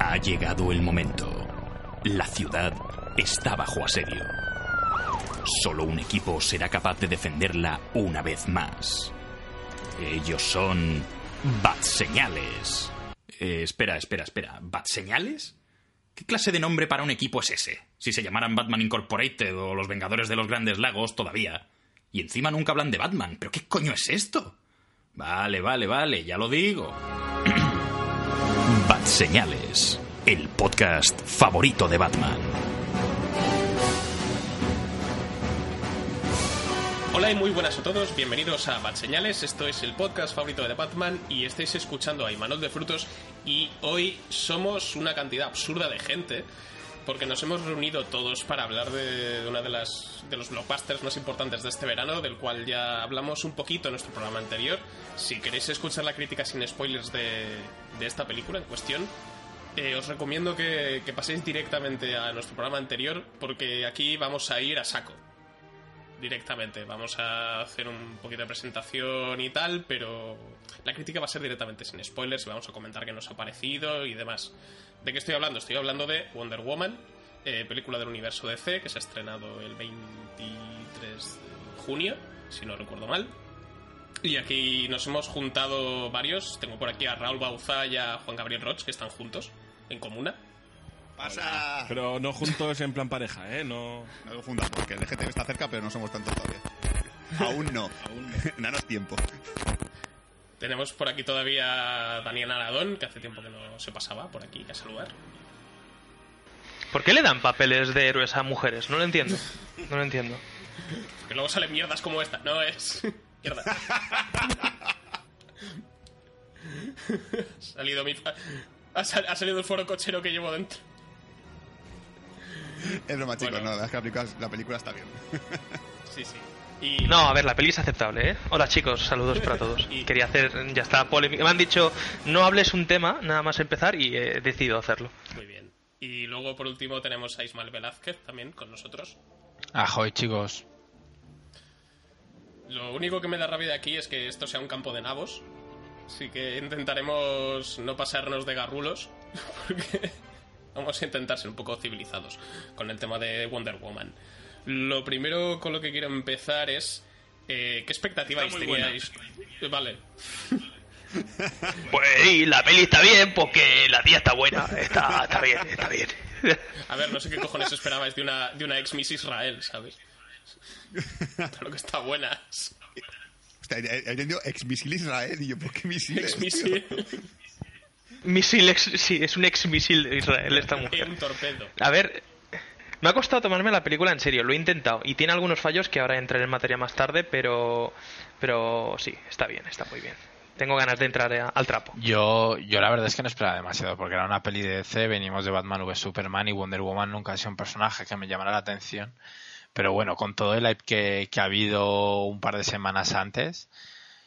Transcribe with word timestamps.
Ha 0.00 0.16
llegado 0.16 0.70
el 0.70 0.80
momento. 0.80 1.46
La 2.04 2.26
ciudad 2.26 2.72
está 3.16 3.56
bajo 3.56 3.84
asedio. 3.84 4.24
Solo 5.62 5.84
un 5.84 5.98
equipo 5.98 6.40
será 6.40 6.68
capaz 6.68 7.00
de 7.00 7.08
defenderla 7.08 7.80
una 7.94 8.22
vez 8.22 8.48
más. 8.48 9.12
Ellos 10.00 10.40
son 10.40 11.02
Bat 11.62 11.82
Señales. 11.82 12.92
Eh, 13.40 13.62
espera, 13.64 13.96
espera, 13.96 14.22
espera. 14.22 14.58
¿Bat 14.62 14.86
Señales? 14.86 15.56
¿Qué 16.14 16.24
clase 16.24 16.52
de 16.52 16.60
nombre 16.60 16.86
para 16.86 17.02
un 17.02 17.10
equipo 17.10 17.40
es 17.40 17.50
ese? 17.50 17.80
Si 17.98 18.12
se 18.12 18.22
llamaran 18.22 18.54
Batman 18.54 18.82
Incorporated 18.82 19.56
o 19.56 19.74
los 19.74 19.88
Vengadores 19.88 20.28
de 20.28 20.36
los 20.36 20.46
Grandes 20.46 20.78
Lagos 20.78 21.16
todavía. 21.16 21.68
Y 22.12 22.20
encima 22.20 22.50
nunca 22.50 22.72
hablan 22.72 22.90
de 22.92 22.98
Batman. 22.98 23.36
¿Pero 23.38 23.50
qué 23.50 23.66
coño 23.66 23.92
es 23.92 24.08
esto? 24.08 24.54
Vale, 25.14 25.60
vale, 25.60 25.86
vale, 25.88 26.24
ya 26.24 26.38
lo 26.38 26.48
digo. 26.48 26.94
Bat 28.68 29.02
Señales, 29.06 29.98
el 30.26 30.46
podcast 30.50 31.18
favorito 31.24 31.88
de 31.88 31.96
Batman. 31.96 32.38
Hola 37.14 37.30
y 37.30 37.34
muy 37.34 37.48
buenas 37.48 37.78
a 37.78 37.82
todos, 37.82 38.14
bienvenidos 38.14 38.68
a 38.68 38.78
Bad 38.80 38.96
Señales, 38.96 39.42
esto 39.42 39.66
es 39.66 39.82
el 39.82 39.94
podcast 39.94 40.34
favorito 40.34 40.68
de 40.68 40.74
Batman 40.74 41.18
y 41.30 41.46
estáis 41.46 41.76
escuchando 41.76 42.26
a 42.26 42.32
Imanol 42.32 42.60
de 42.60 42.68
Frutos 42.68 43.06
y 43.46 43.70
hoy 43.80 44.20
somos 44.28 44.96
una 44.96 45.14
cantidad 45.14 45.48
absurda 45.48 45.88
de 45.88 45.98
gente 45.98 46.44
porque 47.08 47.24
nos 47.24 47.42
hemos 47.42 47.62
reunido 47.62 48.04
todos 48.04 48.44
para 48.44 48.64
hablar 48.64 48.90
de, 48.90 49.40
de 49.40 49.48
una 49.48 49.62
de 49.62 49.70
las 49.70 50.22
de 50.28 50.36
los 50.36 50.50
blockbusters 50.50 51.02
más 51.02 51.16
importantes 51.16 51.62
de 51.62 51.70
este 51.70 51.86
verano, 51.86 52.20
del 52.20 52.36
cual 52.36 52.66
ya 52.66 53.02
hablamos 53.02 53.44
un 53.44 53.52
poquito 53.52 53.88
en 53.88 53.92
nuestro 53.92 54.12
programa 54.12 54.40
anterior. 54.40 54.78
Si 55.16 55.40
queréis 55.40 55.70
escuchar 55.70 56.04
la 56.04 56.12
crítica 56.12 56.44
sin 56.44 56.68
spoilers 56.68 57.10
de, 57.10 57.46
de 57.98 58.06
esta 58.06 58.26
película 58.26 58.58
en 58.58 58.66
cuestión, 58.66 59.08
eh, 59.74 59.94
os 59.94 60.06
recomiendo 60.06 60.54
que, 60.54 61.00
que 61.02 61.14
paséis 61.14 61.42
directamente 61.42 62.14
a 62.14 62.30
nuestro 62.34 62.54
programa 62.54 62.76
anterior 62.76 63.24
porque 63.40 63.86
aquí 63.86 64.18
vamos 64.18 64.50
a 64.50 64.60
ir 64.60 64.78
a 64.78 64.84
saco 64.84 65.14
directamente. 66.20 66.84
Vamos 66.84 67.18
a 67.18 67.62
hacer 67.62 67.88
un 67.88 68.18
poquito 68.20 68.42
de 68.42 68.48
presentación 68.48 69.40
y 69.40 69.48
tal, 69.48 69.86
pero 69.88 70.36
la 70.84 70.92
crítica 70.92 71.20
va 71.20 71.24
a 71.24 71.28
ser 71.28 71.40
directamente 71.40 71.86
sin 71.86 72.04
spoilers 72.04 72.44
y 72.44 72.50
vamos 72.50 72.68
a 72.68 72.72
comentar 72.72 73.06
qué 73.06 73.12
nos 73.12 73.30
ha 73.30 73.34
parecido 73.34 74.04
y 74.04 74.12
demás. 74.12 74.52
¿De 75.08 75.12
qué 75.12 75.20
estoy 75.20 75.36
hablando? 75.36 75.58
Estoy 75.58 75.76
hablando 75.76 76.06
de 76.06 76.26
Wonder 76.34 76.60
Woman, 76.60 76.94
eh, 77.42 77.64
película 77.66 77.98
del 77.98 78.08
universo 78.08 78.46
DC 78.46 78.82
que 78.82 78.90
se 78.90 78.98
ha 78.98 79.00
estrenado 79.00 79.58
el 79.62 79.74
23 79.74 81.00
de 81.00 81.82
junio, 81.82 82.14
si 82.50 82.66
no 82.66 82.76
recuerdo 82.76 83.06
mal. 83.06 83.26
Y 84.22 84.36
aquí 84.36 84.86
nos 84.88 85.06
hemos 85.06 85.26
juntado 85.26 86.10
varios. 86.10 86.60
Tengo 86.60 86.78
por 86.78 86.90
aquí 86.90 87.06
a 87.06 87.14
Raúl 87.14 87.38
Bauzá 87.38 87.86
y 87.86 87.96
a 87.96 88.18
Juan 88.18 88.36
Gabriel 88.36 88.60
Roch, 88.60 88.82
que 88.82 88.90
están 88.90 89.08
juntos, 89.08 89.50
en 89.88 89.98
comuna. 89.98 90.34
¡Pasa! 91.16 91.86
Pero 91.88 92.20
no 92.20 92.34
juntos 92.34 92.78
en 92.82 92.92
plan 92.92 93.08
pareja, 93.08 93.58
¿eh? 93.58 93.64
No... 93.64 94.04
No 94.26 94.34
lo 94.34 94.42
fundas, 94.42 94.68
porque 94.68 94.92
el 94.92 95.00
LGTB 95.00 95.30
está 95.30 95.44
cerca, 95.46 95.68
pero 95.70 95.82
no 95.82 95.90
somos 95.90 96.12
tantos 96.12 96.34
todavía. 96.34 96.60
Aún 97.38 97.72
no. 97.72 97.88
Aún 98.04 98.30
Danos 98.58 98.84
tiempo. 98.84 99.16
Tenemos 100.58 100.92
por 100.92 101.08
aquí 101.08 101.22
todavía 101.22 102.16
a 102.16 102.20
Daniel 102.22 102.50
Aradón, 102.50 102.96
que 102.96 103.06
hace 103.06 103.20
tiempo 103.20 103.40
que 103.42 103.48
no 103.48 103.78
se 103.78 103.92
pasaba 103.92 104.28
por 104.30 104.42
aquí 104.42 104.66
a 104.68 104.74
saludar. 104.74 105.08
¿Por 106.92 107.04
qué 107.04 107.12
le 107.12 107.22
dan 107.22 107.40
papeles 107.40 107.94
de 107.94 108.08
héroes 108.08 108.34
a 108.34 108.42
mujeres? 108.42 108.90
No 108.90 108.98
lo 108.98 109.04
entiendo. 109.04 109.36
No 109.90 109.96
lo 109.96 110.02
entiendo. 110.02 110.36
Que 111.28 111.34
luego 111.34 111.48
salen 111.48 111.70
mierdas 111.72 112.00
como 112.00 112.22
esta. 112.22 112.38
No 112.38 112.60
es. 112.62 113.02
Mierda. 113.44 113.62
ha 113.62 114.84
salido 117.60 118.04
mi. 118.04 118.16
Ha, 118.94 119.04
sal- 119.04 119.26
ha 119.28 119.36
salido 119.36 119.58
el 119.58 119.64
foro 119.64 119.86
cochero 119.86 120.20
que 120.22 120.30
llevo 120.32 120.50
dentro. 120.50 120.78
Es 123.06 123.16
broma, 123.16 123.36
chicos, 123.36 123.52
Bueno. 123.60 123.70
no, 123.70 123.76
la, 123.76 123.86
la 123.86 124.00
película, 124.00 124.26
la 124.40 124.48
película 124.48 124.76
está 124.76 124.92
bien. 124.92 125.06
Sí, 126.14 126.24
sí. 126.24 126.34
Y. 126.80 127.06
No, 127.06 127.16
a 127.28 127.32
ver, 127.32 127.44
la 127.44 127.56
peli 127.56 127.70
es 127.70 127.78
aceptable, 127.78 128.30
¿eh? 128.30 128.36
Hola 128.50 128.68
chicos, 128.68 129.02
saludos 129.04 129.40
para 129.40 129.58
todos. 129.58 129.86
Y- 129.90 130.04
Quería 130.04 130.26
hacer, 130.26 130.52
ya 130.74 130.82
está, 130.82 131.04
polémica. 131.08 131.42
Me 131.44 131.50
han 131.50 131.58
dicho, 131.58 131.92
no 132.26 132.44
hables 132.44 132.72
un 132.74 132.86
tema, 132.86 133.18
nada 133.22 133.42
más 133.42 133.58
empezar, 133.60 133.94
y 133.96 134.16
he 134.16 134.40
decidido 134.40 134.78
hacerlo. 134.78 135.10
Muy 135.34 135.46
bien. 135.46 135.72
Y 136.00 136.26
luego 136.26 136.54
por 136.54 136.66
último 136.68 137.00
tenemos 137.00 137.38
a 137.38 137.44
Ismael 137.44 137.70
Velázquez 137.70 138.16
también 138.24 138.52
con 138.52 138.70
nosotros. 138.70 139.16
Ahoy, 139.72 140.12
chicos. 140.12 140.64
Lo 142.68 142.92
único 142.94 143.20
que 143.20 143.28
me 143.28 143.38
da 143.38 143.46
rabia 143.46 143.68
de 143.68 143.74
aquí 143.74 143.96
es 143.96 144.06
que 144.08 144.28
esto 144.28 144.46
sea 144.46 144.60
un 144.60 144.68
campo 144.68 144.92
de 144.92 145.02
nabos. 145.02 145.42
Así 146.06 146.28
que 146.30 146.58
intentaremos 146.58 147.78
no 147.80 147.96
pasarnos 147.96 148.46
de 148.46 148.54
garrulos. 148.54 149.10
Porque 149.66 150.10
vamos 150.74 151.00
a 151.02 151.04
intentar 151.04 151.38
ser 151.38 151.50
un 151.50 151.56
poco 151.56 151.74
civilizados 151.76 152.38
con 152.76 152.90
el 152.90 152.98
tema 153.00 153.18
de 153.18 153.46
Wonder 153.46 153.76
Woman. 153.76 154.14
Lo 154.68 155.04
primero 155.04 155.58
con 155.60 155.72
lo 155.72 155.80
que 155.80 155.90
quiero 155.90 156.06
empezar 156.08 156.68
es. 156.70 157.02
eh, 157.48 157.84
¿Qué 157.86 157.92
expectativas 157.92 158.50
buena. 158.52 158.86
teníais? 158.86 159.10
Vale. 159.70 159.96
Pues 161.90 162.26
y 162.26 162.44
la 162.44 162.62
peli 162.62 162.82
está 162.82 163.00
bien, 163.00 163.32
porque 163.32 163.88
la 163.88 164.02
tía 164.02 164.18
está 164.18 164.34
buena. 164.34 164.66
Está, 164.78 165.24
está 165.24 165.40
bien, 165.40 165.58
está 165.68 165.88
bien. 165.88 166.08
A 166.88 166.96
ver, 166.96 167.10
no 167.10 167.18
sé 167.18 167.30
qué 167.30 167.36
cojones 167.36 167.72
esperabais 167.72 168.14
de 168.14 168.22
una, 168.22 168.50
de 168.52 168.64
una 168.66 168.78
ex 168.78 168.92
Miss 168.94 169.10
Israel, 169.10 169.62
¿sabes? 169.62 169.96
Pero 171.36 171.70
que 171.70 171.76
está 171.76 171.98
buena. 172.00 172.40
He 173.70 174.10
entendido 174.10 174.40
ex 174.44 174.64
misil 174.64 174.92
Israel 174.94 175.36
y 175.40 175.46
yo, 175.48 175.58
¿por 175.58 175.72
qué 175.72 175.88
misiles? 175.88 176.32
Ex 176.32 176.38
misil 176.38 176.84
Misil 178.24 178.68
ex, 178.68 178.90
sí, 178.96 179.18
es 179.22 179.36
un 179.36 179.44
ex 179.44 179.66
misil 179.66 180.02
de 180.04 180.16
Israel 180.18 180.58
esta 180.58 180.76
y 180.76 180.80
mujer. 180.80 181.08
un 181.08 181.16
torpedo. 181.16 181.68
A 181.80 181.90
ver, 181.90 182.22
me 183.00 183.08
ha 183.08 183.12
costado 183.12 183.42
tomarme 183.42 183.70
la 183.70 183.84
película 183.84 184.12
en 184.12 184.20
serio, 184.20 184.42
lo 184.42 184.52
he 184.52 184.56
intentado. 184.56 185.00
Y 185.04 185.14
tiene 185.14 185.32
algunos 185.32 185.60
fallos 185.60 185.88
que 185.88 186.00
ahora 186.00 186.18
entraré 186.18 186.44
en 186.44 186.50
materia 186.50 186.76
más 186.76 186.94
tarde, 186.94 187.24
pero. 187.24 187.92
Pero 188.40 188.96
sí, 188.98 189.14
está 189.28 189.46
bien, 189.46 189.66
está 189.66 189.84
muy 189.90 190.00
bien. 190.00 190.14
Tengo 190.56 190.74
ganas 190.74 190.98
de 190.98 191.06
entrar 191.06 191.32
al 191.32 191.66
trapo. 191.66 191.92
Yo, 191.96 192.58
yo 192.58 192.80
la 192.80 192.90
verdad 192.90 193.06
es 193.06 193.14
que 193.14 193.22
no 193.22 193.28
esperaba 193.28 193.56
demasiado, 193.56 193.96
porque 193.96 194.16
era 194.16 194.24
una 194.24 194.42
peli 194.42 194.60
de 194.60 194.78
DC, 194.78 195.06
venimos 195.06 195.44
de 195.44 195.52
Batman 195.52 195.82
v 195.82 195.94
Superman 195.94 196.48
y 196.48 196.52
Wonder 196.52 196.80
Woman 196.80 197.12
nunca 197.12 197.32
ha 197.32 197.36
sido 197.36 197.50
un 197.50 197.56
personaje 197.56 198.04
que 198.06 198.16
me 198.16 198.26
llamara 198.26 198.50
la 198.50 198.58
atención. 198.58 199.14
Pero 199.72 199.92
bueno, 199.92 200.16
con 200.16 200.34
todo 200.34 200.54
el 200.54 200.66
hype 200.66 200.82
que, 200.84 201.28
que 201.30 201.40
ha 201.40 201.44
habido 201.44 202.24
un 202.24 202.40
par 202.40 202.56
de 202.56 202.64
semanas 202.64 203.14
antes, 203.14 203.68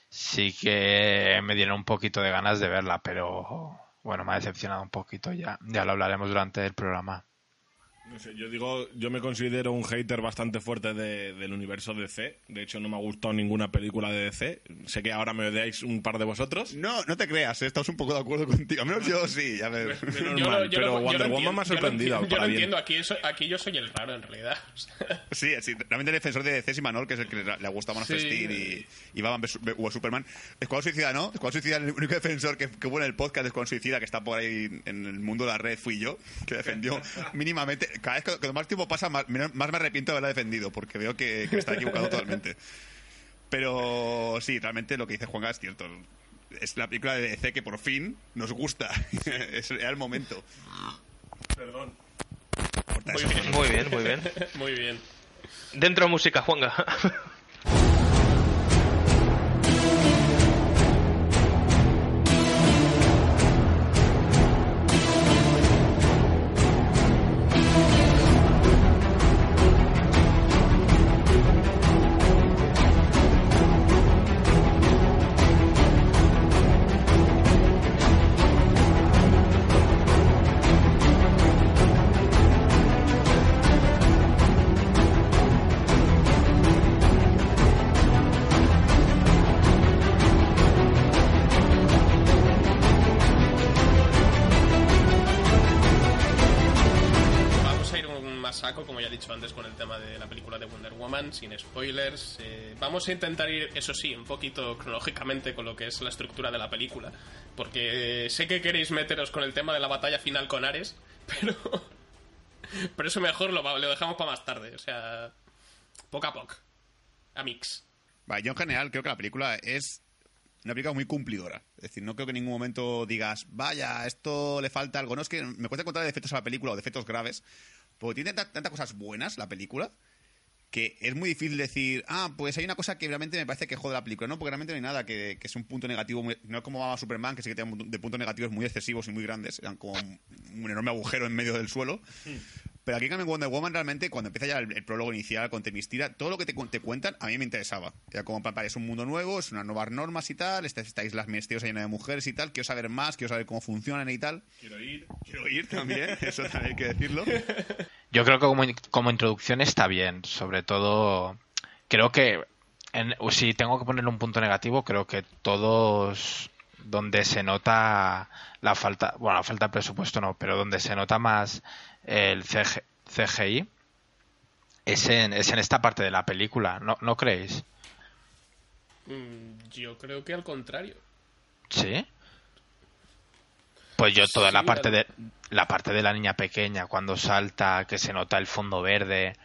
sí 0.08 0.54
que 0.54 1.42
me 1.44 1.56
dieron 1.56 1.76
un 1.76 1.84
poquito 1.84 2.22
de 2.22 2.32
ganas 2.32 2.62
de 2.62 2.70
verla, 2.70 3.00
pero 3.00 3.78
bueno, 4.04 4.24
me 4.24 4.32
ha 4.32 4.36
decepcionado 4.36 4.82
un 4.82 4.90
poquito 4.90 5.34
ya. 5.34 5.60
Ya 5.68 5.84
lo 5.84 5.92
hablaremos 5.92 6.30
durante 6.30 6.66
el 6.66 6.74
programa. 6.74 7.26
No 8.12 8.20
sé, 8.20 8.36
yo 8.36 8.50
digo, 8.50 8.90
yo 8.96 9.10
me 9.10 9.22
considero 9.22 9.72
un 9.72 9.84
hater 9.86 10.20
bastante 10.22 10.60
fuerte 10.60 10.94
de- 10.94 11.34
del 11.34 11.54
universo 11.54 11.94
DC. 11.94 12.40
De 12.50 12.62
hecho, 12.64 12.80
no 12.82 12.90
me 12.90 12.98
ha 12.98 13.00
gustado 13.00 13.34
ninguna 13.34 13.72
película 13.72 14.12
de 14.12 14.26
DC. 14.26 14.62
Sé 14.86 15.02
que 15.02 15.14
ahora 15.14 15.34
me 15.34 15.48
odiáis 15.48 15.82
un 15.82 16.02
par 16.04 16.18
de 16.18 16.26
vosotros. 16.26 16.74
No, 16.74 17.04
no 17.06 17.16
te 17.16 17.28
creas, 17.28 17.62
eh, 17.62 17.68
estamos 17.68 17.88
un 17.88 17.96
poco 17.96 18.14
de 18.14 18.20
acuerdo 18.20 18.48
contigo. 18.48 18.82
Al 18.82 18.88
menos 18.88 19.08
yo 19.08 19.26
sí, 19.30 19.62
a 19.62 19.70
ver. 19.70 19.98
Menos 20.04 20.40
Yo 20.40 20.46
mal, 20.46 20.60
lo- 20.64 20.66
yo 20.66 20.72
pero 20.80 20.88
lo- 20.88 21.00
yo 21.00 21.06
Wonder 21.06 21.30
Woman 21.30 21.56
me 21.56 21.62
ha 21.62 21.64
entiendo, 21.64 21.64
yo 21.64 21.64
lo 21.64 21.66
sorprendido. 21.66 22.16
entiendo, 22.20 22.36
Yo 22.36 22.38
lo 22.42 22.46
entiendo, 22.52 22.78
aquí, 22.78 22.96
aquí 23.24 23.48
yo 23.48 23.58
soy 23.58 23.78
el 23.78 23.90
raro 23.90 24.14
en 24.16 24.22
realidad. 24.24 24.58
O 25.32 25.36
Sí, 25.36 25.54
sí, 25.62 25.74
realmente 25.90 26.12
el 26.12 26.16
defensor 26.16 26.44
de 26.44 26.52
DC 26.52 26.72
es 26.72 26.78
Imanol, 26.78 27.08
que 27.08 27.14
es 27.14 27.20
el 27.22 27.28
que 27.28 27.38
le 27.38 27.68
gusta 27.70 27.94
Man 27.94 28.04
of 28.04 28.10
Sí. 28.10 28.20
Steel 28.20 28.52
y, 28.52 28.86
y 29.14 29.22
Batman 29.22 29.42
vs 29.42 29.94
Superman. 29.94 30.26
Escuadrón 30.60 30.84
Suicida, 30.84 31.14
¿no? 31.14 31.32
Escuadrón 31.34 31.54
Suicida, 31.62 31.78
el 31.78 31.92
único 31.92 32.14
defensor 32.14 32.58
que, 32.58 32.70
que 32.70 32.88
hubo 32.88 33.00
en 33.00 33.06
el 33.06 33.16
podcast 33.16 33.44
de 33.44 33.48
Escuadrón 33.48 33.68
Suicida, 33.68 34.00
que 34.00 34.06
está 34.06 34.22
por 34.22 34.38
ahí 34.40 34.70
en 34.86 35.06
el 35.06 35.20
mundo 35.22 35.46
de 35.46 35.52
la 35.52 35.58
red, 35.58 35.78
fui 35.80 35.98
yo, 35.98 36.18
que 36.46 36.56
defendió 36.56 37.02
mínimamente. 37.34 37.88
Cada 38.02 38.16
vez 38.16 38.24
que, 38.24 38.40
que 38.40 38.52
más 38.52 38.68
tiempo 38.68 38.88
pasa, 38.88 39.10
más, 39.10 39.26
más 39.30 39.54
me 39.54 39.64
arrepiento 39.64 40.12
de 40.12 40.18
haberla 40.18 40.30
defendido, 40.30 40.72
porque 40.72 40.98
veo 40.98 41.16
que, 41.16 41.48
que 41.50 41.58
está 41.58 41.76
equivocado 41.76 42.10
totalmente. 42.10 42.58
Pero 43.50 44.38
sí, 44.40 44.60
realmente 44.60 44.98
lo 44.98 45.06
que 45.06 45.14
dice 45.14 45.26
Juan 45.26 45.44
es 45.44 45.60
cierto. 45.60 45.86
Es 46.62 46.78
la 46.78 46.88
película 46.88 47.16
de 47.16 47.30
DC 47.30 47.54
que 47.54 47.62
por 47.62 47.78
fin 47.78 48.18
nos 48.34 48.52
gusta. 48.54 48.90
es, 49.26 49.70
era 49.72 49.90
el 49.90 49.98
momento. 49.98 50.44
Perdón. 51.56 51.94
Bien. 53.06 53.52
Muy 53.52 53.68
bien, 53.68 53.90
muy 53.90 54.04
bien. 54.04 54.22
Muy 54.56 54.72
bien. 54.74 55.00
Dentro 55.74 56.08
música, 56.08 56.42
Juanga. 56.42 56.74
dicho 99.22 99.34
antes, 99.34 99.54
con 99.54 99.66
el 99.66 99.74
tema 99.74 100.00
de 100.00 100.18
la 100.18 100.28
película 100.28 100.58
de 100.58 100.66
Wonder 100.66 100.94
Woman, 100.94 101.32
sin 101.32 101.58
spoilers. 101.58 102.40
Eh, 102.42 102.76
vamos 102.80 103.08
a 103.08 103.12
intentar 103.12 103.48
ir, 103.52 103.70
eso 103.76 103.94
sí, 103.94 104.16
un 104.16 104.26
poquito 104.26 104.76
cronológicamente 104.80 105.54
con 105.54 105.64
lo 105.64 105.76
que 105.76 105.88
es 105.88 106.02
la 106.02 106.10
estructura 106.10 106.50
de 106.50 106.58
la 106.58 106.72
película, 106.72 107.12
porque 107.56 108.28
sé 108.32 108.48
que 108.48 108.62
queréis 108.62 108.90
meteros 108.90 109.30
con 109.30 109.44
el 109.44 109.54
tema 109.54 109.76
de 109.76 109.80
la 109.80 109.88
batalla 109.88 110.18
final 110.18 110.48
con 110.48 110.66
Ares, 110.66 110.96
pero, 111.40 111.56
pero 112.96 113.08
eso 113.08 113.22
mejor 113.22 113.54
lo, 113.54 113.62
lo 113.62 113.90
dejamos 113.90 114.16
para 114.16 114.32
más 114.32 114.44
tarde, 114.44 114.74
o 114.74 114.80
sea, 114.80 115.32
poco 116.10 116.26
a 116.26 116.34
poco, 116.34 116.56
a 117.36 117.44
mix. 117.44 117.86
Vale, 118.26 118.42
yo 118.42 118.54
en 118.54 118.58
general 118.58 118.90
creo 118.90 119.04
que 119.04 119.10
la 119.10 119.18
película 119.18 119.56
es 119.62 120.02
una 120.64 120.74
película 120.74 120.94
muy 120.94 121.06
cumplidora. 121.06 121.64
Es 121.78 121.84
decir, 121.84 122.04
no 122.04 122.16
creo 122.16 122.28
que 122.28 122.32
en 122.32 122.36
ningún 122.36 122.54
momento 122.54 123.06
digas, 123.06 123.46
vaya, 123.50 124.06
esto 124.06 124.62
le 124.62 124.70
falta 124.70 125.00
algo. 125.00 125.16
No 125.16 125.22
es 125.22 125.30
que 125.30 125.44
me 125.44 125.68
cuesta 125.68 125.82
encontrar 125.82 126.06
defectos 126.06 126.34
a 126.34 126.38
la 126.38 126.44
película 126.44 126.72
o 126.72 126.76
defectos 126.76 127.06
graves, 127.06 127.44
porque 128.02 128.24
tiene 128.24 128.34
tantas 128.34 128.70
cosas 128.72 128.98
buenas 128.98 129.38
la 129.38 129.48
película 129.48 129.94
que 130.72 130.98
es 131.02 131.16
muy 131.16 131.30
difícil 131.30 131.58
decir, 131.58 132.04
ah, 132.08 132.34
pues 132.38 132.58
hay 132.58 132.64
una 132.64 132.76
cosa 132.76 132.98
que 132.98 133.08
realmente 133.08 133.38
me 133.38 133.46
parece 133.46 133.68
que 133.68 133.76
jode 133.76 133.94
la 133.94 134.06
película. 134.06 134.30
No, 134.30 134.40
porque 134.40 134.52
realmente 134.52 134.72
no 134.72 134.76
hay 134.76 134.82
nada 134.82 135.06
que, 135.06 135.38
es 135.42 135.56
un 135.58 135.66
punto 135.66 135.86
negativo. 135.88 136.24
No 136.46 136.58
es 136.58 136.64
como 136.64 136.90
a 136.90 136.98
Superman, 136.98 137.36
que 137.36 137.44
sí 137.44 137.50
que 137.50 137.56
tiene 137.56 137.72
de 137.86 138.00
puntos 138.00 138.18
negativos 138.18 138.52
muy 138.52 138.66
excesivos 138.66 139.06
y 139.10 139.12
muy 139.12 139.22
grandes. 139.24 139.60
Eran 139.60 139.76
como 139.76 140.00
un 140.00 140.72
enorme 140.72 140.90
agujero 140.90 141.26
en 141.26 141.36
medio 141.36 141.54
del 141.54 141.68
suelo. 141.68 142.02
Pero 142.84 142.98
aquí 142.98 143.06
en 143.06 143.26
Wonder 143.26 143.50
Woman 143.50 143.74
realmente, 143.74 144.10
cuando 144.10 144.30
empieza 144.30 144.48
ya 144.48 144.58
el, 144.58 144.72
el 144.76 144.84
prólogo 144.84 145.14
inicial 145.14 145.50
con 145.50 145.62
Temistira, 145.62 146.14
todo 146.14 146.30
lo 146.32 146.38
que 146.38 146.46
te, 146.46 146.54
te, 146.54 146.80
cuentan 146.80 147.16
a 147.20 147.28
mí 147.28 147.38
me 147.38 147.44
interesaba. 147.44 147.94
Ya 148.12 148.24
como 148.24 148.42
para 148.42 148.66
es 148.66 148.76
un 148.76 148.88
mundo 148.88 149.06
nuevo, 149.06 149.38
es 149.40 149.52
unas 149.52 149.66
nuevas 149.66 149.92
normas 149.92 150.30
y 150.32 150.36
tal, 150.36 150.66
esta, 150.66 150.82
esta 150.82 151.04
isla 151.04 151.26
misteriosa 151.28 151.68
llena 151.68 151.82
de 151.82 151.88
mujeres 151.88 152.26
y 152.26 152.34
tal, 152.34 152.52
quiero 152.52 152.66
saber 152.66 152.90
más, 152.90 153.18
quiero 153.18 153.30
saber 153.30 153.46
cómo 153.46 153.62
funcionan 153.62 154.10
y 154.10 154.18
tal. 154.18 154.44
Quiero 154.60 154.80
ir. 154.80 155.06
Quiero 155.24 155.48
ir 155.48 155.68
también, 155.68 156.18
eso 156.22 156.44
también 156.44 156.72
hay 156.72 156.76
que 156.76 156.94
decirlo. 156.94 157.24
Yo 158.12 158.26
creo 158.26 158.40
que 158.40 158.46
como, 158.46 158.64
como 158.90 159.12
introducción 159.12 159.62
está 159.62 159.88
bien, 159.88 160.26
sobre 160.26 160.64
todo 160.64 161.38
creo 161.88 162.12
que 162.12 162.40
en, 162.94 163.14
si 163.30 163.54
tengo 163.54 163.80
que 163.80 163.86
ponerle 163.86 164.10
un 164.10 164.18
punto 164.18 164.42
negativo, 164.42 164.84
creo 164.84 165.06
que 165.06 165.24
todos 165.42 166.50
donde 166.84 167.24
se 167.26 167.44
nota 167.44 168.30
la 168.62 168.76
falta, 168.76 169.16
bueno, 169.20 169.38
la 169.38 169.44
falta 169.44 169.68
de 169.68 169.74
presupuesto 169.74 170.20
no, 170.22 170.36
pero 170.38 170.58
donde 170.58 170.80
se 170.80 170.96
nota 170.96 171.20
más 171.20 171.64
el 172.06 172.44
CG, 172.44 172.84
CGI 173.06 173.68
es 174.86 175.10
en, 175.10 175.34
es 175.34 175.50
en 175.52 175.60
esta 175.60 175.82
parte 175.82 176.04
de 176.04 176.12
la 176.12 176.26
película, 176.26 176.80
¿no, 176.80 176.98
¿no 177.02 177.16
creéis? 177.18 177.64
Mm, 179.06 179.70
yo 179.70 179.98
creo 180.00 180.24
que 180.26 180.34
al 180.34 180.44
contrario. 180.44 180.96
¿Sí? 181.70 182.06
Pues 183.96 184.14
yo 184.16 184.28
toda 184.28 184.52
Sí, 184.52 184.52
la 184.52 184.64
parte 184.64 184.90
de 184.90 185.06
la 185.50 185.68
parte 185.68 185.94
de 185.94 186.02
la 186.02 186.14
niña 186.14 186.34
pequeña 186.34 186.88
cuando 186.88 187.18
salta, 187.18 187.86
que 187.86 187.98
se 187.98 188.14
nota 188.14 188.38
el 188.38 188.48
fondo 188.48 188.82
verde, 188.82 189.36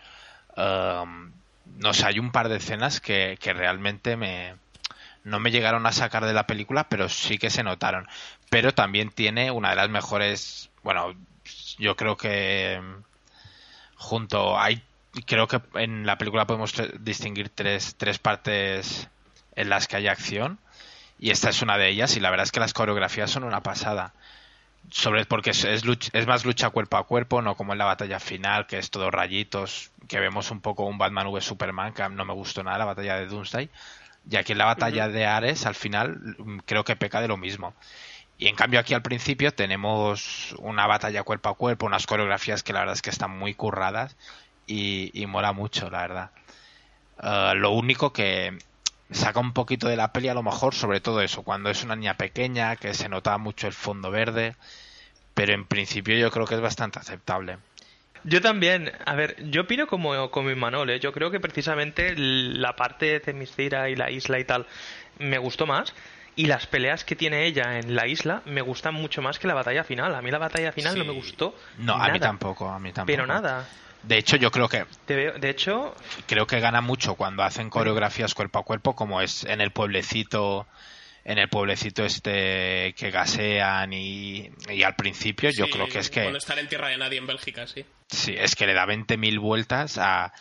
um, 0.56 1.32
no 1.79 1.93
sé, 1.94 2.06
hay 2.06 2.19
un 2.19 2.32
par 2.32 2.49
de 2.49 2.56
escenas 2.56 3.00
que, 3.00 3.38
que 3.41 3.53
realmente 3.53 4.17
me 4.17 4.55
no 5.25 5.41
me 5.41 5.50
llegaron 5.50 5.87
a 5.87 5.93
sacar 5.93 6.25
de 6.26 6.32
la 6.35 6.47
película, 6.47 6.88
pero 6.88 7.08
sí 7.08 7.38
que 7.38 7.50
se 7.50 7.64
notaron. 7.64 8.08
Pero 8.50 8.73
también 8.75 9.11
tiene 9.11 9.50
una 9.50 9.70
de 9.70 9.76
las 9.76 9.91
mejores, 9.91 10.70
bueno, 10.85 11.14
yo 11.78 11.96
creo 11.96 12.16
que 12.16 12.81
mm, 12.81 13.02
junto 13.96 14.58
hay 14.58 14.82
creo 15.25 15.48
que 15.48 15.60
en 15.75 16.04
la 16.04 16.19
película 16.19 16.46
podemos 16.46 16.75
distinguir 17.00 17.48
tres, 17.48 17.94
tres 17.96 18.19
partes 18.19 19.08
en 19.54 19.69
las 19.70 19.88
que 19.88 19.96
hay 19.96 20.08
acción 20.08 20.58
y 21.19 21.31
esta 21.31 21.48
es 21.48 21.62
una 21.62 21.78
de 21.78 21.88
ellas 21.88 22.16
y 22.16 22.20
la 22.20 22.31
verdad 22.31 22.44
es 22.44 22.52
que 22.52 22.60
las 22.60 22.75
coreografías 22.75 23.31
son 23.31 23.44
una 23.44 23.62
pasada. 23.62 24.12
Sobre 24.90 25.25
porque 25.25 25.50
es, 25.50 25.64
es, 25.64 26.26
más 26.26 26.44
lucha 26.44 26.70
cuerpo 26.70 26.96
a 26.96 27.06
cuerpo 27.06 27.43
no 27.43 27.56
como 27.56 27.72
en 27.72 27.78
la 27.78 27.87
batalla 27.87 28.20
final 28.20 28.66
que 28.69 28.78
es 28.78 28.90
todo 28.90 29.10
rayitos 29.10 29.90
que 30.06 30.20
vemos 30.20 30.52
un 30.52 30.60
poco 30.60 30.84
un 30.84 30.96
Batman 30.96 31.26
v 31.26 31.40
Superman 31.40 31.93
que 31.93 32.08
no 32.08 32.25
me 32.25 32.34
gustó 32.34 32.62
nada 32.62 32.78
la 32.78 32.84
batalla 32.84 33.16
de 33.16 33.26
Doomsday. 33.26 33.70
Y 34.31 34.37
aquí 34.37 34.52
en 34.52 34.58
la 34.58 34.66
batalla 34.66 35.08
de 35.08 35.26
Ares 35.26 35.66
al 35.66 35.75
final 35.75 36.37
creo 36.66 36.84
que 36.84 36.94
peca 36.94 37.20
de 37.20 37.28
lo 37.28 37.37
mismo 37.37 37.75
y 38.38 38.48
en 38.48 38.56
cambio 38.56 38.80
aquí 38.80 38.94
al 38.94 39.02
principio 39.02 39.52
tenemos 39.52 40.54
una 40.58 40.86
batalla 40.86 41.22
cuerpo 41.22 41.48
a 41.48 41.54
cuerpo 41.54 41.86
unas 41.86 42.06
coreografías 42.06 42.62
que 42.62 42.72
la 42.72 42.80
verdad 42.80 42.94
es 42.94 43.02
que 43.02 43.10
están 43.10 43.36
muy 43.36 43.54
curradas 43.54 44.16
y, 44.66 45.10
y 45.14 45.26
mola 45.26 45.52
mucho 45.52 45.90
la 45.90 46.00
verdad 46.02 46.30
Uh, 47.18 47.54
lo 47.54 47.70
único 47.70 48.12
que 48.12 48.58
saca 49.10 49.40
un 49.40 49.52
poquito 49.52 49.88
de 49.88 49.96
la 49.96 50.12
peli 50.12 50.28
a 50.28 50.34
lo 50.34 50.42
mejor, 50.42 50.74
sobre 50.74 51.00
todo 51.00 51.22
eso, 51.22 51.42
cuando 51.42 51.70
es 51.70 51.82
una 51.82 51.96
niña 51.96 52.14
pequeña, 52.14 52.76
que 52.76 52.92
se 52.92 53.08
nota 53.08 53.38
mucho 53.38 53.66
el 53.66 53.72
fondo 53.72 54.10
verde, 54.10 54.54
pero 55.34 55.54
en 55.54 55.64
principio 55.64 56.16
yo 56.16 56.30
creo 56.30 56.46
que 56.46 56.56
es 56.56 56.60
bastante 56.60 56.98
aceptable. 56.98 57.56
Yo 58.24 58.40
también, 58.40 58.92
a 59.06 59.14
ver, 59.14 59.36
yo 59.50 59.62
opino 59.62 59.86
como, 59.86 60.30
como 60.30 60.50
Imanol, 60.50 60.90
¿eh? 60.90 61.00
yo 61.00 61.12
creo 61.12 61.30
que 61.30 61.38
precisamente 61.40 62.14
la 62.16 62.74
parte 62.74 63.06
de 63.06 63.20
Themyscira 63.20 63.88
y 63.88 63.96
la 63.96 64.10
isla 64.10 64.38
y 64.38 64.44
tal 64.44 64.66
me 65.18 65.38
gustó 65.38 65.64
más 65.64 65.94
y 66.36 66.46
las 66.46 66.66
peleas 66.66 67.04
que 67.04 67.16
tiene 67.16 67.46
ella 67.46 67.78
en 67.78 67.96
la 67.96 68.06
isla 68.06 68.42
me 68.44 68.60
gustan 68.60 68.94
mucho 68.94 69.22
más 69.22 69.38
que 69.38 69.48
la 69.48 69.54
batalla 69.54 69.82
final. 69.84 70.14
A 70.14 70.22
mí 70.22 70.30
la 70.30 70.38
batalla 70.38 70.70
final 70.72 70.96
no 70.98 71.04
me 71.04 71.12
gustó. 71.12 71.54
No, 71.78 71.94
a 71.94 72.08
mí 72.10 72.20
tampoco, 72.20 72.68
a 72.68 72.78
mí 72.78 72.92
tampoco. 72.92 73.06
Pero 73.06 73.26
nada. 73.26 73.66
De 74.02 74.18
hecho, 74.18 74.36
yo 74.36 74.50
creo 74.50 74.68
que 74.68 74.84
Te 75.06 75.16
veo- 75.16 75.38
de 75.38 75.50
hecho, 75.50 75.94
creo 76.28 76.46
que 76.46 76.60
gana 76.60 76.80
mucho 76.80 77.14
cuando 77.16 77.42
hacen 77.42 77.70
coreografías 77.70 78.34
cuerpo 78.34 78.58
a 78.60 78.64
cuerpo, 78.64 78.94
como 78.94 79.20
es 79.20 79.44
en 79.44 79.60
el 79.60 79.72
pueblecito, 79.72 80.66
en 81.24 81.38
el 81.38 81.48
pueblecito 81.48 82.04
este 82.04 82.94
que 82.96 83.10
gasean 83.10 83.92
y, 83.92 84.50
y 84.70 84.82
al 84.84 84.94
principio 84.94 85.50
yo 85.50 85.69
creo 85.70 85.88
que 85.88 85.98
es 86.00 86.10
que 86.10 86.22
Bueno, 86.22 86.38
estar 86.38 86.58
en 86.58 86.69
tierra 86.69 86.88
de 86.88 86.98
nadie 86.98 87.19
en 87.19 87.26
Bélgica, 87.26 87.66
sí. 87.66 87.84
Sí, 88.08 88.34
es 88.38 88.55
que 88.55 88.66
le 88.66 88.74
da 88.74 88.84
20.000 88.86 89.40
vueltas 89.40 89.98
a, 89.98 90.32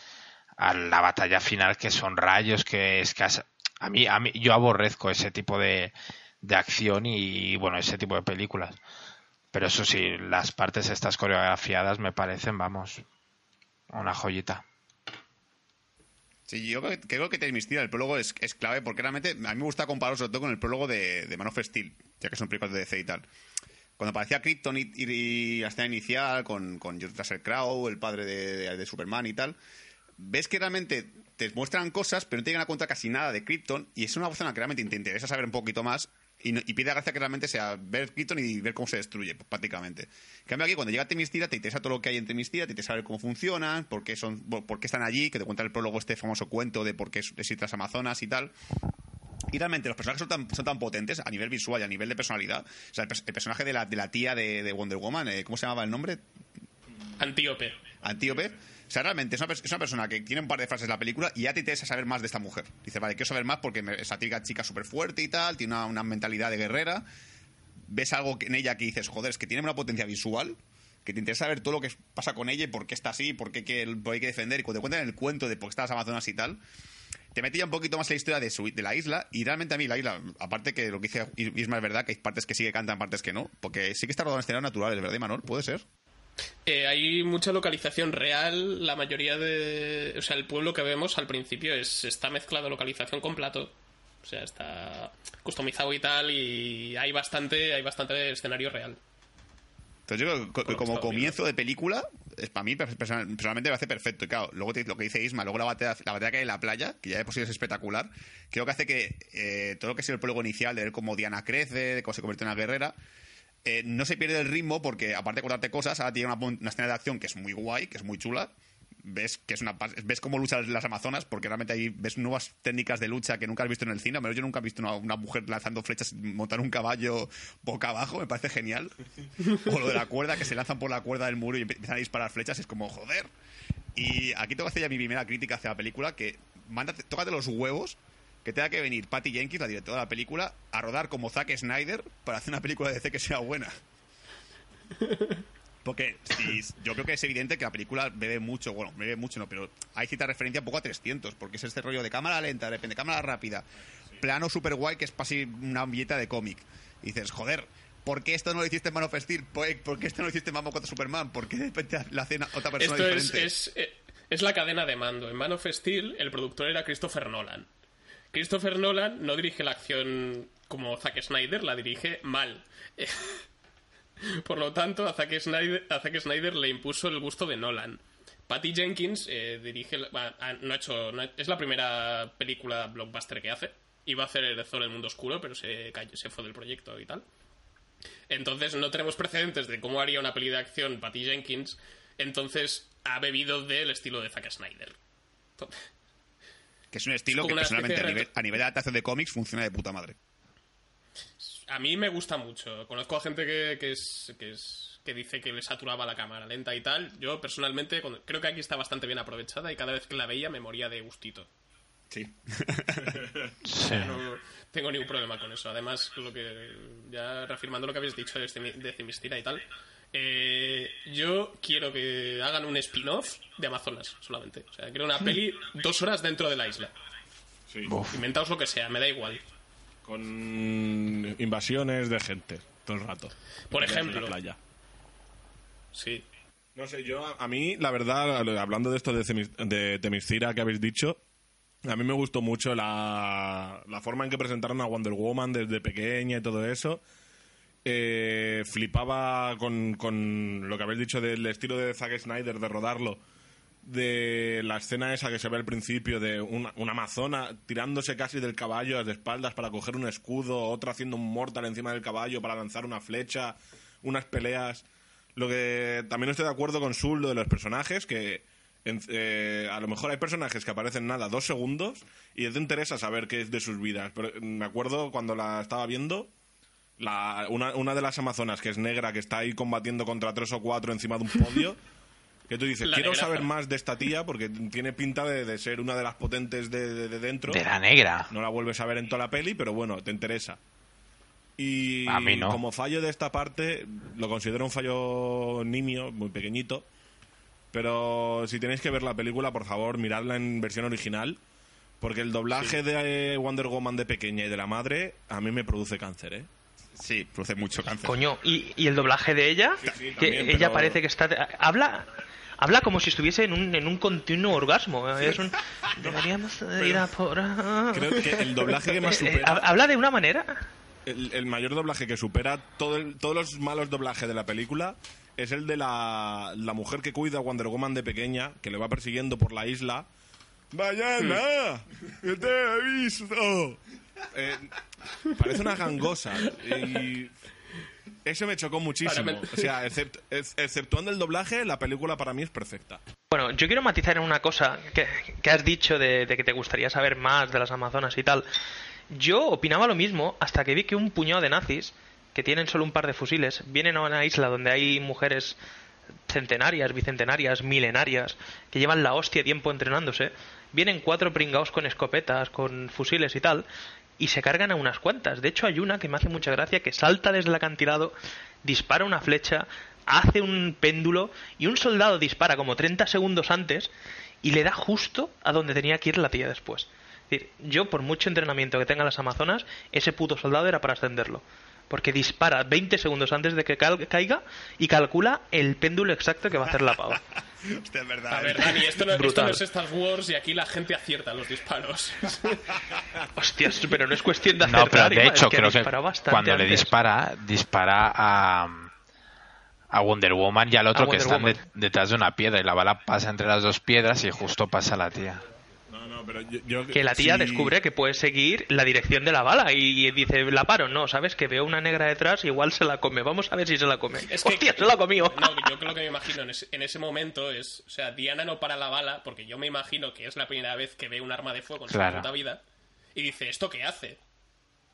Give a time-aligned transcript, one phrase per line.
[0.58, 3.44] a la batalla final que son rayos, que es que has-
[3.80, 5.94] a mí, a mí yo aborrezco ese tipo de,
[6.42, 8.76] de acción y bueno, ese tipo de películas.
[9.52, 13.02] Pero eso sí, las partes estas coreografiadas me parecen, vamos,
[13.90, 14.66] una joyita.
[16.46, 17.38] Sí, yo creo que, creo que
[17.84, 20.52] el prólogo es, es clave porque realmente a mí me gusta compararlo sobre todo con
[20.52, 23.28] el prólogo de, de Man Steel, ya que son películas de DC y tal.
[23.98, 28.26] Cuando aparecía Krypton y, y la escena inicial con, con George Russell Crowe, el padre
[28.26, 29.56] de, de- de Superman y tal,
[30.18, 33.44] ves que realmente te muestran cosas, pero no te llegan a contar casi nada de
[33.44, 36.10] Krypton y es una zona que realmente te interesa saber un poquito más
[36.42, 39.36] y, no- y pide gracia que realmente sea ver Krypton y ver cómo se destruye,
[39.36, 40.04] pues, prácticamente.
[40.04, 42.72] En cambio aquí, cuando llega Temistira, te interesa todo lo que hay en Temistira, te
[42.74, 45.72] interesa saber cómo funcionan, por qué, son, por qué están allí, que te cuenta el
[45.72, 48.52] prólogo este famoso cuento de por qué existen las Amazonas y tal.
[49.52, 52.10] Y realmente los personajes son tan, son tan potentes a nivel visual y a nivel
[52.10, 52.66] de personalidad.
[52.66, 55.44] O sea, el, el personaje de la, de la tía de, de Wonder Woman, eh,
[55.44, 56.18] ¿cómo se llamaba el nombre?
[57.20, 57.72] Antíope.
[58.02, 58.52] Antíope.
[58.96, 60.98] Sea, realmente es una, es una persona que tiene un par de frases en la
[60.98, 62.64] película y ya te interesa saber más de esta mujer.
[62.86, 65.86] Dices, vale, quiero saber más porque esa típica chica súper fuerte y tal, tiene una,
[65.86, 67.04] una mentalidad de guerrera.
[67.90, 70.56] Ves algo en ella que dices, joder, es que tiene una potencia visual
[71.04, 73.34] que te interesa saber todo lo que pasa con ella y por qué está así,
[73.34, 74.62] por qué, que- por hay que defender.
[74.62, 76.58] Y cuando te cuentan el cuento de por qué están las Amazonas y tal,
[77.34, 79.44] te mete ya un poquito más en la historia de, su- de la isla y
[79.44, 82.18] realmente a mí la isla, aparte que lo que dice Isma es verdad, que hay
[82.20, 84.64] partes que sí que cantan, partes que no, porque sí que está rodado en escenarios
[84.72, 85.42] naturales, ¿verdad, Manol?
[85.42, 85.86] ¿Puede ser?
[86.66, 88.86] Eh, hay mucha localización real.
[88.86, 90.16] La mayoría de.
[90.18, 93.72] O sea, el pueblo que vemos al principio es está mezclado localización con plato.
[94.24, 95.12] O sea, está
[95.44, 96.32] customizado y tal.
[96.32, 98.96] Y hay bastante, hay bastante escenario real.
[100.02, 102.04] Entonces yo creo que como comienzo de película,
[102.38, 104.26] es, para mí per- personal- personalmente me hace perfecto.
[104.26, 106.48] Y claro, luego lo que dice Isma, luego la batalla, la batalla que hay en
[106.48, 108.10] la playa, que ya de por sí es espectacular,
[108.52, 111.16] creo que hace que eh, todo lo que es el prólogo inicial, de ver cómo
[111.16, 112.94] Diana crece, de cómo se convierte en una guerrera,
[113.66, 116.70] eh, no se pierde el ritmo porque aparte de contarte cosas, ahora tiene una, una
[116.70, 118.52] escena de acción que es muy guay, que es muy chula,
[119.06, 123.00] ves que es una ves cómo luchan las amazonas porque realmente ahí ves nuevas técnicas
[123.00, 124.22] de lucha que nunca has visto en el cine.
[124.22, 127.30] Pero yo nunca he visto una, una mujer lanzando flechas montar un caballo
[127.64, 128.92] boca abajo me parece genial.
[129.66, 131.96] O lo de la cuerda que se lanzan por la cuerda del muro y empiezan
[131.96, 133.28] a disparar flechas es como joder.
[133.96, 136.38] Y aquí tengo que hacer ya mi primera crítica hacia la película que
[136.70, 137.98] mándate, tócate los huevos
[138.46, 141.58] que tenga que venir Patty Jenkins, la directora de la película, a rodar como Zack
[141.58, 143.68] Snyder para hacer una película de DC que sea buena.
[145.84, 149.40] Porque si, yo creo que es evidente que la película bebe mucho, bueno, bebe mucho
[149.40, 152.40] no, pero hay cierta referencia un poco a 300, porque es este rollo de cámara
[152.40, 153.64] lenta, de repente cámara rápida,
[154.22, 156.60] plano super guay que es casi una viñeta de cómic.
[157.02, 157.66] Y dices, joder,
[158.04, 159.44] ¿por qué esto no lo hiciste en Man of Steel?
[159.44, 161.32] ¿Por qué esto no lo hiciste en Mambo contra Superman?
[161.32, 163.48] ¿Por qué de repente la hacen a otra persona Esto es, diferente?
[163.48, 163.94] es, eh,
[164.30, 165.30] es la cadena de mando.
[165.30, 167.68] En Man of Steel, el productor era Christopher Nolan.
[168.36, 172.62] Christopher Nolan no dirige la acción como Zack Snyder, la dirige mal.
[174.44, 178.00] Por lo tanto, a Zack, Snyder, a Zack Snyder le impuso el gusto de Nolan.
[178.48, 180.00] Patty Jenkins eh, dirige.
[180.14, 183.72] ha- no ha hecho, es la primera película blockbuster que hace.
[184.06, 187.24] Iba a hacer el mundo oscuro, pero se, cayó- se fue del proyecto y tal.
[188.28, 191.78] Entonces no tenemos precedentes de cómo haría una peli de acción Patty Jenkins.
[192.18, 194.94] Entonces ha bebido del estilo de Zack Snyder.
[196.96, 199.04] Que es un estilo Es que personalmente a nivel, reto- a nivel de adaptación de
[199.04, 200.16] cómics funciona de puta madre.
[201.68, 202.88] A mí me gusta mucho.
[202.88, 206.46] Conozco a gente que, que es, que es que dice que le saturaba la cámara
[206.46, 207.12] lenta y tal.
[207.20, 210.26] Yo personalmente cuando- creo que aquí está bastante bien aprovechada y cada vez que la
[210.26, 211.46] veía me moría de gustito.
[212.10, 212.26] Sí.
[213.66, 213.94] Sí.
[214.08, 214.38] No
[214.72, 215.70] tengo ningún problema con eso.
[215.70, 216.72] Además, lo que
[217.12, 219.62] ya reafirmando lo que habéis dicho de, Themyscira y tal,
[220.18, 224.64] eh, yo quiero que hagan un spin-off de Amazonas solamente.
[224.70, 226.90] O sea, quiero una peli dos horas dentro de la isla.
[227.68, 227.82] Sí.
[228.14, 229.38] Inventaos lo que sea, me da igual.
[230.04, 233.30] Con invasiones de gente todo el rato.
[233.70, 234.26] Por En la ejemplo.
[234.26, 234.56] playa.
[235.92, 236.24] Sí.
[236.76, 240.62] No sé, yo a, a mí, la verdad, hablando de esto de, de Temiscira que
[240.62, 241.18] habéis dicho,
[241.88, 245.82] a mí me gustó mucho la, la forma en que presentaron a Wonder Woman desde
[245.82, 247.02] pequeña y todo eso.
[247.88, 253.20] Eh, flipaba con, lo que habéis dicho del estilo de Zack Snyder de rodarlo.
[253.84, 258.56] De la escena esa que se ve al principio de una, amazona tirándose casi del
[258.56, 262.56] caballo de espaldas para coger un escudo, otra haciendo un mortal encima del caballo para
[262.56, 263.56] lanzar una flecha,
[264.02, 264.84] unas peleas.
[265.36, 268.44] Lo que también estoy de acuerdo con Sul, lo de los personajes, que
[268.86, 273.28] eh, a lo mejor hay personajes que aparecen nada, dos segundos, y te interesa saber
[273.28, 274.12] qué es de sus vidas.
[274.16, 276.28] Pero eh, me acuerdo cuando la estaba viendo,
[277.00, 280.52] la, una, una de las amazonas, que es negra, que está ahí combatiendo contra tres
[280.54, 281.76] o cuatro encima de un podio,
[282.50, 285.58] que tú dices, La quiero saber más de esta tía porque tiene pinta de, de
[285.58, 287.52] ser una de las potentes de, de- de dentro.
[287.54, 288.28] De la negra.
[288.32, 290.58] No la vuelves a ver en toda la peli, pero bueno, te interesa.
[291.58, 292.50] Y A mí no.
[292.50, 293.86] como fallo de esta parte,
[294.18, 296.84] lo considero un fallo nimio, muy pequeñito.
[297.72, 301.38] Pero si tenéis que ver la película, por favor, miradla en versión original.
[302.00, 305.64] Porque el doblaje de Wonder Woman de pequeña y de la madre, a mí me
[305.64, 306.46] produce cáncer, ¿eh?
[307.00, 308.08] Sí, produce mucho cáncer.
[308.08, 309.74] Coño, ¿y, y el doblaje de ella?
[309.82, 311.50] sí, que también, ella pero- parece que está...
[311.60, 312.06] Habla...
[312.58, 315.10] Habla como si estuviese en un, en un continuo orgasmo.
[315.20, 315.52] Es un...
[316.02, 317.34] Deberíamos de ir a por...
[317.94, 319.58] Creo que el doblaje que más Eh, eh, supera...
[319.58, 320.46] Habla de una manera...
[321.06, 324.96] el, el mayor doblaje que supera todo el- todos los malos doblajes de la película
[325.36, 328.78] es el de la, la mujer que cuida a Wonder Woman de pequeña, que le
[328.78, 330.06] va persiguiendo por la isla.
[330.72, 331.82] ¡Mañana!
[332.24, 333.28] ¡Yo te aviso!
[334.36, 334.56] Eh,
[335.38, 336.34] parece una gangosa.
[336.68, 337.30] Y
[338.24, 339.32] eso me chocó muchísimo.
[339.54, 343.00] O sea, except- ex- exceptuando el doblaje, la película para mí es perfecta.
[343.30, 345.08] Bueno, yo quiero matizar en una cosa que,
[345.42, 348.44] que has dicho de, de que te gustaría saber más de las Amazonas y tal.
[349.18, 351.94] Yo opinaba lo mismo hasta que vi que un puñado de nazis,
[352.34, 355.58] que tienen solo un par de fusiles, vienen a una isla donde hay mujeres
[356.28, 358.38] centenarias, bicentenarias, milenarias,
[358.72, 360.32] que llevan la hostia tiempo entrenándose,
[360.72, 363.66] vienen cuatro pringaos con escopetas, con fusiles y tal,
[364.18, 365.42] y se cargan a unas cuantas.
[365.42, 368.14] De hecho, hay una que me hace mucha gracia que salta desde el acantilado,
[368.64, 369.68] dispara una flecha,
[370.06, 373.92] hace un péndulo y un soldado dispara como 30 segundos antes
[374.42, 376.88] y le da justo a donde tenía que ir la tía después.
[377.60, 381.42] Yo, por mucho entrenamiento que tengan las Amazonas, ese puto soldado era para ascenderlo.
[381.88, 384.42] Porque dispara 20 segundos antes de que caiga
[384.80, 387.22] y calcula el péndulo exacto que va a hacer la pava.
[387.84, 388.34] Hostia, es verdad.
[388.34, 388.44] A ¿eh?
[388.46, 391.48] ver, Dani, esto no, esto no es Star Wars y aquí la gente acierta los
[391.48, 392.12] disparos.
[393.36, 395.10] Hostias, pero no es cuestión de No, pero acertar.
[395.10, 398.68] de hecho es que creo que cuando le dispara, dispara a,
[399.90, 402.74] a Wonder Woman y al otro que están de- detrás de una piedra y la
[402.74, 405.42] bala pasa entre las dos piedras y justo pasa la tía.
[406.26, 409.24] No, no, pero yo- yo- Que la tía sí- descubre que puede seguir la dirección
[409.26, 411.36] de la bala y, y dice, la paro, no, ¿sabes?
[411.36, 413.98] Que veo una negra detrás, igual se la come, vamos a ver si se la
[413.98, 414.20] come.
[414.30, 415.32] Es que- ¡Hostia, se la comió!
[415.40, 417.84] No, yo creo que me imagino en ese, en ese momento es.
[417.86, 420.76] O sea, Diana no para la bala, porque yo me imagino que es la primera
[420.76, 422.18] vez que ve un arma de fuego en Claro.
[422.18, 422.62] su puta vida.
[423.14, 424.18] Y dice, ¿esto qué hace?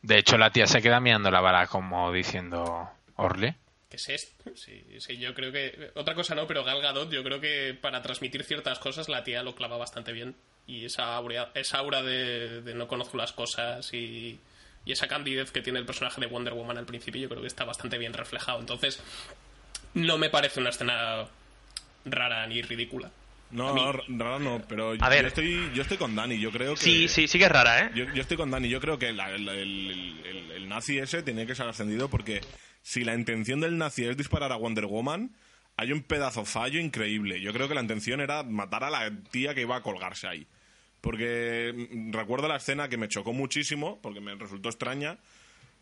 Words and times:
De 0.01 0.17
hecho, 0.17 0.37
la 0.37 0.51
tía 0.51 0.67
se 0.67 0.81
queda 0.81 0.99
mirando 0.99 1.29
la 1.31 1.41
bala 1.41 1.67
como 1.67 2.11
diciendo, 2.11 2.89
¿Orle? 3.15 3.55
¿Qué 3.89 3.97
es 3.97 4.09
esto? 4.09 4.51
Sí, 4.55 4.83
sí, 4.99 5.17
yo 5.17 5.33
creo 5.33 5.51
que. 5.51 5.91
Otra 5.95 6.15
cosa 6.15 6.33
no, 6.33 6.47
pero 6.47 6.63
Gal 6.63 6.81
Gadot, 6.81 7.11
yo 7.11 7.23
creo 7.23 7.41
que 7.41 7.77
para 7.79 8.01
transmitir 8.01 8.43
ciertas 8.43 8.79
cosas 8.79 9.09
la 9.09 9.23
tía 9.23 9.43
lo 9.43 9.53
clava 9.53 9.75
bastante 9.77 10.11
bien. 10.13 10.33
Y 10.71 10.85
esa 10.85 11.15
aura, 11.15 11.51
esa 11.53 11.79
aura 11.79 12.01
de, 12.01 12.61
de 12.61 12.73
no 12.75 12.87
conozco 12.87 13.17
las 13.17 13.33
cosas 13.33 13.93
y, 13.93 14.39
y 14.85 14.91
esa 14.91 15.07
candidez 15.07 15.51
que 15.51 15.61
tiene 15.61 15.79
el 15.79 15.85
personaje 15.85 16.21
de 16.21 16.27
Wonder 16.27 16.53
Woman 16.53 16.77
al 16.77 16.85
principio, 16.85 17.21
yo 17.21 17.27
creo 17.29 17.41
que 17.41 17.47
está 17.47 17.65
bastante 17.65 17.97
bien 17.97 18.13
reflejado. 18.13 18.59
Entonces, 18.59 19.01
no 19.93 20.17
me 20.17 20.29
parece 20.29 20.59
una 20.61 20.69
escena 20.69 21.25
rara 22.05 22.47
ni 22.47 22.61
ridícula. 22.61 23.11
No, 23.51 23.73
mí- 23.73 23.81
r- 23.85 24.03
raro 24.17 24.39
no, 24.39 24.61
pero 24.65 24.93
A 25.01 25.09
ver. 25.09 25.23
yo 25.23 25.27
estoy 25.27 25.71
yo 25.73 25.81
estoy 25.81 25.97
con 25.97 26.15
Dani, 26.15 26.39
yo 26.39 26.51
creo 26.51 26.75
que 26.75 26.79
Sí, 26.79 27.07
sí, 27.09 27.27
sí 27.27 27.37
que 27.37 27.45
es 27.45 27.51
rara, 27.51 27.87
¿eh? 27.87 27.91
Yo, 27.93 28.05
yo 28.13 28.21
estoy 28.21 28.37
con 28.37 28.49
Dani, 28.49 28.69
yo 28.69 28.79
creo 28.79 28.97
que 28.97 29.11
la- 29.11 29.29
el, 29.31 29.49
el- 29.49 30.21
el- 30.25 30.51
el 30.51 30.69
nazi 30.69 30.99
ese 30.99 31.21
tiene 31.21 31.45
que 31.45 31.53
ser 31.53 31.67
ascendido 31.67 32.09
porque 32.09 32.39
si 32.81 33.03
la 33.03 33.13
intención 33.13 33.59
del 33.59 33.77
nazi 33.77 34.05
es 34.05 34.15
disparar 34.15 34.53
a 34.53 34.55
Wonder 34.55 34.85
Woman, 34.85 35.31
hay 35.75 35.91
un 35.91 36.01
pedazo 36.01 36.45
fallo 36.45 36.79
increíble. 36.79 37.41
Yo 37.41 37.51
creo 37.51 37.67
que 37.67 37.75
la 37.75 37.81
intención 37.81 38.21
era 38.21 38.43
matar 38.43 38.85
a 38.85 38.89
la 38.89 39.11
tía 39.31 39.53
que 39.53 39.61
iba 39.61 39.75
a 39.75 39.81
colgarse 39.81 40.27
ahí. 40.29 40.47
Porque 41.01 41.89
mm, 41.91 42.13
recuerdo 42.13 42.47
la 42.47 42.57
escena 42.57 42.87
que 42.87 42.97
me 42.97 43.07
chocó 43.07 43.33
muchísimo, 43.33 43.99
porque 44.01 44.21
me 44.21 44.35
resultó 44.35 44.69
extraña, 44.69 45.17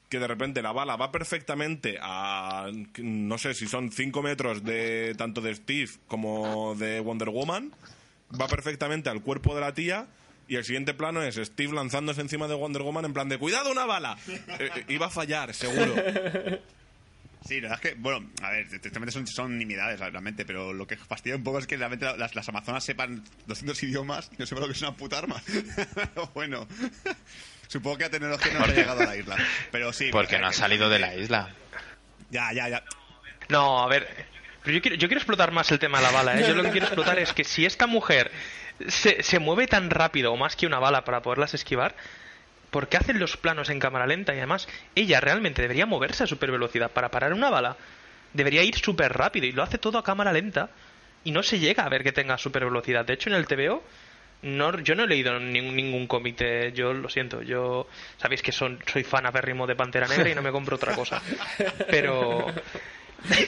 que 0.10 0.20
de 0.20 0.28
repente 0.28 0.62
la 0.62 0.72
bala 0.72 0.96
va 0.96 1.12
perfectamente 1.12 1.98
a, 2.02 2.70
no 2.98 3.38
sé 3.38 3.54
si 3.54 3.68
son 3.68 3.92
5 3.92 4.24
metros 4.24 4.64
de 4.64 5.14
tanto 5.18 5.40
de 5.40 5.54
Steve 5.56 5.92
como 6.08 6.76
de 6.76 7.00
Wonder 7.00 7.30
Woman, 7.30 7.72
va 8.40 8.48
perfectamente 8.48 9.10
al 9.10 9.22
cuerpo 9.22 9.54
de 9.54 9.62
la 9.62 9.74
tía 9.74 10.08
y 10.48 10.56
el 10.56 10.66
siguiente 10.66 10.96
plano 10.96 11.22
es 11.22 11.36
Steve 11.36 11.74
lanzándose 11.74 12.22
encima 12.22 12.48
de 12.48 12.56
Wonder 12.56 12.82
Woman 12.82 13.06
en 13.06 13.14
plan 13.14 13.30
de 13.30 13.38
¡cuidado 13.38 13.72
una 13.72 13.86
bala! 13.86 14.18
Eh, 14.60 14.70
eh, 14.76 14.86
iba 14.90 15.06
a 15.06 15.10
fallar, 15.10 15.54
seguro. 15.54 15.94
Sí, 17.46 17.62
la 17.62 17.70
verdad 17.70 17.86
es 17.86 17.92
que, 17.94 18.00
bueno, 18.00 18.30
a 18.44 18.52
ver, 18.52 18.68
realmente 18.70 19.12
son, 19.12 19.26
son 19.26 19.58
nimiedades, 19.58 20.00
realmente, 20.00 20.46
pero 20.46 20.74
lo 20.74 20.86
que 20.86 20.98
fastidia 20.98 21.36
un 21.38 21.44
poco 21.44 21.60
es 21.60 21.68
que 21.68 21.78
realmente 21.78 22.06
las, 22.18 22.36
las 22.36 22.50
amazonas 22.50 22.84
sepan 22.84 23.24
200 23.48 23.82
idiomas 23.84 24.30
y 24.34 24.36
no 24.38 24.46
sepan 24.46 24.62
lo 24.64 24.68
que 24.68 24.74
es 24.74 24.82
una 24.82 24.96
puta 24.96 25.18
arma. 25.20 25.42
Pero 25.96 26.30
bueno, 26.34 26.68
supongo 27.68 27.98
que 27.98 28.04
la 28.04 28.10
tecnología 28.10 28.54
no 28.54 28.66
ha 28.66 28.68
llegado 28.68 29.02
a 29.02 29.06
la 29.06 29.16
isla. 29.16 29.38
Pero 29.72 29.94
sí. 29.94 30.10
Porque 30.12 30.38
no 30.38 30.46
han 30.48 30.52
que- 30.52 30.58
salido 30.58 30.90
de 30.90 31.00
la 31.00 31.16
isla. 31.16 31.50
Ya, 32.30 32.52
ya, 32.54 32.68
ya. 32.70 32.84
No, 33.48 33.84
a 33.84 33.88
ver. 33.88 34.08
Pero 34.64 34.76
yo 34.76 34.82
quiero, 34.82 34.98
yo 34.98 35.08
quiero 35.08 35.20
explotar 35.20 35.52
más 35.52 35.72
el 35.72 35.80
tema 35.80 36.00
de 36.00 36.04
la 36.04 36.12
bala, 36.12 36.38
¿eh? 36.40 36.46
Yo 36.48 36.54
lo 36.54 36.64
que 36.64 36.72
quiero 36.72 36.88
explotar 36.88 37.18
es 37.20 37.32
que 37.34 37.46
si 37.46 37.66
esta 37.66 37.88
mujer 37.88 38.30
se, 38.88 39.24
se 39.24 39.40
mueve 39.40 39.66
tan 39.68 39.90
rápido 39.90 40.34
o 40.34 40.38
más 40.38 40.56
que 40.58 40.68
una 40.68 40.78
bala 40.80 41.06
para 41.06 41.22
poderlas 41.22 41.54
esquivar, 41.54 41.96
¿por 42.72 42.88
qué 42.90 42.98
hacen 42.98 43.20
los 43.20 43.38
planos 43.38 43.70
en 43.70 43.80
cámara 43.80 44.08
lenta? 44.08 44.34
Y 44.34 44.38
además, 44.38 44.68
ella 44.96 45.20
realmente 45.20 45.62
debería 45.62 45.86
moverse 45.86 46.24
a 46.24 46.28
super 46.28 46.52
velocidad 46.52 46.92
para 46.92 47.10
parar 47.12 47.34
una 47.34 47.50
bala. 47.50 47.78
Debería 48.34 48.64
ir 48.64 48.76
súper 48.76 49.14
rápido 49.14 49.46
y 49.48 49.52
lo 49.52 49.64
hace 49.64 49.78
todo 49.78 49.98
a 49.98 50.04
cámara 50.04 50.32
lenta 50.32 50.70
y 51.24 51.32
no 51.32 51.42
se 51.44 51.60
llega 51.60 51.84
a 51.84 51.90
ver 51.90 52.04
que 52.04 52.12
tenga 52.12 52.38
super 52.38 52.64
velocidad. 52.66 53.04
De 53.06 53.14
hecho, 53.14 53.30
en 53.30 53.36
el 53.36 53.48
TVO, 53.48 53.84
no, 54.44 54.80
yo 54.80 54.96
no 54.96 55.04
he 55.04 55.08
leído 55.08 55.38
ningún, 55.40 55.76
ningún 55.76 56.08
cómic 56.08 56.38
de... 56.38 56.72
Yo 56.74 56.94
lo 56.94 57.10
siento, 57.10 57.42
yo... 57.42 57.88
Sabéis 58.18 58.42
que 58.42 58.52
son, 58.52 58.80
soy 58.92 59.04
fan 59.04 59.26
aférrimo 59.26 59.68
de 59.68 59.76
Pantera 59.76 60.08
Negra 60.08 60.30
y 60.30 60.36
no 60.36 60.42
me 60.42 60.52
compro 60.52 60.76
otra 60.76 60.96
cosa. 60.96 61.22
Pero... 61.90 62.46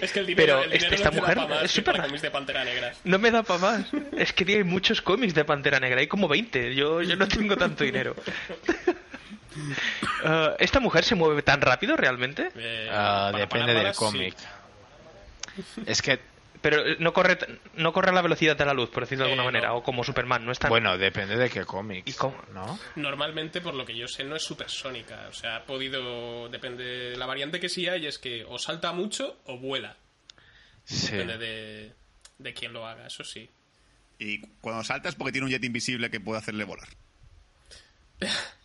Es 0.02 0.12
que 0.12 0.20
el 0.20 0.26
dinero, 0.26 0.60
Pero 0.60 0.64
el 0.66 0.72
dinero 0.72 0.96
esta 0.96 1.12
no 1.12 1.16
da 1.16 1.22
mujer 1.22 1.38
pa' 1.38 1.48
más 1.48 1.64
es 1.64 1.72
que 1.72 1.76
súper 1.80 1.86
para 1.94 1.98
ra- 2.00 2.04
cómics 2.08 2.22
de 2.24 2.30
Pantera 2.32 2.66
Negra. 2.66 2.94
No 3.06 3.20
me 3.20 3.32
da 3.32 3.42
para 3.44 3.60
más. 3.62 3.86
Es 4.18 4.34
que 4.34 4.44
hay 4.54 4.66
muchos 4.66 5.02
cómics 5.02 5.34
de 5.34 5.46
Pantera 5.46 5.80
Negra, 5.80 6.02
hay 6.02 6.08
como 6.08 6.28
20. 6.28 6.76
Yo, 6.76 7.02
yo 7.02 7.16
no 7.16 7.26
tengo 7.26 7.56
tanto 7.56 7.86
dinero. 7.86 8.14
Ah, 10.24 10.56
¿Esta 10.60 10.80
mujer 10.80 11.04
se 11.04 11.16
mueve 11.16 11.42
tan 11.44 11.62
rápido 11.62 11.96
realmente? 11.98 12.50
Eh, 12.56 12.88
para 12.90 13.32
depende 13.38 13.74
del 13.74 13.94
cómic. 13.94 14.36
sí. 14.38 14.46
Es 15.86 16.02
que, 16.02 16.18
Pero 16.62 16.86
eh, 16.88 16.96
no 17.00 17.12
corre, 17.12 17.38
no 17.76 17.92
corre 17.92 18.12
a 18.12 18.14
la 18.14 18.22
velocidad 18.22 18.56
de 18.56 18.66
la 18.66 18.74
luz, 18.74 18.90
por 18.90 19.04
decirlo 19.04 19.26
de 19.26 19.32
alguna 19.32 19.44
Eh, 19.44 19.52
manera, 19.52 19.68
no. 19.70 19.78
o 19.78 19.84
como 19.84 20.04
Superman, 20.04 20.46
no 20.46 20.52
es 20.54 20.60
tan... 20.60 20.70
bueno, 20.70 20.98
depende 20.98 21.36
de 21.36 21.50
qué 21.50 21.66
cómic. 21.66 22.08
¿Y 22.08 22.14
cómo? 22.14 22.38
¿No? 22.54 22.80
Normalmente, 22.96 23.60
por 23.62 23.74
lo 23.74 23.84
que 23.86 23.96
yo 23.98 24.08
sé, 24.08 24.24
no 24.24 24.36
es 24.38 24.44
supersónica. 24.44 25.28
O 25.30 25.34
sea, 25.34 25.58
ha 25.58 25.64
podido. 25.66 26.48
Depende. 26.50 27.16
La 27.18 27.26
variante 27.26 27.60
que 27.60 27.68
sí 27.68 27.88
hay 27.90 28.06
es 28.08 28.18
que 28.20 28.46
o 28.48 28.58
salta 28.60 28.94
mucho 28.94 29.40
o 29.48 29.58
vuela. 29.58 29.98
Sí. 30.86 31.12
Depende 31.18 31.38
de, 31.38 31.94
de 32.38 32.54
quién 32.54 32.72
lo 32.74 32.88
haga, 32.88 33.08
eso 33.08 33.24
sí. 33.26 33.50
Y 34.20 34.40
cuando 34.62 34.84
saltas 34.84 35.16
porque 35.16 35.32
tiene 35.34 35.46
un 35.46 35.52
jet 35.52 35.64
invisible 35.64 36.10
que 36.12 36.20
puede 36.22 36.40
hacerle 36.40 36.64
volar. 36.64 36.88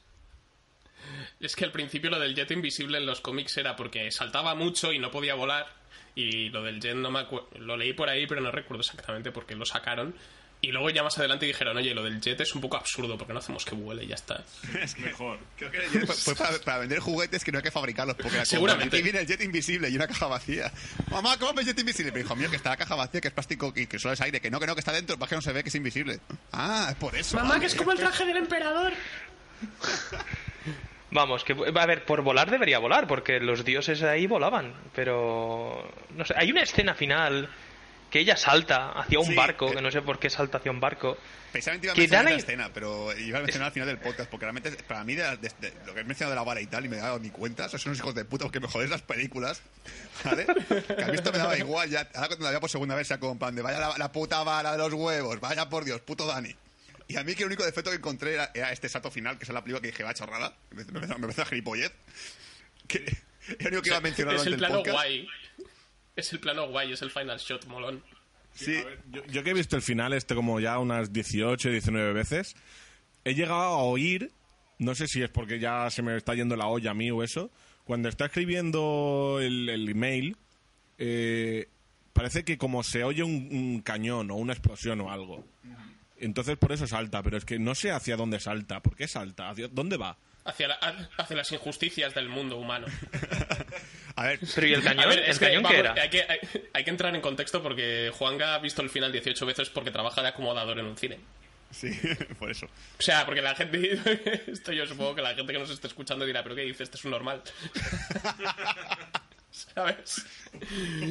Es 1.40 1.55
que 1.55 1.64
al 1.64 1.72
principio 1.72 2.11
lo 2.11 2.18
del 2.18 2.35
jet 2.35 2.51
invisible 2.51 2.99
en 2.99 3.07
los 3.07 3.20
cómics 3.20 3.57
era 3.59 3.77
porque 3.77 4.11
saltaba 4.11 4.55
mucho 4.55 4.92
y 4.92 4.99
no 4.99 5.11
podía 5.11 5.35
volar. 5.35 5.66
Y 6.14 6.49
lo 6.49 6.62
del 6.62 6.81
jet 6.81 6.94
no 6.94 7.11
me 7.11 7.20
acuerdo. 7.20 7.49
Lo 7.59 7.77
leí 7.77 7.92
por 7.92 8.09
ahí, 8.09 8.27
pero 8.27 8.40
no 8.40 8.51
recuerdo 8.51 8.81
exactamente 8.81 9.31
por 9.31 9.44
qué 9.44 9.55
lo 9.55 9.66
sacaron. 9.66 10.14
Y 10.62 10.72
luego 10.72 10.88
ya 10.88 11.03
más 11.03 11.18
adelante 11.18 11.44
dijeron, 11.44 11.77
oye, 11.77 11.94
lo 11.94 12.03
del 12.03 12.22
jet 12.22 12.40
es 12.40 12.55
un 12.55 12.62
poco 12.62 12.79
absurdo 12.79 13.18
porque 13.18 13.35
no 13.35 13.40
hacemos 13.40 13.66
que 13.66 13.75
vuele 13.75 14.05
y 14.05 14.07
ya 14.07 14.14
está. 14.14 14.42
Es 14.81 14.99
mejor. 14.99 15.38
Creo 15.59 15.70
que 15.70 15.77
el 15.77 15.90
jet 15.90 16.07
fue, 16.07 16.14
fue 16.14 16.35
para, 16.35 16.59
para 16.59 16.79
vender 16.79 17.01
juguetes 17.01 17.44
que 17.44 17.53
no 17.53 17.59
hay 17.59 17.64
que 17.64 17.70
fabricarlos. 17.70 18.16
Porque 18.16 18.46
Seguramente. 18.46 18.96
Aquí 18.96 19.03
viene 19.03 19.20
el 19.20 19.27
jet 19.27 19.42
invisible 19.42 19.90
y 19.90 19.96
una 19.96 20.09
caja 20.09 20.27
vacía. 20.27 20.72
Mamá, 21.11 21.37
¿cómo 21.38 21.53
ves 21.53 21.66
jet 21.66 21.79
invisible? 21.79 22.12
Pero 22.12 22.25
hijo 22.25 22.35
mío, 22.35 22.49
que 22.49 22.57
está 22.57 22.70
la 22.70 22.79
caja 22.79 22.94
vacía, 22.94 23.20
que 23.20 23.29
es 23.29 23.35
plástico 23.35 23.75
y 23.77 23.87
que 23.87 23.99
solo 23.99 24.14
es 24.14 24.20
aire. 24.22 24.40
Que 24.40 24.51
no, 24.51 24.59
que 24.59 24.66
no, 24.66 24.75
que 24.75 24.81
está 24.81 24.92
dentro, 24.92 25.18
para 25.18 25.29
que 25.29 25.37
no 25.37 25.42
se 25.42 25.53
ve 25.53 25.62
que 25.62 25.68
es 25.68 25.75
invisible. 25.75 26.18
Ah, 26.53 26.88
es 26.90 26.96
por 26.96 27.14
eso. 27.14 27.37
Mamá, 27.37 27.61
que 27.61 27.66
es 27.66 27.75
como 27.75 27.92
el 27.92 27.99
traje 27.99 28.25
del 28.25 28.38
emperador. 28.38 28.94
Vamos, 31.11 31.45
que 31.45 31.53
a 31.53 31.87
ver, 31.87 32.05
por 32.05 32.23
volar 32.23 32.51
debería 32.51 32.79
volar, 32.81 33.07
porque 33.07 33.38
los 33.38 33.64
dioses 33.64 34.03
ahí 34.03 34.27
volaban, 34.27 34.75
pero 34.95 35.88
no 36.16 36.25
sé, 36.25 36.35
hay 36.37 36.51
una 36.51 36.62
escena 36.62 36.95
final 36.95 37.49
que 38.11 38.21
ella 38.21 38.37
salta 38.37 38.90
hacia 38.92 39.19
un 39.21 39.27
Sí, 39.27 39.35
barco, 39.35 39.69
eh. 39.69 39.75
que 39.77 39.83
no 39.83 39.90
sé 39.90 40.03
por 40.03 40.19
qué 40.19 40.31
salta 40.31 40.59
hacia 40.59 40.71
un 40.71 40.81
barco. 40.81 41.16
Precisamente 41.53 41.87
iba 41.87 41.92
a 41.92 41.95
Que 41.95 42.01
mencionar 42.03 42.33
escena, 42.33 42.71
pero 42.75 43.16
iba 43.19 43.38
a 43.38 43.42
mencionar 43.42 43.66
al 43.69 43.73
final 43.73 43.88
del 43.88 43.99
podcast, 43.99 44.29
porque 44.31 44.45
realmente 44.47 44.71
para 44.87 45.05
mí 45.05 45.14
de, 45.14 45.23
de- 45.38 45.51
de- 45.61 45.73
lo 45.87 45.95
que 45.95 46.01
he 46.01 46.05
mencionado 46.05 46.31
de 46.33 46.37
la 46.37 46.42
vara 46.45 46.61
y 46.61 46.66
tal, 46.66 46.85
y 46.85 46.88
me 46.88 46.97
he 46.97 47.01
dado 47.01 47.19
ni 47.21 47.31
cuenta, 47.31 47.69
sois 47.69 47.87
unos 47.87 47.99
hijos 47.99 48.14
de 48.14 48.25
puta 48.25 48.45
porque 48.45 48.61
me 48.61 48.69
jodéis 48.69 48.90
las 48.90 49.03
películas, 49.03 49.62
¿vale? 50.25 50.45
Que 50.45 51.03
a 51.05 51.07
mí 51.07 51.14
esto 51.14 51.33
me 51.33 51.38
daba 51.38 51.57
igual, 51.57 51.88
ya, 51.88 52.01
ahora 52.14 52.29
cuando 52.29 52.45
la 52.47 52.51
veo 52.51 52.61
por 52.61 52.71
segunda 52.71 52.95
vez 52.97 53.07
sea 53.09 53.19
como 53.19 53.33
en 53.33 53.38
plan 53.38 53.55
de 53.55 53.62
vaya 53.62 53.79
la, 53.79 53.95
la 53.97 54.12
puta 54.12 54.42
vara 54.42 54.73
de 54.73 54.79
los 54.79 54.92
huevos, 54.92 55.38
vaya 55.40 55.69
por 55.69 55.85
Dios, 55.85 56.01
puto 56.01 56.27
Dani. 56.27 56.55
Y 57.09 57.16
a 57.16 57.23
mí 57.25 57.35
que 57.35 57.42
el 57.42 57.49
único 57.49 57.64
defecto 57.64 57.90
que 57.90 57.97
encontré 57.97 58.35
era, 58.35 58.51
era 58.55 58.73
este 58.73 58.88
salto 58.88 59.11
final, 59.11 59.38
que 59.38 59.45
es 59.45 59.51
la 59.51 59.62
película 59.62 59.81
que 59.81 59.88
dije, 59.88 60.03
va 60.03 60.14
chorrada, 60.14 60.57
me 60.71 60.85
parece 60.85 61.19
me 61.19 61.27
una 61.27 61.45
gilipollez. 61.45 61.92
Que 62.88 62.99
lo 63.61 63.69
único 63.69 63.83
que 63.83 63.88
iba 63.90 63.99
a 63.99 64.01
mencionar 64.01 64.35
Es 64.35 64.45
durante 64.45 64.49
el 64.49 64.55
el, 64.55 64.59
plano 64.59 64.75
podcast. 64.77 64.97
guay. 64.97 65.29
Es 66.16 66.33
el 66.33 66.40
plano 66.40 66.69
guay, 66.69 66.92
es 66.92 67.03
el 67.03 67.11
final 67.11 67.38
shot 67.38 67.66
molón. 67.66 68.03
Sí, 68.55 68.77
A 68.77 68.85
ver, 68.85 69.01
yo, 69.11 69.25
yo 69.27 69.45
que 69.45 69.51
he 69.51 69.55
visto 69.55 69.77
el 69.77 69.83
final 69.83 70.14
este 70.14 70.35
como 70.35 70.59
ya 70.61 70.79
unas 70.79 71.12
18, 71.12 71.71
19 71.71 72.12
veces, 72.12 72.57
he 73.25 73.35
llegado 73.35 73.61
a 73.61 73.83
oír, 73.83 74.33
no 74.79 74.95
sé 74.95 75.07
si 75.09 75.23
es 75.23 75.29
porque 75.29 75.61
ya 75.61 75.90
se 75.90 76.03
me 76.03 76.16
está 76.16 76.35
yendo 76.35 76.57
la 76.57 76.66
olla 76.66 76.92
a 76.92 76.95
mí 76.95 77.11
o 77.11 77.23
eso, 77.23 77.51
cuando 77.85 78.09
está 78.09 78.27
escribiendo 78.27 79.38
el, 79.40 79.69
el 79.69 79.88
email, 79.88 80.37
eh, 80.99 81.69
parece 82.14 82.45
que 82.45 82.57
como 82.57 82.83
se 82.83 83.05
oye 83.05 83.23
un, 83.23 83.49
un 83.53 83.81
cañón 83.83 84.31
o 84.31 84.37
una 84.37 84.55
explosión 84.55 85.01
o 85.03 85.11
algo. 85.12 85.45
Entonces 86.18 86.57
por 86.57 86.72
eso 86.72 86.87
salta, 86.87 87.22
pero 87.22 87.37
es 87.37 87.44
que 87.44 87.59
no 87.59 87.74
sé 87.74 87.90
hacia 87.90 88.16
dónde 88.16 88.40
salta. 88.40 88.81
¿Por 88.81 88.96
qué 88.96 89.07
salta? 89.09 89.50
¿Hacia 89.50 89.68
dónde 89.68 89.96
va? 89.96 90.16
Hacia, 90.44 90.68
la- 90.68 91.09
hacia 91.18 91.37
las 91.37 91.50
injusticias 91.52 92.14
del 92.14 92.29
mundo 92.29 92.57
humano. 92.57 92.87
a 94.16 94.22
ver, 94.24 94.38
Pero 94.55 94.66
¿y 94.68 94.74
el 94.74 94.83
cañón? 94.85 95.05
A 95.05 95.07
ver, 95.09 95.18
¿El 95.18 95.31
es 95.31 95.38
que, 95.38 95.46
cañón 95.46 95.62
vamos, 95.64 95.74
qué 95.74 95.81
era? 95.81 95.94
Hay 96.00 96.09
que, 96.11 96.22
hay, 96.22 96.38
hay 96.72 96.85
que 96.85 96.90
entrar 96.90 97.14
en 97.14 97.20
contexto 97.20 97.62
porque 97.62 98.11
Juanga 98.14 98.55
ha 98.55 98.59
visto 98.61 98.81
el 98.83 98.88
final 98.90 99.11
18 99.12 99.44
veces 99.44 99.68
porque 99.70 99.90
trabaja 99.90 100.22
de 100.22 100.29
acomodador 100.29 100.79
en 100.79 100.87
un 100.87 100.96
cine. 100.96 101.18
sí, 101.72 101.90
por 102.38 102.50
eso. 102.50 102.66
O 102.66 103.02
sea, 103.02 103.26
porque 103.26 103.42
la 103.42 103.55
gente. 103.57 104.00
Esto 104.46 104.72
yo 104.72 104.87
supongo 104.87 105.16
que 105.16 105.22
la 105.22 105.35
gente 105.35 105.52
que 105.52 105.59
nos 105.59 105.70
esté 105.70 105.88
escuchando 105.88 106.24
dirá, 106.24 106.42
¿pero 106.44 106.55
qué 106.55 106.62
dices? 106.62 106.83
Este 106.83 106.96
es 106.96 107.05
un 107.05 107.11
normal. 107.11 107.42
¿Sabes? 109.57 110.27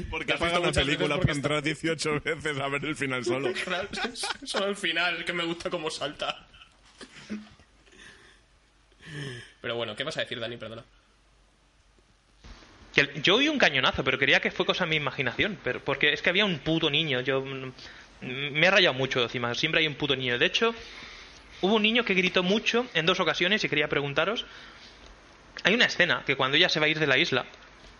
Porque 0.09 0.25
¿Te 0.25 0.33
has 0.33 0.39
visto 0.39 0.61
una 0.61 0.71
película 0.71 1.07
para 1.09 1.17
porque 1.17 1.31
entrar 1.31 1.63
18 1.63 2.21
veces 2.21 2.57
a 2.59 2.67
ver 2.67 2.85
el 2.85 2.95
final 2.95 3.25
solo. 3.25 3.51
Solo 4.43 4.67
el 4.67 4.75
final, 4.75 5.25
que 5.25 5.33
me 5.33 5.43
gusta 5.45 5.69
cómo 5.69 5.89
salta. 5.89 6.45
Pero 9.61 9.75
bueno, 9.75 9.95
¿qué 9.95 10.03
vas 10.03 10.17
a 10.17 10.21
decir, 10.21 10.39
Dani? 10.39 10.57
Perdona. 10.57 10.83
Yo 13.21 13.35
oí 13.35 13.49
un 13.49 13.57
cañonazo, 13.57 14.03
pero 14.03 14.17
quería 14.17 14.39
que 14.39 14.51
fue 14.51 14.65
cosa 14.65 14.85
de 14.85 14.91
mi 14.91 14.95
imaginación. 14.95 15.57
Pero, 15.63 15.83
porque 15.83 16.13
es 16.13 16.21
que 16.21 16.29
había 16.29 16.45
un 16.45 16.59
puto 16.59 16.89
niño. 16.89 17.21
Yo 17.21 17.43
me 18.21 18.67
he 18.67 18.71
rayado 18.71 18.93
mucho 18.93 19.21
encima. 19.23 19.53
Siempre 19.55 19.81
hay 19.81 19.87
un 19.87 19.95
puto 19.95 20.15
niño. 20.15 20.37
De 20.37 20.45
hecho, 20.45 20.73
Hubo 21.61 21.75
un 21.75 21.83
niño 21.83 22.03
que 22.03 22.13
gritó 22.13 22.43
mucho 22.43 22.85
en 22.93 23.05
dos 23.05 23.19
ocasiones 23.19 23.63
y 23.63 23.69
quería 23.69 23.87
preguntaros. 23.87 24.45
Hay 25.63 25.73
una 25.73 25.85
escena 25.85 26.23
que 26.25 26.35
cuando 26.35 26.57
ella 26.57 26.69
se 26.69 26.79
va 26.79 26.85
a 26.85 26.89
ir 26.89 26.99
de 26.99 27.07
la 27.07 27.17
isla, 27.17 27.45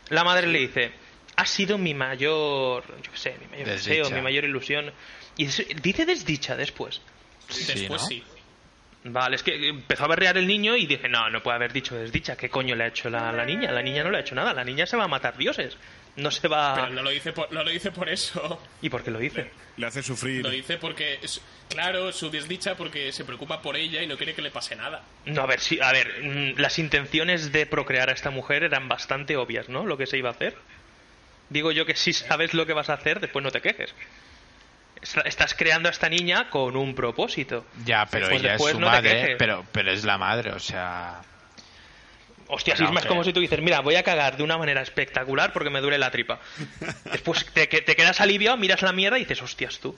la 0.10 0.24
madre 0.24 0.48
le 0.48 0.60
dice: 0.60 0.91
Ha 1.36 1.46
sido 1.46 1.78
mi 1.78 1.94
mayor. 1.94 2.84
Yo 3.04 3.12
qué 3.12 3.18
sé, 3.18 3.36
mi 3.41 3.48
mayor 3.48 3.68
Desdicha. 3.68 3.96
deseo, 4.02 4.15
mi 4.15 4.22
mayor 4.22 4.44
ilusión. 4.46 4.91
Y 5.38 5.46
dice 5.48 6.06
desdicha 6.06 6.56
después. 6.56 7.02
Después 7.50 7.89
¿no? 8.02 8.08
sí. 8.08 8.24
Vale, 9.08 9.36
es 9.36 9.44
que 9.44 9.70
empezó 9.70 10.06
a 10.06 10.08
berrear 10.08 10.36
el 10.38 10.48
niño 10.48 10.76
y 10.76 10.88
dije, 10.88 11.08
no, 11.08 11.30
no 11.30 11.44
puede 11.44 11.58
haber 11.58 11.72
dicho 11.72 11.96
desdicha. 11.96 12.36
¿Qué 12.36 12.50
coño 12.50 12.74
le 12.76 12.86
ha 12.86 12.88
hecho 12.88 13.08
la, 13.10 13.32
la 13.32 13.46
niña? 13.46 13.72
La 13.72 13.84
niña 13.84 14.04
no 14.04 14.10
le 14.10 14.18
ha 14.18 14.22
hecho 14.22 14.34
nada. 14.34 14.52
La 14.54 14.63
niña 14.63 14.88
se 14.88 14.98
va 14.98 15.04
a 15.04 15.08
matar 15.08 15.38
dioses. 15.38 15.78
No 16.17 16.32
se 16.32 16.47
va... 16.47 16.75
Pero 16.75 16.89
no 16.91 17.01
lo 17.04 17.10
dice 17.10 17.34
por, 17.34 17.51
no 17.51 17.63
lo 17.63 17.69
dice 17.69 17.91
por 17.91 18.08
eso. 18.10 18.62
¿Y 18.82 18.89
por 18.89 19.04
qué 19.04 19.12
lo 19.12 19.19
dice? 19.19 19.51
Le 19.78 19.86
hace 19.88 20.01
sufrir. 20.01 20.41
Lo 20.43 20.49
dice 20.49 20.78
porque, 20.78 21.19
es, 21.21 21.41
claro, 21.69 22.12
su 22.13 22.30
desdicha 22.30 22.75
porque 22.75 23.12
se 23.12 23.25
preocupa 23.25 23.62
por 23.62 23.75
ella 23.75 24.01
y 24.01 24.08
no 24.08 24.15
quiere 24.15 24.34
que 24.34 24.41
le 24.41 24.49
pase 24.51 24.75
nada. 24.78 25.04
No, 25.25 25.41
a 25.41 25.45
ver, 25.45 25.60
sí, 25.60 25.78
a 25.82 25.91
ver, 25.91 26.23
mm, 26.23 26.60
las 26.62 26.80
intenciones 26.80 27.51
de 27.51 27.65
procrear 27.65 28.10
a 28.10 28.13
esta 28.13 28.30
mujer 28.30 28.63
eran 28.63 28.88
bastante 28.88 29.36
obvias, 29.36 29.67
¿no? 29.67 29.86
Lo 29.86 29.97
que 29.97 30.06
se 30.06 30.17
iba 30.17 30.30
a 30.30 30.34
hacer. 30.34 30.56
Digo 31.49 31.71
yo 31.73 31.86
que 31.86 31.95
si 31.95 32.13
sabes 32.13 32.54
lo 32.54 32.65
que 32.65 32.71
vas 32.73 32.89
a 32.89 32.93
hacer, 32.93 33.19
después 33.19 33.43
no 33.43 33.51
te 33.51 33.62
quejes. 33.62 33.93
Est- 35.01 35.17
Estás 35.25 35.54
creando 35.54 35.89
a 35.89 35.91
esta 35.91 36.08
niña 36.08 36.49
con 36.49 36.78
un 36.78 36.95
propósito. 36.95 37.65
Ya, 37.86 38.06
pero 38.06 38.30
Pues 38.30 38.39
ella 38.39 38.54
es 38.54 38.58
después 38.60 38.73
su 38.73 38.80
no 38.80 38.88
te 38.88 38.91
madre, 38.95 39.10
quejes. 39.12 39.36
pero, 39.38 39.65
pero 39.73 39.91
es 39.91 40.06
la 40.06 40.17
madre, 40.17 40.51
o 40.54 40.60
sea... 40.60 41.21
Hostia, 42.48 42.76
Bueno, 42.76 42.88
Sisma, 42.88 43.00
es 43.00 43.06
como 43.08 43.24
si 43.24 43.34
tú 43.34 43.40
dices, 43.40 43.60
mira, 43.62 43.80
voy 43.82 43.96
a 43.96 44.04
cagar 44.04 44.38
de 44.38 44.44
una 44.44 44.58
manera 44.58 44.82
espectacular 44.82 45.52
porque 45.52 45.70
me 45.70 45.82
duele 45.82 45.98
la 45.98 46.12
tripa. 46.12 46.40
Después 47.12 47.46
te, 47.54 47.68
que- 47.68 47.82
te 47.82 47.96
quedas 47.96 48.22
aliviado, 48.22 48.56
miras 48.58 48.82
la 48.82 48.92
mierda 48.94 49.18
y 49.18 49.22
dices, 49.22 49.42
hostias 49.42 49.80
tú. 49.80 49.96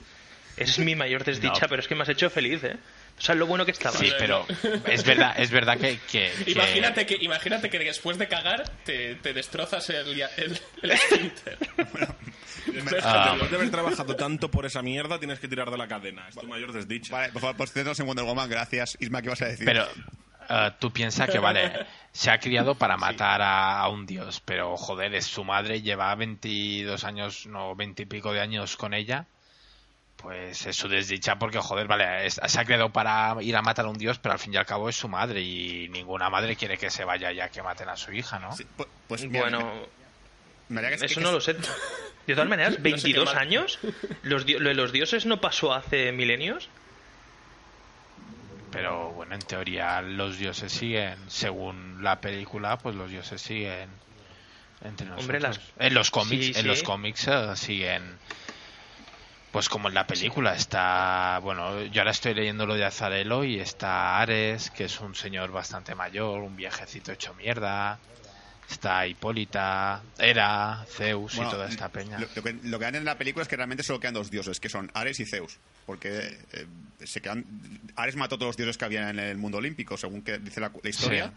Es 0.56 0.78
mi 0.80 0.96
mayor 0.96 1.24
desdicha, 1.24 1.60
No. 1.62 1.68
pero 1.68 1.80
es 1.82 1.88
que 1.88 1.94
me 1.94 2.02
has 2.02 2.08
hecho 2.08 2.30
feliz, 2.30 2.64
¿eh? 2.64 2.76
O 3.16 3.20
sea, 3.20 3.34
lo 3.34 3.46
bueno 3.46 3.64
que 3.64 3.72
estaba. 3.72 3.96
Sí, 3.98 4.12
pero 4.18 4.46
es 4.86 5.04
verdad, 5.04 5.34
es 5.38 5.50
verdad 5.50 5.76
que... 5.76 5.98
que- 6.10 6.32
que- 6.44 6.50
Imagínate 6.52 7.04
que, 7.04 7.16
imagínate 7.20 7.68
que 7.68 7.78
después 7.80 8.16
de 8.16 8.28
cagar 8.28 8.64
te, 8.84 9.16
te 9.16 9.32
destrozas 9.34 9.90
el, 9.90 10.20
el, 10.36 10.60
el 10.82 10.90
esfínter. 10.92 11.58
Ah. 13.02 13.34
Después 13.34 13.50
de 13.50 13.56
haber 13.56 13.70
trabajado 13.70 14.16
tanto 14.16 14.50
por 14.50 14.66
esa 14.66 14.82
mierda, 14.82 15.18
tienes 15.18 15.38
que 15.40 15.48
tirar 15.48 15.70
de 15.70 15.78
la 15.78 15.88
cadena. 15.88 16.28
Es 16.28 16.36
tu 16.36 16.46
mayor 16.46 16.72
desdicha. 16.72 17.12
Vale, 17.14 17.32
por 17.32 17.40
favor, 17.42 17.56
posténnos 17.56 17.98
en 18.00 18.06
Wonder 18.06 18.24
Woman. 18.24 18.48
Gracias. 18.48 18.96
Isma, 19.00 19.20
¿qué 19.22 19.28
vas 19.30 19.42
a 19.42 19.46
decir? 19.46 19.64
Pero 19.66 19.86
eh, 20.48 20.70
tú 20.78 20.90
piensas 20.92 21.28
que, 21.30 21.38
vale, 21.38 21.86
se 22.12 22.30
ha 22.30 22.38
criado 22.38 22.74
para 22.74 22.96
matar 22.96 23.42
a, 23.42 23.78
a 23.80 23.88
un 23.88 24.06
dios, 24.06 24.40
pero 24.44 24.76
joder, 24.76 25.14
es 25.14 25.26
su 25.26 25.44
madre, 25.44 25.82
lleva 25.82 26.14
22 26.14 27.04
años, 27.04 27.46
no, 27.46 27.74
20 27.76 28.02
y 28.02 28.06
pico 28.06 28.32
de 28.32 28.40
años 28.40 28.76
con 28.76 28.94
ella. 28.94 29.26
Pues 30.16 30.66
es 30.66 30.74
su 30.74 30.88
desdicha 30.88 31.38
porque, 31.38 31.58
joder, 31.58 31.86
vale, 31.86 32.26
es- 32.26 32.40
se 32.44 32.60
ha 32.60 32.64
criado 32.64 32.90
para 32.90 33.36
ir 33.40 33.54
a 33.54 33.62
matar 33.62 33.84
a 33.84 33.88
un 33.88 33.98
dios, 33.98 34.18
pero 34.18 34.32
al 34.32 34.40
fin 34.40 34.52
y 34.52 34.56
al 34.56 34.66
cabo 34.66 34.88
es 34.88 34.96
su 34.96 35.08
madre 35.08 35.40
y 35.40 35.88
ninguna 35.90 36.28
madre 36.28 36.56
quiere 36.56 36.76
que 36.76 36.90
se 36.90 37.04
vaya 37.04 37.30
ya 37.30 37.48
que 37.50 37.62
maten 37.62 37.88
a 37.88 37.96
su 37.96 38.12
hija, 38.12 38.40
¿no? 38.40 38.50
Sí, 38.56 38.66
pues, 38.76 38.88
pues 39.06 39.24
mira, 39.26 39.42
Bueno, 39.42 39.72
que- 40.68 40.94
eso 41.06 41.14
que- 41.14 41.20
no 41.20 41.30
lo 41.32 41.40
sé. 41.40 41.54
De 42.26 42.34
todas 42.34 42.48
maneras, 42.48 42.74
qué 42.76 42.82
22 42.82 43.26
mal. 43.26 43.38
años, 43.38 43.78
los, 44.22 44.44
di- 44.44 44.58
lo 44.58 44.68
de 44.68 44.74
los 44.74 44.92
dioses 44.92 45.24
no 45.24 45.40
pasó 45.40 45.72
hace 45.72 46.10
milenios. 46.12 46.68
Pero 48.70 49.12
bueno, 49.12 49.34
en 49.34 49.40
teoría 49.42 50.00
los 50.02 50.38
dioses 50.38 50.70
siguen, 50.72 51.18
según 51.30 52.02
la 52.02 52.20
película, 52.20 52.78
pues 52.78 52.94
los 52.94 53.10
dioses 53.10 53.40
siguen 53.40 53.88
entre 54.84 55.06
nosotros. 55.06 55.24
Hombre, 55.24 55.40
las- 55.40 55.60
En 55.78 55.94
los 55.94 56.10
cómics, 56.10 56.46
Sí, 56.46 56.52
en 56.54 56.66
los 56.66 56.82
cómics 56.82 57.26
eh, 57.28 57.56
siguen, 57.56 58.18
pues 59.52 59.68
como 59.70 59.88
en 59.88 59.94
la 59.94 60.06
película 60.06 60.54
está, 60.54 61.40
bueno, 61.42 61.82
yo 61.84 62.02
ahora 62.02 62.10
estoy 62.10 62.34
leyendo 62.34 62.66
lo 62.66 62.74
de 62.74 62.84
Azarelo 62.84 63.42
y 63.44 63.58
está 63.58 64.18
Ares, 64.20 64.70
que 64.70 64.84
es 64.84 65.00
un 65.00 65.14
señor 65.14 65.50
bastante 65.50 65.94
mayor, 65.94 66.40
un 66.42 66.54
viejecito 66.56 67.10
hecho 67.12 67.32
mierda. 67.34 67.98
Está 68.70 69.06
Hipólita, 69.06 70.02
Hera, 70.18 70.84
Zeus 70.90 71.34
Bueno, 71.36 71.48
y 71.50 71.54
toda 71.54 71.68
esta 71.68 71.88
peña. 71.88 72.18
Lo, 72.18 72.26
lo 72.36 72.42
que, 72.42 72.52
lo 72.64 72.78
que 72.78 72.84
dan 72.84 72.94
en 72.96 73.04
la 73.06 73.16
película 73.16 73.42
es 73.42 73.48
que 73.48 73.56
realmente 73.56 73.82
solo 73.82 73.98
quedan 73.98 74.12
dos 74.12 74.30
dioses, 74.30 74.60
que 74.60 74.68
son 74.68 74.90
Ares 74.92 75.18
y 75.20 75.24
Zeus. 75.24 75.58
Porque 75.88 76.38
eh, 76.52 76.66
se 77.06 77.22
quedan, 77.22 77.46
Ares 77.96 78.14
mató 78.14 78.34
a 78.34 78.38
todos 78.38 78.50
los 78.50 78.56
dioses 78.58 78.76
que 78.76 78.84
había 78.84 79.08
en 79.08 79.18
el 79.18 79.38
mundo 79.38 79.56
olímpico, 79.56 79.96
según 79.96 80.20
que 80.20 80.36
dice 80.36 80.60
la, 80.60 80.70
la 80.82 80.90
historia. 80.90 81.32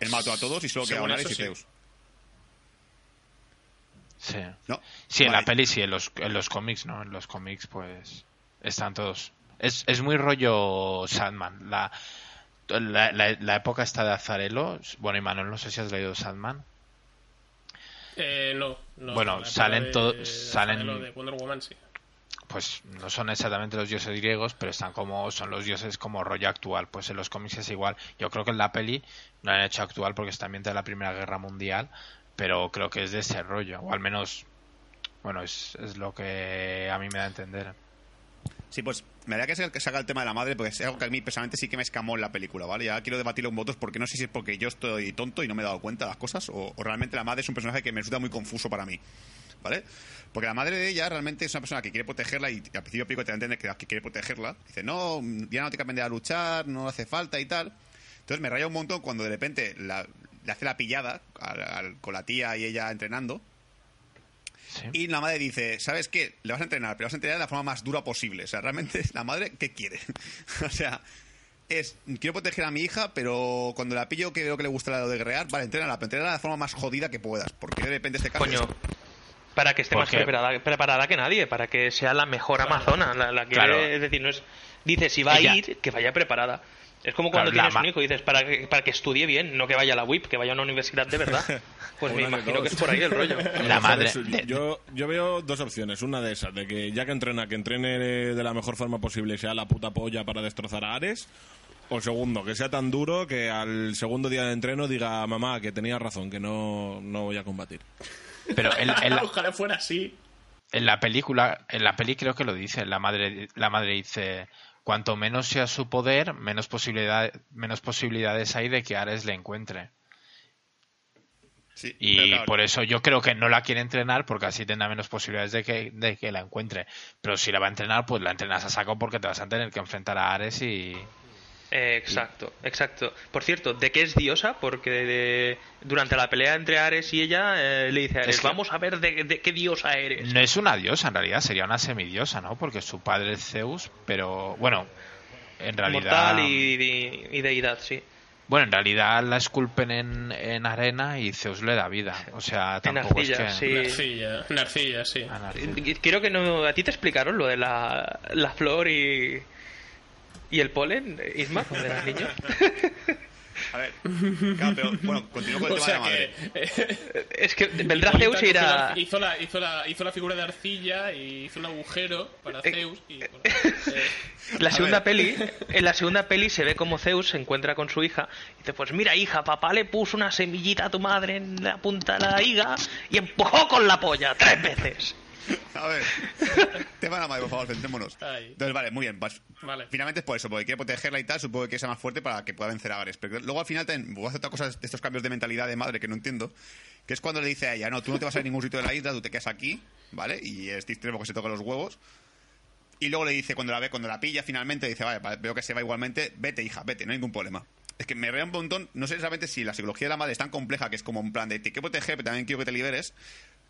Él 0.00 0.10
mató 0.10 0.32
a 0.32 0.36
todos 0.36 0.64
y 0.64 0.68
solo 0.68 0.84
Según 0.84 1.06
quedaban 1.06 1.12
Ares 1.20 1.30
y 1.30 1.34
sí. 1.36 1.42
Zeus. 1.44 1.64
Sí. 4.18 4.38
¿No? 4.66 4.80
Sí, 5.06 5.22
en 5.22 5.30
Vale. 5.32 5.42
la 5.42 5.44
peli 5.46 5.66
sí, 5.66 5.80
en 5.82 5.90
los, 5.90 6.10
en 6.16 6.32
los 6.32 6.48
cómics, 6.48 6.86
¿no? 6.86 7.02
En 7.02 7.10
los 7.12 7.28
cómics, 7.28 7.68
pues, 7.68 8.24
están 8.62 8.94
todos. 8.94 9.30
Es, 9.60 9.84
es 9.86 10.00
muy 10.02 10.16
rollo 10.16 11.04
Sandman. 11.06 11.70
La, 11.70 11.92
la, 12.68 13.12
la, 13.12 13.36
la 13.38 13.54
época 13.56 13.84
esta 13.84 14.02
de 14.02 14.10
Azarelo, 14.12 14.80
bueno, 14.98 15.18
y 15.18 15.20
Manuel, 15.20 15.50
no 15.50 15.56
sé 15.58 15.70
si 15.70 15.80
has 15.80 15.92
leído 15.92 16.16
Sandman. 16.16 16.64
Eh, 18.16 18.54
no, 18.56 18.76
no. 18.96 19.14
Bueno, 19.14 19.44
salen 19.44 19.84
de- 19.84 19.90
to- 19.92 20.12
de- 20.14 20.24
salen- 20.26 20.84
lo 20.84 20.98
de 20.98 21.12
Wonder 21.12 21.34
Woman, 21.36 21.62
sí. 21.62 21.76
Pues 22.48 22.82
no 22.84 23.08
son 23.10 23.30
exactamente 23.30 23.76
los 23.76 23.88
dioses 23.88 24.16
griegos, 24.16 24.54
pero 24.54 24.70
están 24.70 24.92
como, 24.92 25.30
son 25.30 25.50
los 25.50 25.64
dioses 25.64 25.98
como 25.98 26.24
rollo 26.24 26.48
actual. 26.48 26.88
Pues 26.88 27.08
en 27.10 27.16
los 27.16 27.30
cómics 27.30 27.58
es 27.58 27.70
igual. 27.70 27.96
Yo 28.18 28.30
creo 28.30 28.44
que 28.44 28.50
en 28.50 28.58
la 28.58 28.72
peli 28.72 29.02
no 29.42 29.52
han 29.52 29.62
hecho 29.62 29.82
actual 29.82 30.14
porque 30.14 30.30
está 30.30 30.46
ambientada 30.46 30.72
en 30.72 30.76
la 30.76 30.84
Primera 30.84 31.12
Guerra 31.12 31.38
Mundial, 31.38 31.88
pero 32.36 32.70
creo 32.70 32.90
que 32.90 33.04
es 33.04 33.12
de 33.12 33.20
ese 33.20 33.42
rollo, 33.42 33.80
o 33.80 33.92
al 33.92 34.00
menos, 34.00 34.44
bueno, 35.22 35.42
es, 35.42 35.76
es 35.80 35.96
lo 35.96 36.14
que 36.14 36.90
a 36.92 36.98
mí 36.98 37.08
me 37.12 37.18
da 37.18 37.24
a 37.24 37.28
entender. 37.28 37.74
Sí, 38.70 38.82
pues 38.82 39.04
me 39.26 39.36
haría 39.36 39.46
que 39.46 39.52
haga 39.86 39.98
el 39.98 40.06
tema 40.06 40.22
de 40.22 40.26
la 40.26 40.34
madre, 40.34 40.56
porque 40.56 40.70
es 40.70 40.80
algo 40.80 40.98
que 40.98 41.04
a 41.04 41.08
mí 41.08 41.20
personalmente 41.20 41.56
sí 41.56 41.68
que 41.68 41.76
me 41.76 41.82
escamó 41.82 42.16
en 42.16 42.20
la 42.20 42.32
película, 42.32 42.66
¿vale? 42.66 42.86
Ya 42.86 43.00
quiero 43.02 43.16
debatirlo 43.16 43.50
con 43.50 43.56
votos 43.56 43.76
porque 43.76 43.98
no 43.98 44.06
sé 44.06 44.16
si 44.16 44.24
es 44.24 44.28
porque 44.28 44.58
yo 44.58 44.68
estoy 44.68 45.12
tonto 45.12 45.44
y 45.44 45.48
no 45.48 45.54
me 45.54 45.62
he 45.62 45.64
dado 45.64 45.80
cuenta 45.80 46.04
de 46.04 46.10
las 46.10 46.16
cosas, 46.18 46.48
o, 46.48 46.74
o 46.74 46.82
realmente 46.82 47.16
la 47.16 47.24
madre 47.24 47.42
es 47.42 47.48
un 47.48 47.54
personaje 47.54 47.82
que 47.82 47.92
me 47.92 48.00
resulta 48.00 48.18
muy 48.18 48.30
confuso 48.30 48.68
para 48.68 48.84
mí, 48.84 48.98
¿vale? 49.64 49.82
Porque 50.32 50.46
la 50.46 50.54
madre 50.54 50.76
de 50.76 50.88
ella 50.88 51.08
realmente 51.08 51.44
es 51.44 51.54
una 51.54 51.60
persona 51.62 51.82
que 51.82 51.90
quiere 51.90 52.04
protegerla 52.04 52.50
y 52.50 52.56
al 52.74 52.82
principio 52.82 53.06
pico 53.06 53.24
te 53.24 53.32
entender 53.32 53.58
que, 53.58 53.68
que 53.76 53.86
quiere 53.86 54.02
protegerla. 54.02 54.54
Dice, 54.68 54.82
no, 54.84 55.20
ya 55.50 55.62
no 55.62 55.70
tiene 55.70 55.76
que 55.76 55.82
aprender 55.82 56.04
a 56.04 56.08
luchar, 56.08 56.66
no 56.68 56.88
hace 56.88 57.06
falta 57.06 57.40
y 57.40 57.46
tal. 57.46 57.72
Entonces 58.20 58.40
me 58.40 58.48
raya 58.50 58.66
un 58.66 58.72
montón 58.72 59.00
cuando 59.00 59.24
de 59.24 59.30
repente 59.30 59.74
la- 59.78 60.06
le 60.44 60.52
hace 60.52 60.64
la 60.64 60.76
pillada 60.76 61.20
al- 61.40 61.62
al- 61.62 61.96
con 62.00 62.12
la 62.14 62.24
tía 62.24 62.56
y 62.56 62.64
ella 62.64 62.90
entrenando. 62.90 63.40
Sí. 64.68 64.82
Y 64.92 65.06
la 65.06 65.20
madre 65.20 65.38
dice, 65.38 65.78
¿sabes 65.78 66.08
qué? 66.08 66.34
Le 66.42 66.52
vas 66.52 66.60
a 66.60 66.64
entrenar, 66.64 66.96
pero 66.96 67.06
vas 67.06 67.12
a 67.14 67.16
entrenar 67.16 67.36
de 67.38 67.44
la 67.44 67.48
forma 67.48 67.62
más 67.62 67.84
dura 67.84 68.02
posible. 68.02 68.44
O 68.44 68.46
sea, 68.48 68.60
realmente 68.60 69.02
la 69.12 69.22
madre, 69.24 69.52
¿qué 69.58 69.72
quiere? 69.72 70.00
o 70.66 70.70
sea, 70.70 71.00
es, 71.68 71.94
quiero 72.18 72.32
proteger 72.32 72.64
a 72.64 72.70
mi 72.72 72.80
hija, 72.80 73.14
pero 73.14 73.72
cuando 73.76 73.94
la 73.94 74.08
pillo 74.08 74.32
que 74.32 74.42
veo 74.42 74.56
que 74.56 74.64
le 74.64 74.68
gusta 74.68 74.90
lo 74.98 75.08
de 75.08 75.16
guerrear, 75.18 75.46
vale, 75.48 75.64
entrénala, 75.66 75.96
pero 75.98 76.06
entrénala 76.06 76.30
de 76.32 76.36
la 76.36 76.40
forma 76.40 76.56
más 76.56 76.74
jodida 76.74 77.08
que 77.08 77.20
puedas. 77.20 77.52
Porque 77.52 77.82
de 77.82 77.88
repente 77.90 78.18
este 78.18 78.30
caso... 78.30 78.44
Coño, 78.44 78.68
para 79.54 79.74
que 79.74 79.82
esté 79.82 79.96
más 79.96 80.10
preparada, 80.10 80.58
preparada 80.60 81.06
que 81.06 81.16
nadie, 81.16 81.46
para 81.46 81.66
que 81.68 81.90
sea 81.90 82.12
la 82.14 82.26
mejor 82.26 82.60
amazona. 82.60 83.14
La, 83.14 83.32
la 83.32 83.46
que, 83.46 83.54
Claro. 83.54 83.78
Es 83.78 84.00
decir, 84.00 84.20
no 84.20 84.28
es. 84.28 84.42
Dice, 84.84 85.08
si 85.08 85.22
va 85.22 85.38
Ella- 85.38 85.52
a 85.52 85.56
ir, 85.56 85.78
que 85.78 85.90
vaya 85.90 86.12
preparada. 86.12 86.62
Es 87.02 87.12
como 87.14 87.30
cuando 87.30 87.50
Claro, 87.50 87.68
tienes 87.68 87.82
un 87.82 87.88
hijo 87.90 88.00
y 88.00 88.04
dices, 88.08 88.22
para 88.22 88.46
que, 88.46 88.66
para 88.66 88.82
que 88.82 88.90
estudie 88.90 89.26
bien, 89.26 89.58
no 89.58 89.66
que 89.66 89.74
vaya 89.74 89.92
a 89.92 89.96
la 89.96 90.04
WIP, 90.04 90.24
que 90.26 90.38
vaya 90.38 90.52
a 90.52 90.54
una 90.54 90.62
universidad 90.62 91.06
de 91.06 91.18
verdad. 91.18 91.44
Pues 92.00 92.12
me 92.12 92.22
imagino 92.22 92.60
que 92.60 92.68
es 92.68 92.74
por 92.74 92.90
ahí 92.90 93.00
el 93.02 93.10
rollo. 93.10 93.36
La 93.68 93.78
madre. 93.78 94.10
Yo, 94.46 94.80
yo 94.92 95.06
veo 95.06 95.42
dos 95.42 95.60
opciones. 95.60 96.02
Una 96.02 96.20
de 96.20 96.32
esas, 96.32 96.52
de 96.52 96.66
que 96.66 96.90
ya 96.90 97.06
que 97.06 97.12
entrena, 97.12 97.46
que 97.46 97.54
entrene 97.54 97.98
de 97.98 98.42
la 98.42 98.52
mejor 98.52 98.74
forma 98.74 98.98
posible 98.98 99.34
y 99.36 99.38
sea 99.38 99.54
la 99.54 99.66
puta 99.68 99.90
polla 99.92 100.24
para 100.24 100.42
destrozar 100.42 100.84
a 100.84 100.96
Ares. 100.96 101.28
O 101.90 102.00
segundo, 102.00 102.44
que 102.44 102.56
sea 102.56 102.68
tan 102.68 102.90
duro 102.90 103.28
que 103.28 103.48
al 103.48 103.94
segundo 103.94 104.28
día 104.28 104.42
de 104.42 104.52
entreno 104.52 104.88
diga, 104.88 105.24
mamá, 105.28 105.60
que 105.60 105.70
tenía 105.70 105.98
razón, 106.00 106.30
que 106.30 106.40
no, 106.40 107.00
no 107.00 107.22
voy 107.22 107.36
a 107.36 107.44
combatir. 107.44 107.80
Pero 108.54 108.76
en, 108.76 108.90
en 109.02 109.16
la, 109.16 109.22
Ojalá 109.22 109.52
fuera 109.52 109.76
así. 109.76 110.16
en 110.72 110.86
la 110.86 111.00
película, 111.00 111.66
en 111.68 111.84
la 111.84 111.96
peli 111.96 112.16
creo 112.16 112.34
que 112.34 112.44
lo 112.44 112.54
dice, 112.54 112.84
la 112.86 112.98
madre, 112.98 113.48
la 113.54 113.70
madre 113.70 113.92
dice, 113.92 114.48
cuanto 114.82 115.16
menos 115.16 115.46
sea 115.46 115.66
su 115.66 115.88
poder, 115.88 116.34
menos 116.34 116.68
posibilidad, 116.68 117.32
menos 117.50 117.80
posibilidades 117.80 118.54
hay 118.56 118.68
de 118.68 118.82
que 118.82 118.96
Ares 118.96 119.24
le 119.24 119.34
encuentre. 119.34 119.90
Sí, 121.74 121.96
Y 121.98 122.28
claro, 122.28 122.44
por 122.44 122.60
eso 122.60 122.84
yo 122.84 123.02
creo 123.02 123.20
que 123.20 123.34
no 123.34 123.48
la 123.48 123.62
quiere 123.62 123.80
entrenar 123.80 124.26
porque 124.26 124.46
así 124.46 124.64
tendrá 124.64 124.88
menos 124.88 125.08
posibilidades 125.08 125.50
de 125.50 125.64
que, 125.64 125.90
de 125.92 126.16
que 126.16 126.30
la 126.30 126.40
encuentre. 126.40 126.86
Pero 127.20 127.36
si 127.36 127.50
la 127.50 127.58
va 127.58 127.66
a 127.66 127.70
entrenar, 127.70 128.06
pues 128.06 128.22
la 128.22 128.30
entrenas 128.30 128.64
a 128.64 128.70
saco 128.70 128.96
porque 128.96 129.18
te 129.18 129.26
vas 129.26 129.40
a 129.40 129.48
tener 129.48 129.70
que 129.70 129.80
enfrentar 129.80 130.16
a 130.16 130.32
Ares 130.34 130.62
y... 130.62 130.96
Eh, 131.76 131.96
exacto, 131.96 132.52
exacto. 132.62 133.12
Por 133.32 133.42
cierto, 133.42 133.74
¿de 133.74 133.90
qué 133.90 134.02
es 134.02 134.14
diosa? 134.14 134.60
Porque 134.60 134.90
de- 134.90 135.58
durante 135.80 136.14
la 136.14 136.30
pelea 136.30 136.54
entre 136.54 136.78
Ares 136.78 137.12
y 137.12 137.20
ella 137.20 137.54
eh, 137.56 137.90
le 137.90 138.02
dice 138.02 138.18
a 138.20 138.22
Ares, 138.22 138.36
Es 138.36 138.40
que- 138.42 138.46
vamos 138.46 138.72
a 138.72 138.78
ver 138.78 139.00
de, 139.00 139.24
de 139.24 139.40
qué 139.40 139.50
diosa 139.50 139.94
eres. 139.98 140.32
No 140.32 140.38
es 140.38 140.56
una 140.56 140.76
diosa, 140.76 141.08
en 141.08 141.14
realidad 141.14 141.40
sería 141.40 141.64
una 141.64 141.78
semidiosa, 141.78 142.40
¿no? 142.40 142.56
Porque 142.56 142.80
su 142.80 143.00
padre 143.00 143.32
es 143.32 143.44
Zeus, 143.44 143.90
pero 144.06 144.54
bueno, 144.58 144.86
en 145.58 145.76
realidad... 145.76 146.02
Mortal 146.34 146.40
y, 146.46 146.74
y- 146.74 147.26
y 147.38 147.42
deidad, 147.42 147.80
sí. 147.80 148.00
Bueno, 148.46 148.66
en 148.66 148.72
realidad 148.72 149.24
la 149.24 149.38
esculpen 149.38 149.90
en, 149.90 150.30
en 150.30 150.66
arena 150.66 151.18
y 151.18 151.32
Zeus 151.32 151.60
le 151.62 151.74
da 151.74 151.88
vida. 151.88 152.14
O 152.34 152.40
sea, 152.40 152.76
En 152.84 152.94
tampoco 152.94 153.20
es 153.22 153.30
arcilla, 153.30 153.46
que... 153.46 153.52
sí. 153.52 153.72
Narcilla, 153.74 154.44
Narcilla, 154.50 155.04
sí. 155.06 155.24
Narcilla. 155.24 155.98
Creo 156.00 156.20
que 156.20 156.30
no, 156.30 156.64
a 156.64 156.72
ti 156.72 156.84
te 156.84 156.90
explicaron 156.92 157.36
lo 157.38 157.46
de 157.46 157.56
la, 157.56 158.20
la 158.32 158.50
flor 158.50 158.86
y, 158.86 159.42
¿Y 160.54 160.60
el 160.60 160.70
polen, 160.70 161.20
Isma, 161.34 161.64
cuando 161.64 161.86
eras 161.88 162.04
niño? 162.06 162.28
A 163.72 163.78
ver, 163.78 163.92
claro, 164.56 164.74
pero 164.76 164.92
bueno, 165.02 165.28
continúo 165.30 165.58
con 165.60 165.72
el 165.72 165.78
O 165.78 165.84
tema 165.84 165.86
de 165.86 165.92
la 165.94 166.00
madre. 166.00 166.30
que... 166.52 166.60
eh, 166.60 167.26
Es 167.38 167.54
que 167.56 167.66
vendrá 167.66 168.10
Hipólita 168.10 168.18
Zeus 168.18 168.42
y 168.42 168.46
irá... 168.46 168.92
Hizo 168.96 169.18
la, 169.18 169.38
hizo, 169.40 169.58
la, 169.58 169.88
hizo 169.88 170.04
la 170.04 170.12
figura 170.12 170.36
de 170.36 170.42
arcilla 170.42 171.12
y 171.12 171.46
hizo 171.46 171.58
un 171.58 171.66
agujero 171.66 172.28
para 172.44 172.60
Eh, 172.60 172.70
Zeus 172.72 172.98
y... 173.08 173.18
bueno, 173.18 173.38
eh, 173.44 174.02
La 174.60 174.70
segunda 174.70 175.02
peli, 175.02 175.34
en 175.70 175.84
la 175.84 175.92
segunda 175.92 176.28
peli 176.28 176.50
se 176.50 176.62
ve 176.62 176.76
como 176.76 176.98
Zeus 176.98 177.30
se 177.30 177.36
encuentra 177.36 177.74
con 177.74 177.88
su 177.88 178.04
hija 178.04 178.28
y 178.56 178.58
dice, 178.58 178.74
pues 178.74 178.92
mira 178.92 179.16
hija, 179.16 179.42
papá 179.42 179.72
le 179.72 179.84
puso 179.84 180.16
una 180.16 180.30
semillita 180.30 180.84
a 180.84 180.90
tu 180.90 181.00
madre 181.00 181.36
en 181.36 181.62
la 181.64 181.78
punta 181.78 182.14
de 182.14 182.20
la 182.20 182.42
higa 182.42 182.76
y 183.10 183.18
empujó 183.18 183.66
con 183.66 183.88
la 183.88 183.98
polla 183.98 184.34
tres 184.36 184.62
veces. 184.62 185.16
A 185.74 185.88
ver, 185.88 186.02
tema 187.00 187.16
de 187.16 187.22
la 187.22 187.28
madre, 187.28 187.42
por 187.42 187.50
favor, 187.50 187.66
centrémonos. 187.66 188.16
Ay. 188.20 188.46
Entonces, 188.52 188.72
vale, 188.72 188.90
muy 188.90 189.04
bien. 189.06 189.18
pues, 189.18 189.42
Vale. 189.62 189.86
Finalmente 189.90 190.20
es 190.20 190.24
por 190.24 190.36
eso, 190.36 190.48
porque 190.48 190.64
quiere 190.64 190.76
protegerla 190.76 191.18
y 191.18 191.24
tal, 191.24 191.40
supongo 191.40 191.68
que 191.68 191.78
sea 191.78 191.88
más 191.88 191.98
fuerte 191.98 192.22
para 192.22 192.44
que 192.44 192.54
pueda 192.54 192.70
vencer 192.70 192.92
a 192.92 193.00
Ares. 193.00 193.16
Pero 193.16 193.40
luego 193.40 193.60
al 193.60 193.66
final 193.66 193.84
también 193.84 194.16
hacer 194.26 194.38
otra 194.38 194.50
cosa 194.50 194.70
de 194.70 194.76
estos 194.82 195.00
cambios 195.00 195.22
de 195.22 195.30
mentalidad 195.30 195.66
de 195.66 195.76
madre 195.76 196.00
que 196.00 196.08
no 196.08 196.14
entiendo, 196.14 196.52
que 197.06 197.14
es 197.14 197.20
cuando 197.20 197.40
le 197.40 197.48
dice 197.48 197.66
a 197.68 197.74
ella, 197.74 197.90
no, 197.90 198.02
tú 198.02 198.12
no 198.12 198.18
te 198.18 198.24
vas 198.24 198.36
a 198.36 198.42
ningún 198.42 198.62
sitio 198.62 198.80
de 198.80 198.86
la 198.86 198.94
isla, 198.94 199.12
tú 199.12 199.20
te 199.20 199.30
quedas 199.30 199.46
aquí, 199.46 199.80
¿vale? 200.12 200.38
Y 200.42 200.68
este 200.70 200.92
extremo 200.92 201.18
que 201.18 201.26
se 201.26 201.34
toca 201.34 201.48
los 201.48 201.60
huevos. 201.60 201.98
Y 203.00 203.08
luego 203.08 203.24
le 203.24 203.32
dice, 203.32 203.54
cuando 203.54 203.72
la 203.72 203.80
ve, 203.80 203.90
cuando 203.90 204.08
la 204.08 204.20
pilla 204.20 204.42
finalmente, 204.42 204.88
dice, 204.88 205.04
vale, 205.04 205.18
vale, 205.18 205.36
veo 205.40 205.54
que 205.54 205.62
se 205.62 205.74
va 205.74 205.80
igualmente, 205.80 206.32
vete 206.36 206.62
hija, 206.62 206.82
vete, 206.84 207.04
no 207.04 207.12
hay 207.12 207.18
ningún 207.18 207.32
problema. 207.32 207.64
Es 207.98 208.06
que 208.06 208.14
me 208.14 208.30
rea 208.30 208.44
un 208.44 208.50
montón, 208.50 208.88
no 208.94 209.06
sé 209.06 209.14
exactamente 209.14 209.46
si 209.46 209.62
la 209.62 209.74
psicología 209.74 210.06
de 210.06 210.10
la 210.10 210.16
madre 210.16 210.32
es 210.32 210.38
tan 210.38 210.50
compleja 210.50 210.90
que 210.90 210.96
es 210.96 211.02
como 211.02 211.20
un 211.20 211.32
plan 211.32 211.48
de 211.48 211.58
te 211.58 211.70
quiero 211.70 211.82
proteger, 211.82 212.16
pero 212.16 212.24
también 212.24 212.44
quiero 212.44 212.58
que 212.58 212.64
te 212.64 212.72
liberes. 212.72 213.14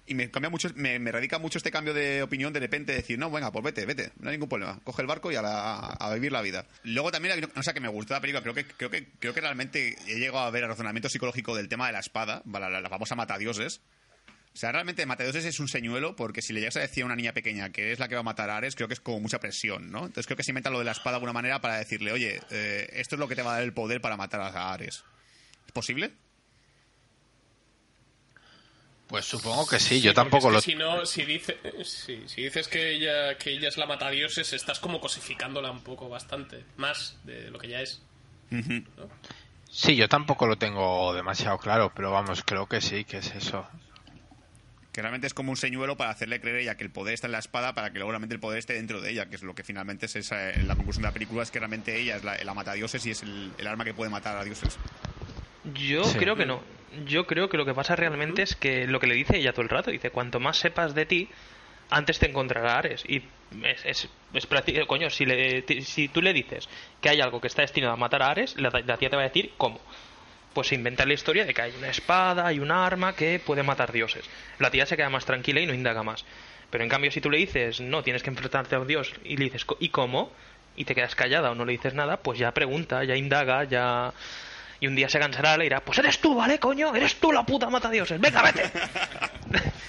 Y 0.06 0.14
me 0.14 0.30
cambia 0.30 0.50
mucho, 0.50 0.68
me, 0.74 0.98
me 0.98 1.10
radica 1.10 1.38
mucho 1.38 1.56
este 1.58 1.70
cambio 1.70 1.94
de 1.94 2.22
opinión 2.22 2.52
de 2.52 2.60
repente 2.60 2.92
decir, 2.92 3.18
no, 3.18 3.30
venga, 3.30 3.50
pues 3.50 3.64
vete, 3.64 3.86
vete, 3.86 4.12
no 4.18 4.28
hay 4.28 4.36
ningún 4.36 4.50
problema. 4.50 4.78
Coge 4.84 5.00
el 5.00 5.08
barco 5.08 5.32
y 5.32 5.36
a, 5.36 5.40
a 5.40 6.14
vivir 6.14 6.30
la 6.30 6.42
vida. 6.42 6.66
Luego 6.82 7.10
también, 7.10 7.32
hay 7.32 7.38
una 7.38 7.48
cosa 7.48 7.72
que 7.72 7.80
me 7.80 7.88
gustó 7.88 8.12
la 8.12 8.20
película, 8.20 8.42
creo 8.42 8.52
que, 8.52 8.66
creo 8.66 8.90
que, 8.90 9.06
creo 9.18 9.32
que 9.32 9.40
realmente 9.40 9.96
he 10.06 10.18
llegado 10.18 10.40
a 10.40 10.50
ver 10.50 10.64
el 10.64 10.68
razonamiento 10.68 11.08
psicológico 11.08 11.56
del 11.56 11.68
tema 11.68 11.86
de 11.86 11.94
la 11.94 12.00
espada, 12.00 12.42
la, 12.44 12.68
la, 12.68 12.80
la 12.82 12.88
famosa 12.90 13.14
matadioses. 13.14 13.80
O 14.52 14.56
sea, 14.56 14.70
realmente 14.70 15.04
matadioses 15.04 15.44
es 15.46 15.58
un 15.58 15.66
señuelo 15.66 16.14
porque 16.14 16.40
si 16.40 16.52
le 16.52 16.60
llegas 16.60 16.76
a 16.76 16.80
decir 16.80 17.02
a 17.02 17.06
una 17.06 17.16
niña 17.16 17.32
pequeña 17.32 17.70
que 17.70 17.90
es 17.90 17.98
la 17.98 18.06
que 18.06 18.14
va 18.14 18.20
a 18.20 18.24
matar 18.24 18.50
a 18.50 18.58
Ares, 18.58 18.76
creo 18.76 18.86
que 18.86 18.94
es 18.94 19.00
como 19.00 19.18
mucha 19.18 19.40
presión, 19.40 19.90
¿no? 19.90 20.00
Entonces 20.00 20.26
creo 20.26 20.36
que 20.36 20.44
se 20.44 20.52
inventa 20.52 20.70
lo 20.70 20.78
de 20.78 20.84
la 20.84 20.92
espada 20.92 21.12
de 21.12 21.16
alguna 21.16 21.32
manera 21.32 21.60
para 21.60 21.78
decirle, 21.78 22.12
oye, 22.12 22.40
eh, 22.50 22.88
esto 22.92 23.16
es 23.16 23.18
lo 23.18 23.26
que 23.26 23.34
te 23.34 23.42
va 23.42 23.52
a 23.52 23.54
dar 23.54 23.64
el 23.64 23.72
poder 23.72 24.00
para 24.00 24.16
matar 24.16 24.40
a 24.42 24.72
Ares. 24.72 25.02
¿Es 25.66 25.72
posible? 25.72 26.12
Pues 29.14 29.27
supongo 29.27 29.64
que 29.64 29.79
sí, 29.79 30.00
sí, 30.00 30.00
yo 30.00 30.12
tampoco 30.12 30.48
es 30.48 30.55
lo... 30.55 30.59
que 30.59 30.64
Si 30.64 30.74
no, 30.74 31.07
si, 31.07 31.24
dice, 31.24 31.57
sí, 31.85 32.24
si 32.27 32.42
dices 32.42 32.66
que 32.66 32.96
ella, 32.96 33.38
que 33.38 33.53
ella 33.53 33.68
es 33.68 33.77
la 33.77 33.87
matadioses, 33.87 34.53
estás 34.53 34.81
como 34.81 35.00
cosificándola 35.00 35.70
un 35.70 35.85
poco 35.85 36.09
bastante. 36.09 36.64
Más 36.79 37.16
de 37.22 37.48
lo 37.48 37.61
que 37.61 37.68
ya 37.68 37.81
es. 37.81 38.03
Sí, 39.70 39.94
yo 39.94 40.09
tampoco 40.09 40.48
lo 40.48 40.57
tengo 40.57 41.14
demasiado 41.14 41.59
claro, 41.59 41.92
pero 41.94 42.11
vamos, 42.11 42.42
creo 42.44 42.66
que 42.66 42.81
sí, 42.81 43.05
que 43.05 43.18
es 43.18 43.33
eso. 43.37 43.64
Que 44.90 45.00
realmente 45.00 45.29
es 45.29 45.35
como 45.35 45.53
un 45.53 45.57
señuelo 45.57 45.96
para 45.96 46.11
hacerle 46.11 46.40
creer 46.40 46.57
a 46.57 46.61
ella 46.62 46.77
que 46.77 46.83
el 46.83 46.90
poder 46.90 47.14
está 47.14 47.29
en 47.29 47.33
la 47.35 47.38
espada 47.38 47.72
para 47.72 47.92
que 47.92 48.00
luego 48.00 48.11
realmente 48.11 48.35
el 48.35 48.40
poder 48.40 48.59
esté 48.59 48.72
dentro 48.72 49.00
de 49.00 49.12
ella, 49.12 49.27
que 49.27 49.37
es 49.37 49.44
lo 49.44 49.55
que 49.55 49.62
finalmente 49.62 50.07
es 50.07 50.16
esa, 50.16 50.50
eh, 50.50 50.64
la 50.64 50.74
conclusión 50.74 51.03
de 51.03 51.09
la 51.11 51.14
película, 51.14 51.44
es 51.44 51.53
que 51.53 51.61
realmente 51.61 51.96
ella 52.00 52.16
es 52.16 52.24
la, 52.24 52.37
la 52.37 52.53
matadioses 52.53 53.07
y 53.07 53.12
es 53.12 53.22
el, 53.22 53.53
el 53.59 53.66
arma 53.68 53.85
que 53.85 53.94
puede 53.94 54.11
matar 54.11 54.37
a 54.37 54.42
dioses. 54.42 54.77
Yo 55.72 56.05
Sí. 56.05 56.18
creo 56.18 56.37
que 56.37 56.46
no. 56.46 56.62
Yo 57.07 57.27
creo 57.27 57.48
que 57.48 57.57
lo 57.57 57.64
que 57.64 57.74
pasa 57.74 57.96
realmente 57.96 58.42
es 58.42 58.55
que 58.55 58.87
lo 58.87 59.00
que 59.00 59.07
le 59.07 59.14
dice 59.14 59.37
ella 59.38 59.53
todo 59.53 59.62
el 59.62 59.68
rato, 59.68 59.90
dice, 59.90 60.11
cuanto 60.11 60.38
más 60.40 60.59
sepas 60.59 60.94
de 60.94 61.07
ti, 61.07 61.29
antes 61.90 62.18
te 62.18 62.29
encontrará 62.29 62.79
Ares. 62.79 63.03
Y 63.09 63.22
es, 63.62 63.85
es, 63.85 64.09
es 64.33 64.48
prácti- 64.48 64.87
coño, 64.87 65.11
si, 65.11 65.24
le, 65.27 65.64
si 65.83 66.09
tú 66.09 66.22
le 66.22 66.33
dices 66.33 66.68
que 67.00 67.09
hay 67.09 67.20
algo 67.20 67.40
que 67.40 67.48
está 67.48 67.62
destinado 67.62 67.92
a 67.94 67.96
matar 67.96 68.22
a 68.22 68.29
Ares, 68.31 68.55
la, 68.59 68.70
la 68.87 68.96
tía 68.96 69.11
te 69.11 69.16
va 69.16 69.22
a 69.22 69.27
decir 69.29 69.53
cómo. 69.57 69.81
Pues 70.53 70.68
se 70.68 70.77
inventa 70.77 71.05
la 71.05 71.14
historia 71.14 71.44
de 71.44 71.53
que 71.53 71.62
hay 71.62 71.72
una 71.77 71.88
espada, 71.88 72.46
hay 72.46 72.61
un 72.61 72.70
arma 72.70 73.16
que 73.16 73.40
puede 73.40 73.64
matar 73.64 73.90
dioses. 73.90 74.24
La 74.61 74.70
tía 74.70 74.87
se 74.87 74.96
queda 74.96 75.11
más 75.11 75.24
tranquila 75.24 75.61
y 75.61 75.66
no 75.66 75.74
indaga 75.74 76.05
más. 76.05 76.24
Pero 76.70 76.85
en 76.85 76.90
cambio, 76.90 77.11
si 77.11 77.20
tú 77.20 77.29
le 77.29 77.38
dices, 77.38 77.81
no, 77.81 78.05
tienes 78.05 78.22
que 78.22 78.31
enfrentarte 78.31 78.77
a 78.77 78.79
un 78.81 78.87
dios, 78.87 79.12
y 79.24 79.37
le 79.37 79.44
dices, 79.46 79.64
"Co- 79.64 79.77
¿y 79.81 79.88
cómo? 79.88 80.33
Y 80.77 80.85
te 80.85 80.94
quedas 80.94 81.16
callada 81.16 81.50
o 81.50 81.55
no 81.57 81.64
le 81.64 81.72
dices 81.72 81.94
nada, 81.94 82.18
pues 82.18 82.38
ya 82.38 82.53
pregunta, 82.53 83.03
ya 83.03 83.16
indaga, 83.16 83.64
ya. 83.64 84.12
Y 84.80 84.87
un 84.87 84.94
día 84.94 85.08
se 85.08 85.18
cansará, 85.18 85.56
le 85.56 85.64
dirá, 85.64 85.80
pues 85.80 85.98
eres 85.98 86.18
tú, 86.20 86.34
¿vale, 86.34 86.58
coño? 86.58 86.94
Eres 86.94 87.16
tú 87.16 87.32
la 87.32 87.44
puta 87.44 87.70
mata 87.70 87.90
dioses. 87.90 88.20
Venga, 88.20 88.42
vete. 88.42 88.70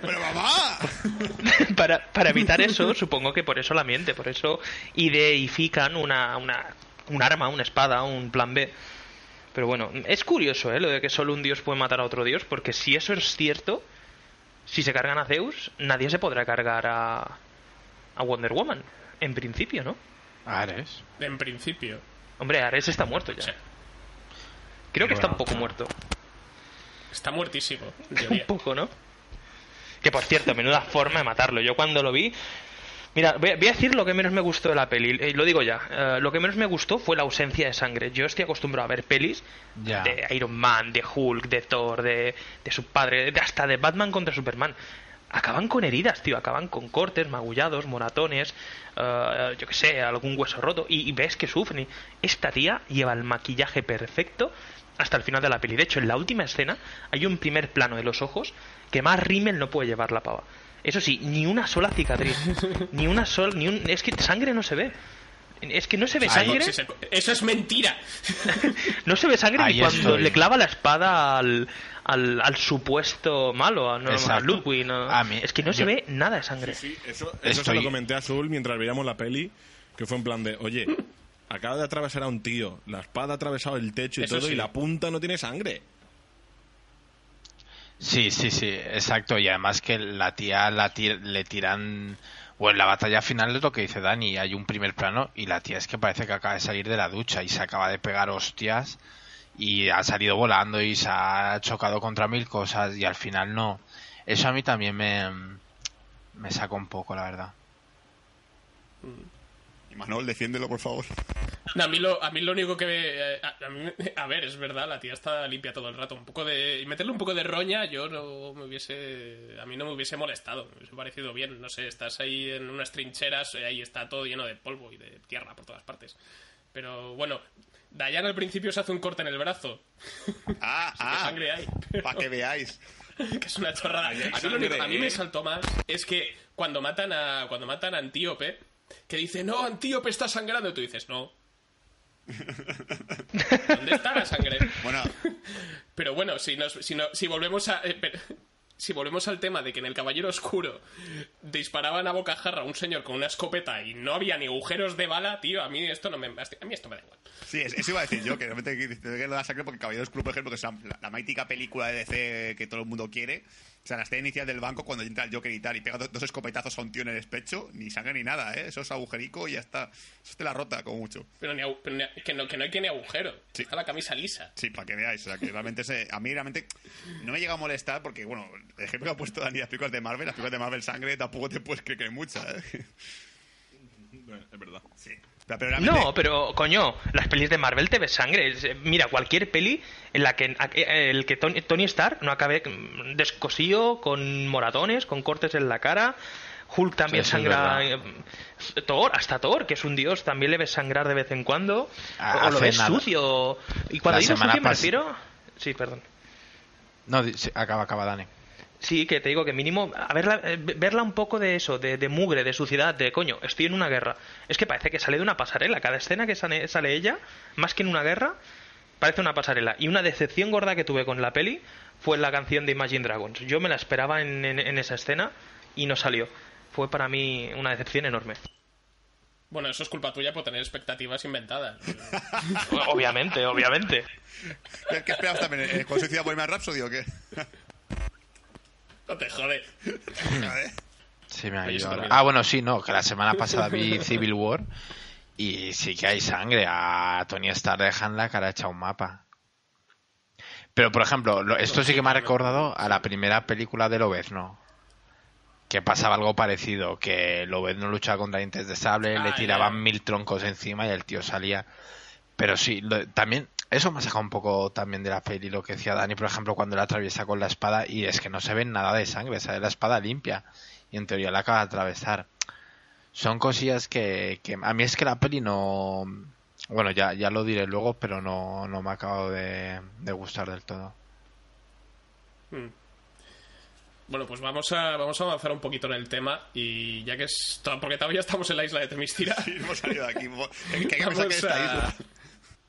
¡Pero 0.00 0.20
mamá! 0.20 0.78
para, 1.76 2.04
para 2.12 2.30
evitar 2.30 2.60
eso, 2.60 2.94
supongo 2.94 3.32
que 3.32 3.44
por 3.44 3.58
eso 3.58 3.74
la 3.74 3.84
miente, 3.84 4.14
por 4.14 4.28
eso 4.28 4.60
ideifican 4.94 5.96
una, 5.96 6.36
una, 6.36 6.66
un 7.08 7.22
arma, 7.22 7.48
una 7.48 7.62
espada, 7.62 8.02
un 8.02 8.30
plan 8.30 8.54
B. 8.54 8.72
Pero 9.54 9.66
bueno, 9.66 9.90
es 10.06 10.24
curioso, 10.24 10.72
¿eh? 10.72 10.80
Lo 10.80 10.88
de 10.88 11.00
que 11.00 11.08
solo 11.08 11.32
un 11.32 11.42
dios 11.42 11.60
puede 11.60 11.78
matar 11.78 12.00
a 12.00 12.04
otro 12.04 12.24
dios, 12.24 12.44
porque 12.44 12.72
si 12.72 12.96
eso 12.96 13.12
es 13.12 13.36
cierto, 13.36 13.82
si 14.64 14.82
se 14.82 14.92
cargan 14.92 15.18
a 15.18 15.26
Zeus, 15.26 15.70
nadie 15.78 16.10
se 16.10 16.18
podrá 16.18 16.44
cargar 16.44 16.86
a, 16.86 17.20
a 18.16 18.22
Wonder 18.24 18.52
Woman. 18.52 18.82
En 19.20 19.32
principio, 19.34 19.84
¿no? 19.84 19.96
Ares. 20.44 21.02
En 21.20 21.38
principio. 21.38 22.00
Hombre, 22.38 22.60
Ares 22.60 22.88
está 22.88 23.04
muerto 23.04 23.32
ya. 23.32 23.54
Creo 24.94 25.06
que 25.08 25.14
está 25.14 25.26
un 25.26 25.36
poco 25.36 25.54
muerto. 25.54 25.86
Está 27.12 27.30
muertísimo. 27.30 27.86
Un 28.30 28.40
poco, 28.46 28.74
¿no? 28.74 28.88
Que 30.02 30.10
por 30.10 30.22
cierto, 30.22 30.54
menuda 30.54 30.80
forma 30.80 31.18
de 31.18 31.24
matarlo. 31.24 31.60
Yo 31.60 31.76
cuando 31.76 32.02
lo 32.02 32.10
vi. 32.12 32.32
Mira, 33.14 33.34
voy 33.38 33.50
a, 33.50 33.56
decir 33.56 33.94
lo 33.94 34.04
que 34.04 34.12
menos 34.14 34.32
me 34.32 34.40
gustó 34.40 34.68
de 34.70 34.74
la 34.74 34.88
peli. 34.88 35.16
eh, 35.20 35.32
lo 35.34 35.44
digo 35.44 35.62
ya. 35.62 35.80
eh, 35.90 36.18
lo 36.20 36.32
que 36.32 36.40
menos 36.40 36.56
me 36.56 36.66
gustó 36.66 36.98
fue 36.98 37.16
la 37.16 37.22
ausencia 37.22 37.66
de 37.68 37.72
sangre. 37.72 38.10
Yo 38.10 38.26
estoy 38.26 38.42
acostumbrado 38.42 38.84
a 38.86 38.88
ver 38.88 39.04
pelis 39.04 39.44
Ya. 39.84 40.02
de 40.02 40.26
Iron 40.30 40.52
Man, 40.56 40.92
de 40.92 41.02
Hulk, 41.14 41.46
de 41.48 41.62
Thor, 41.62 42.02
de, 42.02 42.34
de 42.64 42.70
su 42.72 42.84
padre, 42.86 43.30
de- 43.30 43.40
hasta 43.40 43.66
de 43.68 43.76
Batman 43.76 44.10
contra 44.10 44.34
Superman. 44.34 44.74
Acaban 45.30 45.68
con 45.68 45.84
heridas, 45.84 46.22
tío. 46.22 46.36
Acaban 46.36 46.66
con 46.68 46.88
cortes, 46.88 47.28
magullados, 47.28 47.86
moratones, 47.86 48.52
eh, 48.96 49.54
yo 49.58 49.66
que 49.68 49.74
sé, 49.74 50.02
algún 50.02 50.34
hueso 50.36 50.60
roto. 50.60 50.86
Y, 50.88 51.08
y 51.08 51.12
ves 51.12 51.36
que 51.36 51.46
sufren. 51.46 51.86
Esta 52.20 52.50
tía 52.50 52.80
lleva 52.88 53.12
el 53.12 53.22
maquillaje 53.22 53.82
perfecto 53.84 54.52
hasta 54.98 55.16
el 55.16 55.22
final 55.22 55.42
de 55.42 55.48
la 55.48 55.60
peli. 55.60 55.76
De 55.76 55.82
hecho, 55.82 55.98
en 55.98 56.08
la 56.08 56.16
última 56.16 56.44
escena 56.44 56.76
hay 57.10 57.26
un 57.26 57.38
primer 57.38 57.70
plano 57.70 57.96
de 57.96 58.02
los 58.04 58.22
ojos 58.22 58.52
que 58.90 59.02
más 59.02 59.18
rímel 59.20 59.58
no 59.58 59.70
puede 59.70 59.88
llevar 59.88 60.12
la 60.12 60.22
pava. 60.22 60.44
Eso 60.82 61.00
sí, 61.00 61.18
ni 61.22 61.46
una 61.46 61.66
sola 61.66 61.90
cicatriz. 61.90 62.36
ni 62.92 63.06
una 63.06 63.24
sola. 63.26 63.54
Ni 63.54 63.68
un, 63.68 63.82
es 63.88 64.02
que 64.02 64.12
sangre 64.22 64.52
no 64.54 64.62
se 64.62 64.74
ve. 64.74 64.92
Es 65.62 65.88
que 65.88 65.96
no 65.96 66.06
se 66.06 66.18
ve 66.18 66.26
Ahí- 66.30 66.46
sangre. 66.46 66.72
Se- 66.72 66.86
Eso 67.10 67.32
es 67.32 67.42
mentira. 67.42 67.96
No 69.06 69.16
se 69.16 69.26
ve 69.26 69.36
sangre 69.38 69.62
Ahí 69.62 69.74
ni 69.74 69.80
cuando 69.80 69.98
estoy. 70.10 70.22
le 70.22 70.30
clava 70.32 70.56
la 70.58 70.64
espada 70.66 71.38
al, 71.38 71.68
al, 72.04 72.40
al 72.42 72.56
supuesto 72.56 73.52
malo, 73.54 73.90
a, 73.92 73.98
no, 73.98 74.10
a 74.10 74.12
Exacto. 74.12 74.44
Ludwig. 74.44 74.84
no. 74.86 75.08
A 75.10 75.24
mí- 75.24 75.40
es 75.42 75.52
que 75.54 75.62
no 75.62 75.72
se 75.72 75.84
ve 75.86 76.04
nada 76.08 76.36
de 76.36 76.42
sangre. 76.42 76.74
Sí, 76.74 76.94
eso, 77.06 77.32
eso 77.42 77.64
se 77.64 77.74
lo 77.74 77.82
comenté 77.82 78.14
a 78.14 78.18
Azul 78.18 78.50
mientras 78.50 78.78
veíamos 78.78 79.06
la 79.06 79.16
peli, 79.16 79.50
que 79.96 80.04
fue 80.06 80.18
en 80.18 80.24
plan 80.24 80.42
de, 80.44 80.56
oye, 80.60 80.86
acaba 81.56 81.76
de 81.76 81.84
atravesar 81.84 82.22
a 82.22 82.28
un 82.28 82.40
tío, 82.40 82.80
la 82.86 83.00
espada 83.00 83.32
ha 83.32 83.36
atravesado 83.36 83.76
el 83.76 83.92
techo 83.92 84.20
y 84.20 84.24
Eso 84.24 84.36
todo, 84.38 84.46
sí. 84.48 84.52
y 84.54 84.56
la 84.56 84.72
punta 84.72 85.10
no 85.10 85.20
tiene 85.20 85.38
sangre. 85.38 85.82
Sí, 87.98 88.30
sí, 88.30 88.50
sí, 88.50 88.68
exacto. 88.68 89.38
Y 89.38 89.48
además 89.48 89.80
que 89.80 89.98
la 89.98 90.34
tía 90.34 90.70
la 90.70 90.92
tir- 90.92 91.20
le 91.22 91.44
tiran... 91.44 92.16
O 92.58 92.70
en 92.70 92.78
la 92.78 92.84
batalla 92.84 93.20
final 93.20 93.56
es 93.56 93.62
lo 93.62 93.72
que 93.72 93.80
dice 93.80 94.00
Dani, 94.00 94.38
hay 94.38 94.54
un 94.54 94.64
primer 94.64 94.94
plano 94.94 95.30
y 95.34 95.46
la 95.46 95.60
tía 95.60 95.76
es 95.78 95.88
que 95.88 95.98
parece 95.98 96.24
que 96.26 96.32
acaba 96.34 96.54
de 96.54 96.60
salir 96.60 96.88
de 96.88 96.96
la 96.96 97.08
ducha 97.08 97.42
y 97.42 97.48
se 97.48 97.60
acaba 97.60 97.88
de 97.88 97.98
pegar 97.98 98.30
hostias 98.30 98.98
y 99.58 99.88
ha 99.88 100.04
salido 100.04 100.36
volando 100.36 100.80
y 100.80 100.94
se 100.94 101.08
ha 101.10 101.58
chocado 101.60 102.00
contra 102.00 102.28
mil 102.28 102.48
cosas 102.48 102.96
y 102.96 103.04
al 103.04 103.16
final 103.16 103.54
no. 103.54 103.80
Eso 104.24 104.48
a 104.48 104.52
mí 104.52 104.62
también 104.62 104.94
me, 104.94 105.28
me 106.34 106.50
saca 106.52 106.76
un 106.76 106.86
poco, 106.86 107.16
la 107.16 107.24
verdad. 107.24 107.48
Y 109.94 109.96
Manuel, 109.96 110.26
defiéndelo, 110.26 110.68
por 110.68 110.80
favor. 110.80 111.04
No, 111.76 111.84
a, 111.84 111.88
mí 111.88 111.98
lo, 111.98 112.22
a 112.22 112.30
mí 112.30 112.40
lo 112.40 112.52
único 112.52 112.76
que... 112.76 112.86
eh, 112.88 113.40
A, 113.42 113.64
a 113.66 113.68
mí- 113.70 113.90
a 114.16 114.26
ver, 114.26 114.44
es 114.44 114.56
verdad, 114.56 114.88
la 114.88 115.00
tía 115.00 115.12
está 115.14 115.46
limpia 115.48 115.72
todo 115.72 115.88
el 115.88 115.96
rato. 115.96 116.14
Un 116.14 116.24
poco 116.24 116.44
de... 116.44 116.80
Y 116.80 116.86
meterle 116.86 117.12
un 117.12 117.18
poco 117.18 117.34
de 117.34 117.42
roña, 117.42 117.84
yo 117.86 118.08
no 118.08 118.52
me 118.54 118.64
hubiese... 118.64 119.56
A 119.60 119.66
mí 119.66 119.76
no 119.76 119.84
me 119.84 119.92
hubiese 119.92 120.16
molestado. 120.16 120.66
Me 120.66 120.76
hubiese 120.78 120.94
parecido 120.96 121.32
bien. 121.32 121.60
No 121.60 121.68
sé, 121.68 121.86
estás 121.86 122.20
ahí 122.20 122.50
en 122.50 122.68
unas 122.70 122.92
trincheras, 122.92 123.54
eh, 123.54 123.64
ahí 123.64 123.80
está 123.80 124.08
todo 124.08 124.26
lleno 124.26 124.44
de 124.46 124.56
polvo 124.56 124.92
y 124.92 124.96
de 124.96 125.20
tierra 125.26 125.54
por 125.56 125.64
todas 125.66 125.82
partes. 125.82 126.16
Pero 126.72 127.14
bueno, 127.14 127.40
Dayan 127.90 128.26
al 128.26 128.34
principio 128.34 128.72
se 128.72 128.80
hace 128.80 128.90
un 128.92 128.98
corte 128.98 129.22
en 129.22 129.28
el 129.28 129.38
brazo. 129.38 129.80
Ah, 130.60 130.92
¿Qué 130.96 131.02
ah, 131.04 131.18
sangre 131.20 131.50
hay? 131.52 131.66
para 132.02 132.18
que 132.18 132.28
veáis. 132.28 132.80
que 133.16 133.46
es 133.46 133.56
una 133.58 133.72
chorrada. 133.72 134.08
A 134.08 134.14
mí, 134.14 134.20
lo 134.30 134.36
sangre, 134.38 134.56
único- 134.68 134.82
a 134.82 134.88
mí 134.88 134.98
me 134.98 135.10
saltó 135.10 135.42
más 135.44 135.60
es 135.86 136.04
que 136.04 136.36
cuando 136.56 136.80
matan 136.82 137.12
a 137.12 137.46
cuando 137.48 137.66
matan 137.66 137.94
a 137.94 137.98
Antíope, 137.98 138.58
que 139.08 139.16
dice, 139.16 139.44
no, 139.44 139.62
Antíope 139.64 140.10
está 140.10 140.28
sangrando, 140.28 140.68
y 140.70 140.74
tú 140.74 140.80
dices, 140.80 141.08
no. 141.08 141.32
¿Dónde 143.68 143.94
está 143.94 144.14
la 144.14 144.24
sangre? 144.24 144.58
Bueno, 144.82 145.02
Pero 145.94 146.14
bueno, 146.14 146.38
si, 146.38 146.56
nos, 146.56 146.72
si, 146.72 146.94
no- 146.94 147.08
si 147.12 147.26
volvemos 147.26 147.68
a... 147.68 147.80
eh, 147.84 147.96
pero- 148.00 148.18
si 148.76 148.92
volvemos 148.92 149.28
al 149.28 149.38
tema 149.38 149.62
de 149.62 149.72
que 149.72 149.78
en 149.78 149.86
el 149.86 149.94
Caballero 149.94 150.28
Oscuro 150.28 150.80
disparaban 151.42 152.08
a 152.08 152.12
bocajarra 152.12 152.62
a 152.62 152.64
un 152.64 152.74
señor 152.74 153.04
con 153.04 153.14
una 153.14 153.26
escopeta 153.26 153.80
y 153.82 153.94
no 153.94 154.14
había 154.14 154.36
ni 154.36 154.46
agujeros 154.46 154.96
de 154.96 155.06
bala, 155.06 155.40
tío, 155.40 155.62
a 155.62 155.68
mí 155.68 155.86
esto 155.88 156.10
no 156.10 156.18
me, 156.18 156.26
a 156.26 156.30
mí 156.66 156.74
esto 156.74 156.88
me 156.88 156.96
da 156.96 157.02
igual. 157.02 157.18
Sí, 157.46 157.60
es- 157.60 157.72
eso 157.74 157.92
iba 157.92 158.00
a 158.00 158.02
decir 158.02 158.24
yo, 158.24 158.36
que 158.36 158.46
realmente 158.46 158.76
que 158.76 159.00
que 159.00 159.28
lo 159.28 159.34
da 159.36 159.44
sangre 159.44 159.62
porque 159.62 159.78
Caballero 159.78 160.02
Oscuro, 160.02 160.24
por 160.24 160.32
ejemplo, 160.32 160.50
que 160.50 160.56
es 160.56 160.62
la, 160.64 160.76
la 161.00 161.10
mítica 161.10 161.46
película 161.46 161.86
de 161.86 161.94
DC 162.04 162.56
que 162.58 162.66
todo 162.66 162.80
el 162.80 162.86
mundo 162.86 163.08
quiere. 163.10 163.44
O 163.84 163.86
sea, 163.86 163.98
la 163.98 164.04
escena 164.04 164.20
inicial 164.20 164.46
del 164.46 164.60
banco 164.60 164.82
cuando 164.82 165.04
entra 165.04 165.24
el 165.24 165.30
Joker 165.34 165.52
y 165.52 165.60
tal 165.60 165.76
y 165.76 165.82
pega 165.82 165.98
do- 165.98 166.08
dos 166.08 166.22
escopetazos 166.22 166.78
a 166.78 166.80
un 166.80 166.90
tío 166.90 167.02
en 167.02 167.08
el 167.08 167.22
pecho, 167.28 167.68
ni 167.74 167.90
sangre 167.90 168.14
ni 168.14 168.24
nada, 168.24 168.54
¿eh? 168.54 168.68
Eso 168.68 168.80
es 168.80 168.90
agujerico 168.90 169.46
y 169.46 169.52
ya 169.52 169.60
está. 169.60 169.90
Eso 170.24 170.34
te 170.38 170.42
la 170.44 170.54
rota, 170.54 170.82
como 170.82 170.96
mucho. 171.00 171.26
Pero, 171.38 171.52
ni 171.52 171.60
pero 171.84 171.94
ni- 171.96 172.22
que, 172.22 172.32
no, 172.32 172.48
que 172.48 172.56
no 172.56 172.64
hay 172.64 172.70
que 172.70 172.80
ni 172.80 172.88
agujero. 172.88 173.34
Sí. 173.52 173.64
Está 173.64 173.76
la 173.76 173.84
camisa 173.84 174.14
lisa. 174.14 174.52
Sí, 174.54 174.70
para 174.70 174.86
que 174.86 174.96
veáis. 174.96 175.20
O 175.20 175.24
sea, 175.24 175.36
que 175.36 175.52
realmente 175.52 175.84
se- 175.84 176.08
a 176.10 176.18
mí 176.18 176.32
realmente 176.32 176.66
no 177.24 177.32
me 177.32 177.40
llega 177.40 177.52
a 177.52 177.56
molestar 177.58 178.02
porque, 178.02 178.24
bueno, 178.24 178.48
el 178.78 178.84
ejemplo 178.84 179.04
que 179.10 179.12
ha 179.12 179.16
puesto 179.18 179.42
Dani, 179.42 179.58
las 179.58 179.68
películas 179.68 179.92
de 179.92 180.00
Marvel, 180.00 180.24
las 180.28 180.34
películas 180.34 180.52
de 180.52 180.58
Marvel 180.60 180.82
sangre 180.82 181.16
tampoco 181.18 181.50
te 181.50 181.60
puedes 181.60 181.82
creer 181.84 181.98
que 181.98 182.04
hay 182.04 182.10
mucha, 182.10 182.40
¿eh? 182.52 182.62
Es 184.50 184.58
verdad. 184.58 184.82
Sí. 184.96 185.10
Pero, 185.46 185.58
pero 185.58 185.70
realmente- 185.72 186.00
No, 186.00 186.14
pero 186.14 186.54
coño, 186.54 186.94
las 187.12 187.28
pelis 187.28 187.50
de 187.50 187.58
Marvel 187.58 187.90
te 187.90 187.98
ves 187.98 188.12
sangre. 188.12 188.50
Eh, 188.62 188.74
Mira, 188.82 189.06
cualquier 189.08 189.50
peli 189.50 189.82
en 190.12 190.22
la 190.22 190.34
que 190.36 190.56
eh, 190.74 191.10
el 191.10 191.26
que 191.26 191.36
Tony, 191.36 191.60
Tony 191.62 191.84
Stark 191.84 192.18
no 192.22 192.30
acabe 192.32 192.62
mm, 192.64 193.14
descosido, 193.16 194.00
con 194.00 194.48
moratones, 194.48 195.04
con 195.06 195.22
cortes 195.22 195.54
en 195.54 195.68
la 195.68 195.78
cara. 195.80 196.14
Hulk 196.76 196.96
también 196.96 197.24
Sí, 197.24 197.30
sangra. 197.32 197.84
eh, 197.84 197.98
Thor, 198.86 199.12
hasta 199.14 199.38
Thor, 199.38 199.66
que 199.66 199.74
es 199.74 199.84
un 199.84 199.94
dios, 199.94 200.24
también 200.24 200.50
le 200.50 200.56
ves 200.58 200.70
sangrar 200.72 201.06
de 201.06 201.14
vez 201.14 201.30
en 201.30 201.44
cuando. 201.44 201.88
Ah, 202.18 202.46
o 202.46 202.50
lo 202.50 202.58
ves 202.60 202.78
nada. 202.78 202.88
sucio. 202.88 203.58
Y 203.90 204.00
cuando 204.00 204.18
La 204.18 204.20
digo 204.22 204.36
semana 204.36 204.52
sucio 204.54 204.62
me 204.62 204.70
refiero. 204.70 205.16
Sí, 205.58 205.74
perdón. 205.74 206.00
No, 207.06 207.22
acaba, 207.54 207.82
acaba, 207.82 208.04
Dani. 208.06 208.24
Sí, 208.84 209.06
que 209.06 209.18
te 209.20 209.30
digo 209.30 209.46
que 209.46 209.54
mínimo 209.54 209.90
a 209.96 210.12
verla, 210.12 210.40
eh, 210.44 210.58
verla 210.58 211.02
un 211.02 211.12
poco 211.12 211.38
de 211.38 211.56
eso, 211.56 211.78
de, 211.78 211.96
de 211.96 212.08
mugre, 212.10 212.44
de 212.44 212.52
suciedad, 212.52 212.94
de 212.94 213.12
coño, 213.12 213.38
estoy 213.42 213.64
en 213.66 213.72
una 213.74 213.88
guerra. 213.88 214.16
Es 214.46 214.58
que 214.58 214.66
parece 214.66 214.90
que 214.90 214.98
sale 214.98 215.16
de 215.16 215.22
una 215.22 215.38
pasarela. 215.38 215.80
Cada 215.80 215.96
escena 215.96 216.26
que 216.26 216.34
sale, 216.34 216.68
sale 216.68 216.92
ella, 216.92 217.18
más 217.56 217.72
que 217.72 217.82
en 217.82 217.88
una 217.88 218.02
guerra, 218.02 218.34
parece 218.98 219.22
una 219.22 219.32
pasarela. 219.32 219.74
Y 219.78 219.88
una 219.88 220.02
decepción 220.02 220.50
gorda 220.50 220.76
que 220.76 220.84
tuve 220.84 221.06
con 221.06 221.22
la 221.22 221.32
peli 221.32 221.62
fue 222.00 222.18
la 222.18 222.30
canción 222.30 222.66
de 222.66 222.72
Imagine 222.72 223.02
Dragons. 223.04 223.40
Yo 223.40 223.58
me 223.58 223.70
la 223.70 223.76
esperaba 223.76 224.20
en, 224.20 224.44
en- 224.44 224.58
en 224.58 224.76
esa 224.76 224.96
escena 224.96 225.30
y 225.74 225.86
no 225.86 225.96
salió. 225.96 226.28
Fue 226.72 226.90
para 226.90 227.08
mí 227.08 227.50
una 227.56 227.70
decepción 227.70 228.04
enorme. 228.04 228.34
Bueno, 229.48 229.68
eso 229.70 229.82
es 229.84 229.88
culpa 229.88 230.12
tuya 230.12 230.32
por 230.32 230.42
tener 230.42 230.60
expectativas 230.60 231.24
inventadas. 231.24 231.78
obviamente, 232.88 233.46
obviamente. 233.46 234.04
¿Qué, 234.90 235.12
esperabas 235.12 235.40
también? 235.40 235.68
¿Eh, 235.70 235.84
¿Con 235.84 236.00
suicida 236.00 236.22
Bohemian 236.22 236.48
Rhapsody 236.48 236.80
o 236.80 236.90
qué? 236.90 237.04
No 239.08 239.16
te 239.18 239.28
jode. 239.30 239.62
Joder. 239.84 240.70
Sí, 241.26 241.50
me 241.50 241.58
ha 241.58 241.64
Oye, 241.64 241.72
ido 241.72 241.78
eso 241.78 241.86
ahora. 241.88 242.02
también. 242.02 242.18
Ah, 242.18 242.22
bueno, 242.22 242.44
sí, 242.44 242.62
no, 242.62 242.80
que 242.82 242.92
la 242.92 243.02
semana 243.02 243.34
pasada 243.34 243.68
vi 243.68 243.98
Civil 244.02 244.32
War 244.34 244.60
y 245.36 245.72
sí 245.72 245.94
que 245.96 246.06
hay 246.06 246.20
sangre. 246.20 246.64
A 246.68 247.24
Tony 247.28 247.48
Stark 247.50 247.82
dejan 247.82 248.16
la 248.16 248.28
cara 248.28 248.50
hecha 248.50 248.68
un 248.68 248.78
mapa. 248.78 249.24
Pero, 250.74 250.90
por 250.90 251.02
ejemplo, 251.02 251.42
lo- 251.42 251.56
esto 251.56 251.82
sí 251.84 251.94
que 251.94 252.02
me 252.02 252.10
ha 252.10 252.14
recordado 252.14 252.76
a 252.78 252.88
la 252.88 253.00
primera 253.02 253.46
película 253.46 253.88
de 253.88 253.98
Lobezno. 253.98 254.58
Que 255.68 255.82
pasaba 255.82 256.14
algo 256.14 256.34
parecido, 256.36 256.98
que 256.98 257.46
Lobezno 257.46 257.88
luchaba 257.88 258.18
contra 258.18 258.38
dientes 258.38 258.68
de 258.68 258.76
sable, 258.76 259.18
le 259.18 259.30
Ah, 259.30 259.34
tiraban 259.34 259.72
ya. 259.74 259.78
mil 259.80 260.02
troncos 260.02 260.42
encima 260.44 260.86
y 260.86 260.90
el 260.90 261.04
tío 261.04 261.22
salía. 261.22 261.66
Pero 262.36 262.56
sí, 262.56 262.80
lo- 262.80 263.06
también, 263.08 263.48
eso 263.70 263.92
me 263.92 263.98
ha 263.98 264.02
sacado 264.02 264.20
un 264.20 264.30
poco 264.30 264.70
también 264.72 265.02
de 265.02 265.10
la 265.10 265.22
peli, 265.22 265.50
lo 265.50 265.62
que 265.62 265.74
decía 265.74 265.94
Dani, 265.94 266.14
por 266.14 266.26
ejemplo, 266.26 266.54
cuando 266.54 266.76
la 266.76 266.82
atraviesa 266.82 267.26
con 267.26 267.38
la 267.40 267.46
espada 267.46 267.84
y 267.88 268.04
es 268.06 268.20
que 268.20 268.28
no 268.30 268.40
se 268.40 268.54
ve 268.54 268.64
nada 268.64 268.92
de 268.94 269.06
sangre, 269.06 269.38
sale 269.40 269.60
la 269.60 269.68
espada 269.68 270.00
limpia 270.00 270.44
y 270.90 270.96
en 270.96 271.06
teoría 271.06 271.30
la 271.30 271.40
acaba 271.40 271.58
de 271.58 271.64
atravesar. 271.64 272.26
Son 273.12 273.38
cosillas 273.38 273.86
que, 273.86 274.40
que 274.42 274.56
a 274.60 274.74
mí 274.74 274.82
es 274.82 274.96
que 274.96 275.04
la 275.04 275.20
peli 275.20 275.40
no... 275.40 276.04
Bueno, 276.68 276.90
ya, 276.90 277.12
ya 277.12 277.30
lo 277.30 277.44
diré 277.44 277.66
luego, 277.66 277.94
pero 277.94 278.20
no, 278.22 278.66
no 278.66 278.82
me 278.82 278.90
ha 278.90 278.94
acabado 278.94 279.30
de, 279.30 279.80
de 280.00 280.12
gustar 280.12 280.50
del 280.50 280.62
todo. 280.62 280.92
Mm. 282.50 282.66
Bueno, 284.08 284.26
pues 284.26 284.40
vamos 284.40 284.70
a, 284.72 284.96
vamos 284.96 285.20
a 285.20 285.24
avanzar 285.24 285.52
un 285.52 285.60
poquito 285.60 285.86
en 285.86 285.94
el 285.94 286.08
tema 286.08 286.40
y 286.52 287.04
ya 287.04 287.16
que 287.16 287.24
es... 287.24 287.60
Porque 287.80 287.96
todavía 287.96 288.20
estamos 288.20 288.48
en 288.50 288.56
la 288.56 288.64
isla 288.64 288.80
de 288.80 288.88
Temistira. 288.88 289.34
Sí, 289.42 289.52
hemos 289.56 289.78
salido 289.78 290.06
de 290.06 290.10
aquí. 290.10 290.28
Que 290.88 290.96
esta 290.98 291.54
a- 291.54 291.64
isla. 291.64 291.94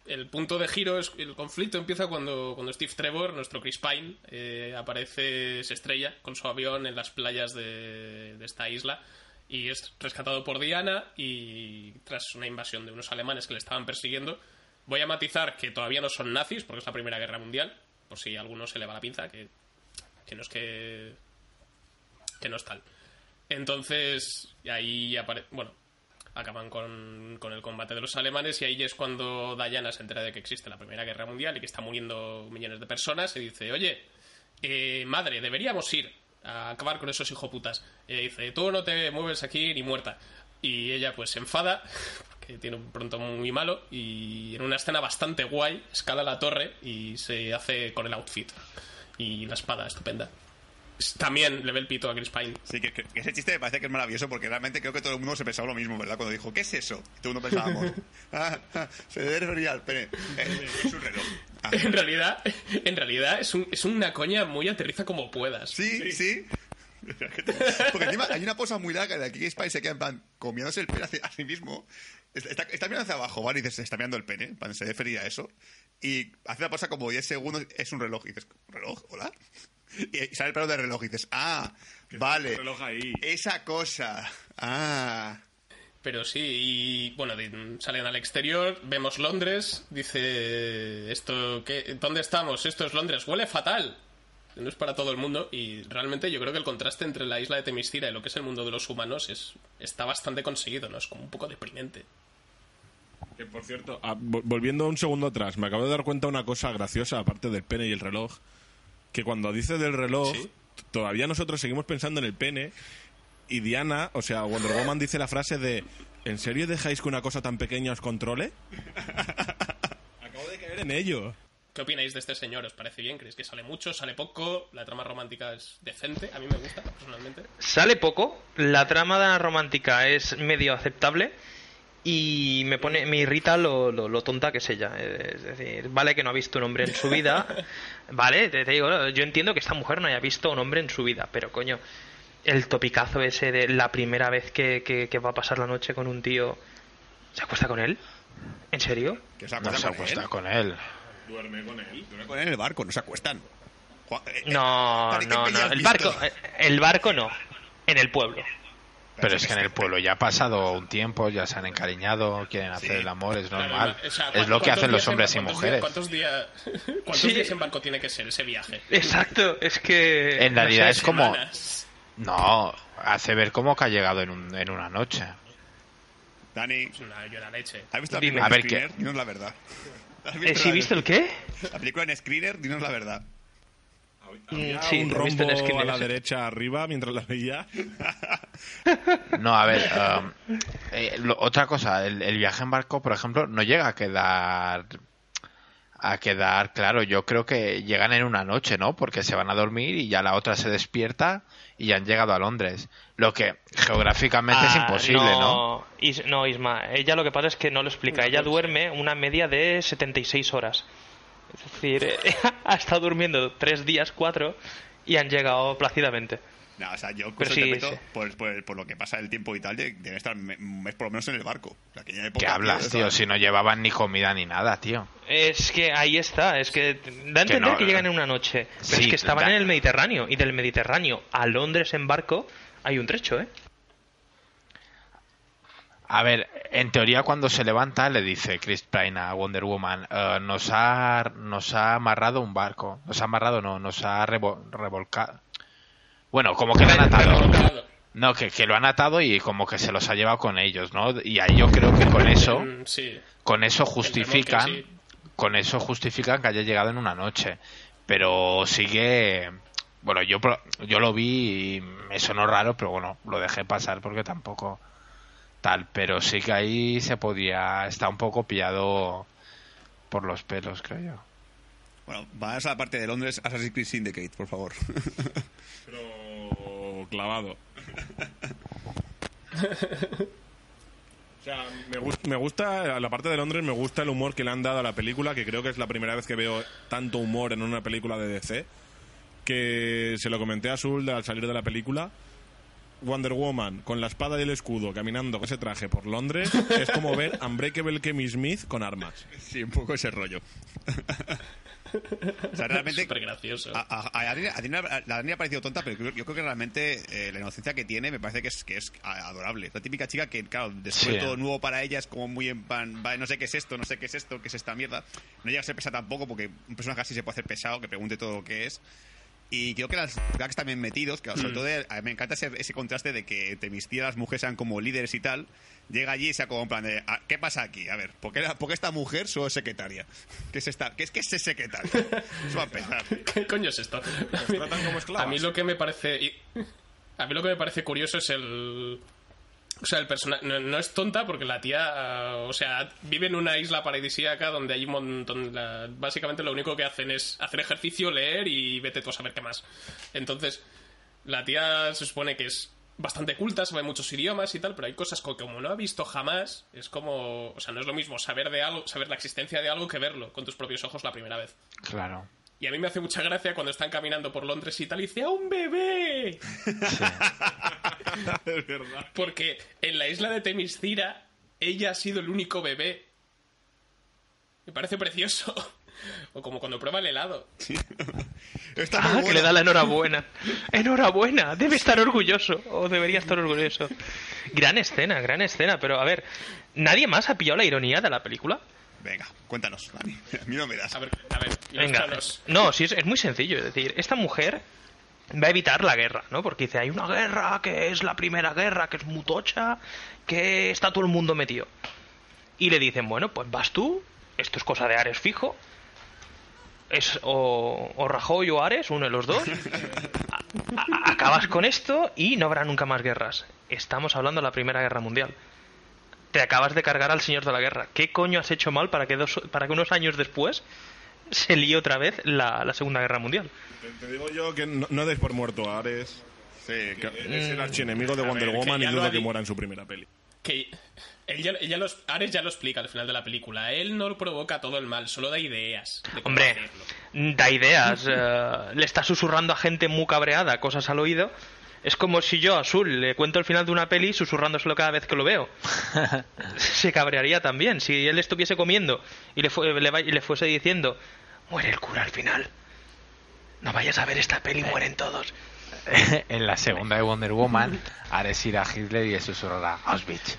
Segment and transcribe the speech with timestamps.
[0.05, 4.17] El punto de giro es el conflicto empieza cuando, cuando Steve Trevor, nuestro Chris Pine,
[4.27, 9.01] eh, aparece, se estrella con su avión en las playas de, de esta isla
[9.47, 13.85] y es rescatado por Diana y tras una invasión de unos alemanes que le estaban
[13.85, 14.39] persiguiendo.
[14.85, 17.75] Voy a matizar que todavía no son nazis porque es la Primera Guerra Mundial,
[18.07, 19.47] por si a alguno se le va la pinza, que,
[20.25, 21.15] que no es que
[22.39, 22.81] que no es tal.
[23.49, 25.47] Entonces, ahí aparece.
[25.51, 25.71] Bueno,
[26.35, 30.21] acaban con, con el combate de los alemanes y ahí es cuando Diana se entera
[30.21, 33.39] de que existe la Primera Guerra Mundial y que está muriendo millones de personas y
[33.39, 34.03] dice, oye,
[34.61, 37.83] eh, madre, deberíamos ir a acabar con esos hijoputas.
[38.07, 40.17] Y ella dice, tú no te mueves aquí ni muerta.
[40.61, 41.83] Y ella pues se enfada,
[42.45, 46.73] que tiene un pronto muy malo, y en una escena bastante guay, escala la torre
[46.81, 48.51] y se hace con el outfit
[49.17, 50.29] y la espada estupenda.
[51.17, 52.53] También le ve el pito a Chris Pine.
[52.63, 55.13] Sí, que, que- ese chiste me parece que es maravilloso porque realmente creo que todo
[55.13, 56.15] el mundo se pensaba lo mismo, ¿verdad?
[56.17, 57.03] Cuando dijo, ¿qué es eso?
[57.17, 57.91] Y todo el mundo pensábamos,
[58.31, 60.07] ah, ah, se debe referir al pene.
[60.37, 61.23] Es un reloj.
[61.63, 62.37] Ah, En realidad,
[62.71, 65.69] en realidad es, un- es una coña muy aterriza como puedas.
[65.71, 66.45] sí, sí.
[67.91, 70.23] Porque encima hay una pausa muy larga de aquí que Spice se queda en plan
[70.39, 71.85] comiéndose el pene a sí mismo.
[72.33, 73.59] Está, está- mirando hacia abajo, ¿vale?
[73.59, 75.49] Y dices, está mirando el pene, en plan, se refería a eso.
[76.01, 78.23] Y hace una pausa como 10 segundos, es un reloj.
[78.25, 79.03] Y dices, ¿reloj?
[79.09, 79.31] ¿Hola?
[80.11, 81.73] Y sale el pelo del reloj y dices, ah,
[82.13, 82.51] vale.
[82.51, 83.13] el reloj ahí.
[83.21, 84.29] Esa cosa.
[84.57, 85.39] Ah.
[86.01, 87.33] Pero sí, y bueno,
[87.79, 91.97] salen al exterior, vemos Londres, dice esto, ¿qué?
[91.99, 92.65] ¿dónde estamos?
[92.67, 93.97] Esto es Londres, huele fatal.
[94.55, 97.41] No es para todo el mundo y realmente yo creo que el contraste entre la
[97.41, 100.43] isla de Temiscira y lo que es el mundo de los humanos es está bastante
[100.43, 100.97] conseguido, ¿no?
[100.97, 102.05] Es como un poco deprimente.
[103.35, 106.29] Que por cierto, ah, vol- volviendo un segundo atrás, me acabo de dar cuenta de
[106.29, 108.31] una cosa graciosa, aparte del pene y el reloj,
[109.15, 110.49] que cuando dice del reloj, Sí.
[110.91, 112.73] todavía nosotros seguimos pensando en el pene,
[113.47, 115.85] y Diana, o sea, Wonder Woman dice la frase de
[116.25, 118.51] ¿En serio dejáis que una cosa tan pequeña os controle?
[120.21, 121.33] Acabo de caer en ello.
[121.73, 122.65] ¿Qué opináis de este señor?
[122.65, 123.17] ¿Os parece bien?
[123.17, 123.93] ¿Creéis que sale mucho?
[123.93, 124.67] ¿Sale poco?
[124.73, 126.29] ¿La trama romántica es decente?
[126.33, 127.43] A mí me gusta, personalmente.
[127.59, 131.31] Sale poco, la trama romántica es medio aceptable
[132.05, 134.91] y me pone me irrita lo, lo, lo tonta que es ella.
[134.97, 137.45] Es decir, vale que no ha visto un hombre en su vida,
[138.11, 140.89] vale, te, te digo, yo entiendo que esta mujer no haya visto un hombre en
[140.89, 141.79] su vida, pero coño,
[142.45, 145.93] el topicazo ese de la primera vez que, que, que va a pasar la noche
[145.95, 146.57] con un tío,
[147.33, 147.97] ¿se acuesta con él?
[148.71, 149.17] ¿En serio?
[149.39, 150.29] Que se No acuesta se con acuesta él.
[150.29, 150.75] con él.
[151.27, 152.05] Duerme con él.
[152.07, 153.37] Duerme con él en el barco, no se acuestan.
[154.11, 155.59] Eh, eh, No, Dani, ¿qué no, no.
[155.71, 155.83] El visto?
[155.83, 157.29] barco, eh, el barco no.
[157.87, 158.43] En el pueblo.
[159.21, 162.47] Pero es que en el pueblo ya ha pasado un tiempo, ya se han encariñado,
[162.49, 162.95] quieren hacer Sí.
[162.97, 163.97] el amor, es Claro, normal.
[164.05, 165.79] o sea, es lo que ¿cuántos hacen los hombres y mujeres.
[165.79, 166.47] ¿Cuántos días,
[167.05, 167.31] cuántos Sí.
[167.33, 168.81] días en barco tiene que ser ese viaje?
[168.89, 170.45] Exacto, es que.
[170.45, 171.23] En no realidad sé, es como...
[171.25, 171.87] Semanas.
[172.17, 175.23] No, hace ver como que ha llegado en, un- en una noche.
[176.53, 177.83] Dani, una llora leche.
[177.91, 178.41] ¿has visto la Dime.
[178.41, 178.67] película A ver, ¿qué?
[178.67, 178.97] Screener?
[178.97, 179.55] Dinos la verdad.
[180.23, 181.29] ¿Has Eh, ¿Sí la- visto el qué?
[181.73, 183.21] La película en Screener, dinos la verdad.
[184.47, 187.67] Había Mm, sí, un visto rombo a la derecha arriba mientras la veía.
[189.39, 189.89] No, a ver,
[190.19, 190.31] um,
[190.91, 194.85] eh, lo- otra cosa, el, el viaje en barco, por ejemplo, no llega a quedar
[195.97, 197.01] a quedar claro.
[197.03, 198.95] Yo creo que llegan en una noche, ¿no?
[198.95, 201.43] Porque se van a dormir y ya la otra se despierta
[201.77, 202.89] y ya han llegado a Londres.
[203.17, 205.83] Lo que geográficamente es Ah, imposible, ¿no?
[205.99, 208.25] Is- no, Isma, ella lo que pasa es que no lo explica.
[208.25, 210.85] Ella duerme una media de 76 horas.
[211.53, 212.13] Es decir,
[212.65, 214.55] ha estado durmiendo tres días, cuatro,
[215.05, 216.39] y han llegado plácidamente.
[216.77, 217.73] No, o sea, yo pues, sí.
[218.13, 220.93] Por, por- por lo que pasa el tiempo y tal, de- deben estar un mes
[220.95, 221.69] por lo menos en el barco.
[221.69, 222.99] O sea, aquella época, ¿Qué hablas, tío?
[223.01, 223.11] tío?
[223.11, 225.07] Si no llevaban ni comida ni nada, tío.
[225.27, 226.95] Es que ahí está, es que
[227.27, 228.67] da a entender no, que, llegan en una noche.
[228.73, 232.07] Pero Sí, es que estaban da- en el Mediterráneo, y del Mediterráneo a Londres en
[232.07, 232.45] barco
[232.83, 233.47] hay un trecho, ¿eh?
[236.07, 240.37] A ver, en teoría cuando se levanta le dice Chris Pine a Wonder Woman, "Eh,
[240.41, 242.99] nos, ha, nos ha amarrado un barco.
[243.07, 245.39] Nos ha amarrado, no, nos ha revo- revolcado.
[246.35, 247.49] Bueno, como que lo han atado.
[248.13, 250.93] No, que, que lo han atado y como que se los ha llevado con ellos,
[250.93, 251.13] ¿no?
[251.23, 253.17] Y ahí yo creo que con eso, Mm, Sí.
[253.43, 254.83] con eso justifican,
[255.37, 257.57] con eso justifican que haya llegado en una noche.
[258.05, 259.49] Pero sigue,
[260.01, 264.01] bueno, yo, pro- yo lo vi y me sonó raro, pero bueno, lo dejé pasar
[264.01, 264.77] porque tampoco
[265.61, 265.87] tal.
[265.93, 269.25] Pero sí que ahí se podía, está un poco pillado
[270.09, 271.21] por los pelos, creo yo.
[272.07, 274.73] Bueno, vamos a la parte de Londres, Assassin's Creed Syndicate, por favor.
[275.85, 275.99] Pero
[277.07, 277.55] clavado.
[281.41, 284.43] O sea, me, gus- me gusta, la parte de Londres, me gusta el humor que
[284.43, 286.63] le han dado a la película, que creo que es la primera vez que veo
[286.89, 288.65] tanto humor en una película de DC,
[289.43, 292.09] que se lo comenté a Azul al salir de la película.
[293.01, 296.89] Wonder Woman con la espada y el escudo caminando con ese traje por Londres es
[296.89, 299.13] como ver Unbreakable Kimmy Smith con armas.
[299.37, 300.39] sí, un poco ese rollo.
[302.51, 303.01] o sea, realmente...
[303.03, 303.75] Súper gracioso.
[303.75, 306.41] A, a- a Adriana- Adriana- la Dani ha parecido tonta, pero creo- yo creo que
[306.41, 309.69] realmente eh, la inocencia que tiene me parece que es, que es adorable.
[309.73, 311.19] La típica chica que, claro, después Sí.
[311.19, 313.77] todo nuevo para ella es como muy en pan, vale, no sé qué es esto,
[313.77, 315.03] no sé qué es esto, qué es esta mierda.
[315.43, 317.87] No llega a ser pesada tampoco, porque un personaje así se puede hacer pesado, que
[317.87, 318.81] pregunte todo lo que es.
[319.51, 322.73] Y creo que las gags también metidos, que sobre todo eh, me encanta ese, ese
[322.73, 325.47] contraste de que Temistía las mujeres sean como líderes y tal.
[325.89, 327.87] Llega allí y sea como en plan de, "Ah, ¿qué pasa aquí?
[327.89, 330.07] A ver, ¿por qué, la- por qué esta mujer solo es secretaria?
[330.51, 330.95] ¿Qué es esta?
[330.95, 331.89] ¿Qué es que es secretaria?
[332.47, 333.03] Eso va a empezar.
[333.33, 334.01] ¿Qué coño es esto?
[334.47, 335.27] tratan como esclavas.
[335.27, 336.19] A mí lo que me parece.
[337.19, 338.99] A mí lo que me parece curioso es el.
[339.81, 340.45] O sea, el personaje.
[340.45, 341.83] No, no es tonta porque la tía.
[341.87, 345.53] ah, O sea, vive en una isla paradisíaca donde hay un montón.
[345.99, 349.41] básicamente lo único que hacen es hacer ejercicio, leer y vete tú a saber qué
[349.41, 349.63] más.
[350.13, 350.63] Entonces,
[351.25, 354.93] la tía se supone que es bastante culta, sabe muchos idiomas y tal, pero hay
[354.93, 357.51] cosas que como no ha visto jamás, es como.
[357.51, 359.99] O sea, no es lo mismo saber de algo, saber la existencia de algo que
[359.99, 361.55] verlo con tus propios ojos la primera vez.
[361.83, 362.27] Claro.
[362.59, 365.03] Y a mí me hace mucha gracia cuando están caminando por Londres y tal y
[365.03, 366.39] dice ¡A un bebé!
[368.45, 369.07] es verdad.
[369.13, 371.27] Porque en la isla de Temiscira
[371.59, 373.05] ella ha sido el único bebé.
[374.65, 375.53] Me parece precioso.
[376.33, 377.47] O como cuando prueba el helado.
[378.75, 380.25] Está Ah, que le da la enhorabuena.
[380.71, 382.61] Enhorabuena, debe estar orgulloso.
[382.69, 383.87] O debería estar orgulloso.
[384.53, 385.79] Gran escena, gran escena.
[385.79, 386.23] Pero a ver,
[386.75, 388.59] ¿nadie más ha pillado la ironía de la película?
[389.05, 390.17] Venga, cuéntanos, Dani.
[390.41, 390.93] A mí no me das.
[390.95, 392.07] A ver, a ver, Venga.
[392.47, 393.59] No, sí, es, es muy sencillo.
[393.59, 394.61] Es decir, esta mujer
[395.41, 396.41] va a evitar la guerra, ¿no?
[396.43, 399.77] Porque dice, hay una guerra que es la primera guerra, que es mutocha,
[400.25, 401.67] que está todo el mundo metido.
[402.57, 404.01] Y le dicen, bueno, pues vas tú,
[404.37, 405.55] esto es cosa de Ares fijo.
[406.89, 409.43] Es o, o Rajoy o Ares, uno de los dos.
[410.77, 413.45] A- a- acabas con esto y no habrá nunca más guerras.
[413.69, 415.31] Estamos hablando de la Primera Guerra Mundial.
[416.35, 417.87] Te acabas de cargar al señor de la guerra.
[417.93, 420.63] ¿Qué coño has hecho mal para que, dos, para que unos años después
[421.31, 423.49] se líe otra vez la, la Segunda Guerra Mundial?
[423.81, 426.21] Te, te digo yo que no, no des por muerto a Ares.
[426.67, 429.55] Sí, que- Es el archienemigo de Wonder ver, Woman y dudo que muera en su
[429.55, 430.05] primera peli.
[430.43, 430.69] Que
[431.27, 433.71] él ya, ella los, Ares ya lo explica al final de la película.
[433.71, 436.03] Él no provoca todo el mal, solo da ideas.
[436.25, 436.69] Hombre, hacerlo.
[437.13, 438.05] da ideas.
[438.09, 441.31] eh, le está susurrando a gente muy cabreada cosas al oído.
[441.85, 444.89] Es como si yo a Azul le cuento el final de una peli susurrándoselo cada
[444.89, 445.47] vez que lo veo.
[446.57, 447.79] Se cabrearía también.
[447.79, 449.01] Si él estuviese comiendo
[449.35, 450.97] y le, fue- le va- y le fuese diciendo,
[451.51, 452.49] muere el cura al final.
[453.61, 455.31] No vayas a ver esta peli, mueren todos.
[456.29, 457.79] en la segunda de Wonder Woman,
[458.09, 460.37] Ares irá a Hitler y le susurrará Auschwitz.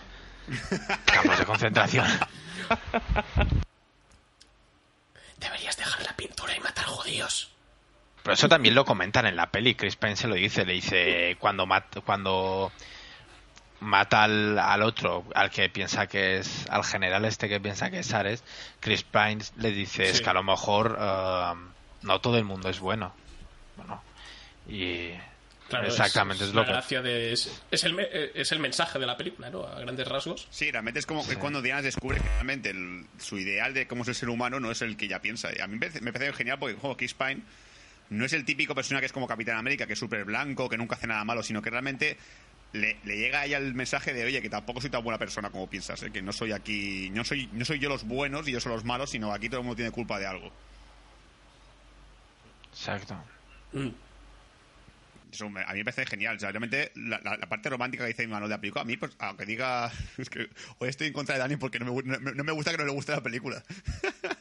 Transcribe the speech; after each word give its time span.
Campos 1.05 1.39
de 1.39 1.45
concentración. 1.45 2.07
Deberías 5.39 5.77
dejar 5.77 6.03
la 6.03 6.17
pintura 6.17 6.57
y 6.57 6.61
matar 6.61 6.87
judíos. 6.87 7.51
Pero 8.27 8.35
eso 8.35 8.49
también 8.49 8.75
lo 8.75 8.85
comentan 8.85 9.25
en 9.27 9.37
la 9.37 9.47
peli. 9.53 9.77
Chris 9.77 9.95
Pine 9.95 10.17
se 10.17 10.27
lo 10.27 10.35
dice. 10.35 10.65
Le 10.67 10.73
dice 10.73 11.37
cuando 11.39 11.65
mat- 11.65 12.01
cuando 12.05 12.73
mata 13.79 14.25
al, 14.25 14.59
al 14.59 14.83
otro, 14.83 15.25
al 15.33 15.49
que 15.51 15.69
piensa 15.69 16.09
que 16.09 16.39
es, 16.39 16.67
al 16.69 16.83
general 16.83 17.25
este 17.25 17.49
que 17.49 17.61
piensa 17.61 17.89
que 17.89 18.01
es 18.01 18.13
Ares, 18.13 18.43
Chris 18.81 19.05
Pine 19.05 19.39
le 19.59 19.71
dice 19.71 20.09
es 20.09 20.21
que 20.21 20.29
a 20.29 20.33
lo 20.33 20.43
mejor 20.43 20.99
eh, 21.01 21.53
no 22.03 22.21
todo 22.21 22.37
el 22.37 22.43
mundo 22.45 22.69
es 22.69 22.81
bueno. 22.81 23.15
Bueno, 23.77 24.03
y 24.67 25.11
Claro, 25.69 25.87
exactamente 25.87 26.43
es, 26.45 26.51
es, 26.51 26.55
lo 26.55 26.63
la 26.63 26.67
que 26.67 26.73
gracia 26.73 27.03
de 27.03 27.33
es, 27.33 27.63
es 27.71 27.85
el 27.85 27.93
me- 27.93 28.09
es 28.35 28.51
el 28.51 28.59
mensaje 28.59 28.99
de 28.99 29.07
la 29.07 29.17
película, 29.17 29.51
¿no? 29.51 29.67
A 29.67 29.79
grandes 29.81 30.09
rasgos. 30.09 30.49
Sí, 30.51 30.71
realmente 30.73 30.99
es 30.99 31.07
como 31.07 31.21
es 31.23 31.37
cuando 31.39 31.63
Diana 31.63 31.83
descubre 31.83 32.19
que 32.19 32.29
realmente 32.29 32.71
el- 32.71 33.07
su 33.19 33.39
ideal 33.39 33.73
de 33.73 33.87
cómo 33.87 34.03
es 34.03 34.09
el 34.09 34.15
ser 34.17 34.31
humano 34.31 34.59
no 34.59 34.71
es 34.73 34.83
el 34.83 34.97
que 34.97 35.05
ella 35.05 35.21
piensa. 35.21 35.51
Y 35.57 35.61
a 35.61 35.67
mí 35.69 35.75
me 35.75 35.81
parece, 35.81 36.01
me 36.01 36.13
parece 36.13 36.33
genial 36.33 36.59
porque 36.59 36.75
juego 36.77 36.97
Pine 36.97 37.43
no 38.11 38.25
es 38.25 38.33
el 38.33 38.45
típico 38.45 38.75
persona 38.75 39.01
que 39.01 39.07
es 39.07 39.13
como 39.13 39.27
Capitán 39.27 39.57
América, 39.57 39.87
que 39.87 39.95
es 39.95 39.99
súper 39.99 40.25
blanco, 40.25 40.69
que 40.69 40.77
nunca 40.77 40.97
hace 40.97 41.07
nada 41.07 41.25
malo, 41.25 41.43
sino 41.43 41.61
que 41.63 41.71
realmente 41.71 42.17
le, 42.73 42.97
le 43.05 43.17
llega 43.19 43.41
a 43.41 43.47
ella 43.47 43.59
el 43.59 43.75
mensaje 43.75 44.13
de, 44.13 44.25
oye, 44.25 44.43
que 44.43 44.51
tampoco 44.51 44.81
soy 44.81 44.91
tan 44.91 45.03
buena 45.03 45.19
persona 45.19 45.51
como 45.51 45.69
piensas, 45.71 46.03
¿eh? 46.03 46.11
que 46.11 46.23
no 46.23 46.33
soy 46.33 46.53
aquí, 46.53 47.11
no 47.11 47.25
soy, 47.25 47.49
no 47.53 47.65
soy 47.65 47.79
yo 47.79 47.89
los 47.89 48.05
buenos 48.05 48.47
y 48.49 48.53
yo 48.53 48.61
soy 48.61 48.73
los 48.73 48.85
malos, 48.85 49.11
sino 49.11 49.33
aquí 49.33 49.49
todo 49.49 49.61
el 49.61 49.65
mundo 49.65 49.77
tiene 49.77 49.91
culpa 49.91 50.19
de 50.19 50.27
algo. 50.27 50.53
exacto. 52.73 53.17
Mm. 53.73 53.89
Eso 55.33 55.51
me- 55.51 55.63
a 55.63 55.73
mí 55.73 55.79
me 55.79 55.85
parece 55.85 56.07
genial. 56.07 56.37
O 56.37 56.39
sea, 56.39 56.51
realmente 56.51 56.93
la, 56.95 57.21
la- 57.23 57.37
la 57.37 57.47
parte 57.49 57.69
romántica 57.69 58.05
que 58.05 58.09
dice 58.09 58.27
Manuel 58.27 58.49
de 58.49 58.57
la 58.57 58.61
película, 58.61 58.83
a 58.83 58.85
mí, 58.85 58.97
pues, 58.97 59.13
aunque 59.19 59.45
diga. 59.45 59.91
Es 60.19 60.31
que 60.31 60.49
hoy 60.79 60.89
estoy 60.89 61.09
en 61.09 61.13
contra 61.13 61.35
de 61.35 61.41
Dani 61.41 61.57
porque 61.57 61.79
no 61.79 61.93
me, 61.95 62.03
no, 62.19 62.33
no 62.33 62.45
me 62.45 62.53
gusta 62.53 62.71
que 62.71 62.79
no 62.79 62.85
le 62.85 62.93
guste 62.93 63.13
la 63.13 63.23
película. 63.23 63.63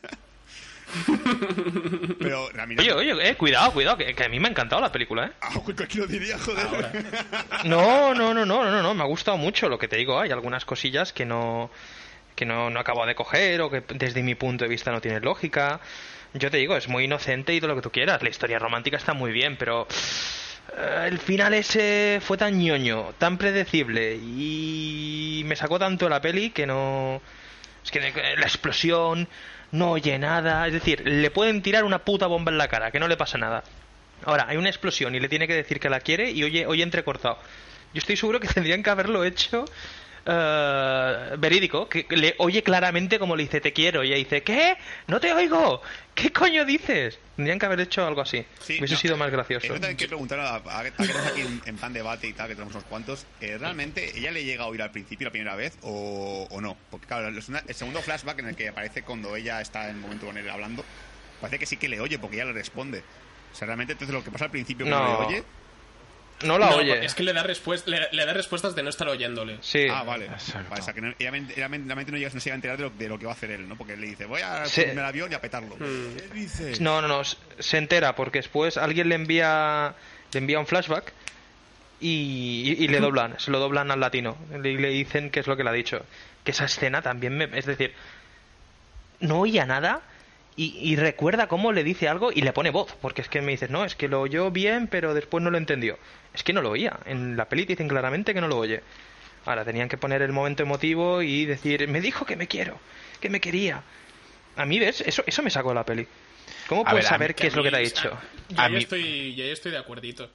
Pero 2.19 2.49
a 2.59 2.65
mí 2.65 2.75
no. 2.75 2.81
Oye, 2.81 2.93
oye, 2.93 3.29
eh, 3.29 3.35
cuidado, 3.35 3.71
cuidado, 3.71 3.97
que, 3.97 4.13
que 4.13 4.23
a 4.23 4.29
mí 4.29 4.39
me 4.39 4.47
ha 4.47 4.51
encantado 4.51 4.81
la 4.81 4.91
película, 4.91 5.25
¿eh? 5.25 5.31
Ah, 5.41 5.49
¿Quién 5.65 6.01
lo 6.01 6.07
diría, 6.07 6.37
joder? 6.37 7.05
No, 7.65 8.13
no, 8.13 8.33
no, 8.33 8.45
no, 8.45 8.63
no, 8.63 8.81
no, 8.81 8.93
me 8.93 9.03
ha 9.03 9.07
gustado 9.07 9.37
mucho 9.37 9.69
lo 9.69 9.77
que 9.77 9.87
te 9.87 9.97
digo. 9.97 10.19
Hay 10.19 10.31
algunas 10.31 10.65
cosillas 10.65 11.13
que 11.13 11.25
no 11.25 11.71
que 12.35 12.45
no, 12.45 12.69
no 12.69 12.79
acabo 12.79 13.05
de 13.05 13.15
coger 13.15 13.61
o 13.61 13.69
que 13.69 13.81
desde 13.95 14.21
mi 14.21 14.35
punto 14.35 14.65
de 14.65 14.69
vista 14.69 14.91
no 14.91 15.01
tienen 15.01 15.23
lógica. 15.23 15.79
Yo 16.33 16.51
te 16.51 16.57
digo, 16.57 16.75
es 16.75 16.89
muy 16.89 17.05
inocente 17.05 17.53
y 17.53 17.59
todo 17.59 17.69
lo 17.69 17.75
que 17.75 17.81
tú 17.81 17.91
quieras. 17.91 18.21
La 18.21 18.29
historia 18.29 18.59
romántica 18.59 18.97
está 18.97 19.13
muy 19.13 19.31
bien, 19.31 19.55
pero 19.57 19.87
eh, 20.77 21.05
el 21.07 21.17
final 21.19 21.53
ese 21.53 22.19
fue 22.21 22.37
tan 22.37 22.59
ñoño, 22.59 23.13
tan 23.17 23.37
predecible 23.37 24.15
y 24.15 25.43
me 25.45 25.55
sacó 25.55 25.79
tanto 25.79 26.09
la 26.09 26.21
peli 26.21 26.49
que 26.49 26.67
no... 26.67 27.21
Es 27.83 27.91
que 27.91 27.99
la 28.01 28.47
explosión, 28.47 29.29
no 29.75 29.91
oye 29.91 30.17
nada. 30.17 30.65
Es 30.67 30.73
decir, 30.73 31.01
le 31.05 31.31
pueden 31.31 31.61
tirar 31.61 31.83
una 31.83 31.99
puta 31.99 32.27
bomba 32.27 32.51
en 32.51 32.57
la 32.57 32.67
cara, 32.67 32.91
que 32.91 32.99
no 32.99 33.07
le 33.07 33.17
pasa 33.17 33.37
nada. 33.37 33.63
Ahora, 34.23 34.45
hay 34.47 34.57
una 34.57 34.69
explosión 34.69 35.13
y 35.15 35.19
le 35.19 35.29
tiene 35.29 35.47
que 35.47 35.53
decir 35.53 35.79
que 35.79 35.89
la 35.89 35.99
quiere 35.99 36.31
y 36.31 36.43
oye, 36.43 36.65
oye 36.65 36.83
entrecortado. 36.83 37.37
Yo 37.93 37.99
estoy 37.99 38.17
seguro 38.17 38.39
que 38.39 38.47
tendrían 38.53 38.83
que 38.83 38.89
haberlo 38.89 39.23
hecho 39.23 39.65
eh, 40.25 41.35
verídico, 41.37 41.87
que 41.87 42.05
le 42.09 42.35
oye 42.39 42.63
claramente 42.63 43.19
como 43.19 43.35
le 43.35 43.43
dice 43.43 43.61
te 43.61 43.73
quiero 43.73 44.03
y 44.03 44.07
ella 44.07 44.17
dice 44.17 44.43
¿qué? 44.43 44.77
No 45.07 45.19
te 45.19 45.31
oigo. 45.33 45.81
¿Qué 46.13 46.31
coño 46.31 46.63
dices? 46.65 47.19
Tendrían 47.35 47.59
que 47.59 47.65
haber 47.65 47.81
hecho 47.81 48.05
algo 48.07 48.21
así. 48.21 48.45
Sí, 48.61 48.77
Hubiese 48.79 48.93
no, 48.95 48.99
sido 49.01 49.17
más 49.17 49.29
gracioso. 49.31 49.65
Eso 49.65 49.73
también 49.73 49.97
quiero 49.97 50.11
preguntar 50.11 50.39
a, 50.39 50.55
a, 50.55 50.79
a 50.79 50.81
que 50.83 50.87
estamos 50.89 51.25
aquí 51.27 51.41
en, 51.41 51.61
en 51.65 51.75
plan 51.75 51.91
debate 51.93 52.27
y 52.27 52.33
tal, 52.33 52.47
que 52.47 52.55
tenemos 52.55 52.73
unos 52.73 52.85
cuantos. 52.85 53.25
eh, 53.41 53.57
¿Realmente 53.57 54.17
ella 54.17 54.31
le 54.31 54.43
llega 54.45 54.63
a 54.63 54.67
oír 54.67 54.81
al 54.81 54.91
principio 54.91 55.25
la 55.25 55.31
primera 55.31 55.55
vez 55.55 55.77
o, 55.81 56.47
o 56.49 56.61
no? 56.61 56.77
Porque 56.89 57.07
claro, 57.07 57.27
el, 57.27 57.35
el 57.37 57.75
segundo 57.75 58.01
flashback 58.01 58.39
en 58.39 58.47
el 58.47 58.55
que 58.55 58.69
aparece 58.69 59.03
cuando 59.03 59.35
ella 59.35 59.59
está 59.61 59.89
en 59.89 59.95
el 59.97 60.01
momento 60.01 60.25
con 60.27 60.37
él 60.37 60.49
hablando, 60.49 60.85
parece 61.41 61.59
que 61.59 61.65
sí 61.65 61.75
que 61.77 61.89
le 61.89 61.99
oye 61.99 62.17
porque 62.17 62.37
ella 62.37 62.45
le 62.45 62.53
responde. 62.53 63.03
O 63.51 63.55
sea, 63.55 63.65
realmente 63.65 63.93
entonces 63.93 64.13
lo 64.15 64.23
que 64.23 64.31
pasa 64.31 64.45
al 64.45 64.51
principio 64.51 64.85
que 64.85 64.89
no, 64.89 64.99
No. 64.99 65.21
le 65.21 65.27
oye. 65.27 65.43
No 66.43 66.57
la 66.59 66.69
No, 66.69 66.75
oye. 66.77 67.05
Es 67.05 67.15
que 67.15 67.23
le 67.23 67.31
da, 67.33 67.43
le, 67.45 68.07
le 68.11 68.25
da 68.25 68.33
respuestas 68.33 68.75
de 68.75 68.83
no 68.83 68.89
estar 68.89 69.07
oyéndole. 69.07 69.57
Sí. 69.61 69.87
Ah, 69.89 70.03
vale. 70.03 70.27
O 70.29 70.81
sea, 70.81 70.93
que 70.93 71.01
no- 71.01 71.13
ella 71.17 71.31
mente- 71.31 71.53
ella 71.55 71.69
mente- 71.69 71.85
realmente 71.85 72.11
no, 72.11 72.17
llega, 72.17 72.29
no 72.33 72.39
se 72.39 72.45
llega 72.45 72.55
a 72.55 72.57
enterar 72.57 72.77
de 72.77 72.83
lo, 72.83 72.89
de 72.89 73.07
lo 73.07 73.17
que 73.17 73.25
va 73.25 73.31
a 73.31 73.35
hacer 73.35 73.51
él, 73.51 73.67
¿no? 73.69 73.77
Porque 73.77 73.93
él 73.93 74.01
le 74.01 74.07
dice, 74.07 74.25
voy 74.25 74.41
a 74.41 74.65
Sí. 74.65 74.81
subirme 74.81 75.01
al 75.01 75.07
avión 75.07 75.31
y 75.31 75.35
a 75.35 75.41
petarlo. 75.41 75.75
Mm. 75.77 76.15
¿Qué 76.17 76.29
dices? 76.33 76.81
No, 76.81 77.01
no, 77.01 77.07
no, 77.07 77.21
se 77.23 77.77
entera 77.77 78.15
porque 78.15 78.39
después 78.39 78.75
alguien 78.77 79.07
le 79.09 79.15
envía 79.15 79.95
le 80.33 80.39
envía 80.39 80.59
un 80.59 80.67
flashback 80.67 81.13
y, 82.01 82.75
y- 82.77 82.83
y 82.83 82.87
le 82.89 82.99
doblan, 82.99 83.39
se 83.39 83.49
lo 83.51 83.59
doblan 83.59 83.89
al 83.91 84.01
latino 84.01 84.37
y 84.53 84.57
le 84.77 84.89
dicen 84.89 85.29
qué 85.31 85.39
es 85.39 85.47
lo 85.47 85.55
que 85.55 85.63
le 85.63 85.69
ha 85.69 85.73
dicho. 85.73 86.05
Que 86.43 86.51
esa 86.51 86.65
escena 86.65 87.01
también 87.01 87.37
me, 87.37 87.45
es 87.57 87.65
decir, 87.65 87.93
no 89.21 89.39
oía 89.39 89.65
nada 89.65 90.01
y, 90.57 90.77
y 90.81 90.95
recuerda 90.95 91.47
cómo 91.47 91.71
le 91.71 91.83
dice 91.83 92.07
algo 92.07 92.31
y 92.31 92.41
le 92.41 92.53
pone 92.53 92.69
voz, 92.71 92.93
porque 93.01 93.21
es 93.21 93.27
que 93.29 93.41
me 93.41 93.51
dices, 93.51 93.69
no, 93.69 93.83
es 93.85 93.95
que 93.95 94.07
lo 94.07 94.21
oyó 94.21 94.51
bien, 94.51 94.87
pero 94.87 95.13
después 95.13 95.43
no 95.43 95.51
lo 95.51 95.57
entendió. 95.57 95.97
Es 96.33 96.43
que 96.43 96.53
no 96.53 96.61
lo 96.61 96.71
oía. 96.71 96.99
En 97.05 97.35
la 97.37 97.49
peli 97.49 97.65
te 97.65 97.73
dicen 97.73 97.87
claramente 97.87 98.33
que 98.33 98.41
no 98.41 98.47
lo 98.47 98.57
oye. 98.57 98.81
Ahora 99.45 99.63
tenían 99.65 99.89
que 99.89 99.97
poner 99.97 100.21
el 100.21 100.31
momento 100.31 100.63
emotivo 100.63 101.21
y 101.21 101.45
decir, 101.45 101.87
me 101.87 102.01
dijo 102.01 102.25
que 102.25 102.35
me 102.35 102.47
quiero, 102.47 102.79
que 103.19 103.29
me 103.29 103.39
quería. 103.39 103.83
A 104.55 104.65
mí, 104.65 104.79
¿ves? 104.79 105.01
Eso, 105.01 105.23
eso 105.27 105.43
me 105.43 105.49
sacó 105.49 105.69
de 105.69 105.75
la 105.75 105.85
peli. 105.85 106.07
¿Cómo 106.67 106.81
A 106.81 106.89
puedes 106.91 107.05
ver, 107.05 107.05
a 107.05 107.09
saber 107.09 107.29
mí- 107.31 107.35
qué 107.35 107.47
es 107.47 107.55
lo 107.55 107.61
que 107.63 107.69
te 107.69 107.75
ha 107.75 107.79
a 107.79 107.81
dicho? 107.81 108.17
Yo 108.49 108.59
A 108.59 108.65
ahí 108.65 108.71
mí- 108.73 108.77
estoy, 108.79 109.35
yo 109.35 109.43
estoy 109.45 109.71
de 109.71 109.77
acuerdito. 109.77 110.31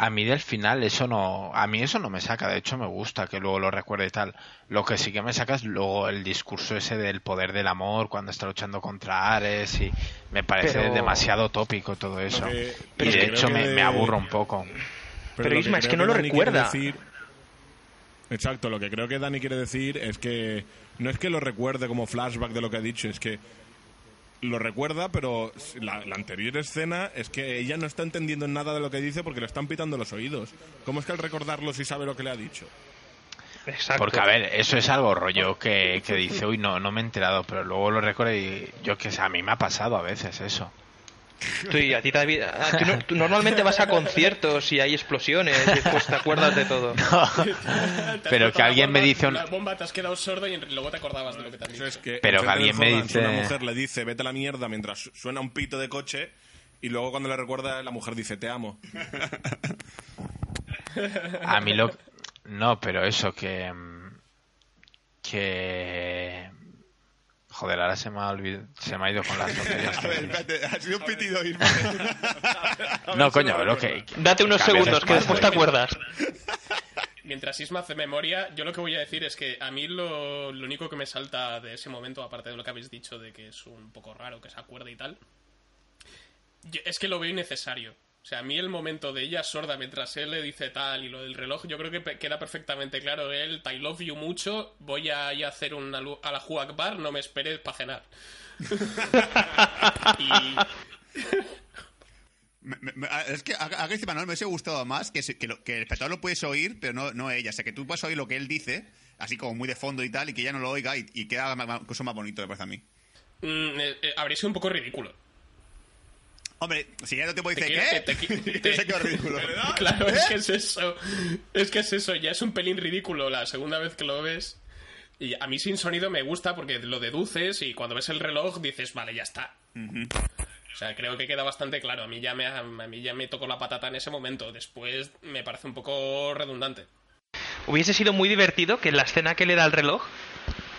A 0.00 0.10
mí 0.10 0.24
del 0.24 0.38
final 0.38 0.84
eso 0.84 1.08
no, 1.08 1.50
a 1.52 1.66
mí 1.66 1.82
eso 1.82 1.98
no 1.98 2.08
me 2.08 2.20
saca, 2.20 2.46
de 2.48 2.56
hecho 2.58 2.78
me 2.78 2.86
gusta 2.86 3.26
que 3.26 3.40
luego 3.40 3.58
lo 3.58 3.70
recuerde 3.72 4.06
y 4.06 4.10
tal. 4.10 4.32
Lo 4.68 4.84
que 4.84 4.96
sí 4.96 5.10
que 5.12 5.22
me 5.22 5.32
saca 5.32 5.56
es 5.56 5.64
luego 5.64 6.08
el 6.08 6.22
discurso 6.22 6.76
ese 6.76 6.96
del 6.96 7.20
poder 7.20 7.52
del 7.52 7.66
amor 7.66 8.08
cuando 8.08 8.30
está 8.30 8.46
luchando 8.46 8.80
contra 8.80 9.34
Ares 9.34 9.80
y 9.80 9.90
me 10.30 10.44
parece 10.44 10.78
Pero- 10.78 10.94
demasiado 10.94 11.48
tópico 11.48 11.96
todo 11.96 12.20
eso. 12.20 12.44
que- 12.46 12.72
y 12.98 13.08
es 13.08 13.14
de 13.14 13.20
que 13.20 13.26
hecho 13.26 13.48
me, 13.50 13.64
que- 13.64 13.68
me 13.70 13.82
aburro 13.82 14.18
un 14.18 14.28
poco. 14.28 14.64
Pero, 15.36 15.50
lo 15.50 15.58
Isma, 15.58 15.78
es 15.78 15.86
creo 15.86 15.90
que 15.90 15.96
no 15.96 16.04
lo 16.06 16.14
Dani 16.14 16.30
quiere 16.30 16.44
recuerda. 16.52 16.64
decir- 16.70 16.94
exacto, 18.30 18.70
lo 18.70 18.78
que 18.78 18.90
creo 18.90 19.08
que 19.08 19.18
Dani 19.18 19.40
quiere 19.40 19.56
decir 19.56 19.96
es 19.98 20.18
que 20.18 20.64
no 20.98 21.10
es 21.10 21.18
que 21.18 21.30
lo 21.30 21.40
recuerde 21.40 21.88
como 21.88 22.06
flashback 22.06 22.52
de 22.52 22.60
lo 22.60 22.70
que 22.70 22.76
ha 22.76 22.80
dicho, 22.80 23.08
es 23.08 23.18
que 23.18 23.38
lo 24.40 24.58
recuerda, 24.58 25.08
pero 25.08 25.52
la, 25.80 26.04
la 26.04 26.14
anterior 26.14 26.56
escena 26.56 27.10
es 27.14 27.28
que 27.28 27.58
ella 27.58 27.76
no 27.76 27.86
está 27.86 28.02
entendiendo 28.02 28.46
nada 28.48 28.74
de 28.74 28.80
lo 28.80 28.90
que 28.90 29.00
dice 29.00 29.24
porque 29.24 29.40
le 29.40 29.46
están 29.46 29.66
pitando 29.66 29.96
los 29.96 30.12
oídos. 30.12 30.50
¿Cómo 30.84 31.00
es 31.00 31.06
que 31.06 31.12
al 31.12 31.18
recordarlo 31.18 31.72
sí 31.72 31.84
sabe 31.84 32.06
lo 32.06 32.16
que 32.16 32.22
le 32.22 32.30
ha 32.30 32.36
dicho? 32.36 32.66
Exacto. 33.66 34.02
Porque, 34.02 34.20
a 34.20 34.26
ver, 34.26 34.50
eso 34.54 34.78
es 34.78 34.88
algo 34.88 35.14
rollo 35.14 35.58
que, 35.58 36.02
que 36.06 36.14
dice, 36.14 36.46
uy, 36.46 36.56
no, 36.56 36.80
no 36.80 36.90
me 36.90 37.00
he 37.00 37.04
enterado, 37.04 37.44
pero 37.44 37.64
luego 37.64 37.90
lo 37.90 38.00
recuerda 38.00 38.34
y 38.34 38.70
yo 38.82 38.96
que 38.96 39.10
sé, 39.10 39.20
a 39.20 39.28
mí 39.28 39.42
me 39.42 39.52
ha 39.52 39.56
pasado 39.56 39.96
a 39.96 40.02
veces 40.02 40.40
eso. 40.40 40.70
Tú, 41.70 41.78
y 41.78 41.94
a 41.94 42.02
ti 42.02 42.10
tú 42.10 42.18
no- 42.86 42.98
tú 42.98 43.14
normalmente 43.14 43.62
vas 43.62 43.78
a 43.80 43.86
conciertos 43.88 44.72
y 44.72 44.80
hay 44.80 44.92
explosiones 44.94 45.56
y 45.68 45.70
después 45.76 46.06
te 46.06 46.16
acuerdas 46.16 46.54
de 46.56 46.64
todo. 46.64 46.94
Pero 48.28 48.52
que 48.52 48.62
alguien 48.62 48.90
me 48.90 49.00
dice 49.00 49.26
un- 49.28 49.34
La 49.34 49.46
bomba 49.46 49.76
te 49.76 49.84
has 49.84 49.92
quedado 49.92 50.16
sordo 50.16 50.46
y 50.48 50.56
luego 50.56 50.90
te 50.90 50.96
acordabas 50.96 51.36
de 51.36 51.42
lo 51.44 51.50
que 51.50 51.58
te 51.58 51.64
han 51.64 51.72
dicho. 51.72 51.86
es 51.86 51.98
que 51.98 52.18
Pero 52.22 52.42
que 52.42 52.48
alguien 52.48 52.76
me 52.78 53.02
dice- 53.02 53.20
Una 53.20 53.30
mujer 53.30 53.62
le 53.62 53.74
dice, 53.74 54.04
vete 54.04 54.22
a 54.22 54.24
la 54.24 54.32
mierda 54.32 54.68
mientras 54.68 54.98
su- 54.98 55.10
suena 55.14 55.40
un 55.40 55.50
pito 55.50 55.78
de 55.78 55.88
coche 55.88 56.30
y 56.80 56.88
luego 56.88 57.10
cuando 57.10 57.28
le 57.28 57.36
recuerda 57.36 57.82
la 57.82 57.90
mujer 57.90 58.14
dice, 58.14 58.36
te 58.36 58.48
amo. 58.48 58.80
A 61.44 61.60
mí 61.60 61.74
lo... 61.74 61.90
No, 62.44 62.80
pero 62.80 63.04
eso 63.04 63.32
que... 63.32 63.72
mm, 63.72 64.08
Que... 65.22 66.50
Joder, 67.58 67.80
ahora 67.80 67.96
se 67.96 68.08
me 68.08 68.20
ha 68.20 68.28
olvidado, 68.28 68.68
se 68.78 68.96
me 68.96 69.06
ha 69.06 69.10
ido 69.10 69.24
con 69.24 69.36
las 69.36 69.52
tonterías. 69.52 69.98
A 70.04 70.06
ver, 70.06 70.18
espérate, 70.24 70.64
ha 70.64 70.80
sido 70.80 70.98
un 70.98 71.04
pitido 71.04 71.44
Irma. 71.44 71.66
No, 73.16 73.32
coño, 73.32 73.64
lo 73.64 73.76
que... 73.76 74.04
Date 74.18 74.44
unos 74.44 74.60
segundos 74.62 75.04
que 75.04 75.14
después 75.14 75.40
te 75.40 75.46
acuerdas. 75.48 75.90
Mientras 77.24 77.58
Isma 77.58 77.80
hace 77.80 77.96
memoria, 77.96 78.48
yo 78.54 78.64
lo 78.64 78.72
que 78.72 78.80
voy 78.80 78.94
a 78.94 79.00
decir 79.00 79.24
es 79.24 79.34
que 79.34 79.58
a 79.60 79.72
mí 79.72 79.88
lo, 79.88 80.52
lo 80.52 80.64
único 80.64 80.88
que 80.88 80.94
me 80.94 81.04
salta 81.04 81.58
de 81.58 81.74
ese 81.74 81.88
momento, 81.90 82.22
aparte 82.22 82.50
de 82.50 82.56
lo 82.56 82.62
que 82.62 82.70
habéis 82.70 82.90
dicho 82.90 83.18
de 83.18 83.32
que 83.32 83.48
es 83.48 83.66
un 83.66 83.90
poco 83.90 84.14
raro 84.14 84.40
que 84.40 84.50
se 84.50 84.60
acuerde 84.60 84.92
y 84.92 84.96
tal, 84.96 85.18
yo- 86.62 86.80
es 86.84 86.98
que 87.00 87.08
lo 87.08 87.18
veo 87.18 87.28
innecesario. 87.30 87.96
O 88.22 88.26
sea, 88.28 88.40
a 88.40 88.42
mí 88.42 88.58
el 88.58 88.68
momento 88.68 89.12
de 89.12 89.22
ella 89.22 89.42
sorda 89.42 89.76
mientras 89.78 90.16
él 90.18 90.30
le 90.32 90.42
dice 90.42 90.68
tal 90.70 91.02
y 91.04 91.08
lo 91.08 91.22
del 91.22 91.34
reloj, 91.34 91.66
yo 91.66 91.78
creo 91.78 91.90
que 91.90 92.18
queda 92.18 92.38
perfectamente 92.38 93.00
claro. 93.00 93.32
Él, 93.32 93.62
I 93.72 93.78
love 93.78 94.00
you 94.00 94.16
mucho, 94.16 94.76
voy 94.80 95.08
a 95.08 95.32
ir 95.32 95.44
a 95.46 95.48
hacer 95.48 95.72
un 95.72 95.94
a 95.94 96.00
la 96.32 96.44
Bar, 96.76 96.98
no 96.98 97.10
me 97.10 97.20
esperes 97.20 97.58
para 97.60 97.76
cenar. 97.76 98.02
y 100.18 100.54
Me- 102.60 102.76
me- 102.80 102.92
me- 102.96 103.08
es 103.28 103.42
que 103.42 103.54
a, 103.54 103.64
a 103.64 103.86
Gracie 103.86 104.04
Manuel 104.04 104.26
me 104.26 104.32
hubiese 104.32 104.44
gustado 104.44 104.84
más 104.84 105.10
que, 105.10 105.22
se- 105.22 105.38
que, 105.38 105.46
lo- 105.46 105.62
que 105.64 105.76
el 105.76 105.82
espectador 105.84 106.10
lo 106.10 106.20
puedes 106.20 106.42
oír, 106.44 106.78
pero 106.80 106.92
no, 106.92 107.12
no 107.14 107.30
ella. 107.30 107.50
O 107.50 107.52
sea, 107.52 107.64
que 107.64 107.72
tú 107.72 107.86
puedes 107.86 108.04
oír 108.04 108.16
lo 108.16 108.28
que 108.28 108.36
él 108.36 108.46
dice, 108.48 108.84
así 109.18 109.36
como 109.38 109.54
muy 109.54 109.68
de 109.68 109.76
fondo 109.76 110.02
y 110.04 110.10
tal, 110.10 110.28
y 110.28 110.34
que 110.34 110.42
ella 110.42 110.52
no 110.52 110.58
lo 110.58 110.68
oiga 110.70 110.96
y, 110.96 111.06
y 111.14 111.28
queda 111.28 111.54
más, 111.56 111.66
más- 111.66 111.80
incluso 111.80 112.04
más 112.04 112.14
bonito, 112.14 112.42
me 112.42 112.48
parece 112.48 112.64
a 112.64 112.66
mí. 112.66 112.76
mm, 113.42 113.80
eh, 113.80 113.96
eh, 114.02 114.14
habría 114.18 114.36
sido 114.36 114.48
un 114.48 114.54
poco 114.54 114.68
ridículo. 114.68 115.14
Hombre, 116.60 116.88
si 117.04 117.16
ya 117.16 117.26
no 117.26 117.34
te 117.34 117.42
dice, 117.42 117.66
quiero 117.66 117.82
¿qué? 117.90 118.14
que 118.60 118.60
te 118.60 118.84
Te 118.84 118.98
ridículo. 118.98 119.38
Claro, 119.76 120.08
es 120.08 120.24
que 120.26 120.34
es 120.34 120.48
eso. 120.48 120.96
Es 121.54 121.70
que 121.70 121.80
es 121.80 121.92
eso, 121.92 122.14
ya 122.14 122.32
es 122.32 122.42
un 122.42 122.52
pelín 122.52 122.76
ridículo 122.76 123.30
la 123.30 123.46
segunda 123.46 123.78
vez 123.78 123.94
que 123.94 124.04
lo 124.04 124.22
ves. 124.22 124.60
Y 125.20 125.34
a 125.40 125.46
mí 125.46 125.58
sin 125.58 125.76
sonido 125.76 126.10
me 126.10 126.22
gusta 126.22 126.54
porque 126.54 126.78
lo 126.78 127.00
deduces 127.00 127.62
y 127.62 127.74
cuando 127.74 127.94
ves 127.96 128.08
el 128.08 128.20
reloj 128.20 128.60
dices, 128.60 128.94
vale, 128.94 129.14
ya 129.14 129.22
está. 129.22 129.54
O 129.74 130.76
sea, 130.76 130.94
creo 130.94 131.16
que 131.16 131.26
queda 131.26 131.42
bastante 131.42 131.80
claro. 131.80 132.04
A 132.04 132.06
mí 132.06 132.20
ya 132.20 132.34
me, 132.34 132.46
a 132.46 132.62
mí 132.62 133.02
ya 133.02 133.14
me 133.14 133.26
tocó 133.26 133.46
la 133.46 133.58
patata 133.58 133.88
en 133.88 133.96
ese 133.96 134.10
momento. 134.10 134.52
Después 134.52 135.10
me 135.22 135.42
parece 135.42 135.66
un 135.66 135.74
poco 135.74 136.34
redundante. 136.34 136.86
Hubiese 137.66 137.92
sido 137.92 138.12
muy 138.12 138.28
divertido 138.28 138.80
que 138.80 138.90
en 138.90 138.96
la 138.96 139.02
escena 139.02 139.34
que 139.34 139.44
le 139.44 139.56
da 139.56 139.64
el 139.64 139.72
reloj, 139.72 140.02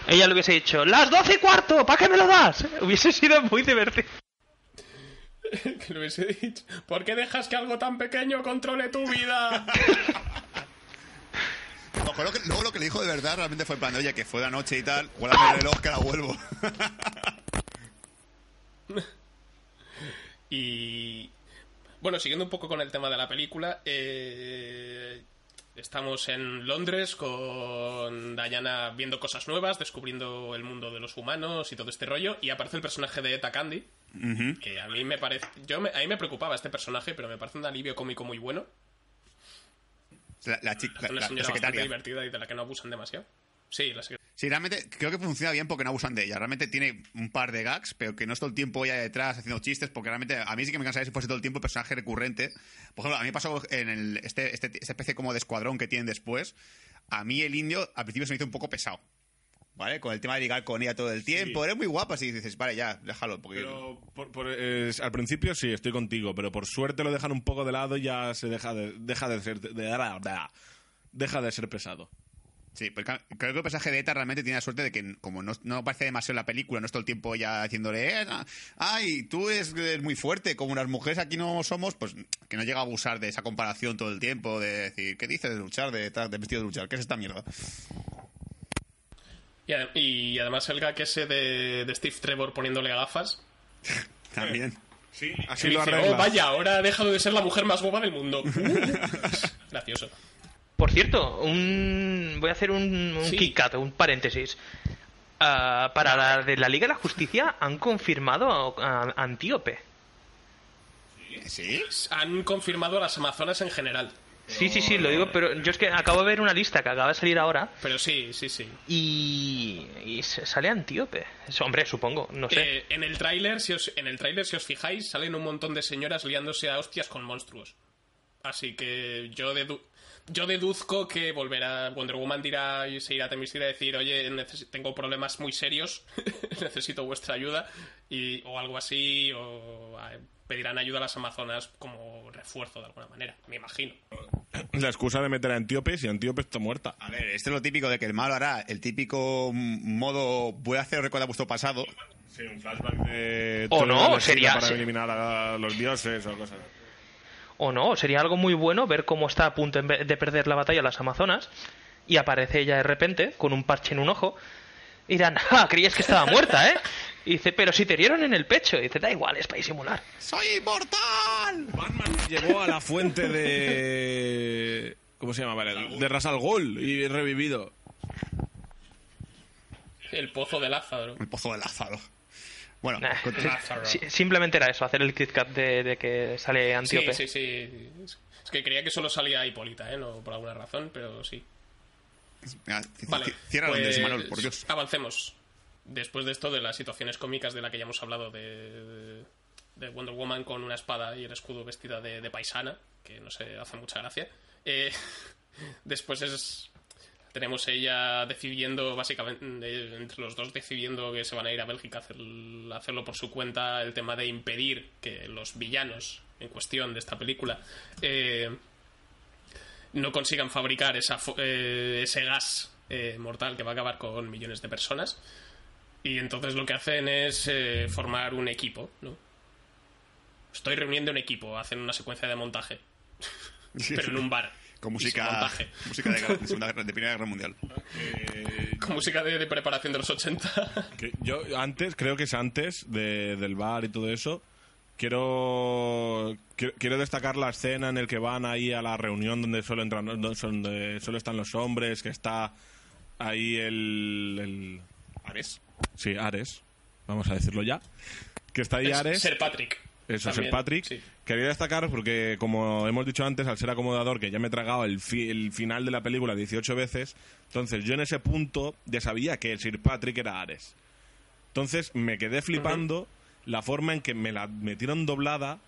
ella 0.07 0.25
le 0.25 0.33
hubiese 0.33 0.53
dicho, 0.53 0.85
¡Las 0.85 1.09
doce 1.09 1.33
y 1.33 1.37
cuarto! 1.37 1.85
¿Para 1.85 1.97
qué 1.97 2.09
me 2.09 2.17
lo 2.17 2.27
das? 2.27 2.65
Hubiese 2.81 3.11
sido 3.11 3.41
muy 3.43 3.61
divertido. 3.61 4.07
Que 5.87 5.93
le 5.93 5.99
hubiese 5.99 6.25
dicho, 6.25 6.63
¿por 6.87 7.05
qué 7.05 7.15
dejas 7.15 7.47
que 7.47 7.55
algo 7.55 7.79
tan 7.79 7.97
pequeño 7.97 8.43
controle 8.43 8.89
tu 8.89 9.07
vida? 9.09 9.65
Lo 12.17 12.33
que- 12.33 12.39
luego 12.47 12.63
lo 12.63 12.71
que 12.73 12.79
le 12.79 12.85
dijo 12.85 12.99
de 13.01 13.07
verdad 13.07 13.37
realmente 13.37 13.63
fue 13.63 13.75
en 13.75 13.79
plan, 13.79 13.93
de, 13.93 13.99
oye, 13.99 14.13
que 14.13 14.25
fue 14.25 14.41
la 14.41 14.49
noche 14.49 14.77
y 14.77 14.83
tal, 14.83 15.09
guárdame 15.17 15.51
el 15.51 15.57
reloj 15.59 15.79
que 15.79 15.89
la 15.89 15.99
vuelvo. 15.99 16.35
Y 20.49 21.29
bueno, 22.01 22.19
siguiendo 22.19 22.45
un 22.45 22.49
poco 22.49 22.67
con 22.67 22.81
el 22.81 22.91
tema 22.91 23.09
de 23.09 23.17
la 23.17 23.27
película, 23.27 23.81
eh, 23.85 25.21
estamos 25.79 26.27
en 26.29 26.67
Londres 26.67 27.15
con 27.15 28.35
Diana 28.35 28.91
viendo 28.95 29.19
cosas 29.19 29.47
nuevas, 29.47 29.79
descubriendo 29.79 30.55
el 30.55 30.63
mundo 30.63 30.91
de 30.91 30.99
los 30.99 31.17
humanos 31.17 31.71
y 31.71 31.75
todo 31.75 31.89
este 31.89 32.05
rollo, 32.05 32.37
y 32.41 32.49
aparece 32.49 32.75
el 32.77 32.81
personaje 32.81 33.21
de 33.21 33.33
Eta 33.33 33.51
Candy, 33.51 33.85
que 34.61 34.79
a 34.81 34.87
mí 34.87 35.03
me 35.03 35.17
parece, 35.17 35.47
yo 35.65 35.79
me- 35.81 35.89
a 35.89 35.99
mí 35.99 36.07
me 36.07 36.17
preocupaba 36.17 36.55
este 36.55 36.69
personaje, 36.69 37.13
pero 37.13 37.27
me 37.27 37.37
parece 37.37 37.57
un 37.57 37.65
alivio 37.65 37.95
cómico 37.95 38.23
muy 38.23 38.37
bueno, 38.37 38.65
La, 40.45 40.59
la 40.63 40.77
chica, 40.77 41.01
la, 41.01 41.07
la- 41.09 41.29
la 41.29 41.43
secretaria. 41.43 41.81
divertida 41.81 42.25
y 42.25 42.29
de 42.29 42.39
la 42.39 42.47
que 42.47 42.55
no 42.55 42.61
abusan 42.61 42.89
demasiado. 42.89 43.25
Sí, 43.69 43.93
la 43.93 44.01
secretaria. 44.03 44.18
Sí, 44.39 44.47
realmente 44.47 44.87
creo 44.97 45.11
que 45.11 45.17
funciona 45.17 45.51
bien 45.51 45.67
porque 45.67 45.83
no 45.83 45.89
abusan 45.89 46.15
de 46.15 46.23
ella. 46.23 46.37
Realmente 46.37 46.67
tiene 46.67 47.03
un 47.13 47.29
par 47.29 47.51
de 47.51 47.61
gags, 47.61 47.93
pero 47.93 48.15
que 48.15 48.25
no 48.25 48.31
es 48.31 48.39
todo 48.39 48.47
el 48.47 48.55
tiempo 48.55 48.85
ella 48.85 48.95
detrás 48.95 49.37
haciendo 49.37 49.59
chistes, 49.59 49.89
porque 49.89 50.07
realmente 50.07 50.37
a 50.37 50.55
mí 50.55 50.63
sí 50.65 50.71
que 50.71 50.79
me 50.79 50.85
cansaría 50.85 51.03
si 51.03 51.11
fuese 51.11 51.27
todo 51.27 51.35
el 51.35 51.41
tiempo 51.41 51.57
el 51.57 51.61
personaje 51.61 51.93
recurrente. 51.93 52.53
Por 52.95 53.03
ejemplo, 53.03 53.17
a 53.17 53.19
mí 53.19 53.25
me 53.25 53.33
pasó 53.33 53.61
en 53.69 53.89
el, 53.89 54.17
este, 54.23 54.53
este, 54.55 54.67
esta 54.79 54.93
especie 54.93 55.13
como 55.13 55.33
de 55.33 55.39
escuadrón 55.39 55.77
que 55.77 55.89
tienen 55.89 56.05
después. 56.05 56.55
A 57.09 57.25
mí 57.25 57.41
el 57.41 57.53
indio 57.53 57.81
al 57.95 58.05
principio 58.05 58.27
se 58.27 58.31
me 58.31 58.35
hizo 58.37 58.45
un 58.45 58.51
poco 58.51 58.69
pesado. 58.69 59.01
¿Vale? 59.75 59.99
Con 59.99 60.13
el 60.13 60.21
tema 60.21 60.35
de 60.35 60.39
ligar 60.39 60.63
con 60.63 60.81
ella 60.81 60.95
todo 60.95 61.11
el 61.11 61.25
tiempo. 61.25 61.65
Eres 61.65 61.75
muy 61.75 61.87
guapa, 61.87 62.13
así 62.13 62.31
dices, 62.31 62.55
vale, 62.55 62.77
ya, 62.77 62.95
déjalo. 63.03 63.41
Porque... 63.41 63.59
Pero 63.59 63.99
por- 64.15 64.31
por- 64.31 64.47
eh, 64.57 64.89
al 65.01 65.11
principio 65.11 65.53
sí, 65.53 65.73
estoy 65.73 65.91
contigo, 65.91 66.33
pero 66.33 66.49
por 66.49 66.65
suerte 66.65 67.03
lo 67.03 67.11
dejan 67.11 67.33
un 67.33 67.43
poco 67.43 67.65
de 67.65 67.73
lado 67.73 67.97
y 67.97 68.03
ya 68.03 68.33
se 68.35 68.47
deja 68.47 68.73
de, 68.73 68.93
deja 68.99 69.27
de 69.27 69.41
ser 69.41 69.59
de- 69.59 69.73
de- 69.73 70.47
deja 71.11 71.41
de 71.41 71.51
ser 71.51 71.67
pesado. 71.67 72.09
Sí, 72.79 72.91
porque 72.91 73.11
creo 73.37 73.51
que 73.51 73.57
el 73.57 73.63
personaje 73.63 73.91
de 73.91 73.99
ETA 73.99 74.13
realmente 74.13 74.41
tiene 74.41 74.55
la 74.55 74.61
suerte 74.61 74.83
de 74.83 74.91
que, 74.93 75.17
como 75.19 75.43
no, 75.43 75.51
no 75.63 75.75
aparece 75.75 76.05
demasiado 76.05 76.31
en 76.31 76.35
la 76.37 76.45
película, 76.45 76.79
no 76.79 76.85
es 76.85 76.93
todo 76.93 77.01
el 77.01 77.05
tiempo 77.05 77.35
ya 77.35 77.61
diciéndole, 77.63 78.21
eh, 78.21 78.25
ay, 78.77 79.23
tú 79.23 79.49
es, 79.49 79.73
es 79.73 80.01
muy 80.01 80.15
fuerte, 80.15 80.55
como 80.55 80.71
unas 80.71 80.87
mujeres 80.87 81.17
aquí 81.19 81.35
no 81.35 81.61
somos, 81.63 81.95
pues 81.95 82.15
que 82.47 82.55
no 82.55 82.63
llega 82.63 82.79
a 82.79 82.83
abusar 82.83 83.19
de 83.19 83.27
esa 83.27 83.41
comparación 83.41 83.97
todo 83.97 84.13
el 84.13 84.21
tiempo, 84.21 84.61
de 84.61 84.69
decir, 84.91 85.17
¿qué 85.17 85.27
dices 85.27 85.51
de 85.51 85.57
luchar, 85.57 85.91
de, 85.91 86.09
de 86.09 86.37
vestido 86.37 86.61
de 86.61 86.67
luchar? 86.67 86.87
¿Qué 86.87 86.95
es 86.95 87.01
esta 87.01 87.17
mierda? 87.17 87.43
Y, 89.67 89.73
ade- 89.73 89.89
y 89.95 90.39
además 90.39 90.69
el 90.69 90.79
gag 90.79 91.01
ese 91.01 91.25
de, 91.25 91.83
de 91.83 91.95
Steve 91.95 92.15
Trevor 92.21 92.53
poniéndole 92.53 92.91
gafas. 92.91 93.41
También. 94.33 94.73
Sí, 95.11 95.33
así 95.49 95.69
lo 95.69 95.83
dice, 95.83 95.97
oh, 95.97 96.15
vaya, 96.15 96.45
ahora 96.45 96.77
ha 96.77 96.81
dejado 96.81 97.11
de 97.11 97.19
ser 97.19 97.33
la 97.33 97.41
mujer 97.41 97.65
más 97.65 97.81
boba 97.81 97.99
del 97.99 98.13
mundo. 98.13 98.41
Gracioso. 99.71 100.09
Por 100.79 100.91
cierto, 100.91 101.37
un... 101.41 102.37
voy 102.39 102.49
a 102.49 102.53
hacer 102.53 102.71
un, 102.71 103.15
un 103.17 103.25
Sí. 103.25 103.37
Kit 103.37 103.53
Kat, 103.55 103.75
un 103.75 103.91
paréntesis. 103.91 104.57
Ah, 105.39 105.91
para 105.93 106.15
la 106.15 106.41
de 106.41 106.57
la 106.57 106.67
Liga 106.69 106.87
de 106.87 106.93
la 106.93 106.99
Justicia 106.99 107.55
han 107.59 107.77
confirmado 107.77 108.75
a, 108.81 109.03
a 109.03 109.13
Antíope. 109.23 109.77
¿Sí? 111.45 111.81
Han 112.11 112.43
confirmado 112.43 112.97
a 112.97 113.01
las 113.01 113.17
Amazonas 113.17 113.61
en 113.61 113.69
general. 113.69 114.11
Sí, 114.47 114.67
sí, 114.67 114.81
sí, 114.81 114.97
lo 114.97 115.09
digo, 115.11 115.31
pero 115.31 115.53
yo 115.61 115.69
es 115.69 115.77
que 115.77 115.89
acabo 115.89 116.21
de 116.21 116.25
ver 116.25 116.41
una 116.41 116.53
lista 116.55 116.81
que 116.81 116.89
acaba 116.89 117.09
de 117.09 117.13
salir 117.13 117.37
ahora 117.37 117.69
Pero 117.83 117.99
sí, 117.99 118.33
sí, 118.33 118.49
sí. 118.49 118.67
y, 118.87 120.21
sale 120.23 120.69
Antíope. 120.69 121.23
Hombre, 121.59 121.85
supongo, 121.85 122.27
no 122.31 122.49
sé. 122.49 122.77
Eh, 122.79 122.85
en 122.89 123.03
el 123.03 123.15
tráiler, 123.19 123.59
si 123.61 123.73
os, 123.73 123.91
en 123.95 124.07
el 124.07 124.17
tráiler, 124.17 124.47
si 124.47 124.55
os 124.55 124.63
fijáis, 124.65 125.07
salen 125.11 125.35
un 125.35 125.43
montón 125.43 125.75
de 125.75 125.83
señoras 125.83 126.25
liándose 126.25 126.67
a 126.69 126.79
hostias 126.79 127.07
con 127.07 127.23
monstruos. 127.23 127.75
Así 128.41 128.73
que 128.73 129.29
yo 129.35 129.53
dedu- 129.53 129.81
yo 130.31 130.45
deduzco 130.47 131.07
que 131.07 131.31
volverá 131.31 131.89
Wonder 131.91 132.15
Woman 132.15 132.41
dirá 132.41 132.87
y 132.87 132.99
se 132.99 133.13
irá 133.15 133.25
a 133.25 133.29
Temis 133.29 133.55
a 133.55 133.59
decir, 133.59 133.95
oye, 133.95 134.29
tengo 134.71 134.93
problemas 134.95 135.39
muy 135.39 135.51
serios, 135.51 136.05
necesito 136.61 137.05
vuestra 137.05 137.35
ayuda 137.35 137.67
y 138.09 138.41
o 138.45 138.57
algo 138.59 138.77
así 138.77 139.31
o 139.35 139.97
pedirán 140.47 140.77
ayuda 140.79 140.97
a 140.97 141.01
las 141.01 141.15
Amazonas 141.15 141.69
como 141.77 142.31
refuerzo 142.31 142.79
de 142.79 142.87
alguna 142.87 143.07
manera, 143.07 143.35
me 143.47 143.57
imagino. 143.57 143.93
La 144.73 144.87
excusa 144.87 145.21
de 145.21 145.29
meter 145.29 145.51
a 145.51 145.55
Antíope 145.55 145.97
si 145.97 146.07
Antíope 146.07 146.41
está 146.41 146.57
muerta. 146.57 146.95
A 146.99 147.09
ver, 147.11 147.25
esto 147.29 147.51
es 147.51 147.53
lo 147.53 147.61
típico 147.61 147.87
de 147.87 147.99
que 147.99 148.05
el 148.05 148.13
malo 148.13 148.33
hará 148.33 148.61
el 148.61 148.81
típico 148.81 149.51
modo, 149.53 150.53
voy 150.53 150.77
a 150.77 150.81
hacer 150.81 151.01
recuerda 151.03 151.27
vuestro 151.27 151.45
pasado. 151.45 151.85
Sí, 152.27 152.43
un 152.43 152.59
flashback 152.61 152.95
de... 153.07 153.67
O 153.69 153.85
no, 153.85 154.19
sería- 154.19 154.53
Para 154.55 154.67
sí. 154.67 154.73
eliminar 154.73 155.09
a 155.09 155.57
los 155.57 155.77
dioses 155.77 156.25
o 156.25 156.37
cosas 156.37 156.59
así. 156.59 156.78
O 157.61 157.71
no, 157.73 157.95
sería 157.97 158.21
algo 158.21 158.37
muy 158.37 158.53
bueno 158.53 158.87
ver 158.87 159.03
cómo 159.03 159.27
está 159.27 159.45
a 159.45 159.53
punto 159.53 159.81
de 159.81 160.17
perder 160.17 160.47
la 160.47 160.55
batalla 160.55 160.81
las 160.81 160.99
Amazonas 160.99 161.49
y 162.07 162.15
aparece 162.15 162.61
ella 162.61 162.77
de 162.77 162.83
repente 162.83 163.33
con 163.37 163.51
un 163.51 163.65
parche 163.65 163.93
en 163.93 163.99
un 163.99 164.07
ojo 164.07 164.35
y 165.09 165.13
dirán, 165.13 165.35
¡ah! 165.49 165.67
Creías 165.69 165.93
que 165.93 166.03
estaba 166.03 166.25
muerta, 166.25 166.69
¿eh? 166.69 166.75
Y 167.25 167.33
dice, 167.33 167.51
pero 167.51 167.73
si 167.73 167.85
te 167.85 167.93
herieron 167.93 168.23
en 168.23 168.33
el 168.33 168.45
pecho. 168.45 168.77
Y 168.77 168.83
dice, 168.83 168.99
da 168.99 169.11
igual, 169.11 169.35
es 169.37 169.45
para 169.45 169.57
disimular. 169.57 170.01
¡Soy 170.19 170.45
inmortal! 170.57 171.65
Batman 171.73 172.15
llegó 172.27 172.61
a 172.61 172.67
la 172.67 172.79
fuente 172.79 173.27
de... 173.27 174.97
¿Cómo 175.17 175.33
se 175.33 175.41
llama? 175.41 175.53
Vale, 175.53 175.97
de 175.97 176.07
Ras 176.07 176.25
al 176.25 176.37
Ghul 176.39 176.79
y 176.79 177.07
revivido. 177.07 177.73
El 180.11 180.31
pozo 180.31 180.59
de 180.59 180.69
Lázaro. 180.69 181.17
El 181.19 181.27
pozo 181.27 181.51
de 181.51 181.59
Lázaro. 181.59 181.99
Bueno, 182.81 182.99
Nah, 183.01 183.13
simplemente 184.07 184.57
era 184.57 184.67
eso, 184.67 184.85
hacer 184.85 185.01
el 185.01 185.13
Kit 185.13 185.31
Kat 185.31 185.49
de, 185.49 185.83
de 185.83 185.97
que 185.97 186.37
sale 186.37 186.67
Sí, 186.67 186.71
Antíope. 186.71 187.13
sí, 187.13 187.27
sí. 187.27 187.89
Es 188.43 188.51
que 188.51 188.63
creía 188.63 188.83
que 188.83 188.89
solo 188.89 189.09
salía 189.09 189.45
Hipólita, 189.45 189.91
¿eh? 189.93 189.97
No 189.97 190.21
por 190.23 190.33
alguna 190.33 190.53
razón, 190.53 190.89
pero 190.93 191.23
sí. 191.23 191.43
C- 192.45 192.57
Vale. 193.07 193.33
Cierra 193.49 193.67
pues, 193.67 193.79
Londres, 193.79 193.97
Imanol, 193.97 194.25
por 194.27 194.39
Dios. 194.39 194.65
Avancemos. 194.69 195.35
Después 195.83 196.23
de 196.25 196.31
esto, 196.31 196.49
de 196.51 196.61
las 196.61 196.75
situaciones 196.77 197.17
cómicas 197.17 197.53
de 197.53 197.61
la 197.61 197.69
que 197.69 197.77
ya 197.79 197.83
hemos 197.83 198.01
hablado 198.01 198.31
de, 198.31 199.23
de 199.75 199.89
Wonder 199.89 200.15
Woman 200.15 200.43
con 200.45 200.63
una 200.63 200.75
espada 200.75 201.17
y 201.17 201.25
el 201.25 201.31
escudo 201.33 201.65
vestida 201.65 201.99
de, 201.99 202.21
de 202.21 202.29
paisana, 202.29 202.77
que 203.03 203.19
no 203.19 203.29
sé, 203.29 203.57
hace 203.57 203.75
mucha 203.75 203.99
gracia. 203.99 204.29
Eh, 204.63 204.91
después 205.83 206.21
es. 206.21 206.71
Tenemos 207.39 207.65
ella 207.69 208.25
decidiendo, 208.25 208.95
básicamente, 208.97 209.95
entre 209.95 210.21
los 210.21 210.35
dos 210.35 210.51
decidiendo 210.51 211.13
que 211.13 211.23
se 211.23 211.35
van 211.35 211.47
a 211.47 211.53
ir 211.53 211.61
a 211.61 211.65
Bélgica 211.65 211.99
a 211.99 212.01
hacer- 212.01 212.17
a 212.73 212.75
hacerlo 212.77 213.05
por 213.05 213.15
su 213.15 213.31
cuenta, 213.31 213.81
el 213.81 213.93
tema 213.93 214.17
de 214.17 214.25
impedir 214.25 214.89
que 214.99 215.27
los 215.29 215.57
villanos 215.57 216.21
en 216.41 216.49
cuestión 216.49 216.91
de 216.93 216.99
esta 216.99 217.17
película 217.17 217.61
eh, 218.01 218.49
no 219.93 220.11
consigan 220.11 220.49
fabricar 220.49 220.97
esa, 220.97 221.17
eh, 221.37 222.01
ese 222.03 222.23
gas 222.25 222.75
eh, 222.89 223.15
mortal 223.17 223.55
que 223.55 223.63
va 223.63 223.71
a 223.71 223.73
acabar 223.73 223.97
con 223.97 224.29
millones 224.29 224.61
de 224.61 224.67
personas. 224.69 225.21
Y 226.03 226.17
entonces 226.17 226.55
lo 226.55 226.65
que 226.65 226.73
hacen 226.73 227.07
es 227.07 227.49
formar 227.89 228.33
un 228.33 228.47
equipo, 228.47 228.89
¿no? 229.01 229.17
Estoy 230.53 230.75
reuniendo 230.75 231.11
un 231.11 231.17
equipo, 231.17 231.57
hacen 231.57 231.79
una 231.79 231.93
secuencia 231.93 232.27
de 232.27 232.35
montaje, 232.35 232.79
pero 233.89 234.09
en 234.09 234.17
un 234.17 234.29
bar. 234.29 234.51
Con 234.79 234.93
música, 234.93 235.51
música 235.87 236.09
de, 236.11 236.21
de 236.37 236.47
Segunda 236.47 236.71
de 236.71 236.85
Primera 236.93 237.11
Guerra 237.13 237.25
Mundial. 237.25 237.55
Con 238.79 238.95
música 238.95 239.23
de, 239.23 239.37
de 239.37 239.45
preparación 239.47 239.91
de 239.93 239.99
los 239.99 240.09
80. 240.09 240.87
Que 240.97 241.11
yo 241.21 241.41
antes, 241.57 241.95
creo 241.95 242.15
que 242.15 242.23
es 242.23 242.33
antes 242.33 242.85
de- 242.89 243.35
del 243.35 243.55
bar 243.55 243.83
y 243.83 243.89
todo 243.89 244.09
eso, 244.09 244.41
quiero, 244.97 246.35
quiero 246.55 246.73
quiero 246.77 246.97
destacar 246.97 247.35
la 247.35 247.49
escena 247.49 247.89
en 247.89 247.97
el 247.97 248.07
que 248.07 248.19
van 248.19 248.45
ahí 248.45 248.71
a 248.71 248.81
la 248.81 248.95
reunión 248.97 249.41
donde 249.41 249.63
solo 249.63 249.81
entran, 249.81 250.05
donde 250.05 250.99
solo 251.01 251.17
están 251.17 251.35
los 251.37 251.55
hombres, 251.55 252.01
que 252.03 252.09
está 252.09 252.53
ahí 253.17 253.57
el, 253.57 254.37
el 254.41 254.81
¿Ares? 255.25 255.59
sí 255.95 256.15
Ares, 256.15 256.61
vamos 257.07 257.29
a 257.29 257.33
decirlo 257.33 257.63
ya, 257.63 257.81
que 258.53 258.61
está 258.61 258.77
ahí 258.77 258.91
Ares. 258.93 259.21
Ser 259.21 259.37
Patrick. 259.37 259.77
Eso, 260.09 260.29
También, 260.29 260.45
Sir 260.45 260.51
Patrick. 260.51 260.85
sí. 260.85 260.99
Quería 261.23 261.47
destacar 261.47 261.89
porque, 261.89 262.35
como 262.39 262.87
hemos 262.87 263.05
dicho 263.05 263.23
antes, 263.23 263.47
al 263.47 263.57
ser 263.57 263.69
acomodador, 263.69 264.19
que 264.19 264.31
ya 264.31 264.39
me 264.39 264.47
he 264.47 264.51
tragado 264.51 264.83
el, 264.83 264.99
fi- 264.99 265.29
el 265.29 265.53
final 265.53 265.85
de 265.85 265.91
la 265.91 266.01
película 266.01 266.35
18 266.35 266.75
veces, 266.75 267.15
entonces 267.47 267.85
yo 267.85 267.93
en 267.93 268.01
ese 268.01 268.19
punto 268.19 268.75
ya 268.85 268.99
sabía 268.99 269.37
que 269.37 269.51
el 269.51 269.59
Sir 269.59 269.79
Patrick 269.81 270.17
era 270.17 270.41
Ares. 270.41 270.75
Entonces 271.47 271.91
me 271.95 272.17
quedé 272.17 272.41
flipando 272.41 273.07
la 273.45 273.61
forma 273.61 273.93
en 273.93 274.01
que 274.01 274.13
me 274.13 274.31
la 274.31 274.47
metieron 274.47 275.05
doblada 275.05 275.59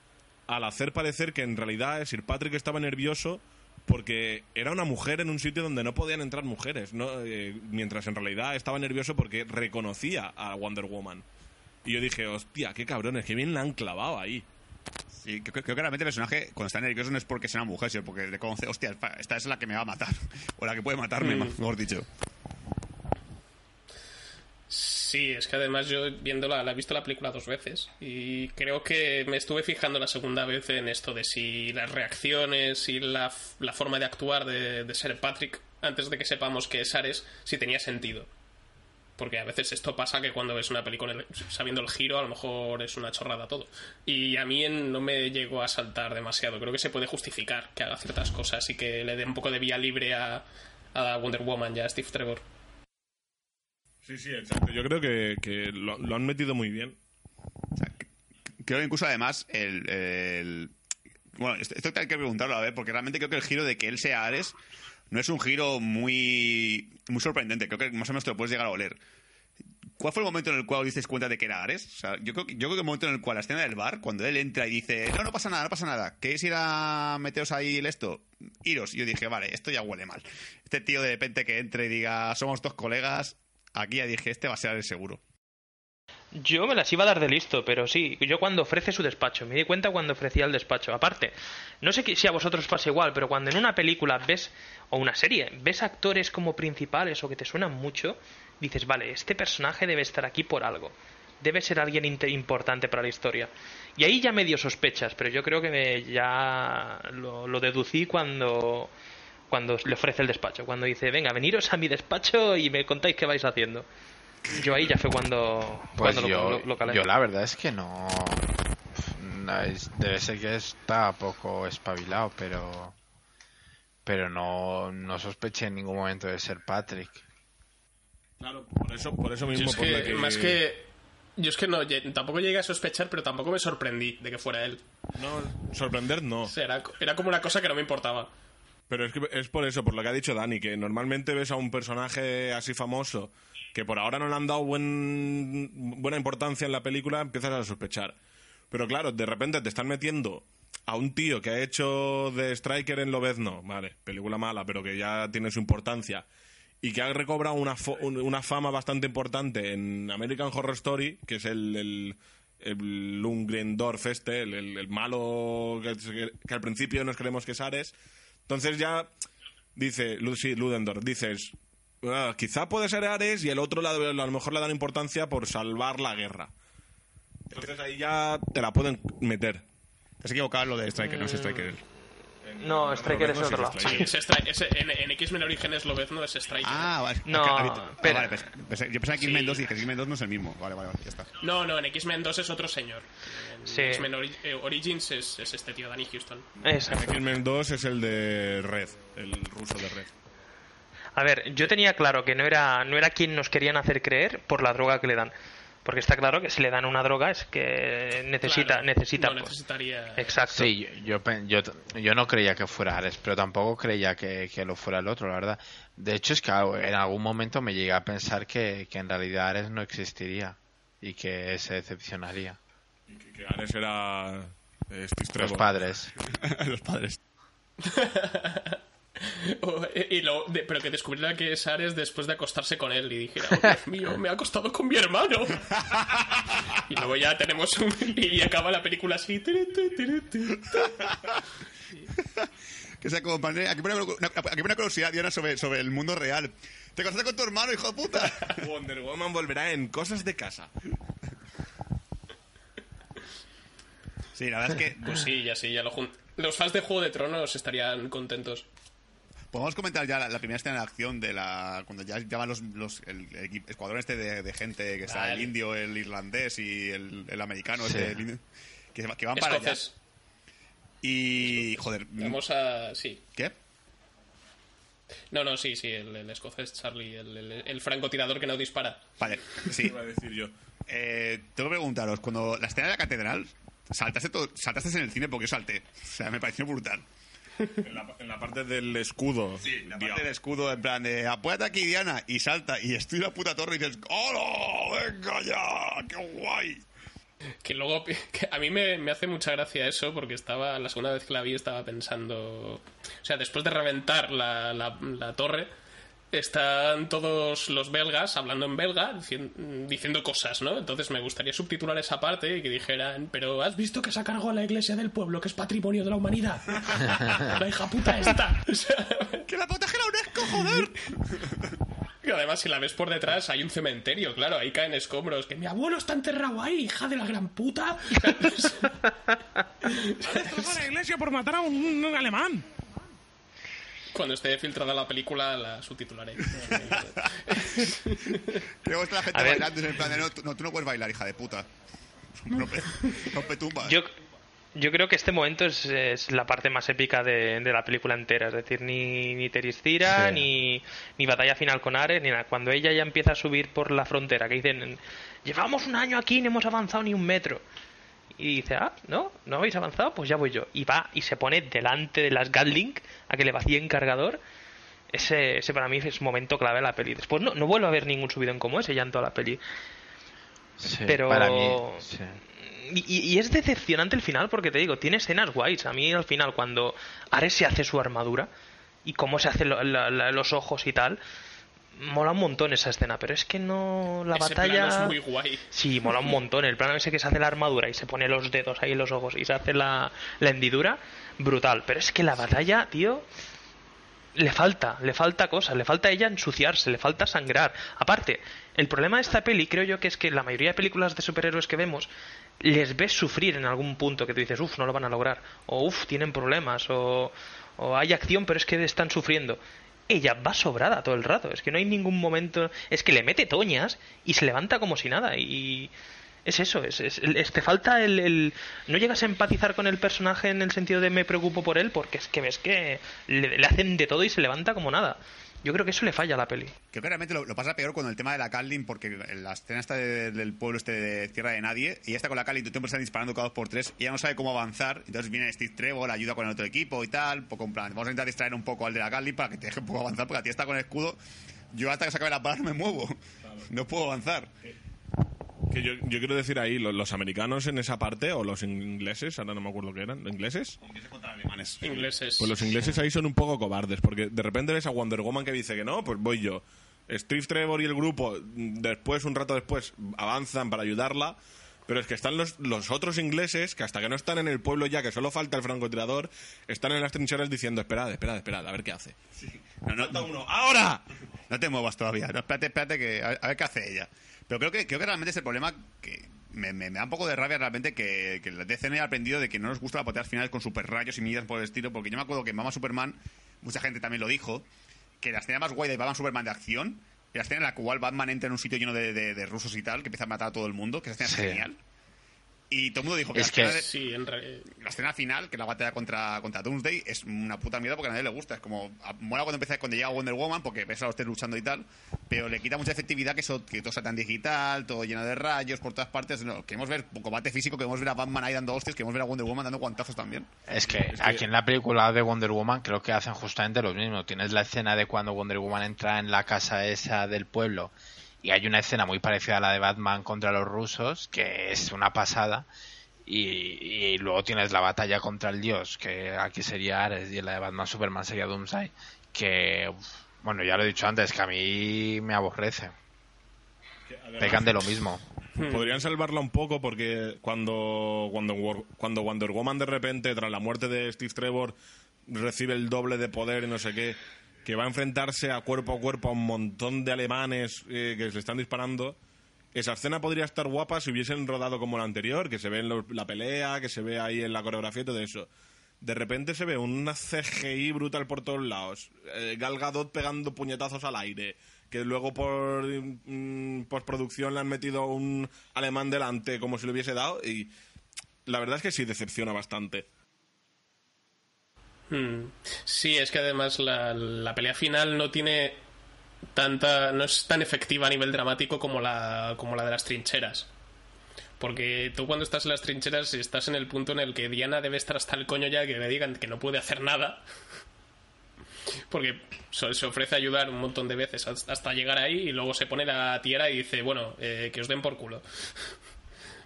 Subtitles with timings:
[0.47, 3.39] al hacer parecer que en realidad Sir Patrick estaba nervioso
[3.85, 7.07] porque era una mujer en un sitio donde no podían entrar mujeres, ¿no?
[7.23, 11.23] Eh, mientras en realidad estaba nervioso porque reconocía a Wonder Woman.
[11.85, 14.43] Y yo dije, hostia, qué cabrones, qué bien la han clavado ahí.
[15.23, 17.71] Sí, creo, creo que realmente el personaje, cuando está nervioso, no es porque sea una
[17.71, 20.13] mujer, sino porque reconoce, hostia, esta es la que me va a matar.
[20.57, 22.05] O la que puede matarme, mejor dicho.
[25.11, 28.81] Sí, es que además yo viéndola, la he visto la película dos veces y creo
[28.81, 33.33] que me estuve fijando la segunda vez en esto de si las reacciones y la,
[33.59, 37.25] la forma de actuar de, de ser Patrick antes de que sepamos que es Ares,
[37.43, 38.25] si tenía sentido.
[39.21, 41.13] Porque a veces esto pasa que cuando ves una película
[41.47, 43.67] sabiendo el giro, a lo mejor es una chorrada todo.
[44.03, 46.59] Y a mí no me llegó a saltar demasiado.
[46.59, 49.51] Creo que se puede justificar que haga ciertas cosas y que le dé un poco
[49.51, 50.43] de vía libre a,
[50.95, 52.41] a Wonder Woman y a Steve Trevor.
[54.01, 54.71] Sí, sí, exacto.
[54.73, 56.97] Yo creo que, que lo, lo han metido muy bien.
[57.37, 58.07] O sea, que-
[58.65, 60.69] creo que incluso además el, el-
[61.37, 63.77] bueno esto, esto hay que preguntarlo a ver porque realmente creo que el giro de
[63.77, 64.55] que él sea Ares
[65.11, 68.49] no es un giro muy muy sorprendente creo que más o menos te lo puedes
[68.51, 68.97] llegar a oler
[69.97, 72.01] ¿Cuál fue el momento en el cual disteis cuenta de que era Ares?
[72.23, 74.01] Yo creo, que- yo creo que el momento en el cual la escena del bar,
[74.01, 77.17] cuando él entra y dice, no, no pasa nada, no pasa nada, ¿queréis ir a
[77.19, 78.19] meteros ahí el esto?
[78.63, 78.93] Iros.
[78.93, 80.23] Yo dije, vale, esto ya huele mal.
[80.63, 83.37] Este tío de repente que entre y diga, somos dos colegas,
[83.73, 85.21] aquí ya dije, este va a ser Ares seguro.
[86.33, 89.45] Yo me las iba a dar de listo, pero sí, yo cuando ofrece su despacho,
[89.45, 90.93] me di cuenta cuando ofrecía el despacho.
[90.93, 91.33] Aparte,
[91.81, 94.49] no sé si a vosotros pasa igual, pero cuando en una película ves,
[94.91, 98.17] o una serie, ves actores como principales o que te suenan mucho,
[98.61, 100.91] dices, vale, este personaje debe estar aquí por algo.
[101.41, 103.49] Debe ser alguien importante para la historia.
[103.97, 108.89] Y ahí ya medio sospechas, pero yo creo que me- ya lo, lo deducí cuando,
[109.49, 110.65] cuando le ofrece el despacho.
[110.65, 113.83] Cuando dice, venga, veniros a mi despacho y me contáis qué vais haciendo.
[114.63, 116.93] Yo ahí ya fue cuando, Pues cuando yo, lo, lo calé.
[116.93, 118.07] yo la verdad es que no,
[119.97, 122.93] debe ser que está poco espabilado, pero
[124.03, 127.09] pero no, no sospeché en ningún momento de ser Patrick.
[128.39, 129.65] Claro, por eso, por eso mismo.
[129.65, 130.85] Yo es por que, más que.
[131.37, 131.79] Yo es que no,
[132.13, 134.81] tampoco llegué a sospechar, pero tampoco me sorprendí de que fuera él.
[135.19, 135.41] No,
[135.73, 136.43] sorprender no.
[136.43, 138.29] O sea, era, era como una cosa que no me importaba.
[138.91, 141.49] Pero es que es por eso, por lo que ha dicho Dani, que normalmente ves
[141.51, 143.31] a un personaje así famoso
[143.73, 145.71] que por ahora no le han dado buen,
[146.01, 148.15] buena importancia en la película, empiezas a sospechar.
[148.69, 150.43] Pero claro, de repente te están metiendo
[150.85, 154.97] a un tío que ha hecho de Striker en Lobezno, vale, película mala, pero que
[154.97, 156.25] ya tiene su importancia,
[156.81, 161.45] y que ha recobrado una, una fama bastante importante en American Horror Story, que es
[161.45, 162.15] el, el,
[162.59, 163.25] el
[164.03, 165.95] este, el, el- el malo que,
[166.45, 167.95] que al principio nos creemos que es Ares.
[168.41, 169.09] Entonces ya
[169.75, 171.51] dice, Lu- sí, Ludendorff, dices,
[172.03, 175.29] "Ah, quizá puede ser Ares y el otro la- a lo mejor le dan importancia
[175.29, 176.49] por salvar la guerra.
[177.45, 179.61] Entonces ahí ya te la pueden meter.
[180.19, 181.73] Te has equivocado lo de Striker, no es Striker.
[182.59, 183.79] No, Striker es otro lado.
[183.79, 186.67] Sí, es en, en X-Men Orígenes Lobezno es Striker.
[186.67, 187.21] Ah, vale.
[187.25, 190.13] No, Ah, vale, pues- pues yo pensaba que X-Men 2 y que X-Men 2 no
[190.15, 190.55] es el mismo.
[190.59, 191.25] Vale, vale, vale, ya está.
[191.41, 193.01] No, no, en X-Men 2 es otro señor.
[193.61, 193.81] En Sí.
[193.81, 196.39] X-Men Ori- eh, Origins es, es este tío, Danny Houston.
[196.63, 197.03] Exacto.
[197.11, 200.05] X-Men 2 es el de Red, el ruso de Red.
[201.15, 204.39] A ver, yo tenía claro que no era, no era quien nos querían hacer creer
[204.47, 205.31] por la droga que le dan.
[205.83, 209.27] Porque está claro que si le dan una droga es que necesita, Claro, necesita.
[209.29, 210.13] no pues, necesitaría.
[210.15, 210.53] Exacto.
[210.63, 211.61] Sí, yo, yo, yo,
[211.99, 215.27] yo no creía que fuera Ares, pero tampoco creía que, que lo fuera el otro,
[215.27, 215.59] la verdad.
[215.95, 219.49] De hecho, es que en algún momento me llegué a pensar que, que en realidad
[219.49, 220.55] Ares no existiría
[221.01, 222.59] y que se decepcionaría.
[223.07, 224.39] Que, que Ares era
[224.91, 226.13] eh, Los padres.
[226.67, 227.19] Los padres.
[229.61, 232.91] O- eh, y lo- de- pero que descubriera que es Ares después de acostarse con
[232.91, 235.45] él y dijera, oh, Dios mío, me ha acostado con mi hermano.
[236.89, 237.93] y luego ya tenemos un...
[238.15, 239.39] y acaba la película así.
[239.39, 240.59] tiri, tiri, tiri, tiri.
[243.01, 245.89] Que sea como padre- Aquí pone una, aquí pone una curiosidad, Diana, sobre, sobre el
[245.89, 246.51] mundo real.
[246.93, 248.31] Te casaste con tu hermano, hijo de puta.
[248.67, 250.69] Wonder Woman volverá en cosas de casa.
[254.33, 256.81] Sí, la verdad es que Pues sí, ya sí, ya lo jun- Los fans de
[256.81, 258.65] Juego de Tronos estarían contentos.
[259.51, 262.61] Podemos comentar ya la, la primera escena de acción de la cuando ya llaman los,
[262.61, 265.33] los el, el escuadrón este de, de gente que está Vale.
[265.33, 267.97] el indio, el irlandés y el, el americano Sí.
[267.97, 268.39] este, el
[268.93, 269.73] que, que van para allá.
[271.01, 272.93] Y joder, Vamos a...
[272.95, 273.19] sí.
[273.35, 273.51] ¿qué?
[275.31, 278.99] No, no, sí, sí, el, el escocés Charlie, el, el, el francotirador que no dispara.
[279.19, 279.39] Vale,
[279.71, 279.87] sí.
[279.87, 280.47] Iba a decir yo.
[280.87, 283.45] Eh, tengo que preguntaros, cuando la escena de la catedral,
[283.89, 285.79] saltaste, todo- saltaste en el cine porque yo salté.
[286.03, 287.01] O sea, me pareció brutal.
[287.61, 289.57] En la, en la parte del escudo.
[289.87, 290.09] La Dios.
[290.09, 293.33] parte del escudo, en plan de apóyate aquí, Diana, y salta, y estoy en la
[293.33, 295.01] puta torre y dices, ¡Hola!
[295.11, 296.07] ¡Venga ya!
[296.07, 296.77] ¡Qué guay!
[297.63, 298.15] Que luego, que
[298.51, 301.41] a mí me, me hace mucha gracia eso, porque estaba, la segunda vez que la
[301.41, 302.81] vi estaba pensando, o
[303.25, 305.67] sea, después de reventar la, la, la torre,
[306.31, 310.77] están todos los belgas hablando en belga, dicien- diciendo cosas, ¿no?
[310.77, 314.23] Entonces me gustaría subtitular esa parte y que dijeran, pero ¿has visto que se ha
[314.23, 316.61] cargado la iglesia del pueblo, que es patrimonio de la humanidad?
[317.59, 318.61] la hija puta esta.
[318.71, 318.95] O sea,
[319.47, 320.89] ¡Que la protege la UNESCO, joder!
[322.23, 325.45] y además, si la ves por detrás, hay un cementerio, claro, ahí caen escombros.
[325.45, 327.97] Que mi abuelo está enterrado ahí, hija de la gran puta.
[328.23, 329.67] a
[330.75, 332.63] la iglesia por matar a un, alemán!
[334.13, 336.35] Cuando esté filtrada la película, la subtitularé.
[338.85, 341.09] Luego está la gente bailando en plan de no, tú no, tú no puedes bailar,
[341.09, 341.65] hija de puta.
[342.45, 342.81] Rompe,
[343.33, 343.89] rompe tumbas.
[343.89, 344.01] Yo,
[344.73, 348.13] yo creo que este momento es, es la parte más épica de, de la película
[348.15, 348.47] entera.
[348.47, 350.33] Es decir, ni, ni Teriscira, Sí.
[350.33, 350.83] ni,
[351.17, 352.45] ni batalla final con Ares, ni nada.
[352.45, 354.97] Cuando ella ya empieza a subir por la frontera, que dicen,
[355.43, 357.61] llevamos un año aquí y no hemos avanzado ni un metro.
[358.37, 359.31] Y dice, ah, ¿no?
[359.45, 360.13] ¿No habéis avanzado?
[360.13, 360.67] Pues ya voy yo.
[360.73, 362.93] Y va y se pone delante de las Gatling
[363.29, 364.39] a que le vacíen cargador.
[365.11, 367.13] Ese, ese para mí es momento clave de la peli.
[367.13, 369.59] Después no, no vuelvo a ver ningún subidón como ese ya en toda la peli.
[370.77, 371.69] Sí, Pero- Para mí,
[371.99, 372.17] sí.
[372.93, 375.85] Y, y- es decepcionante el final porque te digo, tiene escenas guays.
[375.85, 376.93] A mí al final cuando
[377.29, 378.49] Ares se hace su armadura
[379.05, 381.17] y cómo se hacen lo- la- la- los ojos y tal,
[382.01, 383.17] mola un montón esa escena.
[383.17, 384.23] Pero es que no...
[384.25, 384.87] La Ese batalla...
[384.87, 385.59] plano es muy guay.
[385.69, 386.65] Sí, mola un montón.
[386.65, 388.97] El plano ese que se hace la armadura y se pone los dedos ahí en
[388.97, 390.97] los ojos y se hace la, la hendidura,
[391.37, 391.83] brutal.
[391.85, 393.23] Pero es que la batalla, tío,
[394.35, 397.73] le falta, le falta cosas, le falta a ella ensuciarse, le falta sangrar.
[397.97, 398.39] Aparte,
[398.75, 401.21] el problema de esta peli creo yo que es que la mayoría de películas de
[401.21, 402.09] superhéroes que vemos
[402.59, 405.41] les ves sufrir en algún punto que tú dices, uff, no lo van a lograr,
[405.65, 407.31] o uff, tienen problemas, o,
[407.77, 409.57] o hay acción pero es que están sufriendo.
[410.11, 413.23] Ella va sobrada todo el rato, es que no hay ningún momento, es que le
[413.23, 415.89] mete toñas y se levanta como si nada y
[416.43, 418.51] es eso, es, es- es- te falta el,
[418.87, 421.91] no llegas a empatizar con el personaje en el sentido de me preocupo por él
[421.91, 425.17] porque es que ves que le hacen de todo y se levanta como nada.
[425.63, 426.65] Yo creo que eso le falla a la peli.
[426.89, 429.53] Creo que realmente lo, lo pasa peor con el tema de la Carlin, porque la
[429.53, 432.63] escena esta de- del pueblo este de Tierra de Nadie, ella está con la Carlin,
[432.63, 435.03] todo el tiempo están disparando cada dos por tres, y ella no sabe cómo avanzar,
[435.05, 438.07] entonces viene Steve Trevor, ayuda con el otro equipo y tal, poco en plan, vamos
[438.07, 439.99] a intentar distraer un poco al de la Carlin para que te deje un poco
[440.01, 441.15] avanzar, porque a ti está con el escudo,
[441.73, 443.07] yo hasta que se acabe la bala no me muevo,
[443.69, 444.47] no puedo avanzar.
[445.73, 449.39] Que yo, yo quiero decir ahí, lo- los, americanos en esa parte, o los ingleses,
[449.39, 450.79] ahora no me acuerdo qué eran, ¿ingleses?
[451.81, 452.35] Ingleses.
[452.39, 455.45] Pues los ingleses ahí son un poco cobardes, porque de repente ves a Wonder Woman
[455.45, 456.63] que dice que no, pues voy yo.
[457.09, 461.37] Steve Trevor y el grupo, mm, después, un rato después, avanzan para ayudarla,
[461.87, 464.61] pero es que están los, los otros ingleses que hasta que no están en el
[464.61, 466.29] pueblo ya, que solo falta el francotirador,
[466.67, 469.15] están en las trincheras diciendo, esperad, esperad, esperad, a ver qué hace.
[469.81, 471.03] No, no, Falta uno, ¡ahora!
[471.49, 472.27] No te muevas todavía.
[472.27, 474.09] No, espérate, espérate, que, a ver qué hace ella.
[474.51, 477.09] Pero creo que, creo que realmente es el problema que me, me- me da un
[477.09, 479.79] poco de rabia realmente que, que la DC no haya aprendido de que no nos
[479.79, 481.93] gusta las batallas finales con super rayos y millas por el estilo.
[481.93, 483.15] Porque yo me acuerdo que en Mama Superman,
[483.61, 484.61] mucha gente también lo dijo,
[485.21, 486.99] que la escena más guay de Batman Superman de acción,
[487.33, 489.73] la escena en la cual Batman entra en un sitio lleno de, de- de rusos
[489.77, 491.43] y tal, que empieza a matar a todo el mundo, que esa escena Sí.
[491.45, 491.77] es genial.
[492.73, 494.89] Y todo el mundo dijo que, Es la, que- escena de- Sí, en re- la
[494.89, 498.11] escena final, que es la batalla contra, contra Doomsday, es una puta mierda porque a
[498.11, 498.55] nadie le gusta.
[498.55, 501.57] Es como, mola cuando empieza, cuando llega Wonder Woman, porque ves a los tres luchando
[501.57, 501.85] y tal,
[502.29, 505.35] pero le quita mucha efectividad que, eso, que todo sea tan digital, todo lleno de
[505.35, 506.45] rayos por todas partes.
[506.45, 509.25] No, queremos ver combate físico, queremos ver a Batman ahí dando hostias, queremos ver a
[509.25, 510.45] Wonder Woman dando guantazos también.
[510.65, 514.23] Es que aquí en la película de Wonder Woman creo que hacen justamente lo mismo.
[514.25, 517.91] Tienes la escena de cuando Wonder Woman entra en la casa esa del pueblo
[518.41, 521.91] y hay una escena muy parecida a la de Batman contra los rusos, que es
[521.91, 522.65] una pasada.
[523.25, 527.45] Y, y luego tienes la batalla contra el dios, que aquí sería Ares, y en
[527.45, 528.91] la de Batman Superman sería Doomsday,
[529.31, 530.07] que, uf,
[530.43, 532.89] bueno, ya lo he dicho antes, que a mí me aborrece.
[534.39, 535.19] Pecan de lo mismo.
[535.71, 540.87] Podrían salvarla un poco porque cuando, cuando, cuando Wonder Woman de repente, tras la muerte
[540.87, 541.75] de Steve Trevor,
[542.27, 544.15] recibe el doble de poder y no sé qué,
[544.63, 548.31] que va a enfrentarse a cuerpo a cuerpo a un montón de alemanes eh, que
[548.31, 549.15] se están disparando,
[549.73, 552.89] esa escena podría estar guapa si hubiesen rodado como la anterior, que se ve en
[553.15, 555.47] la pelea, que se ve ahí en la coreografía y todo eso.
[556.01, 559.11] De repente se ve una CGI brutal por todos lados.
[559.35, 561.55] Eh, Gal Gadot pegando puñetazos al aire.
[561.89, 567.13] Que luego por mm, postproducción le han metido un alemán delante como si lo hubiese
[567.13, 567.39] dado.
[567.43, 567.69] Y
[568.45, 570.07] la verdad es que sí decepciona bastante.
[572.11, 572.51] Hmm.
[572.83, 575.73] Sí, es que además la, la pelea final no tiene
[576.53, 577.11] tanta.
[577.13, 580.67] no es tan efectiva a nivel dramático como la, como la de las trincheras.
[581.57, 584.81] Porque tú cuando estás en las trincheras estás en el punto en el que Diana
[584.81, 587.41] debe estar hasta el coño ya que le digan que no puede hacer nada.
[589.09, 589.39] Porque
[589.69, 593.39] se ofrece ayudar un montón de veces hasta llegar ahí y luego se pone la
[593.41, 595.41] tierra y dice, bueno, eh, que os den por culo.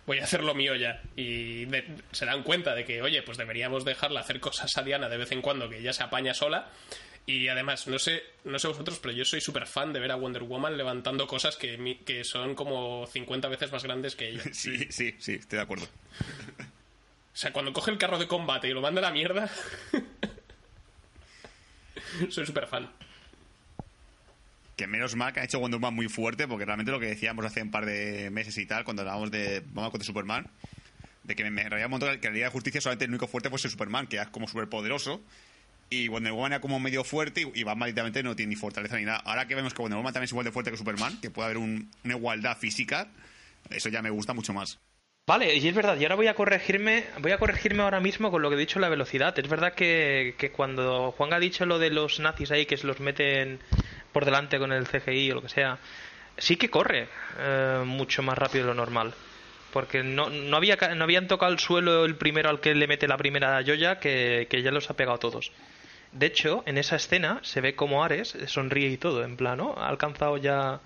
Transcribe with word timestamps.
Voy 0.05 0.19
a 0.19 0.23
hacer 0.23 0.43
lo 0.43 0.53
mío 0.55 0.75
ya. 0.75 1.01
Y 1.15 1.65
de- 1.65 1.85
se 2.11 2.25
dan 2.25 2.43
cuenta 2.43 2.75
de 2.75 2.85
que, 2.85 3.01
oye, 3.01 3.21
pues 3.23 3.37
deberíamos 3.37 3.85
dejarla 3.85 4.21
hacer 4.21 4.39
cosas 4.39 4.75
a 4.77 4.83
Diana 4.83 5.09
de 5.09 5.17
vez 5.17 5.31
en 5.31 5.41
cuando, 5.41 5.69
que 5.69 5.79
ella 5.79 5.93
se 5.93 6.03
apaña 6.03 6.33
sola. 6.33 6.69
Y 7.27 7.47
además, 7.47 7.87
no 7.87 7.97
sé, 7.97 8.21
no 8.43 8.59
sé 8.59 8.67
vosotros, 8.67 8.99
pero 9.01 9.11
yo 9.11 9.25
soy 9.25 9.41
súper 9.41 9.65
fan 9.65 9.91
de 9.93 9.99
ver 9.99 10.11
a 10.11 10.15
Wonder 10.15 10.43
Woman 10.43 10.77
levantando 10.77 11.25
cosas 11.25 11.55
que, 11.57 11.75
mi- 11.77 11.95
que 11.95 12.23
son 12.23 12.53
como 12.53 13.07
50 13.07 13.47
veces 13.47 13.71
más 13.71 13.83
grandes 13.83 14.15
que 14.15 14.29
ella. 14.29 14.43
Sí, 14.53 14.85
sí, 14.91 15.15
sí, 15.17 15.33
estoy 15.33 15.57
de 15.57 15.63
acuerdo. 15.63 15.85
O 15.85 17.37
sea, 17.37 17.51
cuando 17.51 17.73
coge 17.73 17.89
el 17.91 17.97
carro 17.97 18.19
de 18.19 18.27
combate 18.27 18.67
y 18.67 18.73
lo 18.73 18.81
manda 18.81 18.99
a 18.99 19.05
la 19.05 19.11
mierda. 19.11 19.49
soy 22.29 22.45
súper 22.45 22.67
fan. 22.67 22.89
Que 24.75 24.87
menos 24.87 25.15
mal 25.15 25.31
que 25.31 25.39
han 25.39 25.45
hecho 25.45 25.59
Wonder 25.59 25.79
Woman 25.79 25.93
muy 25.93 26.09
fuerte, 26.09 26.47
porque 26.47 26.65
realmente 26.65 26.91
lo 26.91 26.99
que 26.99 27.05
decíamos 27.05 27.45
hace 27.45 27.61
un 27.61 27.71
par 27.71 27.85
de 27.85 28.29
meses 28.29 28.57
y 28.57 28.65
tal, 28.65 28.83
cuando 28.83 29.03
hablábamos 29.03 29.31
de 29.31 29.61
Batman 29.61 29.91
contra 29.91 30.05
Superman, 30.05 30.47
de 31.23 31.35
que 31.35 31.43
me, 31.43 31.51
me 31.51 31.63
rayaba 31.69 31.87
un 31.87 31.91
montón 31.91 32.19
que 32.19 32.27
la 32.27 32.33
Liga 32.33 32.47
de 32.47 32.51
Justicia 32.51 32.81
solamente 32.81 33.05
el 33.05 33.11
único 33.11 33.27
fuerte 33.27 33.49
fuese 33.49 33.69
Superman, 33.69 34.07
que 34.07 34.17
es 34.17 34.27
como 34.27 34.47
súper 34.47 34.67
poderoso, 34.67 35.21
y 35.89 36.07
Wonder 36.09 36.33
Woman 36.33 36.53
era 36.53 36.61
como 36.61 36.79
medio 36.79 37.03
fuerte, 37.05 37.41
y, 37.53 37.59
y 37.61 37.63
Batman 37.63 37.87
literalmente 37.87 38.21
no 38.21 38.35
tiene 38.35 38.49
ni 38.49 38.55
fortaleza 38.57 38.97
ni 38.97 39.05
nada. 39.05 39.19
Ahora 39.19 39.47
que 39.47 39.55
vemos 39.55 39.73
que 39.73 39.81
Wonder 39.81 39.97
Woman 39.97 40.11
también 40.13 40.25
es 40.25 40.31
igual 40.31 40.45
de 40.45 40.51
fuerte 40.51 40.71
que 40.71 40.77
Superman, 40.77 41.21
que 41.21 41.29
puede 41.29 41.45
haber 41.45 41.57
un- 41.57 41.89
una 42.03 42.15
igualdad 42.15 42.57
física, 42.57 43.07
eso 43.69 43.87
ya 43.89 44.01
me 44.01 44.09
gusta 44.09 44.33
mucho 44.33 44.51
más. 44.53 44.77
Vale, 45.27 45.55
y 45.55 45.67
es 45.67 45.73
verdad, 45.73 45.97
y 45.97 46.03
ahora 46.03 46.13
voy 46.15 46.27
a 46.27 46.35
corregirme, 46.35 47.05
voy 47.19 47.31
a 47.31 47.39
corregirme 47.39 47.81
ahora 47.81 47.99
mismo 47.99 48.29
con 48.29 48.43
lo 48.43 48.49
que 48.49 48.57
he 48.57 48.59
dicho 48.59 48.79
la 48.79 48.89
velocidad. 48.89 49.37
Es 49.39 49.47
verdad 49.49 49.73
que, 49.73 50.35
que 50.37 50.51
cuando 50.51 51.11
Juan 51.13 51.33
ha 51.33 51.39
dicho 51.39 51.65
lo 51.65 51.79
de 51.79 51.89
los 51.89 52.19
nazis 52.19 52.51
ahí 52.51 52.67
que 52.67 52.77
se 52.77 52.85
los 52.85 52.99
meten 52.99 53.59
por 54.15 54.23
delante 54.23 54.59
con 54.59 54.71
el 54.71 54.87
CGI 54.87 55.31
o 55.31 55.35
lo 55.35 55.41
que 55.41 55.49
sea, 55.49 55.77
sí 56.37 56.55
que 56.55 56.69
corre 56.69 57.09
eh, 57.37 57.83
mucho 57.85 58.23
más 58.23 58.37
rápido 58.37 58.63
de 58.63 58.69
lo 58.69 58.73
normal. 58.73 59.13
Porque 59.73 60.03
no, 60.03 60.29
no, 60.29 60.55
había, 60.55 60.77
no 60.95 61.03
habían 61.03 61.27
tocado 61.27 61.51
el 61.51 61.59
suelo 61.59 62.05
el 62.05 62.15
primero 62.15 62.49
al 62.49 62.61
que 62.61 62.73
le 62.73 62.87
mete 62.87 63.09
la 63.09 63.17
primera 63.17 63.61
joya 63.61 63.99
que, 63.99 64.47
que 64.49 64.61
ya 64.61 64.71
los 64.71 64.89
ha 64.89 64.93
pegado 64.93 65.17
todos. 65.17 65.51
De 66.13 66.27
hecho, 66.27 66.63
en 66.65 66.77
esa 66.77 66.95
escena 66.95 67.41
se 67.43 67.59
ve 67.59 67.75
como 67.75 68.05
Ares 68.05 68.37
sonríe 68.47 68.87
y 68.87 68.95
todo, 68.95 69.21
en 69.21 69.35
plano, 69.35 69.75
ha 69.77 69.89
alcanzado 69.89 70.37
ya 70.37 70.79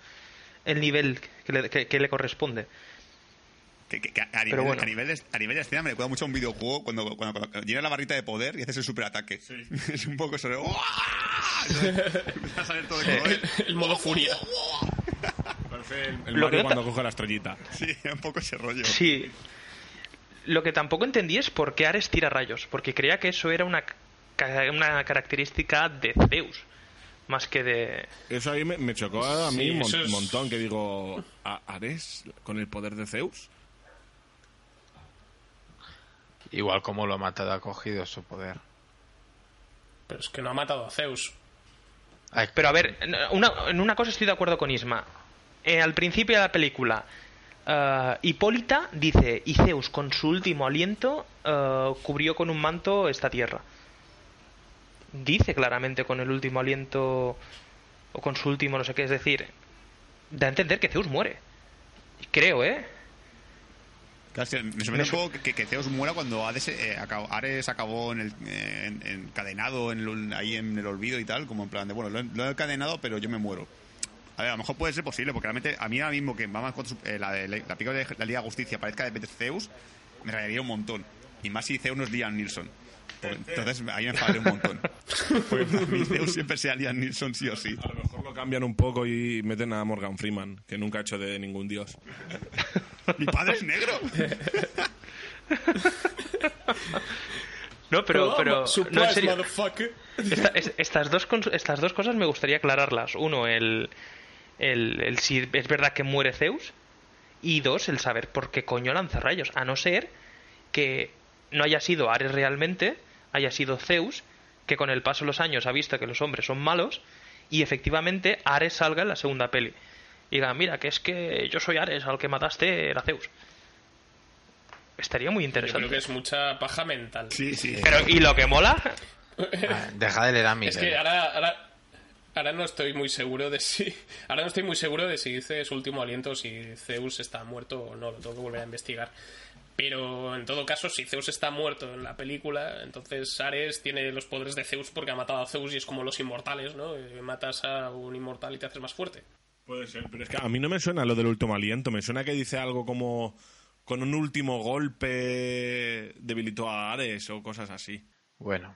el 0.66 0.82
nivel 0.82 1.20
que 1.46 1.54
le, 1.54 1.70
que 1.70 2.00
le 2.00 2.10
corresponde. 2.10 2.66
Que, 3.90 4.00
que- 4.00 4.12
que 4.14 4.22
a, 4.22 4.44
nivel, 4.46 4.62
bueno. 4.62 4.82
a, 4.82 4.86
nivel 4.86 5.08
de, 5.08 5.20
a 5.34 5.38
nivel 5.40 5.56
de 5.56 5.62
escena 5.62 5.82
me 5.82 5.90
recuerda 5.90 6.10
mucho 6.10 6.24
a 6.26 6.28
un 6.28 6.34
videojuego 6.34 6.84
cuando, 6.84 7.18
cuando, 7.18 7.40
cuando 7.40 7.62
llena 7.62 7.82
la 7.82 7.90
barrita 7.90 8.14
de 8.14 8.22
poder 8.24 8.58
y 8.60 8.62
haces 8.62 8.78
el 8.78 8.84
superataque. 8.84 9.42
es 9.94 10.06
un 10.06 10.16
poco 10.16 10.38
sobre... 10.38 10.58
Empieza 11.70 12.62
a 12.62 12.66
salir 12.66 12.88
todo 12.88 13.00
de 13.00 13.06
colores. 13.18 13.40
El 13.68 13.76
modo 13.76 13.98
furia. 13.98 14.36
Parece 15.70 16.04
el, 16.06 16.16
el 16.28 16.34
Lo 16.36 16.46
Mario 16.48 16.50
que 16.60 16.64
cuando 16.64 16.84
coge 16.84 17.04
la 17.04 17.10
estrellita. 17.10 17.58
Sí, 17.72 17.88
un 18.12 18.20
poco 18.20 18.40
ese 18.40 18.58
rollo. 18.58 18.86
Sí. 18.86 19.30
Lo 20.46 20.64
que 20.64 20.72
tampoco 20.72 21.06
entendí 21.06 21.38
es 21.38 21.50
por 21.50 21.76
qué 21.76 21.86
Ares 21.88 22.10
tira 22.10 22.30
rayos, 22.30 22.68
porque 22.72 22.94
creía 22.94 23.20
que 23.20 23.30
eso 23.30 23.52
era 23.52 23.66
una, 23.66 23.84
una 24.72 25.04
característica 25.04 25.90
de 25.90 26.14
Zeus, 26.30 26.62
más 27.28 27.48
que 27.48 27.64
de... 27.64 28.08
Eso 28.30 28.52
ahí 28.52 28.66
me, 28.66 28.78
me 28.78 28.96
chocó 28.96 29.24
a 29.24 29.52
mí 29.52 29.58
Sí, 29.66 29.70
un 29.72 29.80
mon- 29.80 29.96
es- 29.96 30.10
montón, 30.10 30.50
que 30.50 30.58
digo, 30.58 31.24
¿A- 31.44 31.62
¿Ares 31.68 32.24
con 32.44 32.58
el 32.58 32.68
poder 32.68 32.96
de 32.96 33.06
Zeus? 33.06 33.50
Igual 36.52 36.82
como 36.82 37.06
lo 37.06 37.16
ha 37.16 37.18
matado 37.18 37.52
ha 37.52 37.60
cogido 37.60 38.06
su 38.06 38.24
poder. 38.24 38.58
Pero 40.08 40.20
es 40.20 40.30
que 40.30 40.42
no 40.42 40.50
ha 40.50 40.54
matado 40.54 40.86
a 40.86 40.90
Zeus. 40.90 41.34
Ay, 42.32 42.48
Pero 42.54 42.70
a 42.70 42.72
ver, 42.72 42.98
en 43.02 43.16
una, 43.32 43.52
en 43.68 43.82
una 43.82 43.96
cosa 43.96 44.12
estoy 44.12 44.26
de 44.26 44.34
acuerdo 44.34 44.58
con 44.58 44.72
Isma. 44.72 45.04
Eh, 45.64 45.82
al 45.82 45.94
principio 45.94 46.36
de 46.36 46.42
la 46.42 46.52
película, 46.52 47.06
eh, 47.66 48.18
Hipólita 48.22 48.90
dice, 48.92 49.42
y 49.46 49.54
Zeus 49.54 49.90
con 49.90 50.12
su 50.12 50.30
último 50.30 50.66
aliento 50.66 51.26
eh, 51.44 51.94
cubrió 52.02 52.36
con 52.36 52.50
un 52.50 52.60
manto 52.60 53.10
esta 53.10 53.30
tierra. 53.30 53.62
Dice 55.12 55.56
claramente 55.56 56.06
con 56.06 56.20
el 56.20 56.30
último 56.30 56.60
aliento 56.60 57.38
o 58.12 58.22
con 58.22 58.36
su 58.36 58.50
último 58.50 58.78
no 58.78 58.84
sé 58.84 58.94
qué, 58.94 59.04
es 59.04 59.10
decir, 59.10 59.48
da 60.32 60.48
a 60.48 60.50
entender 60.50 60.80
que 60.80 60.90
Zeus 60.90 61.08
muere. 61.08 61.38
Creo, 62.32 62.64
¿eh? 62.64 62.86
Claro, 64.34 64.50
me 64.64 64.72
sorprende 64.86 65.04
un 65.04 65.10
poco 65.10 65.32
que, 65.44 65.54
que 65.54 65.66
Zeus 65.66 65.88
muera 65.88 66.14
cuando 66.14 66.48
Hades, 66.48 66.68
eh, 66.70 66.96
acabó- 67.00 67.28
Ares 67.32 67.68
acabó 67.68 68.12
en 68.14 68.22
el, 68.22 68.34
eh, 68.46 68.86
en- 68.86 69.08
encadenado 69.26 69.92
en 69.92 70.00
el- 70.00 70.34
ahí 70.34 70.56
en 70.56 70.78
el 70.78 70.86
olvido 70.86 71.20
y 71.20 71.26
tal, 71.26 71.48
como 71.48 71.64
en 71.64 71.70
plan 71.70 71.88
de, 71.88 71.94
bueno, 71.94 72.10
lo 72.10 72.20
he, 72.20 72.24
lo 72.24 72.46
he 72.46 72.52
encadenado, 72.52 73.02
pero 73.02 73.18
yo 73.18 73.28
me 73.30 73.38
muero. 73.40 73.68
A 74.38 74.44
ver, 74.44 74.50
a 74.50 74.54
lo 74.54 74.60
mejor 74.60 74.78
puede 74.78 74.94
ser 74.94 75.04
posible, 75.04 75.34
porque 75.34 75.48
realmente 75.48 75.76
a 75.80 75.90
mí 75.90 76.00
ahora 76.00 76.12
mismo 76.12 76.36
que 76.36 76.48
Batman 76.48 76.72
contra 76.74 76.96
eh, 77.06 77.20
la, 77.20 77.32
de- 77.34 77.48
la 77.48 77.76
película 77.76 77.94
de 77.98 78.06
la 78.18 78.26
Liga 78.26 78.40
de 78.40 78.46
Justicia 78.46 78.80
parezca 78.80 79.04
de 79.04 79.10
repente 79.10 79.28
Zeus, 79.28 79.70
me 80.24 80.32
rayaría 80.32 80.62
un 80.62 80.68
montón. 80.68 81.04
Y 81.44 81.50
más 81.50 81.66
si 81.66 81.78
Zeus 81.78 81.98
no 81.98 82.04
es 82.04 82.12
Liam 82.12 82.38
Nilsson. 82.38 82.70
Porque 83.22 83.38
entonces 83.48 83.84
ahí 83.92 84.06
me 84.06 84.12
enfadaría 84.12 84.40
un 84.42 84.48
montón. 84.48 84.80
Porque 85.50 85.66
para 85.66 85.86
mí 85.88 86.06
Zeus 86.06 86.34
siempre 86.34 86.56
sea 86.56 86.76
Liam 86.76 86.98
Nilsson 87.00 87.34
sí 87.36 87.50
o 87.50 87.56
sí. 87.58 87.76
A 87.84 87.88
lo 87.90 87.96
mejor 88.04 88.24
lo 88.24 88.34
cambian 88.34 88.64
un 88.64 88.76
poco 88.76 89.06
y 89.06 89.42
meten 89.44 89.74
a 89.74 89.84
Morgan 89.84 90.18
Freeman, 90.18 90.62
que 90.68 90.78
nunca 90.78 91.00
ha 91.00 91.02
hecho 91.02 91.18
de 91.18 91.38
ningún 91.40 91.68
dios. 91.68 91.98
Mi 93.18 93.26
padre 93.26 93.54
es 93.56 93.64
negro. 93.64 94.00
No, 97.90 98.06
pero, 98.06 98.36
pero 98.38 98.66
no, 98.92 99.04
en 99.04 99.10
serio. 99.14 99.32
motherfucker. 99.32 99.92
Esta- 100.18 100.50
es- 100.50 100.74
estas, 100.78 101.10
dos, 101.10 101.28
estas 101.52 101.80
dos 101.80 101.94
cosas 101.94 102.16
me 102.16 102.28
gustaría 102.28 102.58
aclararlas. 102.58 103.16
Uno, 103.16 103.48
el, 103.48 103.90
el, 104.60 105.02
el 105.02 105.18
si 105.18 105.50
es 105.52 105.68
verdad 105.68 105.94
que 105.94 106.04
muere 106.04 106.34
Zeus. 106.34 106.72
Y 107.42 107.62
dos, 107.62 107.90
el 107.90 107.98
saber 108.00 108.28
por 108.30 108.52
qué 108.52 108.64
coño 108.64 108.94
lanza 108.94 109.20
rayos. 109.20 109.50
A 109.56 109.66
no 109.66 109.76
ser 109.76 110.10
que 110.72 111.10
no 111.52 111.64
haya 111.64 111.80
sido 111.80 112.12
Ares 112.12 112.32
realmente, 112.32 112.98
haya 113.32 113.50
sido 113.50 113.78
Zeus, 113.78 114.24
que 114.68 114.78
con 114.78 114.92
el 114.92 115.02
paso 115.02 115.22
de 115.22 115.28
los 115.28 115.40
años 115.40 115.66
ha 115.66 115.72
visto 115.72 115.98
que 115.98 116.06
los 116.06 116.22
hombres 116.22 116.46
son 116.46 116.60
malos. 116.60 117.02
Y 117.50 117.64
efectivamente 117.64 118.38
Ares 118.46 118.74
salga 118.74 119.02
en 119.02 119.08
la 119.08 119.16
segunda 119.16 119.50
peli. 119.50 119.74
Y 120.32 120.36
diga, 120.36 120.54
mira, 120.54 120.78
que 120.80 120.88
es 120.90 121.00
que 121.00 121.48
yo 121.50 121.60
soy 121.60 121.78
Ares, 121.78 122.06
al 122.06 122.18
que 122.20 122.28
mataste 122.28 122.90
era 122.90 123.02
Zeus. 123.02 123.30
Estaría 124.98 125.32
muy 125.32 125.44
Yo 125.44 125.48
interesante. 125.48 125.80
creo 125.80 125.90
que 125.90 125.98
es 125.98 126.10
mucha 126.10 126.60
paja 126.60 126.84
mental. 126.86 127.28
Sí, 127.32 127.56
sí. 127.56 127.78
Pero, 127.82 128.08
¿y 128.08 128.20
lo 128.20 128.36
que 128.36 128.46
mola? 128.48 128.76
ah, 129.70 129.88
deja 129.94 130.26
de 130.26 130.34
leer 130.34 130.46
a 130.48 130.56
Miguel. 130.56 130.70
Es 130.76 130.78
que 130.78 130.96
ahora, 130.98 131.24
ahora, 131.34 131.70
ahora 132.36 132.52
no 132.52 132.66
estoy 132.66 132.94
muy 132.94 133.08
seguro 133.10 133.50
de 133.50 133.60
si. 133.60 133.96
Ahora 134.28 134.42
no 134.44 134.48
estoy 134.50 134.64
muy 134.64 134.76
seguro 134.76 135.08
de 135.08 135.18
si 135.18 135.34
dice 135.36 135.64
su 135.66 135.74
último 135.76 136.02
aliento, 136.02 136.36
si 136.36 136.76
Zeus 136.76 137.20
está 137.22 137.44
muerto 137.46 137.82
o 137.82 137.96
no. 137.96 138.12
Lo 138.12 138.18
tengo 138.18 138.36
que 138.36 138.42
volver 138.42 138.62
a 138.62 138.66
investigar. 138.66 139.10
Pero 139.78 140.36
en 140.36 140.46
todo 140.46 140.66
caso, 140.66 140.90
si 140.90 141.06
Zeus 141.06 141.30
está 141.30 141.50
muerto 141.52 141.94
en 141.94 142.04
la 142.04 142.18
película, 142.18 142.84
entonces 142.84 143.40
Ares 143.40 143.82
tiene 143.82 144.12
los 144.12 144.26
poderes 144.26 144.54
de 144.56 144.66
Zeus 144.66 144.92
porque 144.92 145.12
ha 145.12 145.16
matado 145.16 145.40
a 145.42 145.48
Zeus 145.48 145.74
y 145.74 145.78
es 145.78 145.86
como 145.86 146.04
los 146.04 146.20
inmortales, 146.20 146.76
¿no? 146.76 146.98
Eh, 146.98 147.22
Matas 147.22 147.64
a 147.64 147.90
un 147.90 148.14
inmortal 148.14 148.54
y 148.54 148.58
te 148.58 148.66
haces 148.66 148.82
más 148.82 148.94
fuerte. 148.94 149.24
Puede 149.70 149.86
ser, 149.86 150.04
pero 150.10 150.24
es 150.24 150.30
que 150.30 150.38
a 150.42 150.50
mí 150.50 150.60
no 150.60 150.68
me 150.68 150.80
suena 150.80 151.06
lo 151.06 151.14
del 151.14 151.28
último 151.28 151.54
aliento. 151.54 151.92
Me 151.92 152.02
suena 152.02 152.24
que 152.24 152.32
dice 152.34 152.58
algo 152.58 152.88
como 152.88 153.38
con 153.86 154.02
un 154.02 154.16
último 154.16 154.64
golpe 154.64 156.14
debilitó 156.20 156.68
a 156.68 156.92
Ares 156.92 157.30
o 157.30 157.44
cosas 157.44 157.70
así. 157.70 158.04
Bueno, 158.40 158.76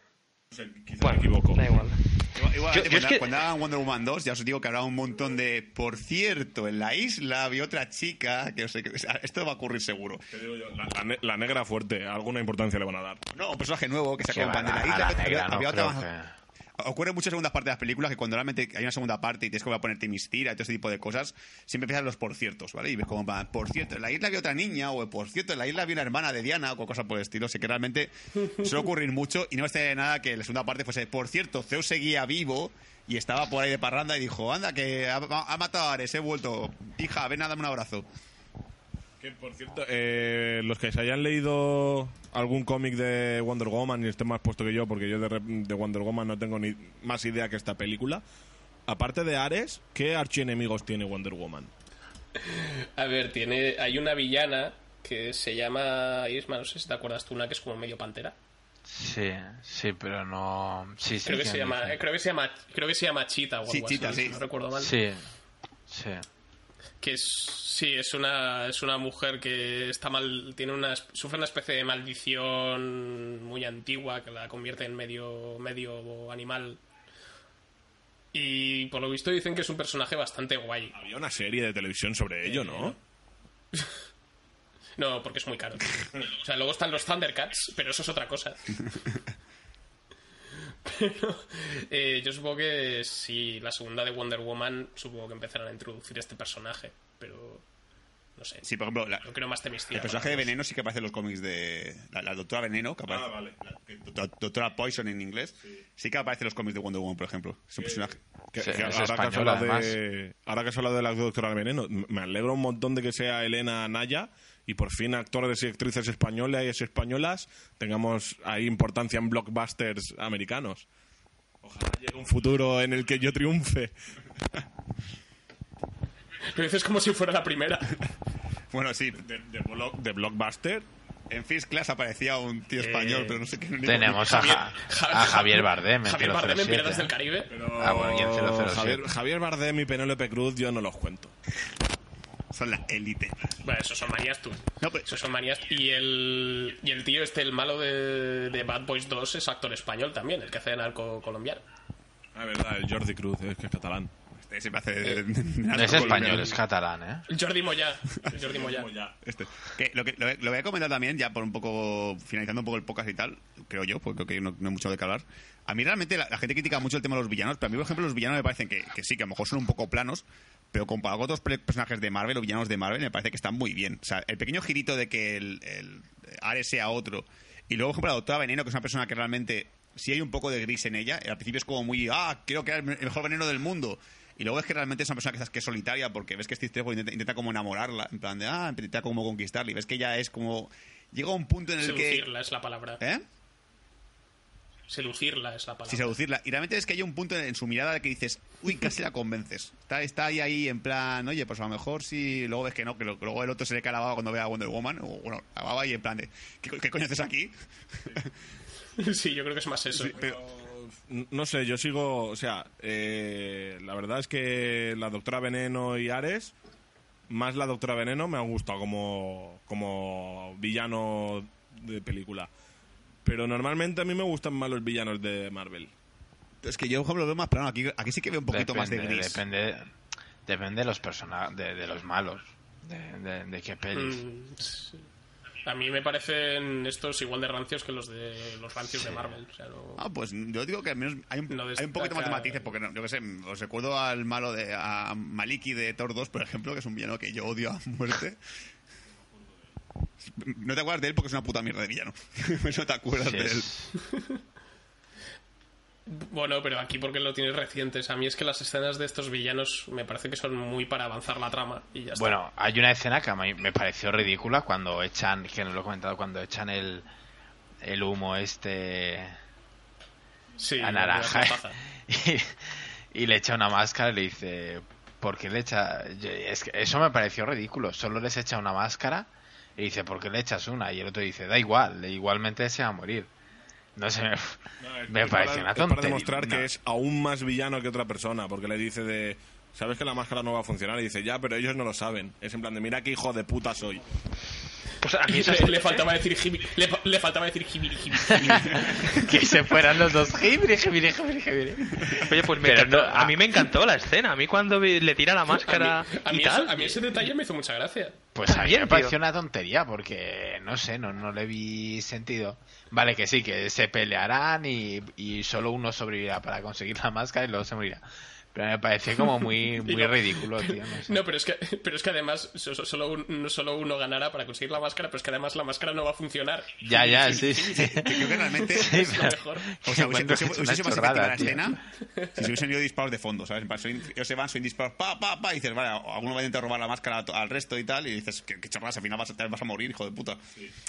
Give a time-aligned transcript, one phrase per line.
[0.52, 1.56] No sé, quizá Bueno, me equivoco.
[1.56, 1.88] da igual.
[2.36, 4.62] Igual- igualmente, Yo- yo cuando, es que- cuando hagan Wonder Woman 2, ya os digo
[4.62, 5.64] que habrá un montón de.
[5.64, 8.92] Por cierto, en la isla había otra chica que no sé qué.
[8.92, 10.20] o sea, Esto va a ocurrir seguro.
[10.30, 13.18] Te digo yo, la, la ne- la negra fuerte, alguna importancia le van a dar.
[13.36, 14.98] No, un personaje nuevo que se que acompaña de va, la a isla.
[15.00, 16.36] la había- negra, no había creo otra-
[16.78, 19.46] Ocurre en muchas segundas partes de las películas que cuando realmente hay una segunda parte
[19.46, 22.18] y tienes que a ponerte mistira y todo ese tipo de cosas, siempre empiezan los
[22.18, 22.90] por ciertos, ¿vale?
[22.90, 25.60] Y ves como, por cierto, en la isla había otra niña, o por cierto, en
[25.60, 27.48] la isla había una hermana de Diana, o cosas por el estilo.
[27.48, 31.06] Sé que realmente suele ocurrir mucho y no me nada que la segunda parte fuese,
[31.06, 32.72] por cierto, Zeus seguía vivo
[33.08, 36.16] y estaba por ahí de parranda y dijo, anda, que ha, ha matado a Ares,
[36.16, 36.74] he vuelto.
[36.98, 38.04] Hija, ven a darme un abrazo.
[39.24, 44.10] Que por cierto, eh, los que se hayan leído algún cómic de Wonder Woman y
[44.10, 47.24] estén más puesto que yo, porque yo de, de Wonder Woman no tengo ni más
[47.24, 48.22] idea que esta película.
[48.86, 51.66] Aparte de Ares, ¿qué archienemigos tiene Wonder Woman?
[52.98, 53.76] A ver, tiene.
[53.80, 56.28] Hay una villana que se llama.
[56.30, 58.34] Isma, no sé si te acuerdas tú, una que es como medio pantera.
[58.84, 60.86] sí, sí, pero no...
[60.98, 61.94] Sí, sí, Creo que sí, se llama.
[61.94, 62.52] eh, Creo que se llama.
[62.74, 64.24] Creo que se llama Chita o Sí, algo así, sí.
[64.24, 64.82] si no recuerdo mal.
[64.84, 65.12] Sí,
[65.86, 66.10] sí.
[67.04, 71.44] Que es, sí, es una, es una mujer que está mal, tiene una, sufre una
[71.44, 76.78] especie de maldición muy antigua que la convierte en medio, medio animal.
[78.32, 80.94] Y por lo visto dicen que es un personaje bastante guay.
[80.96, 82.96] Había una serie de televisión sobre ello, ¿no?
[84.96, 85.76] No, porque es muy caro.
[85.76, 88.54] O sea, luego están los Thundercats, pero eso es otra cosa.
[91.00, 91.36] Pero
[91.92, 96.18] eh, yo supongo que si la segunda de Wonder Woman, supongo que empezarán a introducir
[96.20, 97.62] este personaje, pero
[98.38, 98.60] no sé.
[98.64, 99.98] Sí, por ejemplo, la- creo más Temistira.
[99.98, 101.96] el personaje de Veneno sí que aparece en los cómics de.
[102.12, 103.26] La, la doctora Veneno, que aparece.
[103.26, 103.54] Ah, vale.
[103.64, 105.56] la- do- doctora Poison en inglés.
[105.96, 106.10] Sí.
[106.12, 107.58] que aparece en los cómics de Wonder Woman, por ejemplo.
[107.70, 108.18] Es un personaje.
[108.52, 111.02] Que- Sí, que es ahora, que has española, hablado de, ahora que has hablado de
[111.02, 114.30] la doctora Veneno, me alegro un montón de que sea Elena Naya
[114.66, 120.88] y por fin actores y actrices españolas y españolas tengamos ahí importancia en blockbusters americanos.
[121.62, 123.92] Ojalá llegue un futuro en el que yo triunfe.
[126.56, 127.80] Lo dices como si fuera la primera.
[128.72, 129.12] Bueno, sí.
[129.12, 130.84] De, de block- de blockbuster.
[131.30, 133.68] En First Class aparecía un tío español, pero no sé qué.
[133.78, 134.74] Tenemos a, Ja-
[135.14, 136.72] a Javier Bardem en Javier Bardem en 007.
[136.72, 137.46] Piratas del Caribe.
[137.82, 138.70] Ah, bueno, y en 007.
[138.76, 141.30] Javier, Javier Bardem y Penélope Cruz yo no los cuento.
[142.54, 143.30] Son la élite.
[143.66, 144.52] Bueno, esos son manías tú.
[144.82, 145.60] No, pero- Esos son manías.
[145.70, 149.74] Y el, y el tío este, el malo de, de Bad Boys 2, es actor
[149.74, 151.62] español también, el que hace de narco colombiano.
[152.36, 154.10] La verdad, el Jordi Cruz, es que es catalán.
[154.62, 154.92] Se me hace.
[154.94, 157.22] de- de- de- No de- es español, es catalán, ¿eh?
[157.30, 157.96] El Jordi Moya.
[158.32, 159.16] El Jordi Moya.
[159.26, 159.46] Este.
[159.78, 162.66] Que lo, que, lo, lo voy a comentar también, ya por un poco, finalizando un
[162.66, 163.38] poco el podcast y tal,
[163.68, 165.22] creo yo, porque creo que no, no hay mucho de qué hablar.
[165.66, 167.70] A mí realmente la, la gente critica mucho el tema de los villanos, pero a
[167.72, 169.60] mí, por ejemplo, los villanos me parecen que, que sí, que a lo mejor son
[169.60, 170.26] un poco planos,
[170.72, 173.56] pero comparado con otros personajes de Marvel o villanos de Marvel, me parece que están
[173.56, 174.00] muy bien.
[174.02, 176.02] O sea, el pequeño girito de que el, el
[176.42, 177.26] Ares sea otro,
[177.70, 180.20] y luego, por ejemplo, la doctora Veneno, que es una persona que realmente sí hay
[180.22, 182.86] un poco de gris en ella, al principio es como muy, ah, quiero crear el
[183.00, 184.00] mejor veneno del mundo.
[184.38, 186.56] Y luego es que realmente es una persona que, que es solitaria porque ves que
[186.56, 189.86] Steve Trevor intenta, intenta como enamorarla, en plan de, ah, intenta como conquistarla y ves
[189.86, 190.70] que ella es como...
[191.12, 192.04] Llega a un punto en el que...
[192.16, 192.98] Seducirla es la palabra.
[193.00, 193.20] ¿Eh?
[194.88, 195.90] Seducirla es la palabra.
[195.92, 196.42] Sí, seducirla.
[196.44, 199.02] Y realmente es que hay un punto en, en su mirada que dices, uy, casi
[199.02, 199.72] la convences.
[199.82, 202.84] Está, está ahí, ahí en plan, oye, pues a lo mejor si luego ves que
[202.86, 204.46] no, que, lo- que luego el otro se le cae la baba cuando ve a
[204.48, 206.30] Wonder Woman, o bueno, la baba y en plan de,
[206.62, 207.50] ¿qué, qué coño haces aquí?
[209.14, 210.06] sí, yo creo que es más eso.
[210.06, 210.34] N-
[211.10, 216.10] No sé, yo sigo, o sea, eh, la verdad es que la doctora Veneno y
[216.10, 216.54] Ares,
[217.30, 221.48] más la doctora Veneno me han gustado como, como villano
[221.82, 222.50] de película.
[223.24, 225.88] Pero normalmente a mí me gustan más los villanos de Marvel.
[226.64, 227.68] Es que yo, por ejemplo, lo veo más plano.
[227.68, 229.34] Aquí, aquí sí que veo un poquito más de gris.
[229.34, 229.76] Depende,
[230.48, 232.42] depende de los personajes, de, de los malos,
[232.90, 234.24] de, de, de qué pelis.
[234.24, 235.00] Mm, sí.
[235.66, 239.48] A mí me parecen estos igual de rancios que los de los rancios de Marvel.
[239.50, 241.94] O sea, no- Ah, pues yo digo que al menos hay un, No hay un
[241.94, 245.14] poquito más de matices, porque no, yo qué sé, os recuerdo al malo de a
[245.16, 248.38] Maliki de Thor 2, por ejemplo, que es un villano que yo odio a muerte.
[250.58, 252.14] No te acuerdas de él porque es una puta mierda de villano.
[252.78, 254.42] no te acuerdas Sí, de él.
[256.06, 258.10] Bueno, pero aquí porque lo tienes recientes.
[258.10, 261.06] A mí es que las escenas de estos villanos me parece que son muy para
[261.06, 262.24] avanzar la trama y ya está.
[262.24, 265.80] Bueno, hay una escena que a mí me pareció ridícula cuando echan, que no lo
[265.80, 267.02] he comentado, cuando echan el,
[267.82, 269.18] el humo este
[270.58, 271.44] sí, a naranja
[273.14, 274.82] y, y le echa una máscara y le dice,
[275.22, 276.04] ¿por qué le echa?
[276.20, 279.26] Yo- Es que eso me pareció ridículo, solo les echa una máscara
[279.78, 280.92] y dice, ¿por qué le echas una?
[280.92, 283.26] Y el otro dice, da igual, igualmente se va a morir.
[283.96, 284.22] No sé,
[285.10, 286.04] me, para- una es para tontería.
[286.04, 286.56] demostrar No.
[286.58, 289.38] que es aún más villano que otra persona, porque le dice de...
[289.74, 291.96] Sabes que la máscara no va a funcionar y dice, ya, pero ellos no lo
[291.96, 292.32] saben.
[292.42, 294.00] Es en plan de, mira qué hijo de puta soy.
[295.02, 298.48] Pues a mí le, le faltaba decir jibiri, le, le faltaba decir jibiri, jibiri.
[299.32, 301.76] que se fueran los dos jibri, jibri, jibri, jibri.
[302.32, 302.98] Oye, pues me Pero encantó.
[303.08, 304.32] no, a mí me encantó la escena.
[304.32, 306.62] A mí cuando vi- le tira la máscara a mí, a y mí tal.
[306.64, 308.12] eso- a mí ese detalle me hizo mucha gracia.
[308.32, 312.58] Pues a mí me pareció una tontería porque, no sé, no, no le vi sentido.
[312.96, 317.46] Vale, que sí, que se pelearán y, y solo uno sobrevivirá para conseguir la máscara
[317.46, 318.02] y luego se morirá.
[318.54, 320.08] Pero me pareció como muy, muy no.
[320.08, 320.84] ridículo, tío.
[320.86, 321.12] No sé.
[321.12, 321.54] No, pero es que,
[321.84, 325.10] pero es que además so- so- solo, un- solo uno ganará para conseguir la máscara,
[325.10, 326.64] pero es que además la máscara no va a funcionar.
[326.88, 327.74] Ya, ya, sí, sí.
[327.74, 328.78] Que creo que realmente...
[328.84, 329.58] Sí, Es lo mejor.
[329.88, 331.94] O sea, hubiese, hubiese- más chorrada, efectiva la escena
[332.36, 333.64] si se hubiesen ido disparos de fondo, ¿sabes?
[333.86, 336.62] Ellos se van, soy disparos, pa, pa, pa, y dices, vale, alguno va a intentar
[336.62, 339.32] robar la máscara al resto y tal, y dices, qué, qué chorradas, al final vas
[339.32, 340.34] a, te vas a morir, hijo de puta.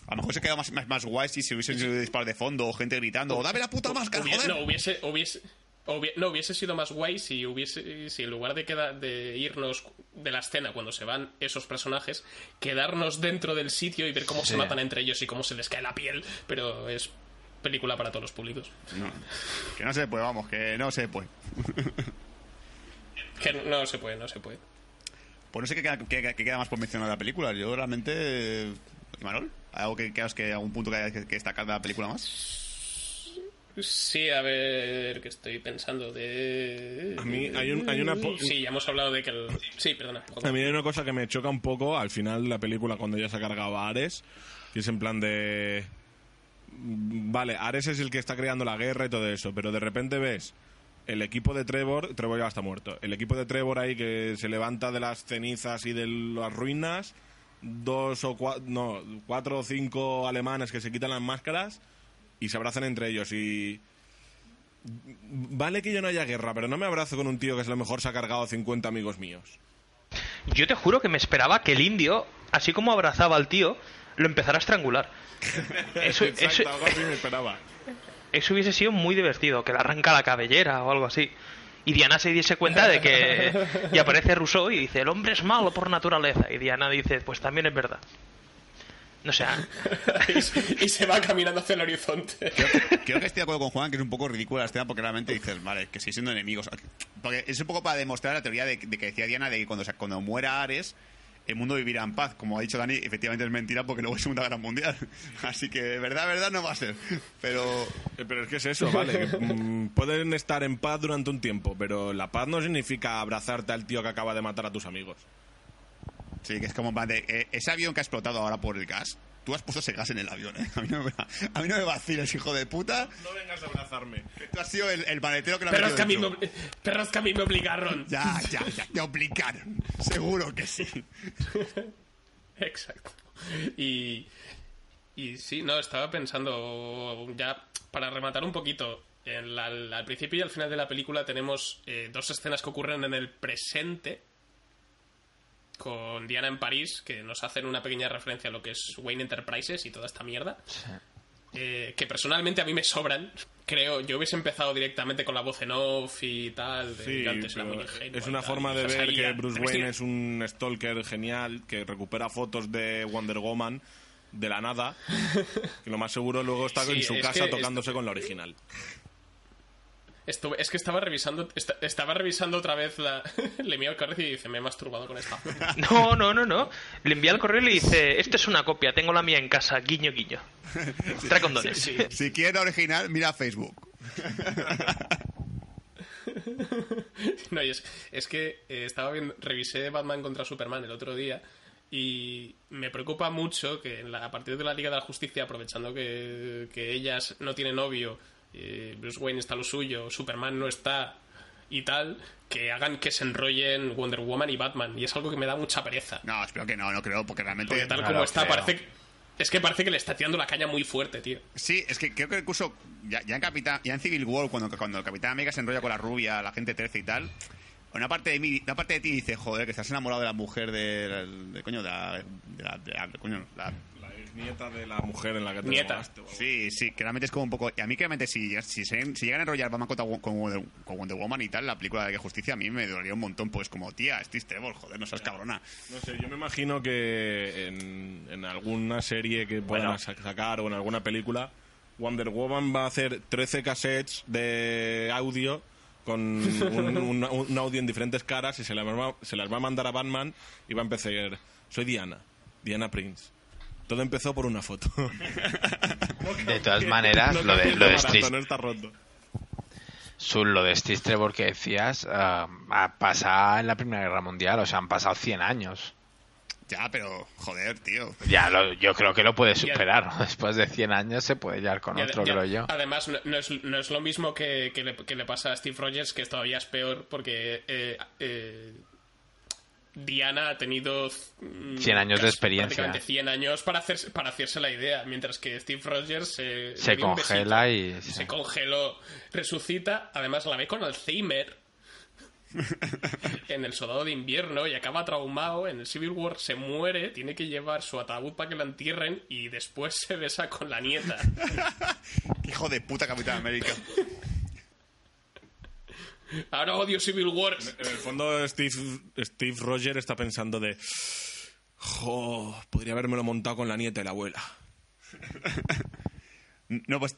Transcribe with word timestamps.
A 0.07 0.11
lo 0.11 0.16
mejor 0.19 0.35
se 0.35 0.41
queda 0.43 0.55
más, 0.57 0.70
más, 0.73 0.86
más 0.86 1.05
guay 1.07 1.28
si 1.31 1.43
se 1.43 1.55
hubiesen 1.55 1.78
sido 1.78 1.99
disparos 1.99 2.27
de 2.27 2.35
fondo 2.35 2.66
o 2.66 2.73
gente 2.74 2.97
gritando, 2.97 3.39
o 3.39 3.43
dame 3.43 3.59
la 3.59 3.70
puta 3.70 3.93
máscara, 3.95 4.23
joder. 4.24 4.49
no, 4.49 4.59
hubiese, 4.61 4.99
hubiese, 5.03 5.41
no, 5.86 6.28
hubiese 6.28 6.55
sido 6.55 6.74
más 6.74 6.93
guay 6.93 7.19
si 7.19 7.44
hubiese, 7.47 8.09
si 8.11 8.23
en 8.23 8.31
lugar 8.31 8.55
de, 8.55 8.65
queda- 8.65 8.93
de 8.93 9.36
irnos 9.36 9.85
de 10.15 10.31
la 10.31 10.39
escena 10.39 10.73
cuando 10.73 10.93
se 10.93 11.05
van 11.05 11.31
esos 11.40 11.66
personajes, 11.66 12.24
quedarnos 12.61 13.20
dentro 13.20 13.55
del 13.55 13.70
sitio 13.70 14.06
y 14.09 14.12
ver 14.12 14.24
cómo 14.24 14.44
se 14.44 14.56
matan 14.56 14.78
entre 14.78 15.02
ellos 15.02 15.20
y 15.23 15.27
cómo 15.27 15.43
se 15.43 15.55
les 15.55 15.69
cae 15.69 15.82
la 15.82 15.94
piel, 15.94 16.24
pero 16.47 16.89
es 16.89 17.11
película 17.62 17.97
para 17.97 18.11
todos 18.11 18.23
los 18.23 18.32
públicos. 18.32 18.70
No, 18.97 19.11
que 19.77 19.85
no 19.85 19.93
se 19.93 20.06
puede, 20.06 20.23
vamos, 20.24 20.48
que 20.48 20.77
no 20.78 20.90
se 20.90 21.09
puede. 21.09 21.28
Que 23.43 23.52
no 23.52 23.85
se 23.86 23.98
puede, 23.98 24.16
no 24.16 24.28
se 24.28 24.40
puede. 24.40 24.59
Pues 25.51 25.62
no 25.62 25.66
sé 25.66 25.74
qué 25.74 25.82
queda, 25.82 25.98
qué- 25.98 26.35
qué 26.35 26.44
queda 26.44 26.59
más 26.59 26.69
por 26.69 26.78
mencionar 26.78 27.09
de 27.09 27.15
la 27.15 27.19
película. 27.19 27.52
Yo 27.52 27.74
realmente... 27.77 28.73
Imanol, 29.20 29.51
¿algo 29.73 29.97
que 29.97 30.12
creas 30.12 30.35
que 30.35 30.52
algún 30.52 30.73
punto 30.73 30.90
que, 30.90 31.12
que 31.12 31.35
destacar 31.35 31.66
de 31.66 31.73
la 31.73 31.81
película 31.82 32.09
más? 32.09 32.64
Sí, 33.80 34.28
a 34.30 34.40
ver, 34.42 35.20
que 35.20 35.28
estoy 35.28 35.59
pensando 35.59 36.12
de... 36.12 37.16
A 37.18 37.24
mí 37.24 37.51
hay 37.55 37.72
un- 37.72 37.88
hay 37.88 38.01
una 38.01 38.14
Sí, 38.38 38.62
ya 38.62 38.68
hemos 38.68 38.88
hablado 38.88 39.10
de 39.10 39.22
que 39.22 39.30
el... 39.30 39.48
Sí, 39.76 39.94
perdona. 39.94 40.24
A 40.44 40.52
mí 40.52 40.60
hay 40.60 40.68
una 40.70 40.82
cosa 40.84 41.05
que 41.05 41.12
me 41.12 41.26
choca 41.26 41.48
un 41.48 41.60
poco 41.60 41.98
al 41.98 42.10
final 42.10 42.44
de 42.44 42.48
la 42.51 42.59
película 42.59 42.96
cuando 42.96 43.18
ya 43.18 43.28
se 43.28 43.36
ha 43.36 43.40
cargado 43.40 43.76
a 43.76 43.88
Ares, 43.88 44.22
que 44.72 44.78
es 44.80 44.88
en 44.88 44.98
plan 45.01 45.18
de... 45.18 45.84
Vale, 46.76 47.56
Ares 47.56 47.86
es 47.88 47.98
el 48.01 48.10
que 48.10 48.18
está 48.18 48.36
creando 48.36 48.64
la 48.64 48.76
guerra 48.76 49.06
y 49.06 49.09
todo 49.09 49.28
eso, 49.28 49.52
pero 49.55 49.72
de 49.72 49.80
repente 49.80 50.18
ves 50.18 50.55
el 51.06 51.20
equipo 51.22 51.52
de 51.52 51.64
Trevor, 51.64 52.14
Trevor 52.14 52.38
ya 52.38 52.46
está 52.48 52.62
muerto, 52.62 52.98
el 53.02 53.12
equipo 53.12 53.36
de 53.36 53.44
Trevor 53.44 53.78
ahí 53.78 53.94
que 53.96 54.34
se 54.38 54.48
levanta 54.48 54.90
de 54.92 55.01
las 55.01 55.24
cenizas 55.24 55.84
y 55.86 55.92
de 55.92 56.06
las 56.06 56.52
ruinas, 56.52 57.14
dos 57.60 58.24
o 58.24 58.36
cuatro, 58.36 58.62
no, 58.66 59.02
cuatro 59.26 59.59
o 59.59 59.62
cinco 59.64 60.26
alemanes 60.28 60.72
que 60.72 60.80
se 60.80 60.90
quitan 60.90 61.10
las 61.10 61.20
máscaras 61.20 61.80
y 62.40 62.48
se 62.48 62.56
abrazan 62.56 62.85
entre 62.85 63.09
ellos 63.09 63.32
y... 63.32 63.81
Vale 64.86 65.81
que 65.81 65.93
yo 65.93 66.02
no 66.02 66.09
haya 66.09 66.24
guerra, 66.27 66.52
pero 66.52 66.69
no 66.69 66.77
me 66.77 66.85
abrazo 66.85 67.16
con 67.16 67.27
un 67.27 67.39
tío 67.39 67.55
que 67.56 67.62
es 67.62 67.69
lo 67.69 67.77
mejor 67.77 68.02
se 68.02 68.09
ha 68.09 68.12
cargado 68.12 68.43
a 68.43 68.47
50 68.47 68.86
amigos 68.89 69.19
míos. 69.19 69.59
Yo 70.52 70.66
te 70.66 70.74
juro 70.74 71.01
que 71.01 71.09
me 71.09 71.16
esperaba 71.16 71.62
que 71.62 71.73
el 71.73 71.81
indio, 71.81 72.27
así 72.52 72.73
como 72.73 72.93
abrazaba 72.93 73.36
al 73.36 73.48
tío, 73.48 73.78
lo 74.16 74.27
empezara 74.27 74.59
a 74.59 74.61
estrangular. 74.61 75.11
Eso, 75.94 76.24
Exacto, 76.24 76.44
eso, 76.47 76.69
algo 76.69 76.86
así 76.86 77.01
me 77.01 77.15
esperaba. 77.15 77.56
eso 78.32 78.55
hubiese 78.55 78.73
sido 78.73 78.93
muy 78.93 79.15
divertido, 79.15 79.65
que 79.65 79.73
le 79.73 79.78
arranca 79.78 80.12
la 80.12 80.23
cabellera 80.23 80.82
o 80.82 80.90
algo 80.90 81.06
así. 81.06 81.31
Y 81.86 81.93
Diana 81.93 82.19
se 82.19 82.31
diese 82.32 82.56
cuenta 82.56 82.89
de 82.89 83.01
que... 83.01 83.66
Y 83.93 83.98
aparece 83.98 84.35
Rousseau 84.35 84.70
y 84.70 84.78
dice, 84.78 85.01
el 85.01 85.09
hombre 85.09 85.32
es 85.32 85.43
malo 85.44 85.73
por 85.73 85.90
naturaleza. 85.90 86.47
Y 86.51 86.59
Diana 86.59 86.89
dice, 86.89 87.20
pues 87.20 87.40
también 87.40 87.66
es 87.66 87.74
verdad. 87.74 87.98
No 89.24 89.32
sé, 89.32 89.46
y, 90.36 90.42
se- 90.42 90.84
y 90.84 90.88
se 90.88 91.06
va 91.06 91.20
caminando 91.20 91.60
hacia 91.60 91.74
el 91.74 91.80
horizonte. 91.80 92.52
Creo 93.06 93.20
que 93.20 93.26
estoy 93.26 93.40
de 93.40 93.42
acuerdo 93.42 93.59
con 93.60 93.70
Juan 93.70 93.90
que 93.90 93.96
es 93.96 94.02
un 94.02 94.10
poco 94.10 94.28
ridícula 94.28 94.60
la 94.60 94.66
escena 94.66 94.86
porque 94.86 95.01
realmente 95.02 95.32
dices, 95.32 95.62
vale, 95.64 95.88
que 95.90 95.98
sigue 95.98 96.12
siendo 96.12 96.30
enemigos. 96.30 96.68
Porque 97.22 97.42
es 97.46 97.59
un 97.59 97.66
poco 97.66 97.82
para 97.82 97.96
demostrar 97.96 98.34
la 98.34 98.42
teoría 98.42 98.66
de, 98.66 98.76
de 98.76 98.98
que 98.98 99.06
decía 99.06 99.26
Diana 99.26 99.48
de 99.51 99.59
que 99.59 99.66
cuando, 99.66 99.82
se- 99.84 99.94
cuando 99.94 100.20
muera 100.20 100.62
Ares, 100.62 100.94
el 101.46 101.56
mundo 101.56 101.74
vivirá 101.74 102.02
en 102.05 102.14
paz. 102.14 102.34
Como 102.34 102.59
ha 102.59 102.60
dicho 102.60 102.76
Dani, 102.76 102.94
efectivamente 102.96 103.44
es 103.46 103.51
mentira 103.51 103.84
porque 103.84 104.02
luego 104.02 104.16
es 104.16 104.22
Segunda 104.22 104.42
Guerra 104.42 104.59
Mundial. 104.59 104.94
Así 105.42 105.70
que, 105.70 105.98
verdad, 105.98 106.26
verdad, 106.26 106.51
no 106.51 106.62
va 106.62 106.72
a 106.72 106.74
ser. 106.74 106.94
Pero 107.40 107.64
Eh, 108.18 108.24
Pero 108.28 108.42
es 108.42 108.48
que 108.48 108.56
es 108.56 108.66
eso, 108.66 108.92
¿vale? 108.92 109.30
que, 109.30 109.36
mm, 109.38 109.88
pueden 109.94 110.34
estar 110.34 110.62
en 110.62 110.76
paz 110.76 111.01
durante 111.01 111.30
un 111.30 111.40
tiempo, 111.40 111.74
pero 111.78 112.12
la 112.12 112.30
paz 112.30 112.46
no 112.46 112.60
significa 112.60 113.20
abrazarte 113.22 113.72
al 113.72 113.86
tío 113.86 114.02
que 114.02 114.09
acaba 114.10 114.34
de 114.34 114.42
matar 114.42 114.66
a 114.66 114.70
tus 114.72 114.84
amigos. 114.84 115.16
Sí, 116.45 116.61
que 116.61 116.66
es 116.66 116.75
como 116.75 116.93
de, 117.07 117.25
eh, 117.27 117.49
ese 117.51 117.71
avión 117.73 117.93
que 117.93 118.01
ha 118.01 118.03
explotado 118.05 118.39
ahora 118.39 118.61
por 118.61 118.77
el 118.79 118.87
gas, 118.87 119.19
tú 119.45 119.55
has 119.55 119.62
puesto 119.62 119.81
ese 119.81 119.93
gas 119.93 120.09
en 120.11 120.19
el 120.19 120.29
avión, 120.29 120.57
¿eh? 120.57 120.66
A 120.77 120.81
mí 120.81 120.89
no 120.89 121.03
me, 121.03 121.12
a 121.53 121.61
mí 121.62 121.69
no 121.69 121.77
me 121.77 121.83
vaciles, 121.85 122.35
hijo 122.35 122.55
de 122.55 122.65
puta. 122.66 123.09
No 123.23 123.33
vengas 123.35 123.62
a 123.62 123.66
abrazarme. 123.66 124.23
Que 124.39 124.47
tú 124.49 124.61
has 124.61 124.71
sido 124.71 124.91
el, 124.91 125.05
el 125.07 125.21
maletero 125.21 125.59
que 125.59 125.65
lo 125.66 125.71
ha 125.71 125.75
Perros 125.75 125.93
que, 125.93 126.03
a 126.03 126.07
mí 126.07 126.16
me, 126.16 126.31
perros 126.83 127.09
que 127.09 127.19
a 127.19 127.23
mí 127.23 127.35
me 127.35 127.43
obligaron. 127.43 128.07
Ya, 128.09 128.41
ya, 128.51 128.65
ya, 128.69 128.87
te 128.87 129.01
obligaron. 129.01 129.77
Seguro 130.01 130.55
que 130.55 130.66
sí. 130.66 130.87
Exacto. 132.59 133.11
Y, 133.77 134.27
y 135.16 135.37
sí, 135.39 135.62
no, 135.62 135.79
estaba 135.79 136.11
pensando 136.11 137.27
ya 137.37 137.66
para 137.91 138.11
rematar 138.11 138.45
un 138.45 138.53
poquito. 138.53 139.05
en 139.25 139.55
la- 139.57 139.66
al, 139.66 139.93
al 139.93 140.05
principio 140.05 140.39
y 140.39 140.43
al 140.43 140.51
final 140.51 140.69
de 140.71 140.77
la 140.77 140.87
película 140.89 141.25
tenemos 141.25 141.83
eh, 141.87 142.09
dos 142.12 142.31
escenas 142.31 142.62
que 142.62 142.71
ocurren 142.71 143.05
en 143.05 143.15
el 143.15 143.31
presente 143.31 144.23
con 145.78 146.26
Diana 146.26 146.48
en 146.48 146.59
París 146.59 147.02
que 147.05 147.22
nos 147.22 147.42
hacen 147.44 147.66
una 147.66 147.82
pequeña 147.82 148.09
referencia 148.09 148.48
a 148.51 148.52
lo 148.52 148.62
que 148.62 148.70
es 148.72 148.94
Wayne 148.98 149.22
Enterprises 149.22 149.84
y 149.86 149.90
toda 149.90 150.06
esta 150.06 150.22
mierda. 150.24 150.59
Eh, 151.52 151.94
que 151.96 152.06
personalmente 152.06 152.60
a 152.60 152.64
mí 152.64 152.74
me 152.74 152.82
sobran. 152.84 153.32
Creo, 153.66 154.01
yo 154.01 154.18
hubiese 154.18 154.36
empezado 154.36 154.74
directamente 154.74 155.24
con 155.24 155.34
la 155.34 155.40
voz 155.40 155.62
en 155.62 155.70
off 155.70 156.22
y 156.22 156.51
tal. 156.51 156.96
De, 156.98 157.05
Sí, 157.05 157.26
antes 157.26 157.55
era 157.55 157.64
pero 157.64 157.76
muy 157.76 157.84
ingenuo 157.84 158.18
es 158.18 158.26
una 158.26 158.40
tal, 158.40 158.48
forma 158.48 158.74
de 158.74 158.86
ver 158.86 159.14
que. 159.14 159.32
Bruce 159.32 159.59
Wayne 159.60 159.88
es 159.88 160.01
un 160.01 160.44
stalker 160.46 161.02
genial 161.05 161.62
que 161.66 161.84
recupera 161.84 162.28
fotos 162.28 162.70
de 162.70 163.06
Wonder 163.06 163.38
Woman 163.38 163.80
de 164.32 164.48
la 164.48 164.60
nada. 164.60 164.94
Que 165.84 165.90
lo 165.90 165.96
más 165.96 166.12
seguro 166.12 166.42
luego 166.42 166.66
está 166.66 166.84
Sí, 166.84 166.92
en 166.92 167.02
su 167.02 167.14
es 167.14 167.22
casa 167.22 167.44
que 167.44 167.51
tocándose 167.51 167.92
con 167.92 168.05
la 168.05 168.10
original. 168.10 168.55
Estuve- 170.26 170.56
es 170.59 170.70
que 170.70 170.76
estaba 170.78 171.01
revisando 171.01 171.48
esta- 171.55 171.76
estaba 171.82 172.14
revisando 172.14 172.56
otra 172.59 172.74
vez 172.74 172.98
la 172.98 173.22
le 173.62 173.76
miro 173.78 173.92
el 173.92 173.96
correo 173.98 174.26
y 174.26 174.30
dice 174.32 174.48
me 174.48 174.59
he 174.59 174.60
masturbado 174.60 175.06
con 175.06 175.18
esta 175.18 175.38
No, 175.90 176.16
no, 176.16 176.32
no, 176.32 176.46
no. 176.46 176.70
Le 177.02 177.12
envía 177.12 177.30
el 177.32 177.38
correo 177.38 177.60
y 177.60 177.64
le 177.66 177.70
dice, 177.72 178.18
esta 178.18 178.36
es 178.36 178.48
una 178.48 178.64
copia, 178.64 178.94
tengo 178.94 179.12
la 179.12 179.22
mía 179.22 179.38
en 179.38 179.48
casa, 179.48 179.78
guiño, 179.80 180.12
guiño. 180.12 180.40
Trae 181.28 181.40
condones. 181.40 181.76
Sí, 181.78 181.96
Si 182.10 182.32
quieres 182.32 182.60
original, 182.60 183.10
mira 183.10 183.32
Facebook. 183.32 183.88
no 187.51 187.62
y 187.62 187.70
es, 187.70 187.84
es 188.12 188.26
que 188.28 188.64
eh, 188.68 188.84
estaba 188.86 189.10
viendo 189.12 189.34
revisé 189.40 189.90
Batman 189.90 190.22
contra 190.22 190.44
Superman 190.44 190.84
el 190.84 190.90
otro 190.90 191.14
día 191.14 191.42
y 191.90 192.56
me 192.70 192.90
preocupa 192.90 193.30
mucho 193.30 193.80
que 193.80 194.01
en 194.01 194.10
la- 194.10 194.24
a 194.24 194.30
partir 194.30 194.56
de 194.56 194.64
la 194.64 194.74
Liga 194.74 194.90
de 194.90 194.96
la 194.96 195.02
Justicia 195.02 195.44
aprovechando 195.44 195.92
que, 195.94 196.68
que 196.72 196.92
ellas 196.92 197.36
no 197.40 197.55
tienen 197.55 197.76
novio 197.76 198.18
eh, 198.55 198.97
Bruce 198.98 199.18
Wayne 199.18 199.40
está 199.40 199.55
lo 199.56 199.64
suyo 199.64 200.10
Superman 200.10 200.59
no 200.59 200.68
está 200.68 201.16
y 201.70 201.82
tal 201.82 202.18
que 202.48 202.70
hagan 202.72 202.98
que 202.98 203.10
se 203.10 203.24
enrollen 203.24 203.97
Wonder 203.97 204.20
Woman 204.20 204.51
y 204.51 204.56
Batman 204.56 204.98
y 204.98 205.05
es 205.05 205.16
algo 205.16 205.31
que 205.31 205.36
me 205.36 205.47
da 205.47 205.56
mucha 205.56 205.82
pereza 205.82 206.20
No, 206.24 206.44
espero 206.44 206.64
que 206.66 206.76
no, 206.76 206.93
no 206.93 207.02
creo, 207.02 207.24
porque 207.26 207.43
realmente... 207.43 207.74
porque 207.74 207.86
tal 207.86 208.05
como 208.05 208.22
está 208.24 208.43
creo. 208.47 208.55
parece 208.56 208.76
que- 208.76 209.05
es 209.36 209.51
que 209.51 209.60
parece 209.60 209.82
que 209.85 209.90
le 209.90 209.97
está 209.97 210.14
tirando 210.14 210.39
la 210.39 210.47
caña 210.47 210.66
muy 210.68 210.85
fuerte 210.85 211.20
tío 211.20 211.40
Sí, 211.56 211.85
es 211.89 211.98
que 211.98 212.14
creo 212.14 212.28
que 212.28 212.39
incluso 212.39 212.76
ya, 213.09 213.20
ya 213.22 213.35
en 213.35 213.40
Capitán, 213.40 213.81
ya 213.82 213.94
en 213.94 213.98
Civil 214.01 214.24
War, 214.24 214.48
cuando, 214.48 214.68
cuando 214.78 214.98
el 214.98 215.05
Capitán 215.05 215.32
América 215.32 215.51
se 215.51 215.60
enrolla 215.60 215.81
con 215.81 215.90
la 215.90 215.98
rubia, 215.98 216.40
la 216.40 216.52
gente 216.52 216.74
13 216.74 216.98
y 217.01 217.02
tal, 217.02 217.28
una 217.93 218.09
parte 218.09 218.31
de 218.31 218.39
mí, 218.40 218.60
una 218.62 218.74
parte 218.76 218.94
de 218.94 219.01
ti 219.01 219.10
dice, 219.10 219.35
joder, 219.36 219.64
que 219.66 219.70
estás 219.72 219.90
enamorado 219.90 220.20
de 220.20 220.26
la 220.28 220.32
mujer 220.32 220.70
de, 220.70 221.26
de, 221.52 221.62
coño, 221.64 221.82
de 221.82 221.89
la, 221.89 222.22
de 222.47 222.62
la, 222.64 222.78
de 222.78 222.93
la- 222.93 223.09
coño, 223.18 223.44
La 223.56 223.72
nieta 224.35 224.69
de 224.70 224.86
la 224.86 224.98
mujer 224.98 225.36
en 225.36 225.44
la 225.44 225.55
que 225.55 225.62
te 225.62 225.69
Nieta. 225.69 226.02
Sí, 226.27 226.70
sí, 226.70 226.90
que 226.93 227.05
realmente 227.05 227.27
es 227.27 227.31
como 227.31 227.44
un 227.44 227.51
poco... 227.51 227.70
Y 227.77 227.81
a 227.81 227.86
mí, 227.86 227.97
que 227.97 228.01
realmente, 228.05 228.27
si, 228.27 228.61
si, 228.62 228.85
se- 228.85 229.15
si 229.16 229.27
llegan 229.27 229.40
a 229.40 229.43
enrollar 229.43 229.70
Batman 229.70 229.89
con 230.20 230.39
Wonder, 230.39 230.62
con 230.85 230.97
Wonder 230.98 231.16
Woman 231.16 231.40
y 231.43 231.48
tal, 231.48 231.66
la 231.66 231.77
película 231.78 232.06
de 232.06 232.12
la 232.12 232.19
Justicia, 232.19 232.55
a 232.55 232.56
mí 232.56 232.70
me 232.70 232.86
dolería 232.86 233.15
un 233.15 233.20
montón, 233.20 233.51
pues 233.51 233.69
como, 233.69 233.93
tía, 233.93 234.20
es 234.20 234.47
Trevor, 234.47 234.74
joder, 234.74 234.98
no 234.98 235.06
seas 235.06 235.20
cabrona. 235.23 235.61
No 235.90 236.01
sé, 236.01 236.16
yo 236.20 236.28
me 236.28 236.36
imagino 236.36 236.82
que 236.82 237.69
en, 237.69 238.27
en 238.31 238.44
alguna 238.44 239.01
serie 239.02 239.47
que 239.47 239.62
puedan 239.62 239.86
Bueno. 239.97 239.98
sacar 239.98 240.61
o 240.61 240.66
en 240.66 240.73
alguna 240.74 241.02
película, 241.05 241.51
Wonder 241.98 242.28
Woman 242.28 242.74
va 242.74 242.85
a 242.85 242.86
hacer 242.86 243.20
13 243.28 243.62
cassettes 243.62 244.24
de 244.27 245.11
audio 245.12 245.62
con 246.05 246.20
un, 246.20 246.97
un- 246.98 247.24
un 247.24 247.59
audio 247.59 247.78
en 247.81 247.86
diferentes 247.86 248.24
caras 248.24 248.59
y 248.59 248.65
se 248.65 248.74
las, 248.74 248.85
va, 248.85 249.15
se 249.23 249.36
las 249.36 249.51
va 249.51 249.56
a 249.59 249.61
mandar 249.61 249.86
a 249.86 249.93
Batman 249.93 250.35
y 250.69 250.74
va 250.74 250.82
a 250.82 250.85
empezar, 250.85 251.12
soy 251.70 251.85
Diana, 251.85 252.19
Diana 252.62 252.90
Prince. 252.90 253.31
Todo 253.86 254.02
empezó 254.02 254.35
por 254.35 254.47
una 254.47 254.62
foto. 254.62 254.89
De 256.47 256.61
todas 256.61 256.85
maneras, 256.86 257.44
lo 257.44 257.56
de, 257.56 257.77
lo 257.77 257.86
de 257.86 257.98
Steve, 257.98 258.31
no 258.31 258.39
está 258.39 258.56
roto. 258.56 258.90
Su- 260.16 260.44
lo 260.44 260.62
de 260.62 260.74
Steve 260.74 261.01
Trevor 261.01 261.32
que 261.35 261.44
decías, 261.47 262.06
ha 262.11 262.94
pasado 262.98 263.59
en 263.59 263.66
la 263.66 263.77
Primera 263.77 264.02
Guerra 264.05 264.20
Mundial, 264.23 264.59
o 264.61 264.66
sea, 264.66 264.78
han 264.78 264.89
pasado 264.89 265.15
100 265.15 265.43
años. 265.43 265.94
Ya, 266.69 266.89
pero, 266.90 267.28
joder, 267.36 267.78
tío. 267.81 268.15
Ya, 268.27 268.48
lo- 268.48 268.73
yo 268.73 268.94
creo 268.94 269.12
que 269.12 269.23
lo 269.23 269.35
puede 269.35 269.55
superar. 269.55 270.06
¿no? 270.06 270.16
Después 270.24 270.56
de 270.56 270.66
100 270.66 270.93
años 270.93 271.23
se 271.24 271.36
puede 271.36 271.61
llevar 271.61 271.82
con 271.82 272.01
otro, 272.01 272.23
y 272.23 272.27
ade- 272.27 272.32
creo 272.32 272.44
yo. 272.47 272.66
Además, 272.70 273.06
no, 273.09 273.19
no 273.24 273.36
es, 273.36 273.51
no 273.65 273.78
es 273.78 273.90
lo 273.90 274.01
mismo 274.01 274.32
que, 274.32 274.73
que 274.74 274.82
le, 274.82 274.97
que 274.97 275.15
le 275.15 275.27
pasa 275.27 275.52
a 275.52 275.56
Steve 275.56 275.77
Rogers, 275.78 276.15
que 276.15 276.24
todavía 276.24 276.56
es 276.56 276.65
peor, 276.65 277.06
porque 277.11 277.65
eh, 277.69 277.98
eh, 278.19 278.73
Diana 279.95 280.49
ha 280.51 280.59
tenido 280.59 281.09
mm, 281.41 281.79
100 281.79 281.97
años 281.97 282.21
de 282.21 282.29
experiencia. 282.29 282.77
prácticamente 282.85 283.07
100 283.07 283.29
años 283.29 283.62
para, 283.62 283.79
hacerse, 283.79 284.11
para 284.11 284.31
hacerse 284.31 284.61
la 284.61 284.71
idea, 284.71 285.05
mientras 285.05 285.39
que 285.39 285.59
Steve 285.61 285.81
Rogers 285.85 286.35
se, 286.35 286.77
Se 286.77 286.93
un 286.95 287.01
congela 287.01 287.62
besito, 287.65 287.99
y- 287.99 288.03
sí. 288.03 288.12
Se 288.12 288.27
congeló, 288.27 288.99
resucita, 289.33 290.11
además 290.15 290.47
la 290.47 290.57
ve 290.57 290.66
con 290.66 290.83
Alzheimer. 290.83 291.57
en 293.49 293.65
el 293.65 293.73
soldado 293.73 294.05
de 294.05 294.12
invierno 294.12 294.66
y 294.69 294.75
acaba 294.75 295.05
traumado 295.05 295.66
en 295.66 295.81
el 295.81 295.87
Civil 295.87 296.11
War 296.11 296.39
se 296.39 296.55
muere 296.55 297.09
tiene 297.09 297.35
que 297.35 297.47
llevar 297.49 297.83
su 297.83 297.99
ataúd 297.99 298.35
para 298.35 298.49
que 298.49 298.55
la 298.55 298.62
entierren 298.62 299.25
y 299.29 299.49
después 299.49 299.97
se 300.07 300.15
besa 300.15 300.49
con 300.49 300.71
la 300.71 300.79
nieta 300.81 301.16
Hijo 302.45 302.69
de 302.69 302.81
puta 302.81 303.09
Capitán 303.09 303.39
América. 303.39 303.73
Ahora 306.51 306.76
odio 306.76 306.98
Civil 307.01 307.28
War 307.28 307.56
En 307.78 307.86
el 307.86 307.96
fondo, 307.96 308.46
Steve, 308.48 308.70
Steve 309.18 309.56
Roger 309.60 309.96
está 309.98 310.16
pensando 310.16 310.60
de. 310.60 310.76
Jo, 311.76 312.59
podría 312.70 312.92
haberme 312.94 313.16
lo 313.16 313.22
montado 313.24 313.56
con 313.56 313.68
la 313.68 313.76
nieta 313.76 314.01
y 314.01 314.05
la 314.05 314.10
abuela. 314.10 314.42
No, 316.68 316.98
pues 316.98 317.16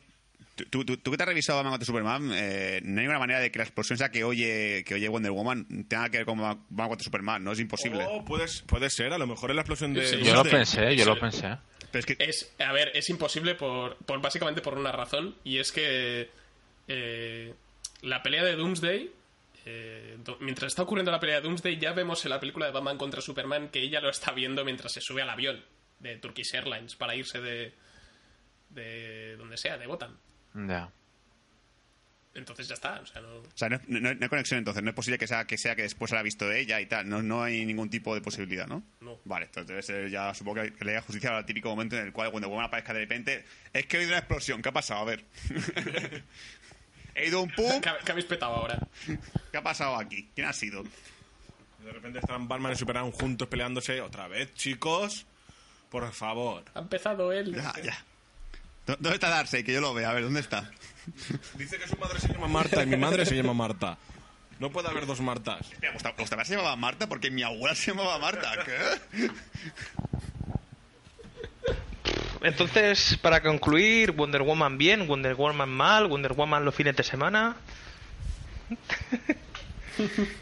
Tú, 0.70 0.86
tú, 0.86 0.96
tú 0.96 1.10
que 1.10 1.18
te 1.18 1.22
has 1.22 1.28
revisado 1.28 1.58
Batman 1.58 1.72
contra 1.72 1.84
Superman, 1.84 2.30
eh, 2.32 2.80
no 2.82 2.98
hay 3.00 3.04
ninguna 3.06 3.18
manera 3.18 3.40
de 3.40 3.50
que 3.50 3.58
la 3.58 3.64
explosión 3.64 3.96
esa 3.96 4.10
que 4.10 4.24
oye, 4.24 4.84
que 4.86 4.94
oye 4.94 5.06
Wonder 5.06 5.30
Woman 5.30 5.84
tenga 5.86 6.08
que 6.08 6.16
ver 6.16 6.24
con 6.24 6.38
Batman 6.40 6.88
contra 6.88 7.04
Superman, 7.04 7.44
¿no? 7.44 7.52
Es 7.52 7.60
imposible. 7.60 8.06
Oh, 8.08 8.24
puedes- 8.24 8.62
puede 8.62 8.88
ser, 8.88 9.12
a 9.12 9.18
lo 9.18 9.26
mejor 9.26 9.50
es 9.50 9.56
la 9.56 9.60
explosión 9.60 9.92
de... 9.92 10.06
Sí, 10.06 10.22
Yo 10.22 10.34
lo 10.34 10.44
pensé, 10.44 10.96
yo 10.96 11.04
Sí. 11.04 11.10
lo 11.10 11.20
pensé. 11.20 11.58
Pero 11.92 11.98
es 12.00 12.06
que 12.06 12.16
Es, 12.18 12.50
a 12.58 12.72
ver, 12.72 12.90
es 12.94 13.06
imposible 13.10 13.54
por, 13.54 13.96
por 13.98 14.22
básicamente 14.22 14.62
por 14.62 14.78
una 14.78 14.92
razón 14.92 15.36
y 15.44 15.58
es 15.58 15.72
que 15.72 16.30
eh, 16.88 17.52
la 18.02 18.22
pelea 18.22 18.44
de 18.44 18.56
Doomsday, 18.56 19.10
eh, 19.64 20.18
mientras 20.40 20.72
está 20.72 20.82
ocurriendo 20.82 21.10
la 21.10 21.20
pelea 21.20 21.36
de 21.36 21.42
Doomsday, 21.42 21.78
ya 21.78 21.92
vemos 21.92 22.24
en 22.24 22.30
la 22.30 22.40
película 22.40 22.66
de 22.66 22.72
Batman 22.72 22.98
contra 22.98 23.20
Superman 23.20 23.68
que 23.68 23.80
ella 23.80 24.00
lo 24.00 24.10
está 24.10 24.32
viendo 24.32 24.64
mientras 24.64 24.92
se 24.92 25.00
sube 25.00 25.22
al 25.22 25.30
avión 25.30 25.64
de 25.98 26.16
Turkish 26.16 26.54
Airlines 26.54 26.94
para 26.96 27.14
irse 27.14 27.40
de, 27.40 27.72
de 28.70 29.36
donde 29.36 29.56
sea, 29.56 29.78
de 29.78 29.86
Gotham. 29.86 30.16
Ya. 30.68 30.90
Entonces 32.34 32.68
ya 32.68 32.74
está, 32.74 33.00
o 33.00 33.06
sea, 33.06 33.22
no... 33.22 33.36
O 33.38 33.44
sea, 33.54 33.70
no, 33.70 33.80
no- 33.88 34.00
no 34.14 34.18
hay 34.20 34.28
conexión 34.28 34.58
entonces. 34.58 34.82
No 34.82 34.90
es 34.90 34.94
posible 34.94 35.16
que 35.16 35.26
sea 35.26 35.46
que, 35.46 35.56
sea 35.56 35.74
que 35.74 35.80
después 35.82 36.10
la 36.12 36.18
ha 36.20 36.22
visto 36.22 36.52
ella 36.52 36.78
y 36.82 36.86
tal. 36.86 37.08
No, 37.08 37.22
no 37.22 37.42
hay 37.42 37.64
ningún 37.64 37.88
tipo 37.88 38.14
de 38.14 38.20
posibilidad, 38.20 38.66
¿no? 38.66 38.82
No. 39.00 39.18
Vale, 39.24 39.46
entonces 39.46 39.66
debe 39.68 39.82
ser 39.82 40.10
ya, 40.10 40.34
supongo 40.34 40.60
que 40.60 40.84
le 40.84 40.92
da 40.92 41.00
justicia 41.00 41.34
al 41.34 41.46
típico 41.46 41.70
momento 41.70 41.96
en 41.96 42.04
el 42.08 42.12
cual 42.12 42.30
Wonder 42.30 42.50
Woman 42.50 42.66
aparezca 42.66 42.92
de 42.92 43.00
repente. 43.00 43.44
Es 43.72 43.86
que 43.86 43.96
he 43.96 44.00
oído 44.00 44.10
una 44.10 44.18
explosión. 44.18 44.60
¿Qué 44.60 44.68
ha 44.68 44.72
pasado? 44.72 45.00
A 45.00 45.04
ver. 45.06 45.24
he 47.16 47.26
ido 47.28 47.40
un 47.42 47.50
pub. 47.50 47.80
¿Qué, 47.80 47.90
qué 48.04 48.12
habéis 48.12 48.26
petado 48.26 48.54
ahora? 48.54 48.78
¿Qué 49.50 49.56
ha 49.58 49.62
pasado 49.62 49.96
aquí? 49.96 50.28
¿Quién 50.34 50.46
ha 50.46 50.52
sido? 50.52 50.82
De 50.82 51.92
repente 51.92 52.18
están 52.18 52.46
Batman 52.48 52.72
y 52.72 52.76
Superman 52.76 53.10
juntos 53.12 53.48
peleándose 53.48 54.00
otra 54.00 54.28
vez, 54.28 54.52
chicos. 54.54 55.26
Por 55.88 56.10
favor. 56.12 56.64
Ha 56.74 56.80
empezado 56.80 57.32
él. 57.32 57.54
Ya, 57.54 57.72
ya. 57.82 58.04
¿Dó- 58.86 58.96
¿Dónde 58.98 59.14
está 59.14 59.28
Darcy? 59.30 59.62
Que 59.64 59.72
yo 59.72 59.80
lo 59.80 59.94
vea. 59.94 60.10
A 60.10 60.12
ver, 60.12 60.24
¿dónde 60.24 60.40
está? 60.40 60.70
Dice 61.54 61.78
que 61.78 61.86
su 61.88 61.96
madre 61.96 62.18
se 62.20 62.28
llama 62.28 62.48
Marta 62.48 62.82
y 62.82 62.86
mi 62.86 62.96
madre 62.96 63.24
se 63.24 63.36
llama 63.36 63.54
Marta. 63.54 63.96
No 64.58 64.70
puede 64.70 64.88
haber 64.88 65.06
dos 65.06 65.20
Martas. 65.20 65.68
¿vuestra, 65.92 66.12
vuestra 66.12 66.36
madre 66.38 66.48
se 66.48 66.56
llamaba 66.56 66.74
Marta? 66.76 67.06
Porque 67.08 67.30
mi 67.30 67.42
abuela 67.42 67.74
se 67.76 67.92
llamaba 67.92 68.18
Marta. 68.18 68.52
¿Qué? 68.64 69.30
Entonces, 72.42 73.18
para 73.22 73.42
concluir, 73.42 74.12
Wonder 74.12 74.42
Woman 74.42 74.78
bien, 74.78 75.06
Wonder 75.06 75.34
Woman 75.34 75.68
mal, 75.68 76.06
Wonder 76.06 76.32
Woman 76.32 76.64
los 76.64 76.74
fines 76.74 76.96
de 76.96 77.02
semana. 77.02 77.56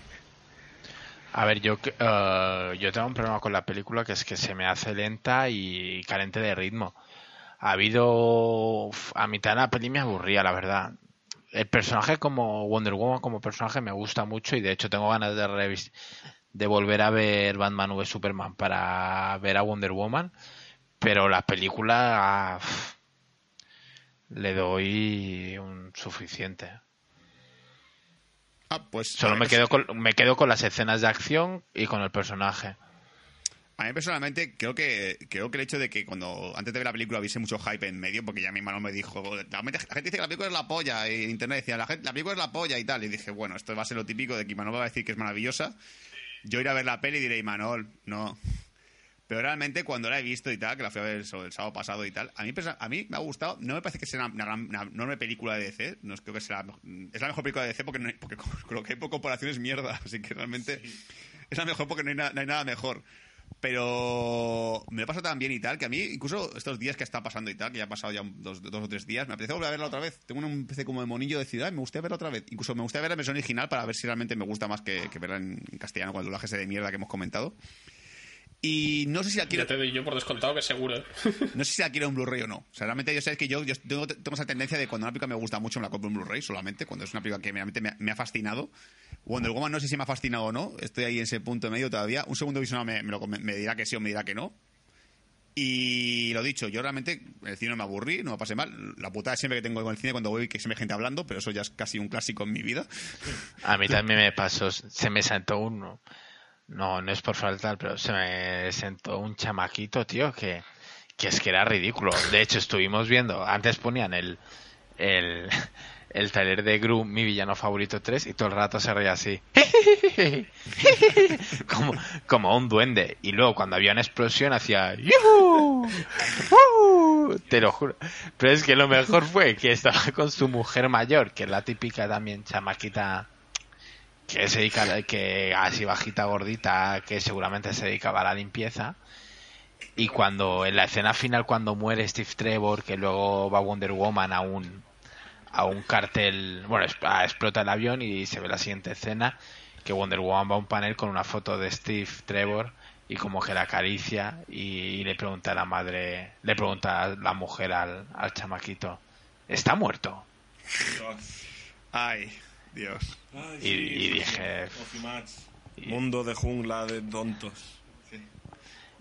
A 1.32 1.44
ver, 1.46 1.60
yo, 1.60 1.78
eh, 1.98 2.76
yo 2.78 2.92
tengo 2.92 3.08
un 3.08 3.14
problema 3.14 3.40
con 3.40 3.52
la 3.52 3.66
película 3.66 4.04
que 4.04 4.12
es 4.12 4.24
que 4.24 4.36
se 4.36 4.54
me 4.54 4.66
hace 4.66 4.94
lenta 4.94 5.48
y 5.48 6.02
carente 6.04 6.40
de 6.40 6.54
ritmo. 6.54 6.94
Ha 7.58 7.72
habido... 7.72 8.90
A 9.14 9.26
mitad 9.26 9.50
de 9.50 9.56
la 9.56 9.70
peli 9.70 9.90
me 9.90 9.98
aburría, 9.98 10.44
la 10.44 10.52
verdad. 10.52 10.92
El 11.50 11.66
personaje 11.68 12.18
como 12.18 12.68
Wonder 12.68 12.94
Woman 12.94 13.20
como 13.20 13.40
personaje 13.40 13.80
me 13.80 13.90
gusta 13.92 14.24
mucho 14.24 14.56
y 14.56 14.60
de 14.60 14.72
hecho 14.72 14.90
tengo 14.90 15.08
ganas 15.10 15.34
de 15.34 15.44
de 16.54 16.66
volver 16.68 17.02
a 17.02 17.10
ver 17.10 17.58
Batman 17.58 17.90
v 17.90 18.06
Superman 18.06 18.54
para 18.54 19.36
ver 19.38 19.56
a 19.56 19.62
Wonder 19.62 19.92
Woman, 19.92 20.32
pero 21.05 21.28
la 21.28 21.43
película 21.43 22.59
uf, 22.60 22.94
le 24.31 24.55
doy 24.55 25.59
un 25.59 25.93
suficiente. 25.94 26.70
Ah, 28.70 28.89
pues. 28.90 29.12
Solo 29.12 29.36
me 29.36 29.47
quedo 29.47 29.68
con, 29.68 29.86
me 29.97 30.14
quedo 30.14 30.36
con 30.36 30.48
las 30.48 30.62
escenas 30.62 31.02
de 31.02 31.06
acción 31.06 31.62
y 31.74 31.86
con 31.86 32.01
el 32.02 32.10
personaje. 32.10 32.76
A 33.76 33.85
mí 33.85 33.93
personalmente 33.93 34.56
creo 34.56 34.74
que 34.74 35.18
creo 35.28 35.51
que 35.51 35.59
el 35.59 35.64
hecho 35.64 35.78
de 35.78 35.90
que 35.90 36.06
cuando 36.06 36.52
antes 36.56 36.72
de 36.72 36.78
ver 36.78 36.86
la 36.86 36.93
película 36.93 37.18
hubiese 37.18 37.40
mucho 37.40 37.59
hype 37.59 37.89
en 37.89 37.98
medio, 37.98 38.24
porque 38.24 38.40
ya 38.40 38.52
mi 38.52 38.60
hermano 38.60 38.81
me 38.81 38.93
dijo, 38.93 39.22
la 39.35 39.62
gente, 39.62 40.02
dice 40.02 40.12
que 40.12 40.18
la 40.18 40.28
película 40.28 40.47
es 40.47 40.52
la 40.52 40.68
polla, 40.68 41.09
y 41.09 41.24
en 41.24 41.31
internet 41.31 41.59
decía, 41.59 41.76
la, 41.76 41.86
gente, 41.86 42.05
la 42.05 42.12
película 42.12 42.35
es 42.35 42.39
la 42.39 42.52
polla 42.52 42.78
y 42.78 42.85
tal, 42.85 43.02
y 43.02 43.09
dije, 43.09 43.32
bueno, 43.32 43.56
esto 43.56 43.74
va 43.74 43.82
a 43.82 43.85
ser 43.85 43.97
lo 43.97 44.06
típico 44.06 44.36
de 44.36 44.47
que 44.47 44.52
Imanol 44.52 44.74
va 44.74 44.82
a 44.82 44.85
decir 44.85 45.05
que 45.05 45.10
es 45.10 45.18
maravillosa, 45.18 45.76
yo 46.44 46.60
iré 46.60 46.70
a 46.70 46.74
ver 46.74 46.85
la 46.85 47.01
peli 47.01 47.18
y 47.18 47.20
diré, 47.20 47.39
Imanol, 47.39 47.89
no. 48.06 48.39
Pero 49.35 49.43
realmente 49.43 49.82
cuando 49.82 50.09
la 50.09 50.20
he 50.20 50.23
visto 50.23 50.52
y 50.52 50.59
tal, 50.59 50.77
que 50.77 50.85
la 50.85 50.93
fui 50.93 51.01
a 51.01 51.05
ver 51.05 51.16
el 51.16 51.24
sábado 51.27 51.73
pasado 51.73 52.06
y 52.06 52.12
tal, 52.12 52.31
a 52.36 52.44
mí, 52.44 52.55
a 52.78 52.89
mí 52.89 53.06
me 53.11 53.16
ha 53.16 53.20
gustado, 53.20 53.59
no 53.61 53.74
me 53.74 53.82
parece 53.82 53.98
que 53.98 54.06
sea 54.06 54.27
una, 54.27 54.44
una 54.44 54.55
una 54.55 54.82
enorme 54.82 55.16
película 55.16 55.56
de 55.56 55.65
DC, 55.65 55.98
no 56.02 56.15
es, 56.15 56.20
creo 56.20 56.35
que 56.35 56.40
sea, 56.40 56.62
la- 56.62 56.78
es 57.12 57.20
la 57.20 57.27
mejor 57.27 57.43
película 57.43 57.62
de 57.65 57.69
DC 57.73 57.82
porque, 57.82 57.98
no 57.98 58.06
hay- 58.09 58.15
porque 58.15 58.36
con, 58.36 58.48
lo 58.70 58.85
que 58.85 58.93
hay 58.93 58.98
por 58.98 59.11
comparación 59.11 59.51
es 59.51 59.59
mierda, 59.59 60.01
así 60.05 60.23
que 60.23 60.35
realmente 60.35 60.81
es 61.51 61.59
la 61.59 61.65
mejor 61.65 61.89
porque 61.89 62.05
no 62.05 62.11
hay, 62.11 62.15
na- 62.16 62.31
no 62.31 62.40
hay 62.43 62.47
nada 62.47 62.62
mejor. 62.65 63.02
Pero 63.61 64.85
me 64.90 65.06
pasa 65.06 65.20
tan 65.20 65.39
bien 65.39 65.51
y 65.51 65.59
tal, 65.59 65.78
que 65.78 65.86
a 65.86 65.89
mí, 65.89 65.98
incluso 65.98 66.56
estos 66.56 66.78
días 66.78 66.97
que 66.97 67.02
está 67.02 67.23
pasando 67.23 67.51
y 67.51 67.55
tal, 67.56 67.73
que 67.73 67.78
ya 67.78 67.85
ha 67.85 67.89
pasado 67.89 68.12
ya 68.12 68.20
un- 68.23 68.40
dos, 68.43 68.62
dos 68.62 68.85
o 68.85 68.89
tres 68.89 69.05
días, 69.06 69.27
me 69.27 69.35
apetece 69.35 69.52
volver 69.55 69.69
a 69.69 69.70
verla 69.73 69.86
otra 69.86 70.01
vez. 70.01 70.20
Tengo 70.27 70.47
una 70.47 70.55
especie 70.61 70.85
como 70.85 71.01
de 71.01 71.06
monillo 71.06 71.40
de 71.40 71.44
ciudad 71.44 71.69
y 71.69 71.73
me 71.73 71.78
gustaría 71.81 72.02
verla 72.02 72.16
otra 72.16 72.31
vez. 72.31 72.44
Incluso 72.51 72.74
me 72.74 72.82
gustaría 72.82 73.02
ver 73.02 73.11
la 73.11 73.16
versión 73.16 73.36
original 73.36 73.69
para 73.69 73.85
ver 73.85 73.97
si 73.97 74.06
realmente 74.06 74.36
me 74.36 74.44
gusta 74.44 74.69
más 74.69 74.82
que, 74.82 75.09
que 75.11 75.19
verla 75.19 75.39
en, 75.39 75.61
en 75.73 75.78
castellano 75.78 76.12
con 76.12 76.20
el 76.20 76.27
doblaje 76.27 76.47
ese 76.47 76.56
de 76.59 76.66
mierda 76.66 76.90
que 76.90 76.97
hemos 76.97 77.09
comentado. 77.09 77.56
Y 78.66 79.04
no 79.08 79.22
sé 79.22 79.30
si 79.30 79.36
la 79.38 79.46
quiero, 79.46 79.64
Ya 79.64 79.68
te 79.68 79.76
doy 79.76 79.92
yo 79.92 80.02
por 80.04 80.14
descontado 80.14 80.54
que 80.54 80.62
seguro. 80.62 80.96
¿eh? 80.96 81.04
no 81.54 81.64
sé 81.64 81.72
si 81.74 81.82
la 81.82 81.90
quiero 81.90 82.08
en 82.08 82.14
Blu-ray 82.14 82.42
o 82.42 82.46
no. 82.46 82.56
O 82.56 82.66
sea, 82.72 82.86
realmente 82.86 83.14
yo 83.14 83.20
sé 83.20 83.36
que 83.36 83.46
yo, 83.46 83.62
yo 83.62 83.74
tengo, 83.76 84.06
tengo 84.06 84.34
esa 84.34 84.46
tendencia 84.46 84.78
de 84.78 84.88
cuando 84.88 85.04
una 85.06 85.12
película 85.12 85.28
me 85.28 85.34
gusta 85.34 85.58
mucho 85.60 85.80
me 85.80 85.84
la 85.86 85.90
compro 85.90 86.08
en 86.08 86.14
Blu-ray 86.14 86.40
solamente, 86.40 86.86
cuando 86.86 87.04
es 87.04 87.12
una 87.12 87.20
película 87.22 87.42
que 87.42 87.52
realmente 87.52 87.80
me, 87.82 87.90
ha- 87.90 87.96
me 87.98 88.10
ha 88.12 88.16
fascinado. 88.16 88.70
Wonder 89.26 89.50
Woman 89.52 89.70
no 89.72 89.80
sé 89.80 89.88
si 89.88 89.96
me 89.96 90.02
ha 90.04 90.06
fascinado 90.06 90.44
o 90.44 90.52
no, 90.52 90.72
estoy 90.80 91.04
ahí 91.04 91.16
en 91.18 91.24
ese 91.24 91.40
punto 91.40 91.70
medio 91.70 91.90
todavía. 91.90 92.24
Un 92.26 92.36
segundo 92.36 92.60
visionado 92.60 92.84
me, 92.86 93.02
me, 93.02 93.10
lo- 93.10 93.26
me 93.26 93.54
dirá 93.54 93.76
que 93.76 93.84
sí 93.86 93.96
o 93.96 94.00
me 94.00 94.08
dirá 94.08 94.24
que 94.24 94.34
no. 94.34 94.52
Y 95.56 96.32
lo 96.34 96.42
dicho, 96.42 96.66
yo 96.66 96.82
realmente 96.82 97.12
en 97.42 97.46
el 97.48 97.56
cine 97.56 97.70
no 97.70 97.76
me 97.76 97.84
aburrí, 97.84 98.24
no 98.24 98.32
me 98.32 98.38
pasé 98.38 98.56
mal. 98.56 98.94
La 98.98 99.12
putada 99.12 99.36
siempre 99.36 99.58
que 99.58 99.62
tengo 99.62 99.82
con 99.84 99.92
el 99.92 99.98
cine 99.98 100.10
cuando 100.12 100.30
voy 100.30 100.48
que 100.48 100.58
se 100.58 100.68
me 100.68 100.74
gente 100.74 100.94
hablando, 100.94 101.26
pero 101.28 101.38
eso 101.38 101.52
ya 101.52 101.62
es 101.62 101.70
casi 101.70 101.98
un 102.00 102.08
clásico 102.08 102.42
en 102.42 102.52
mi 102.52 102.62
vida. 102.62 102.86
A 103.62 103.78
mí 103.78 103.86
también 103.86 104.18
me 104.18 104.32
pasó, 104.32 104.72
se 104.72 105.10
me 105.10 105.22
sentó 105.22 105.58
uno. 105.58 106.00
No, 106.66 107.02
no 107.02 107.12
es 107.12 107.20
por 107.20 107.36
faltar, 107.36 107.76
pero 107.78 107.98
se 107.98 108.12
me 108.12 108.72
sentó 108.72 109.18
un 109.18 109.36
chamaquito, 109.36 110.06
tío, 110.06 110.32
que, 110.32 110.62
que 111.16 111.28
es 111.28 111.40
que 111.40 111.50
era 111.50 111.64
ridículo. 111.64 112.10
De 112.30 112.40
hecho, 112.40 112.58
estuvimos 112.58 113.08
viendo, 113.08 113.44
antes 113.44 113.76
ponían 113.76 114.14
el, 114.14 114.38
el, 114.96 115.48
el 116.10 116.32
taller 116.32 116.62
de 116.62 116.78
Gru, 116.78 117.04
mi 117.04 117.22
villano 117.24 117.54
favorito 117.54 118.00
3, 118.00 118.26
y 118.28 118.34
todo 118.34 118.48
el 118.48 118.54
rato 118.54 118.80
se 118.80 118.94
reía 118.94 119.12
así. 119.12 119.42
como, 121.68 121.92
como 122.26 122.56
un 122.56 122.68
duende. 122.70 123.18
Y 123.20 123.32
luego 123.32 123.54
cuando 123.54 123.76
había 123.76 123.92
una 123.92 124.00
explosión 124.00 124.54
hacía... 124.54 124.94
"Yujú, 124.94 125.86
uh", 126.50 127.38
Te 127.48 127.60
lo 127.60 127.72
juro. 127.72 127.96
Pero 128.38 128.52
es 128.52 128.62
que 128.64 128.74
lo 128.74 128.88
mejor 128.88 129.24
fue 129.24 129.54
que 129.54 129.70
estaba 129.72 130.00
con 130.14 130.30
su 130.30 130.48
mujer 130.48 130.88
mayor, 130.88 131.32
que 131.32 131.44
es 131.44 131.50
la 131.50 131.62
típica 131.62 132.08
también 132.08 132.42
chamaquita 132.44 133.28
que 134.26 134.48
se 134.48 134.59
dedica 134.59 135.02
que 135.02 135.55
así 135.55 135.84
bajita 135.84 136.24
gordita 136.24 137.02
que 137.06 137.20
seguramente 137.20 137.72
se 137.74 137.86
dedicaba 137.86 138.20
a 138.20 138.24
la 138.24 138.34
limpieza. 138.34 138.96
Y 139.96 140.09
cuando 140.09 140.66
en 140.66 140.76
la 140.76 140.84
escena 140.84 141.14
final 141.14 141.46
cuando 141.46 141.74
muere 141.74 142.06
Steve 142.09 142.30
Trevor 142.36 142.82
que 142.82 142.96
luego 142.96 143.51
va 143.51 143.60
Wonder 143.60 143.92
Woman 143.92 144.32
a 144.32 144.40
un 144.40 144.82
a 145.52 145.64
un 145.64 145.82
cartel 145.82 146.64
bueno 146.66 146.86
ah, 147.02 147.24
explota 147.24 147.60
el 147.60 147.68
avión 147.68 148.02
y 148.02 148.26
se 148.26 148.40
ve 148.40 148.48
la 148.48 148.59
siguiente 148.59 148.92
escena 148.92 149.38
que 149.84 149.92
Wonder 149.92 150.18
Woman 150.20 150.51
va 150.51 150.55
a 150.56 150.59
un 150.59 150.66
panel 150.66 150.96
con 150.96 151.10
una 151.10 151.22
foto 151.22 151.59
de 151.59 151.70
Steve 151.70 152.09
Trevor 152.24 152.72
y 153.09 153.16
como 153.16 153.40
que 153.40 153.55
la 153.55 153.62
acaricia 153.62 154.38
y, 154.48 154.60
y 154.60 155.05
le 155.05 155.14
pregunta 155.14 155.52
a 155.52 155.55
la 155.55 155.64
madre 155.64 156.32
le 156.42 156.56
pregunta 156.56 157.02
a 157.05 157.09
la 157.10 157.34
mujer 157.34 157.72
al, 157.72 158.06
al 158.14 158.32
chamaquito 158.32 158.98
está 159.48 159.74
muerto 159.76 160.24
Ay, 161.92 162.32
Dios. 162.74 163.16
Y- 163.62 163.68
y 163.68 164.09
dije, 164.10 164.66
Mundo 165.86 166.24
de 166.24 166.34
jungla 166.34 166.86
de 166.86 167.02
tontos. 167.02 167.52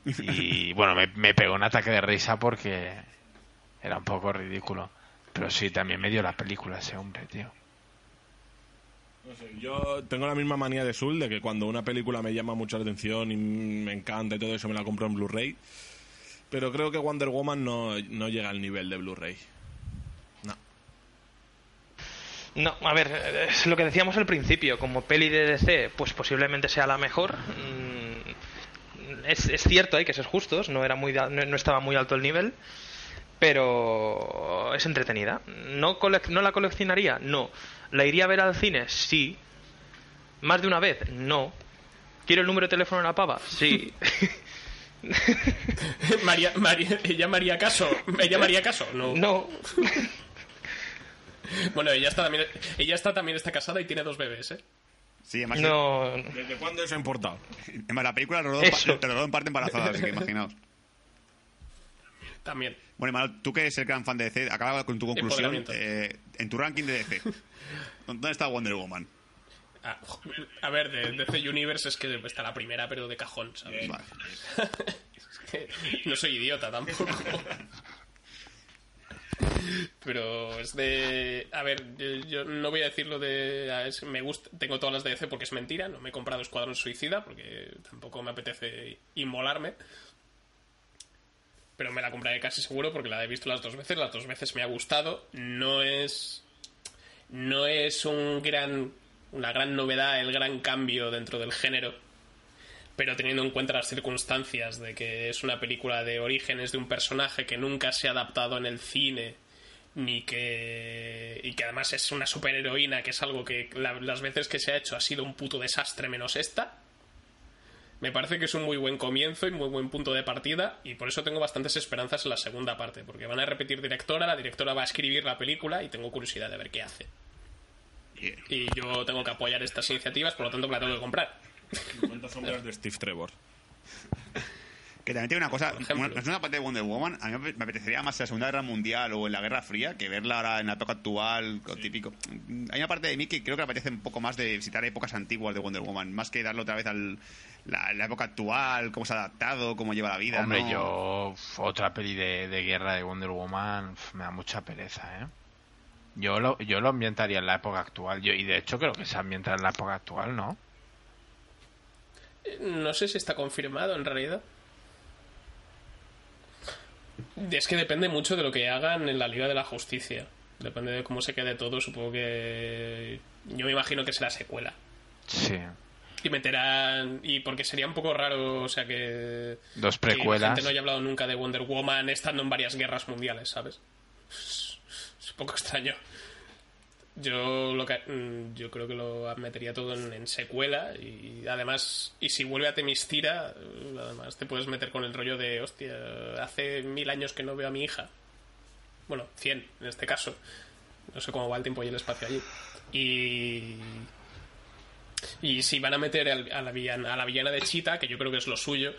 Y 0.05 0.73
bueno, 0.73 0.95
me, 0.95 1.07
me 1.07 1.33
pegó 1.33 1.53
un 1.55 1.63
ataque 1.63 1.89
de 1.89 2.01
risa 2.01 2.37
porque 2.37 2.93
era 3.81 3.97
un 3.97 4.03
poco 4.03 4.33
ridículo. 4.33 4.89
Pero 5.31 5.49
sí, 5.49 5.69
también 5.69 5.99
me 6.01 6.09
dio 6.09 6.21
la 6.21 6.33
película 6.35 6.79
ese 6.79 6.97
hombre, 6.97 7.25
tío. 7.27 7.49
No 9.25 9.33
sé, 9.37 9.49
yo 9.59 10.03
tengo 10.09 10.27
la 10.27 10.35
misma 10.35 10.57
manía 10.57 10.83
de 10.83 10.93
Sul 10.93 11.17
de 11.19 11.29
que 11.29 11.39
cuando 11.39 11.67
una 11.67 11.83
película 11.83 12.21
me 12.21 12.33
llama 12.33 12.53
mucho 12.53 12.77
la 12.77 12.83
atención 12.83 13.31
y 13.31 13.37
me 13.37 13.93
encanta 13.93 14.35
y 14.35 14.39
todo 14.39 14.53
eso 14.53 14.67
me 14.67 14.73
la 14.73 14.83
compro 14.83 15.05
en 15.07 15.13
Blu-ray. 15.13 15.55
Pero 16.49 16.71
creo 16.73 16.91
que 16.91 16.97
Wonder 16.97 17.29
Woman 17.29 17.63
no, 17.63 17.97
no 18.09 18.27
llega 18.29 18.49
al 18.49 18.61
nivel 18.61 18.89
de 18.89 18.97
Blu-ray. 18.97 19.37
No. 20.43 20.53
No, 22.55 22.75
a 22.81 22.93
ver, 22.93 23.47
es 23.49 23.65
lo 23.65 23.75
que 23.75 23.83
decíamos 23.85 24.15
al 24.17 24.25
principio, 24.27 24.77
como 24.77 25.01
peli 25.01 25.29
de 25.29 25.45
DC, 25.45 25.91
pues 25.95 26.13
posiblemente 26.13 26.69
sea 26.69 26.85
la 26.87 26.97
mejor. 26.97 27.35
Mm, 27.37 29.23
Es, 29.25 29.47
es 29.49 29.63
cierto, 29.63 29.97
hay 29.97 30.05
que 30.05 30.13
ser 30.13 30.25
justos, 30.25 30.69
no, 30.69 30.83
era 30.85 30.95
muy, 30.95 31.13
no, 31.13 31.29
no 31.29 31.55
estaba 31.55 31.79
muy 31.79 31.95
alto 31.95 32.13
el 32.15 32.21
nivel, 32.21 32.53
pero 33.39 34.73
es 34.75 34.85
entretenida. 34.85 35.41
¿No, 35.47 35.99
colec- 35.99 36.27
¿No 36.29 36.41
la 36.41 36.51
coleccionaría? 36.51 37.19
No. 37.19 37.49
¿La 37.91 38.05
iría 38.05 38.25
a 38.25 38.27
ver 38.27 38.41
al 38.41 38.55
cine? 38.55 38.85
Sí. 38.87 39.37
¿Más 40.41 40.61
de 40.61 40.67
una 40.67 40.79
vez? 40.79 41.09
No. 41.09 41.53
¿Quiero 42.27 42.41
el 42.41 42.47
número 42.47 42.67
de 42.67 42.71
teléfono 42.71 43.01
de 43.01 43.07
la 43.07 43.15
pava? 43.15 43.39
Sí. 43.47 43.93
María, 46.23 46.51
María, 46.55 46.99
¿Ella 47.03 47.27
María 47.27 47.57
caso? 47.57 47.89
¿Ella 48.19 48.37
María 48.37 48.61
caso? 48.61 48.87
No. 48.93 49.13
no. 49.15 49.49
Bueno, 51.73 51.91
ella 51.91 52.09
está 52.09 52.23
también, 52.23 52.45
ella 52.77 52.95
está 52.95 53.13
también 53.13 53.35
está 53.35 53.51
casada 53.51 53.81
y 53.81 53.85
tiene 53.85 54.03
dos 54.03 54.17
bebés, 54.17 54.51
¿eh? 54.51 54.63
Sí, 55.23 55.39
además, 55.39 55.61
No, 55.61 56.11
¿Desde 56.33 56.55
cuándo 56.57 56.83
eso 56.83 56.95
ha 56.95 56.97
importado? 56.97 57.39
además 57.67 58.03
la 58.03 58.13
película 58.13 58.41
rodó, 58.41 58.61
rodó 59.01 59.23
en 59.25 59.31
parte 59.31 59.49
embarazada, 59.49 59.91
así 59.91 60.01
que 60.01 60.09
imaginaos. 60.09 60.53
También. 62.43 62.77
Bueno, 62.97 63.11
Imanol, 63.11 63.41
tú 63.41 63.53
que 63.53 63.61
eres 63.61 63.77
el 63.77 63.85
gran 63.85 64.03
fan 64.03 64.17
de 64.17 64.25
DC, 64.25 64.49
acaba 64.51 64.85
con 64.85 64.99
tu 64.99 65.07
conclusión. 65.07 65.65
Eh, 65.69 66.17
en 66.37 66.49
tu 66.49 66.57
ranking 66.57 66.83
de 66.83 67.03
DC, 67.03 67.21
¿dónde 68.05 68.31
está 68.31 68.47
Wonder 68.47 68.73
Woman? 68.73 69.07
Ah, 69.83 69.99
a 70.61 70.69
ver, 70.69 70.91
de 70.91 71.11
DC 71.11 71.49
Universe 71.49 71.89
es 71.89 71.97
que 71.97 72.13
está 72.25 72.43
la 72.43 72.53
primera, 72.53 72.87
pero 72.87 73.07
de 73.07 73.17
cajón, 73.17 73.55
¿sabes? 73.55 73.87
Vale. 73.87 74.03
Es 75.53 75.69
que 76.01 76.09
no 76.09 76.15
soy 76.15 76.37
idiota 76.37 76.71
tampoco. 76.71 77.05
Pero 80.03 80.59
es 80.59 80.75
de. 80.75 81.47
A 81.51 81.63
ver, 81.63 81.95
yo, 82.27 82.43
no 82.43 82.69
voy 82.71 82.81
a 82.81 82.85
decirlo 82.85 83.19
de. 83.19 83.71
a- 83.71 83.87
es- 83.87 84.03
me 84.03 84.21
gusta, 84.21 84.49
tengo 84.57 84.79
todas 84.79 84.93
las 84.93 85.03
de 85.03 85.11
DC 85.11 85.27
porque 85.27 85.45
es 85.45 85.51
mentira. 85.53 85.87
No 85.87 85.99
me 85.99 86.09
he 86.09 86.11
comprado 86.11 86.41
Escuadrón 86.41 86.75
Suicida 86.75 87.23
porque 87.23 87.71
tampoco 87.89 88.21
me 88.21 88.31
apetece 88.31 88.97
inmolarme. 89.15 89.73
Pero 91.77 91.91
me 91.91 92.01
la 92.01 92.11
compraré 92.11 92.39
casi 92.39 92.61
seguro 92.61 92.93
porque 92.93 93.09
la 93.09 93.23
he 93.23 93.27
visto 93.27 93.49
las 93.49 93.61
dos 93.61 93.75
veces. 93.75 93.97
Las 93.97 94.11
dos 94.11 94.27
veces 94.27 94.55
me 94.55 94.61
ha 94.61 94.67
gustado. 94.67 95.27
No 95.31 95.81
es. 95.81 96.43
No 97.29 97.65
es 97.67 98.05
un 98.05 98.41
gran. 98.41 98.91
Una 99.31 99.51
gran 99.51 99.75
novedad, 99.75 100.19
el 100.19 100.31
gran 100.31 100.59
cambio 100.59 101.09
dentro 101.09 101.39
del 101.39 101.51
género 101.51 101.95
pero 102.95 103.15
teniendo 103.15 103.41
en 103.43 103.49
cuenta 103.51 103.73
las 103.73 103.87
circunstancias 103.89 104.79
de 104.79 104.93
que 104.93 105.29
es 105.29 105.43
una 105.43 105.59
película 105.59 106.03
de 106.03 106.19
orígenes 106.19 106.71
de 106.71 106.77
un 106.77 106.87
personaje 106.87 107.45
que 107.45 107.57
nunca 107.57 107.91
se 107.91 108.07
ha 108.07 108.11
adaptado 108.11 108.57
en 108.57 108.65
el 108.65 108.79
cine 108.79 109.35
ni 109.95 110.21
que 110.23 111.39
y 111.43 111.53
que 111.53 111.63
además 111.63 111.93
es 111.93 112.11
una 112.11 112.25
superheroína 112.25 113.01
que 113.03 113.11
es 113.11 113.21
algo 113.21 113.43
que 113.45 113.69
la- 113.75 113.99
las 114.01 114.21
veces 114.21 114.47
que 114.47 114.59
se 114.59 114.71
ha 114.71 114.77
hecho 114.77 114.95
ha 114.95 115.01
sido 115.01 115.23
un 115.23 115.33
puto 115.35 115.59
desastre 115.59 116.07
menos 116.09 116.35
esta 116.35 116.77
me 117.99 118.11
parece 118.11 118.37
que 118.37 118.45
es 118.45 118.53
un 118.53 118.63
muy 118.63 118.75
buen 118.77 118.97
comienzo 118.97 119.47
y 119.47 119.51
muy 119.51 119.69
buen 119.69 119.89
punto 119.89 120.13
de 120.13 120.23
partida 120.23 120.79
y 120.83 120.95
por 120.95 121.07
eso 121.07 121.23
tengo 121.23 121.39
bastantes 121.39 121.75
esperanzas 121.77 122.25
en 122.25 122.31
la 122.31 122.37
segunda 122.37 122.75
parte 122.77 123.03
porque 123.03 123.27
van 123.27 123.39
a 123.39 123.45
repetir 123.45 123.81
directora 123.81 124.27
la 124.27 124.35
directora 124.35 124.73
va 124.73 124.81
a 124.81 124.85
escribir 124.85 125.23
la 125.23 125.37
película 125.37 125.83
y 125.83 125.89
tengo 125.89 126.11
curiosidad 126.11 126.49
de 126.49 126.57
ver 126.57 126.69
qué 126.69 126.81
hace. 126.81 127.07
Y 128.49 128.65
yo 128.75 129.03
tengo 129.05 129.23
que 129.23 129.31
apoyar 129.31 129.61
estas 129.63 129.89
iniciativas 129.89 130.33
por 130.35 130.45
lo 130.47 130.51
tanto 130.51 130.67
me 130.67 130.73
la 130.73 130.79
tengo 130.79 130.95
que 130.95 130.99
comprar 131.01 131.33
50 131.75 132.29
sombras 132.29 132.63
de 132.63 132.73
Steve 132.73 132.97
Trevor. 132.97 133.31
Que 135.03 135.13
también 135.13 135.27
tiene 135.27 135.43
una 135.43 135.49
cosa, 135.49 135.73
una, 135.97 136.07
es 136.07 136.27
una 136.27 136.39
parte 136.39 136.55
de 136.55 136.63
Wonder 136.63 136.83
Woman, 136.83 137.17
a 137.21 137.27
mí 137.27 137.53
me 137.57 137.63
apetecería 137.63 138.01
más 138.03 138.17
en 138.19 138.23
la 138.23 138.27
Segunda 138.27 138.45
Guerra 138.45 138.61
Mundial 138.61 139.11
o 139.11 139.27
en 139.27 139.33
la 139.33 139.41
Guerra 139.41 139.61
Fría 139.61 139.97
que 139.97 140.07
verla 140.07 140.37
ahora 140.37 140.59
en 140.61 140.67
la 140.67 140.73
época 140.73 140.93
actual, 140.93 141.61
lo 141.65 141.75
típico. 141.75 142.13
Hay 142.71 142.79
una 142.79 142.87
parte 142.87 143.09
de 143.09 143.17
mí 143.17 143.27
que 143.27 143.43
creo 143.43 143.57
que 143.57 143.61
me 143.61 143.65
apetece 143.65 143.89
un 143.89 143.99
poco 143.99 144.21
más 144.21 144.37
de 144.37 144.55
visitar 144.55 144.85
épocas 144.85 145.13
antiguas 145.13 145.53
de 145.55 145.59
Wonder 145.59 145.81
Woman, 145.81 146.13
más 146.13 146.31
que 146.31 146.41
darle 146.41 146.61
otra 146.61 146.75
vez 146.75 146.85
al 146.85 147.19
la, 147.65 147.91
la 147.93 148.05
época 148.05 148.25
actual, 148.25 148.91
cómo 148.91 149.05
se 149.05 149.13
ha 149.13 149.17
adaptado, 149.17 149.75
cómo 149.75 149.93
lleva 149.93 150.09
la 150.09 150.17
vida. 150.17 150.41
Hombre, 150.41 150.63
¿no? 150.63 150.71
yo 150.71 151.35
otra 151.57 151.93
peli 151.93 152.13
de, 152.15 152.47
de 152.47 152.63
guerra 152.63 152.93
de 152.93 153.03
Wonder 153.03 153.29
Woman 153.29 153.95
me 154.13 154.23
da 154.23 154.31
mucha 154.31 154.61
pereza, 154.61 155.21
¿eh? 155.21 155.27
Yo 156.15 156.39
lo, 156.39 156.57
yo 156.59 156.79
lo 156.79 156.89
ambientaría 156.89 157.39
en 157.39 157.45
la 157.45 157.55
época 157.55 157.79
actual. 157.79 158.21
Yo, 158.21 158.33
y 158.33 158.43
de 158.43 158.57
hecho 158.57 158.77
creo 158.77 158.93
que 158.93 159.05
se 159.05 159.17
ambienta 159.17 159.53
en 159.55 159.63
la 159.63 159.69
época 159.69 159.95
actual, 159.95 160.35
¿no? 160.35 160.57
No 162.59 162.93
sé 162.93 163.07
si 163.07 163.17
está 163.17 163.35
confirmado 163.35 163.95
en 163.95 164.05
realidad. 164.05 164.41
Es 167.51 167.67
que 167.67 167.75
depende 167.75 168.09
mucho 168.09 168.35
de 168.35 168.43
lo 168.43 168.51
que 168.51 168.69
hagan 168.69 169.07
en 169.09 169.19
la 169.19 169.27
Liga 169.27 169.47
de 169.47 169.53
la 169.53 169.63
Justicia. 169.63 170.27
Depende 170.59 170.91
de 170.91 171.03
cómo 171.03 171.21
se 171.21 171.33
quede 171.33 171.55
todo. 171.55 171.81
Supongo 171.81 172.11
que. 172.11 173.19
Yo 173.45 173.65
me 173.65 173.71
imagino 173.71 174.05
que 174.05 174.13
será 174.13 174.29
secuela. 174.29 174.73
Sí. 175.27 175.57
Y 176.23 176.29
meterán. 176.29 177.19
Y 177.23 177.39
porque 177.41 177.63
sería 177.63 177.87
un 177.87 177.93
poco 177.93 178.13
raro, 178.13 178.63
o 178.63 178.69
sea 178.69 178.85
que. 178.85 179.57
Dos 179.75 179.97
Que 179.97 180.07
la 180.07 180.13
precuelas. 180.13 180.49
gente 180.49 180.61
no 180.63 180.69
haya 180.69 180.79
hablado 180.79 181.01
nunca 181.01 181.27
de 181.27 181.35
Wonder 181.35 181.63
Woman 181.63 182.09
estando 182.09 182.41
en 182.43 182.49
varias 182.49 182.75
guerras 182.75 183.07
mundiales, 183.07 183.49
¿sabes? 183.49 183.79
Es 184.29 185.31
un 185.31 185.37
poco 185.37 185.53
extraño. 185.53 185.95
Yo 187.15 187.73
lo 187.75 187.85
que 187.85 187.99
mm, 188.07 188.55
yo 188.55 188.71
creo 188.71 188.87
que 188.87 188.95
lo 188.95 189.31
metería 189.37 189.73
todo 189.73 189.93
en, 189.93 190.11
en 190.13 190.25
secuela 190.27 190.93
y 190.95 191.45
además 191.47 192.15
y 192.19 192.29
si 192.29 192.43
vuelve 192.43 192.67
a 192.67 192.73
Temistira 192.73 193.53
eh, 193.55 193.95
además 193.99 194.35
te 194.35 194.47
puedes 194.47 194.65
meter 194.65 194.89
con 194.89 195.03
el 195.03 195.13
rollo 195.13 195.37
de 195.37 195.61
hostia 195.61 195.93
hace 196.41 196.81
mil 196.81 197.07
años 197.11 197.31
que 197.33 197.43
no 197.43 197.55
veo 197.55 197.67
a 197.67 197.71
mi 197.71 197.83
hija 197.83 198.09
bueno 199.07 199.27
cien 199.35 199.67
en 199.79 199.87
este 199.87 200.05
caso. 200.07 200.35
No 201.13 201.21
sé 201.21 201.31
cómo 201.31 201.49
va 201.49 201.57
el 201.57 201.63
tiempo 201.63 201.83
y 201.83 201.89
el 201.89 201.95
espacio 201.95 202.27
allí. 202.27 202.41
Y 202.91 203.75
y 205.41 205.61
si 205.61 205.79
van 205.79 205.93
a 205.93 205.97
meter 205.97 206.29
al- 206.29 206.51
a 206.51 206.61
la 206.61 206.71
villana 206.71 207.13
a 207.13 207.17
la 207.17 207.25
villana 207.25 207.51
de 207.51 207.61
Chita 207.61 207.99
que 207.99 208.07
yo 208.07 208.17
creo 208.17 208.31
que 208.31 208.37
es 208.37 208.47
lo 208.47 208.57
suyo 208.57 208.93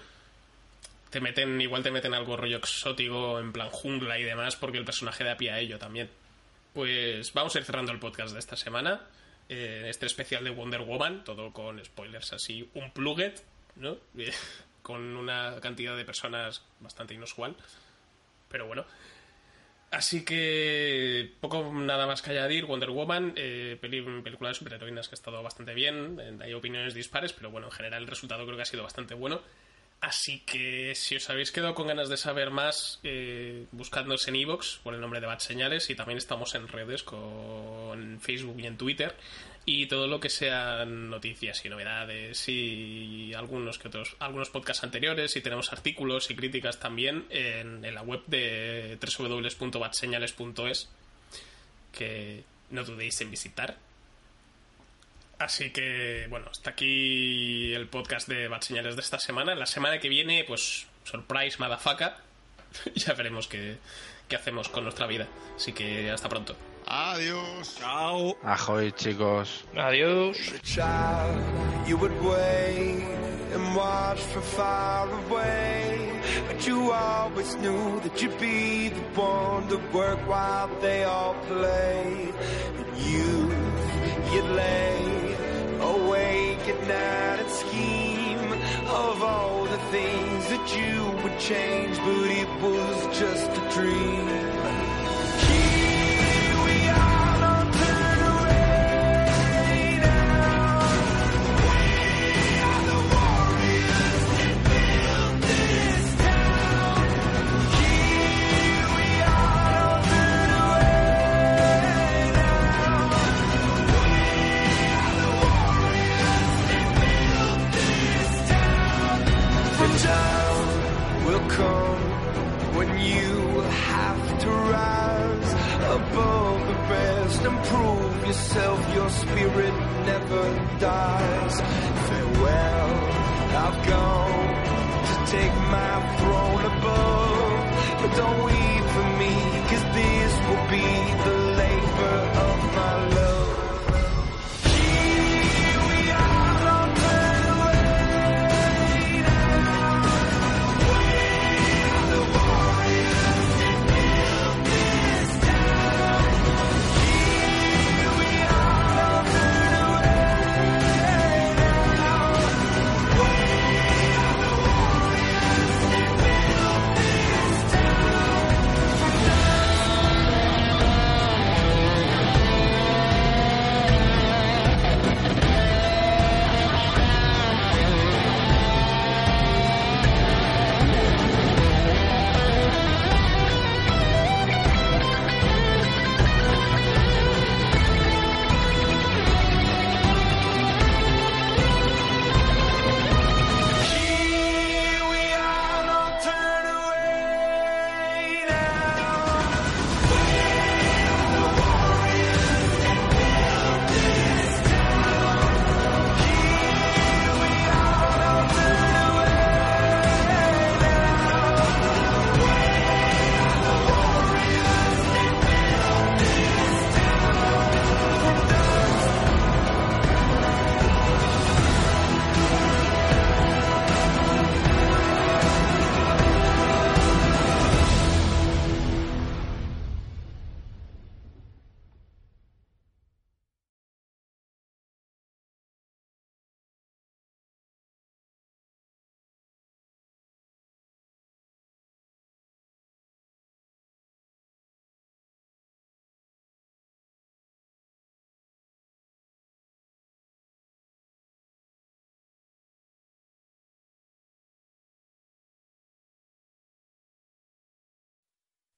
te 1.10 1.20
meten 1.20 1.60
igual 1.60 1.82
te 1.82 1.90
meten 1.90 2.14
algo 2.14 2.36
rollo 2.36 2.58
exótico 2.58 3.38
en 3.40 3.52
plan 3.52 3.68
jungla 3.70 4.18
y 4.18 4.22
demás 4.24 4.56
porque 4.56 4.78
el 4.78 4.84
personaje 4.84 5.24
da 5.24 5.36
pie 5.36 5.50
a 5.50 5.58
ello 5.58 5.78
también 5.78 6.08
pues 6.74 7.32
vamos 7.32 7.55
a 7.55 7.59
ir 7.60 7.64
cerrando 7.64 7.92
el 7.92 7.98
podcast 8.01 8.32
de 8.34 8.40
esta 8.40 8.56
semana. 8.56 9.01
eh, 9.48 9.86
este 9.88 10.06
especial 10.06 10.42
de 10.44 10.51
Wonder 10.51 10.82
Woman, 10.82 11.22
todo 11.24 11.52
con 11.52 11.82
spoilers 11.84 12.32
así, 12.32 12.68
un 12.74 12.90
pluget, 12.92 13.42
¿no? 13.76 13.96
Eh, 14.18 14.32
con 14.82 15.16
una 15.16 15.56
cantidad 15.60 15.96
de 15.96 16.05
personas 16.05 16.62
bastante 16.80 17.14
inusual. 17.14 17.56
Pero 18.48 18.66
bueno. 18.66 18.84
Así 19.90 20.24
que 20.24 21.32
poco 21.40 21.72
nada 21.72 22.06
más 22.06 22.20
que 22.20 22.30
añadir. 22.30 22.64
Wonder 22.64 22.90
Woman, 22.90 23.32
eh, 23.36 23.78
película 23.80 24.48
de 24.48 24.55
superheroínas 24.55 25.09
que 25.09 25.12
ha 25.12 25.18
estado 25.20 25.40
bastante 25.42 25.72
bien. 25.72 26.18
Hay 26.42 26.52
opiniones 26.52 26.94
dispares, 26.94 27.32
pero 27.32 27.51
bueno, 27.51 27.68
en 27.68 27.72
general 27.72 28.02
el 28.02 28.09
resultado 28.09 28.44
creo 28.44 28.56
que 28.56 28.62
ha 28.62 28.66
sido 28.66 28.82
bastante 28.82 29.14
bueno. 29.14 29.40
Así 30.05 30.40
que 30.40 30.94
si 30.94 31.16
os 31.16 31.31
habéis 31.31 31.51
quedado 31.51 31.74
con 31.74 31.86
ganas 31.86 32.10
de 32.10 32.18
saber 32.18 32.51
más, 32.51 33.01
eh, 33.05 33.64
buscadnos 33.72 34.28
en 34.28 34.36
iVoox 34.36 34.81
por 34.82 34.93
el 34.93 35.01
nombre 35.01 35.18
de 35.18 35.26
Bad 35.26 35.39
Señales 35.39 35.89
y 35.89 35.94
también 35.94 36.18
estamos 36.18 36.55
en 36.55 36.68
redes 36.68 37.02
con 37.02 38.20
Facebook 38.20 38.60
y 38.60 38.66
en 38.66 38.76
Twitter 38.76 39.16
y 39.64 39.86
todo 39.86 40.06
lo 40.06 40.20
que 40.20 40.28
sean 40.28 41.09
noticias 41.09 41.64
y 41.64 41.70
novedades 41.70 42.47
y 42.51 43.32
algunos 43.32 43.82
otros 43.82 44.14
algunos 44.18 44.51
podcasts 44.51 44.85
anteriores 44.85 45.36
y 45.36 45.40
tenemos 45.40 45.72
artículos 45.72 46.31
y 46.31 46.36
críticas 46.36 46.78
también 46.78 47.24
en, 47.31 47.82
en 47.82 47.94
la 47.94 48.02
web 48.02 48.20
de 48.26 48.98
www.badseñales.es 49.01 50.90
que 51.93 52.44
no 52.68 52.85
dudéis 52.85 53.18
en 53.22 53.31
visitar 53.31 53.78
Así 55.39 55.70
que, 55.70 56.27
bueno, 56.31 56.47
hasta 56.51 56.70
aquí 56.70 57.73
el 57.74 57.89
podcast 57.89 58.28
de 58.28 58.48
Bad 58.48 58.62
Señales 58.62 58.97
de 58.97 59.02
esta 59.02 59.19
semana. 59.19 59.55
La 59.55 59.66
semana 59.66 59.98
que 59.98 60.09
viene, 60.09 60.44
pues, 60.47 60.86
surprise, 61.05 61.59
madafaca. 61.59 62.19
ya 62.94 63.15
veremos 63.15 63.48
qué, 63.48 63.78
qué 64.28 64.36
hacemos 64.36 64.69
con 64.69 64.85
nuestra 64.85 65.06
vida. 65.06 65.27
Así 65.56 65.73
que 65.73 66.11
hasta 66.11 66.28
pronto. 66.28 66.56
Adiós. 66.86 67.77
Chao. 67.78 68.36
Ahoy, 68.43 68.93
chicos. 68.93 69.65
adiós. 69.74 70.36
child, 70.62 71.36
you 71.86 71.97
would 71.97 72.12
wait 72.23 73.02
and 73.55 73.74
watch 73.74 74.20
from 74.20 74.43
far 74.43 75.09
away. 75.09 76.11
But 76.47 76.66
you 76.66 76.93
always 76.93 77.56
knew 77.56 78.01
that 78.01 78.20
you'd 78.20 78.39
be 78.39 78.90
the 78.90 79.20
one 79.20 79.69
to 79.69 79.78
work 79.93 80.19
while 80.28 80.69
they 80.81 81.05
all 81.05 81.35
played. 81.48 82.35
And 82.77 82.98
you, 82.98 83.51
you'd 84.32 84.51
lay 84.56 85.13
awake 85.85 86.65
at 86.69 86.81
night 86.89 87.40
and 87.44 87.51
scheme 87.51 88.52
of 88.89 89.23
all 89.23 89.65
the 89.65 89.78
things 89.97 90.48
that 90.48 90.66
you 90.77 90.94
would 91.23 91.39
change, 91.39 91.97
but 91.98 92.31
it 92.43 92.48
was 92.62 93.19
just 93.19 93.51
a 93.51 93.65
dream. 93.74 94.63
You 123.24 123.60
have 123.90 124.38
to 124.44 124.51
rise 124.76 125.51
above 125.98 126.59
the 126.70 126.78
rest 126.94 127.40
and 127.48 127.56
prove 127.70 128.26
yourself. 128.26 128.78
Your 128.94 129.10
spirit 129.22 129.74
never 130.10 130.44
dies. 130.78 131.55
Farewell, 132.06 132.90
I've 133.64 133.80
gone 133.94 134.48
to 135.10 135.14
take 135.36 135.55
my 135.78 135.94
throne 136.18 136.64
above. 136.72 137.62
But 138.01 138.10
don't 138.20 138.40
weep 138.48 138.84
for 138.94 139.09
me, 139.22 139.34
cause 139.70 139.84
this 139.98 140.32
will 140.46 140.66
be 140.76 140.88
the 141.26 141.36
labor 141.62 142.16
of 142.48 142.59
my 142.78 142.94
love. 143.16 143.34